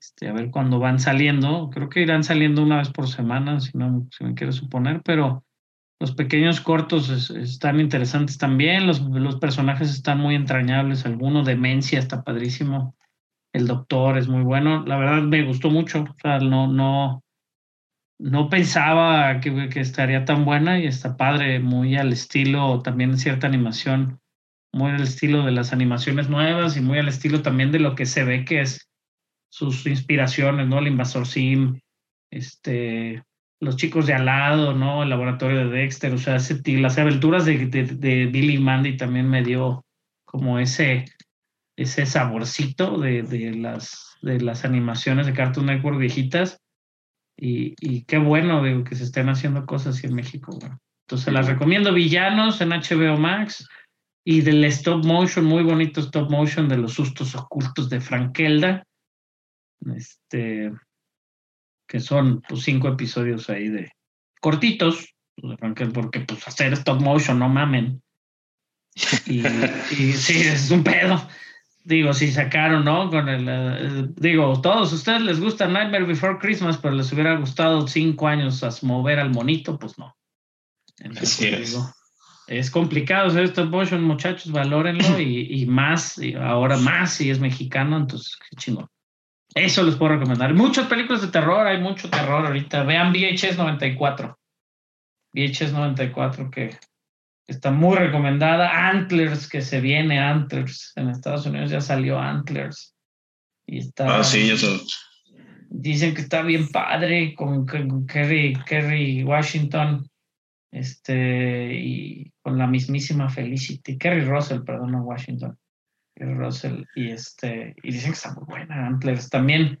Este, 0.00 0.28
a 0.28 0.32
ver 0.32 0.50
cuándo 0.50 0.78
van 0.78 0.98
saliendo, 0.98 1.70
creo 1.70 1.88
que 1.88 2.02
irán 2.02 2.24
saliendo 2.24 2.62
una 2.62 2.78
vez 2.78 2.90
por 2.90 3.08
semana, 3.08 3.60
si 3.60 3.76
no 3.78 4.08
si 4.10 4.24
me 4.24 4.34
quiero 4.34 4.52
suponer, 4.52 5.02
pero 5.04 5.44
los 6.02 6.16
pequeños 6.16 6.60
cortos 6.60 7.30
están 7.30 7.78
interesantes 7.78 8.36
también, 8.36 8.88
los, 8.88 9.00
los 9.02 9.36
personajes 9.36 9.88
están 9.88 10.18
muy 10.18 10.34
entrañables, 10.34 11.06
alguno 11.06 11.44
demencia 11.44 12.00
está 12.00 12.24
padrísimo, 12.24 12.96
el 13.52 13.68
doctor 13.68 14.18
es 14.18 14.26
muy 14.26 14.42
bueno, 14.42 14.84
la 14.84 14.96
verdad 14.96 15.22
me 15.22 15.44
gustó 15.44 15.70
mucho, 15.70 16.02
o 16.02 16.16
sea, 16.20 16.40
no, 16.40 16.66
no, 16.66 17.22
no 18.18 18.48
pensaba 18.48 19.38
que, 19.38 19.68
que, 19.68 19.78
estaría 19.78 20.24
tan 20.24 20.44
buena 20.44 20.80
y 20.80 20.88
está 20.88 21.16
padre, 21.16 21.60
muy 21.60 21.94
al 21.94 22.12
estilo, 22.12 22.82
también 22.82 23.16
cierta 23.16 23.46
animación, 23.46 24.18
muy 24.72 24.90
al 24.90 25.02
estilo 25.02 25.44
de 25.44 25.52
las 25.52 25.72
animaciones 25.72 26.28
nuevas 26.28 26.76
y 26.76 26.80
muy 26.80 26.98
al 26.98 27.06
estilo 27.06 27.42
también 27.42 27.70
de 27.70 27.78
lo 27.78 27.94
que 27.94 28.06
se 28.06 28.24
ve 28.24 28.44
que 28.44 28.62
es 28.62 28.90
sus 29.52 29.86
inspiraciones, 29.86 30.66
¿no? 30.66 30.80
El 30.80 30.88
Invasor 30.88 31.28
Sim, 31.28 31.78
este, 32.28 33.22
los 33.62 33.76
chicos 33.76 34.08
de 34.08 34.14
al 34.14 34.26
lado, 34.26 34.74
¿no? 34.74 35.04
El 35.04 35.10
laboratorio 35.10 35.68
de 35.68 35.78
Dexter, 35.78 36.12
o 36.12 36.18
sea, 36.18 36.38
las 36.66 36.98
aventuras 36.98 37.44
de, 37.44 37.66
de, 37.68 38.26
Billy 38.26 38.56
y 38.56 38.58
Mandy 38.58 38.96
también 38.96 39.30
me 39.30 39.44
dio 39.44 39.84
como 40.24 40.58
ese, 40.58 41.04
ese 41.76 42.04
saborcito 42.04 42.98
de, 42.98 43.22
de, 43.22 43.54
las, 43.54 44.16
de 44.20 44.40
las 44.40 44.64
animaciones 44.64 45.26
de 45.26 45.32
Cartoon 45.32 45.66
Network 45.66 45.96
viejitas 45.96 46.58
y, 47.36 48.02
qué 48.02 48.18
bueno 48.18 48.64
digo, 48.64 48.82
que 48.82 48.96
se 48.96 49.04
estén 49.04 49.28
haciendo 49.28 49.64
cosas 49.64 49.96
así 49.96 50.08
en 50.08 50.14
México. 50.16 50.58
Entonces 51.06 51.32
las 51.32 51.46
recomiendo 51.46 51.94
Villanos 51.94 52.60
en 52.60 52.70
HBO 52.70 53.16
Max 53.16 53.68
y 54.24 54.40
del 54.40 54.64
stop 54.64 55.04
motion, 55.04 55.44
muy 55.44 55.62
bonito 55.62 56.00
stop 56.00 56.28
motion 56.28 56.68
de 56.68 56.78
los 56.78 56.94
sustos 56.94 57.36
ocultos 57.36 57.88
de 57.88 58.00
Frankelda. 58.00 58.84
Este, 59.94 60.72
que 61.92 62.00
son 62.00 62.40
pues 62.48 62.62
cinco 62.62 62.88
episodios 62.88 63.50
ahí 63.50 63.68
de 63.68 63.92
cortitos, 64.40 65.14
pues, 65.36 65.58
porque 65.92 66.20
pues 66.20 66.48
hacer 66.48 66.72
stop 66.72 67.00
motion, 67.02 67.38
no 67.38 67.48
mamen. 67.50 68.02
Y, 69.26 69.46
y 69.46 70.12
sí, 70.12 70.40
es 70.40 70.70
un 70.70 70.82
pedo 70.82 71.28
digo, 71.84 72.12
si 72.12 72.30
sacaron, 72.30 72.84
¿no? 72.84 73.10
Con 73.10 73.28
el, 73.28 73.46
eh, 73.48 74.08
digo, 74.16 74.60
todos 74.60 74.92
ustedes 74.92 75.22
les 75.22 75.40
gusta 75.40 75.66
Nightmare 75.66 76.04
Before 76.04 76.38
Christmas, 76.38 76.78
pero 76.78 76.94
les 76.94 77.12
hubiera 77.12 77.36
gustado 77.36 77.86
cinco 77.88 78.28
años 78.28 78.62
a 78.62 78.70
mover 78.82 79.18
al 79.18 79.30
monito, 79.30 79.78
pues 79.78 79.98
no. 79.98 80.16
es. 80.98 81.78
es 82.46 82.70
complicado 82.70 83.28
hacer 83.28 83.44
stop 83.44 83.70
motion, 83.70 84.04
muchachos, 84.04 84.52
valórenlo 84.52 85.20
y, 85.20 85.66
más, 85.66 86.18
y 86.18 86.34
ahora 86.34 86.76
más 86.76 87.14
si 87.14 87.30
es 87.30 87.40
mexicano, 87.40 87.96
entonces 87.96 88.36
qué 88.48 88.56
chingón. 88.56 88.88
Eso 89.54 89.82
les 89.82 89.96
puedo 89.96 90.14
recomendar. 90.14 90.54
Muchas 90.54 90.86
películas 90.86 91.22
de 91.22 91.28
terror, 91.28 91.66
hay 91.66 91.80
mucho 91.80 92.08
terror 92.08 92.46
ahorita. 92.46 92.84
Vean 92.84 93.12
VHS 93.12 93.58
94. 93.58 94.38
VHS 95.34 95.72
94 95.72 96.50
que 96.50 96.78
está 97.46 97.70
muy 97.70 97.96
recomendada. 97.96 98.88
Antlers, 98.88 99.48
que 99.48 99.60
se 99.60 99.80
viene 99.80 100.18
Antlers. 100.18 100.92
En 100.96 101.08
Estados 101.08 101.46
Unidos 101.46 101.70
ya 101.70 101.80
salió 101.80 102.18
Antlers. 102.18 102.94
Y 103.66 103.78
está, 103.78 104.20
ah, 104.20 104.24
sí, 104.24 104.50
eso. 104.50 104.80
Dicen 105.68 106.14
que 106.14 106.22
está 106.22 106.42
bien 106.42 106.68
padre 106.68 107.34
con, 107.34 107.66
Kerry, 108.06 108.54
Kerry 108.66 109.22
Washington. 109.22 110.08
Este, 110.70 111.74
y 111.74 112.32
con 112.40 112.56
la 112.56 112.66
mismísima 112.66 113.28
Felicity. 113.28 113.98
Kerry 113.98 114.24
Russell, 114.24 114.62
perdón, 114.62 114.92
no 114.92 115.02
Washington. 115.02 115.58
Russell. 116.16 116.84
Y 116.94 117.10
este, 117.10 117.74
y 117.82 117.92
dicen 117.92 118.12
que 118.12 118.16
está 118.16 118.34
muy 118.34 118.44
buena 118.44 118.86
Antlers. 118.86 119.28
También, 119.30 119.80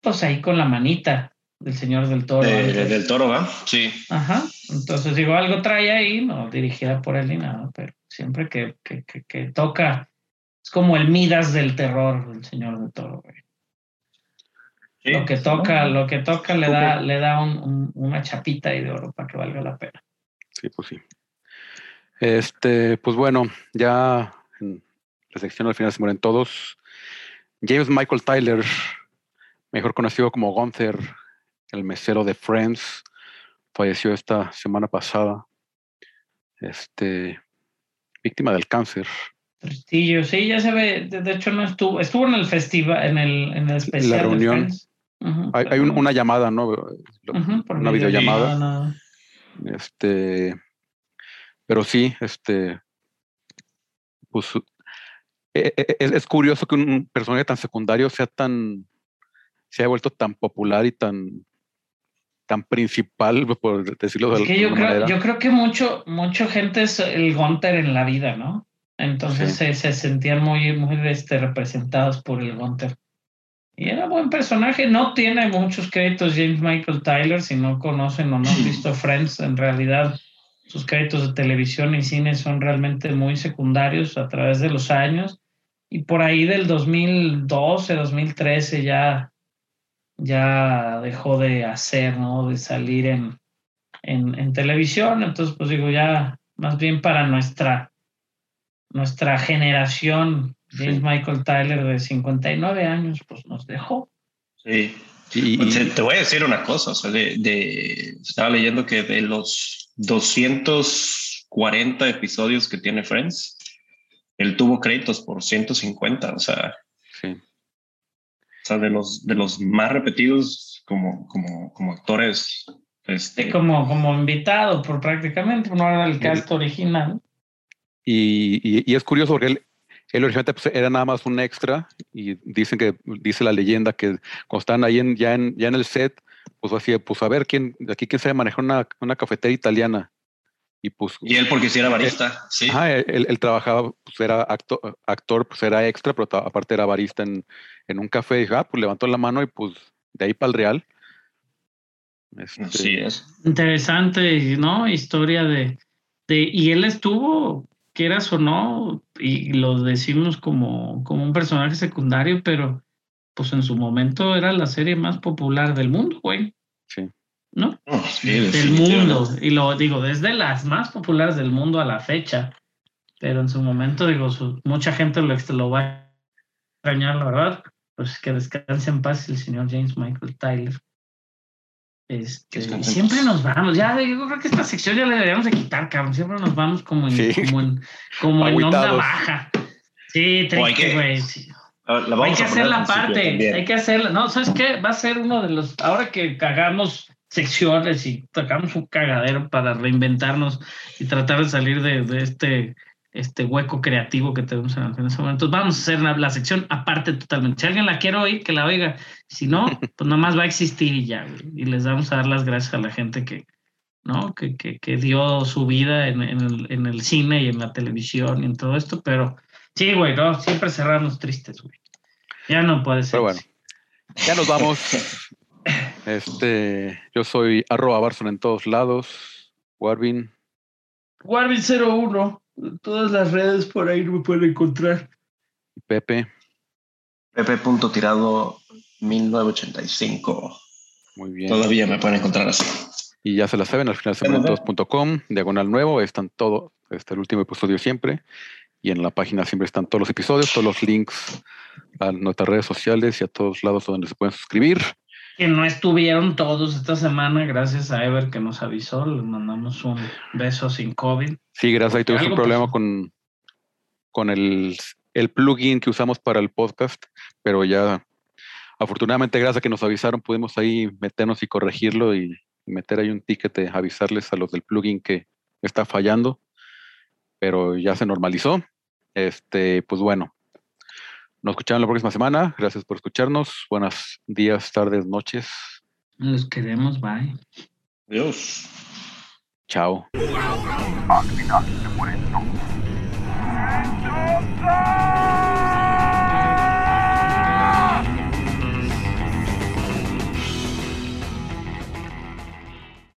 pues 0.00 0.22
ahí 0.22 0.40
con 0.40 0.58
la 0.58 0.64
manita 0.64 1.32
del 1.58 1.74
Señor 1.74 2.08
del 2.08 2.26
Toro. 2.26 2.48
del 2.48 3.06
Toro, 3.06 3.28
¿va? 3.28 3.48
Sí. 3.64 3.92
Ajá. 4.10 4.44
Entonces 4.70 5.16
digo, 5.16 5.34
algo 5.34 5.62
trae 5.62 5.90
ahí, 5.90 6.24
no 6.24 6.50
dirigida 6.50 7.00
por 7.00 7.16
él 7.16 7.28
ni 7.28 7.38
nada, 7.38 7.70
pero 7.74 7.92
siempre 8.08 8.48
que, 8.48 8.76
que, 8.82 9.04
que, 9.04 9.44
toca, 9.52 10.10
es 10.62 10.70
como 10.70 10.96
el 10.96 11.08
Midas 11.08 11.52
del 11.52 11.76
terror 11.76 12.32
del 12.32 12.44
Señor 12.44 12.78
del 12.80 12.92
Toro, 12.92 13.22
lo 15.06 15.24
que 15.24 15.36
toca, 15.36 15.86
lo 15.86 16.06
que 16.06 16.18
toca 16.18 16.56
le 16.56 16.68
da, 16.68 17.00
le 17.00 17.20
da 17.20 17.40
un, 17.40 17.92
una 17.94 18.22
chapita 18.22 18.70
ahí 18.70 18.82
de 18.82 18.90
oro 18.90 19.12
para 19.12 19.28
que 19.28 19.36
valga 19.36 19.60
la 19.62 19.76
pena. 19.76 20.02
Sí, 20.50 20.68
pues 20.68 20.88
sí. 20.88 21.00
Este, 22.18 22.96
pues 22.96 23.14
bueno, 23.14 23.44
ya 23.72 24.34
la 25.36 25.40
sección 25.40 25.68
al 25.68 25.74
final 25.74 25.92
se 25.92 25.98
mueren 25.98 26.16
todos. 26.16 26.78
James 27.60 27.90
Michael 27.90 28.22
Tyler, 28.22 28.64
mejor 29.70 29.92
conocido 29.92 30.30
como 30.30 30.52
Gunther, 30.52 30.98
el 31.72 31.84
mesero 31.84 32.24
de 32.24 32.32
Friends, 32.32 33.04
falleció 33.74 34.14
esta 34.14 34.50
semana 34.52 34.88
pasada. 34.88 35.44
Este, 36.58 37.38
víctima 38.24 38.50
del 38.52 38.66
cáncer. 38.66 39.06
Tristillo, 39.58 40.24
sí, 40.24 40.46
ya 40.46 40.58
se 40.58 40.72
ve, 40.72 41.06
de 41.10 41.32
hecho 41.32 41.52
no 41.52 41.64
estuvo, 41.64 42.00
estuvo 42.00 42.26
en 42.26 42.34
el 42.34 42.46
festival, 42.46 43.04
en 43.04 43.18
el, 43.18 43.52
en 43.54 43.68
el 43.68 43.76
especial. 43.76 44.10
La 44.10 44.22
reunión. 44.22 44.68
hay, 45.52 45.80
una 45.80 46.12
llamada, 46.12 46.50
¿no? 46.50 46.74
una 47.68 47.90
videollamada. 47.90 48.94
Este, 49.66 50.54
pero 51.66 51.84
sí, 51.84 52.14
este, 52.20 52.80
pues 54.30 54.54
e, 55.58 55.74
e, 55.76 55.96
e, 55.98 56.16
es, 56.16 56.26
curioso 56.26 56.66
que 56.66 56.74
un 56.74 57.08
personaje 57.12 57.44
tan 57.44 57.56
secundario 57.56 58.08
sea 58.10 58.26
tan, 58.26 58.86
se 59.68 59.82
haya 59.82 59.88
vuelto 59.88 60.10
tan 60.10 60.34
popular 60.34 60.86
y 60.86 60.92
tan 60.92 61.44
tan 62.46 62.62
principal, 62.62 63.44
por 63.60 63.98
decirlo 63.98 64.30
de 64.30 64.42
Es 64.42 64.48
que 64.48 64.60
yo 64.60 64.68
alguna 64.68 64.86
creo, 64.86 65.00
manera. 65.00 65.06
yo 65.08 65.20
creo 65.20 65.38
que 65.38 65.50
mucho, 65.50 66.04
mucha 66.06 66.46
gente 66.46 66.82
es 66.82 67.00
el 67.00 67.34
Gunter 67.34 67.74
en 67.74 67.92
la 67.92 68.04
vida, 68.04 68.36
¿no? 68.36 68.66
Entonces 68.98 69.50
Sí. 69.52 69.66
se, 69.66 69.74
se 69.74 69.92
sentían 69.92 70.42
muy, 70.42 70.72
muy 70.76 70.96
este, 71.08 71.38
representados 71.38 72.22
por 72.22 72.40
el 72.40 72.54
Gunter. 72.56 72.94
Y 73.76 73.90
era 73.90 74.06
buen 74.06 74.30
personaje. 74.30 74.86
No 74.86 75.12
tiene 75.12 75.48
muchos 75.48 75.90
créditos 75.90 76.34
James 76.34 76.60
Michael 76.60 77.02
Tyler. 77.02 77.42
Si 77.42 77.56
no 77.56 77.78
conocen 77.78 78.32
o 78.32 78.38
no 78.38 78.48
han 78.48 78.64
visto 78.64 78.94
Friends, 78.94 79.40
en 79.40 79.56
realidad 79.56 80.18
sus 80.66 80.86
créditos 80.86 81.26
de 81.26 81.34
televisión 81.34 81.94
y 81.94 82.02
cine 82.02 82.34
son 82.36 82.60
realmente 82.60 83.12
muy 83.12 83.36
secundarios 83.36 84.16
a 84.16 84.28
través 84.28 84.60
de 84.60 84.70
los 84.70 84.90
años. 84.90 85.40
Y 85.90 86.04
por 86.04 86.22
ahí 86.22 86.44
del 86.44 86.66
2012, 86.66 87.94
2013 87.94 88.82
ya, 88.82 89.32
ya 90.16 91.00
dejó 91.00 91.38
de 91.38 91.64
hacer, 91.64 92.16
¿no? 92.16 92.48
De 92.48 92.56
salir 92.58 93.06
en, 93.06 93.38
en, 94.02 94.36
en 94.38 94.52
televisión. 94.52 95.22
Entonces, 95.22 95.54
pues 95.56 95.70
digo, 95.70 95.88
ya 95.90 96.36
más 96.56 96.76
bien 96.78 97.00
para 97.00 97.26
nuestra, 97.26 97.92
nuestra 98.90 99.38
generación, 99.38 100.56
James 100.68 100.96
Sí. 100.96 101.00
Michael 101.02 101.44
Tyler 101.44 101.84
de 101.84 101.98
59 102.00 102.84
años, 102.84 103.20
pues 103.28 103.46
nos 103.46 103.66
dejó. 103.66 104.10
Sí. 104.56 104.96
Y- 105.34 105.54
y- 105.54 105.56
Pues, 105.58 105.74
te- 105.74 105.84
te 105.86 106.02
voy 106.02 106.14
a 106.16 106.20
decir 106.20 106.42
una 106.44 106.62
cosa, 106.64 106.90
o 106.92 106.94
sea, 106.94 107.10
de, 107.10 107.36
de- 107.38 108.16
estaba 108.22 108.50
leyendo 108.50 108.84
que 108.86 109.02
de 109.04 109.20
los 109.22 109.90
240 109.96 112.08
episodios 112.08 112.68
que 112.68 112.78
tiene 112.78 113.02
Friends, 113.04 113.55
él 114.38 114.56
tuvo 114.56 114.80
créditos 114.80 115.20
por 115.20 115.42
150, 115.42 116.34
o 116.34 116.38
sea, 116.38 116.74
sí. 117.20 117.28
o 117.28 118.64
sea 118.64 118.78
de 118.78 118.90
los 118.90 119.24
de 119.26 119.34
los 119.34 119.58
más 119.60 119.92
repetidos 119.92 120.82
como 120.86 121.26
como 121.28 121.72
como 121.72 121.92
actores 121.92 122.64
este 123.06 123.44
Sí, 123.44 123.50
como, 123.50 123.86
como 123.86 124.12
invitado, 124.14 124.82
por 124.82 125.00
prácticamente, 125.00 125.70
no 125.70 125.88
era 125.88 126.06
el 126.06 126.18
cast 126.18 126.50
original. 126.50 127.20
Y, 128.04 128.60
y- 128.64 128.82
y 128.84 128.94
es 128.96 129.04
curioso 129.04 129.32
porque 129.32 129.46
él, 129.46 129.62
él 130.12 130.24
originalmente 130.24 130.54
pues, 130.54 130.66
era 130.74 130.90
nada 130.90 131.04
más 131.04 131.24
un 131.24 131.38
extra 131.38 131.88
y 132.12 132.34
dicen 132.44 132.78
que, 132.78 132.96
dice 133.04 133.44
la 133.44 133.52
leyenda 133.52 133.92
que 133.92 134.18
cuando 134.48 134.60
están 134.60 134.82
ahí 134.84 134.98
en, 134.98 135.14
ya, 135.16 135.34
en, 135.34 135.56
ya 135.56 135.68
en 135.68 135.76
el 135.76 135.84
set, 135.84 136.20
pues 136.60 136.72
así, 136.72 136.96
pues 136.98 137.22
a 137.22 137.28
ver, 137.28 137.46
¿quién, 137.46 137.76
aquí 137.88 138.06
quién 138.08 138.18
sabe 138.18 138.34
manejar 138.34 138.64
una, 138.64 138.88
una 139.00 139.14
cafetería 139.16 139.54
italiana? 139.54 140.12
Y 140.82 140.90
pues, 140.90 141.16
y 141.22 141.36
él 141.36 141.48
porque 141.48 141.68
si 141.68 141.80
era 141.80 141.88
barista, 141.88 142.46
sí. 142.50 142.68
ajá, 142.68 142.92
él, 142.92 143.26
él 143.28 143.38
trabajaba, 143.38 143.90
pues 144.04 144.20
era 144.20 144.42
actor, 144.42 144.96
actor, 145.06 145.46
pues 145.46 145.62
era 145.62 145.86
extra, 145.88 146.12
pero 146.12 146.28
aparte 146.32 146.74
era 146.74 146.86
barista 146.86 147.22
en, 147.22 147.44
en 147.88 147.98
un 147.98 148.08
café 148.08 148.36
y 148.36 148.40
dijo, 148.40 148.56
ah, 148.56 148.64
pues 148.64 148.80
levantó 148.80 149.06
la 149.06 149.16
mano 149.16 149.42
y 149.42 149.46
pues 149.46 149.72
de 150.12 150.26
ahí 150.26 150.34
para 150.34 150.48
el 150.48 150.54
Real. 150.54 150.86
Este, 152.36 152.62
Así 152.62 152.94
es. 152.96 153.26
Interesante, 153.44 154.56
¿no? 154.56 154.88
Historia 154.88 155.44
de, 155.44 155.78
de. 156.28 156.50
Y 156.52 156.70
él 156.70 156.84
estuvo, 156.84 157.68
quieras 157.92 158.32
o 158.32 158.38
no, 158.38 159.02
y 159.18 159.52
lo 159.54 159.82
decimos 159.82 160.36
como, 160.36 161.02
como 161.04 161.24
un 161.24 161.32
personaje 161.32 161.74
secundario, 161.74 162.42
pero 162.42 162.82
pues 163.34 163.52
en 163.52 163.62
su 163.62 163.76
momento 163.76 164.34
era 164.34 164.52
la 164.52 164.66
serie 164.66 164.96
más 164.96 165.18
popular 165.18 165.74
del 165.74 165.90
mundo, 165.90 166.20
güey. 166.22 166.54
Sí. 166.88 167.08
¿No? 167.56 167.80
No, 167.86 168.02
sí, 168.02 168.38
Del 168.50 168.70
mundo. 168.72 169.28
Y 169.40 169.50
lo 169.50 169.74
digo, 169.76 170.00
desde 170.02 170.34
las 170.34 170.64
más 170.66 170.90
populares 170.90 171.36
del 171.36 171.50
mundo 171.50 171.80
a 171.80 171.84
la 171.86 172.00
fecha. 172.00 172.52
Pero 173.18 173.40
en 173.40 173.48
su 173.48 173.62
momento, 173.62 174.06
digo, 174.06 174.30
su- 174.30 174.60
mucha 174.64 174.92
gente 174.92 175.22
lo, 175.22 175.34
lo 175.54 175.70
va 175.70 175.80
a 175.80 176.12
extrañar, 176.82 177.16
la 177.16 177.24
verdad. 177.24 177.64
Pues 177.96 178.18
que 178.20 178.34
descanse 178.34 178.90
en 178.90 179.00
paz 179.00 179.28
el 179.30 179.38
señor 179.38 179.70
James 179.70 179.96
Michael 179.96 180.36
Tyler. 180.36 180.78
Este, 182.08 182.62
en 182.62 182.84
siempre 182.84 183.22
nos 183.24 183.42
vamos, 183.42 183.76
ya 183.76 184.00
yo 184.00 184.26
creo 184.26 184.38
que 184.38 184.46
esta 184.46 184.62
sección 184.62 184.94
ya 184.96 185.06
le 185.06 185.14
deberíamos 185.14 185.44
de 185.46 185.50
quitar, 185.50 185.88
cabrón. 185.88 186.14
Siempre 186.14 186.38
nos 186.38 186.54
vamos 186.54 186.82
como 186.82 187.08
en, 187.08 187.16
Sí. 187.16 187.42
como 187.46 187.60
en, 187.62 187.80
como 188.20 188.46
en 188.46 188.62
onda 188.62 188.92
baja. 188.92 189.50
Sí, 190.08 190.46
triste, 190.48 190.74
que- 190.74 190.94
güey. 190.94 191.20
sí. 191.20 191.48
Ah, 191.88 192.04
Hay 192.22 192.34
que 192.34 192.44
hacer 192.44 192.66
la 192.66 192.84
parte, 192.84 193.52
hay 193.54 193.64
que 193.64 193.74
hacerla. 193.74 194.10
No, 194.10 194.28
¿sabes 194.28 194.50
qué? 194.50 194.80
Va 194.80 194.90
a 194.90 194.92
ser 194.92 195.18
uno 195.18 195.40
de 195.42 195.50
los. 195.50 195.74
Ahora 195.82 196.10
que 196.10 196.36
hagamos 196.40 197.10
secciones 197.28 198.06
y 198.06 198.26
tocamos 198.32 198.74
un 198.76 198.86
cagadero 198.86 199.48
para 199.48 199.74
reinventarnos 199.74 200.60
y 200.98 201.06
tratar 201.06 201.42
de 201.42 201.48
salir 201.48 201.82
de, 201.82 202.02
de 202.02 202.22
este, 202.22 202.76
este 203.12 203.44
hueco 203.44 203.80
creativo 203.80 204.32
que 204.34 204.42
tenemos 204.42 204.76
en, 204.76 204.94
en 204.96 205.06
ese 205.06 205.20
momento. 205.20 205.50
Vamos 205.50 205.76
a 205.76 205.80
hacer 205.80 206.00
la, 206.00 206.16
la 206.16 206.30
sección 206.30 206.66
aparte 206.70 207.12
totalmente. 207.14 207.60
Si 207.60 207.66
alguien 207.66 207.86
la 207.86 207.98
quiere 207.98 208.16
oír, 208.16 208.44
que 208.44 208.52
la 208.52 208.66
oiga. 208.66 208.96
Si 209.28 209.46
no, 209.46 209.66
pues 209.96 210.08
nomás 210.08 210.38
va 210.38 210.42
a 210.42 210.46
existir 210.46 210.94
y 210.94 211.06
ya. 211.06 211.26
Y 211.54 211.64
les 211.64 211.84
vamos 211.84 212.12
a 212.12 212.16
dar 212.16 212.26
las 212.26 212.44
gracias 212.44 212.74
a 212.74 212.78
la 212.78 212.90
gente 212.90 213.24
que, 213.24 213.46
¿no? 214.04 214.34
que, 214.34 214.56
que, 214.56 214.78
que 214.78 214.96
dio 214.96 215.44
su 215.44 215.66
vida 215.66 216.08
en, 216.08 216.22
en 216.22 216.40
el, 216.40 216.66
en 216.70 216.86
el 216.86 217.02
cine 217.02 217.42
y 217.42 217.48
en 217.48 217.58
la 217.58 217.72
televisión 217.72 218.42
y 218.42 218.46
en 218.46 218.56
todo 218.56 218.76
esto. 218.76 219.02
Pero 219.02 219.36
sí, 219.74 219.94
güey, 219.94 220.14
no, 220.14 220.40
siempre 220.40 220.70
cerramos 220.70 221.18
tristes, 221.18 221.60
güey. 221.60 221.74
Ya 222.48 222.62
no 222.62 222.82
puede 222.84 223.02
ser. 223.02 223.12
Pero 223.12 223.22
bueno, 223.24 223.40
ya 224.14 224.34
nos 224.36 224.46
vamos. 224.46 224.78
Este, 226.06 227.00
yo 227.14 227.24
soy 227.24 227.64
arroba 227.68 227.98
Barson 228.00 228.28
en 228.28 228.38
todos 228.38 228.66
lados. 228.66 229.52
Warvin, 229.78 230.30
Warvin01, 231.24 232.40
todas 232.82 233.10
las 233.10 233.32
redes 233.32 233.66
por 233.66 233.88
ahí 233.88 234.04
me 234.04 234.20
pueden 234.20 234.50
encontrar. 234.50 235.10
y 235.74 235.80
Pepe. 235.80 236.26
Pepe 237.32 237.56
punto 237.58 237.90
tirado 237.90 238.58
1985. 239.00 240.58
Muy 241.16 241.32
bien. 241.32 241.48
Todavía 241.48 241.86
me 241.86 241.98
pueden 241.98 242.18
encontrar 242.18 242.48
así. 242.48 242.64
Y 243.22 243.36
ya 243.36 243.48
se 243.48 243.56
la 243.56 243.64
saben, 243.64 243.88
al 243.88 243.96
finalsemantodos.com, 243.96 245.20
diagonal 245.28 245.70
nuevo, 245.70 246.00
están 246.00 246.30
todo, 246.30 246.72
este 246.90 247.14
el 247.14 247.20
último 247.20 247.42
episodio 247.42 247.78
siempre. 247.78 248.22
Y 248.80 248.92
en 248.92 249.02
la 249.02 249.10
página 249.10 249.44
siempre 249.44 249.66
están 249.66 249.86
todos 249.86 250.00
los 250.00 250.10
episodios, 250.10 250.52
todos 250.52 250.64
los 250.64 250.82
links 250.82 251.42
a 251.98 252.12
nuestras 252.12 252.48
redes 252.48 252.66
sociales 252.66 253.20
y 253.20 253.24
a 253.24 253.26
todos 253.26 253.64
lados 253.64 253.86
donde 253.86 254.06
se 254.06 254.14
pueden 254.14 254.32
suscribir. 254.32 254.78
Que 255.36 255.48
no 255.48 255.64
estuvieron 255.64 256.34
todos 256.34 256.76
esta 256.76 256.96
semana, 256.96 257.44
gracias 257.44 257.90
a 257.90 258.04
Ever 258.04 258.30
que 258.30 258.40
nos 258.40 258.62
avisó. 258.62 259.04
Le 259.04 259.22
mandamos 259.22 259.84
un 259.84 259.98
beso 260.32 260.70
sin 260.70 260.94
COVID. 260.94 261.36
Sí, 261.52 261.72
gracias. 261.72 261.96
Ahí 261.96 262.04
tuvimos 262.04 262.28
un 262.28 262.34
problema 262.34 262.64
pasó. 262.64 262.72
con, 262.72 263.12
con 264.10 264.30
el, 264.30 264.76
el 265.12 265.30
plugin 265.30 265.80
que 265.80 265.90
usamos 265.90 266.18
para 266.18 266.40
el 266.40 266.50
podcast, 266.50 267.04
pero 267.42 267.64
ya 267.64 268.06
afortunadamente 268.78 269.38
gracias 269.38 269.58
a 269.58 269.60
que 269.60 269.68
nos 269.68 269.82
avisaron 269.82 270.20
pudimos 270.20 270.58
ahí 270.58 270.90
meternos 271.00 271.42
y 271.42 271.46
corregirlo 271.46 272.14
y 272.14 272.38
meter 272.66 273.00
ahí 273.00 273.10
un 273.10 273.22
ticket 273.22 273.54
de 273.54 273.68
avisarles 273.68 274.32
a 274.32 274.36
los 274.36 274.50
del 274.52 274.62
plugin 274.62 275.00
que 275.00 275.26
está 275.62 275.84
fallando, 275.84 276.40
pero 277.38 277.76
ya 277.76 277.96
se 277.96 278.06
normalizó. 278.06 278.62
Este, 279.14 279.82
pues 279.82 280.02
bueno, 280.02 280.35
nos 281.42 281.52
escuchamos 281.52 281.80
la 281.82 281.86
próxima 281.86 282.10
semana. 282.10 282.54
Gracias 282.58 282.84
por 282.84 282.96
escucharnos. 282.96 283.66
Buenos 283.70 284.20
días, 284.26 284.70
tardes, 284.72 285.06
noches. 285.06 285.48
Los 286.16 286.48
queremos, 286.48 287.00
bye. 287.00 287.36
Adiós. 288.08 288.68
Chao. 289.68 290.06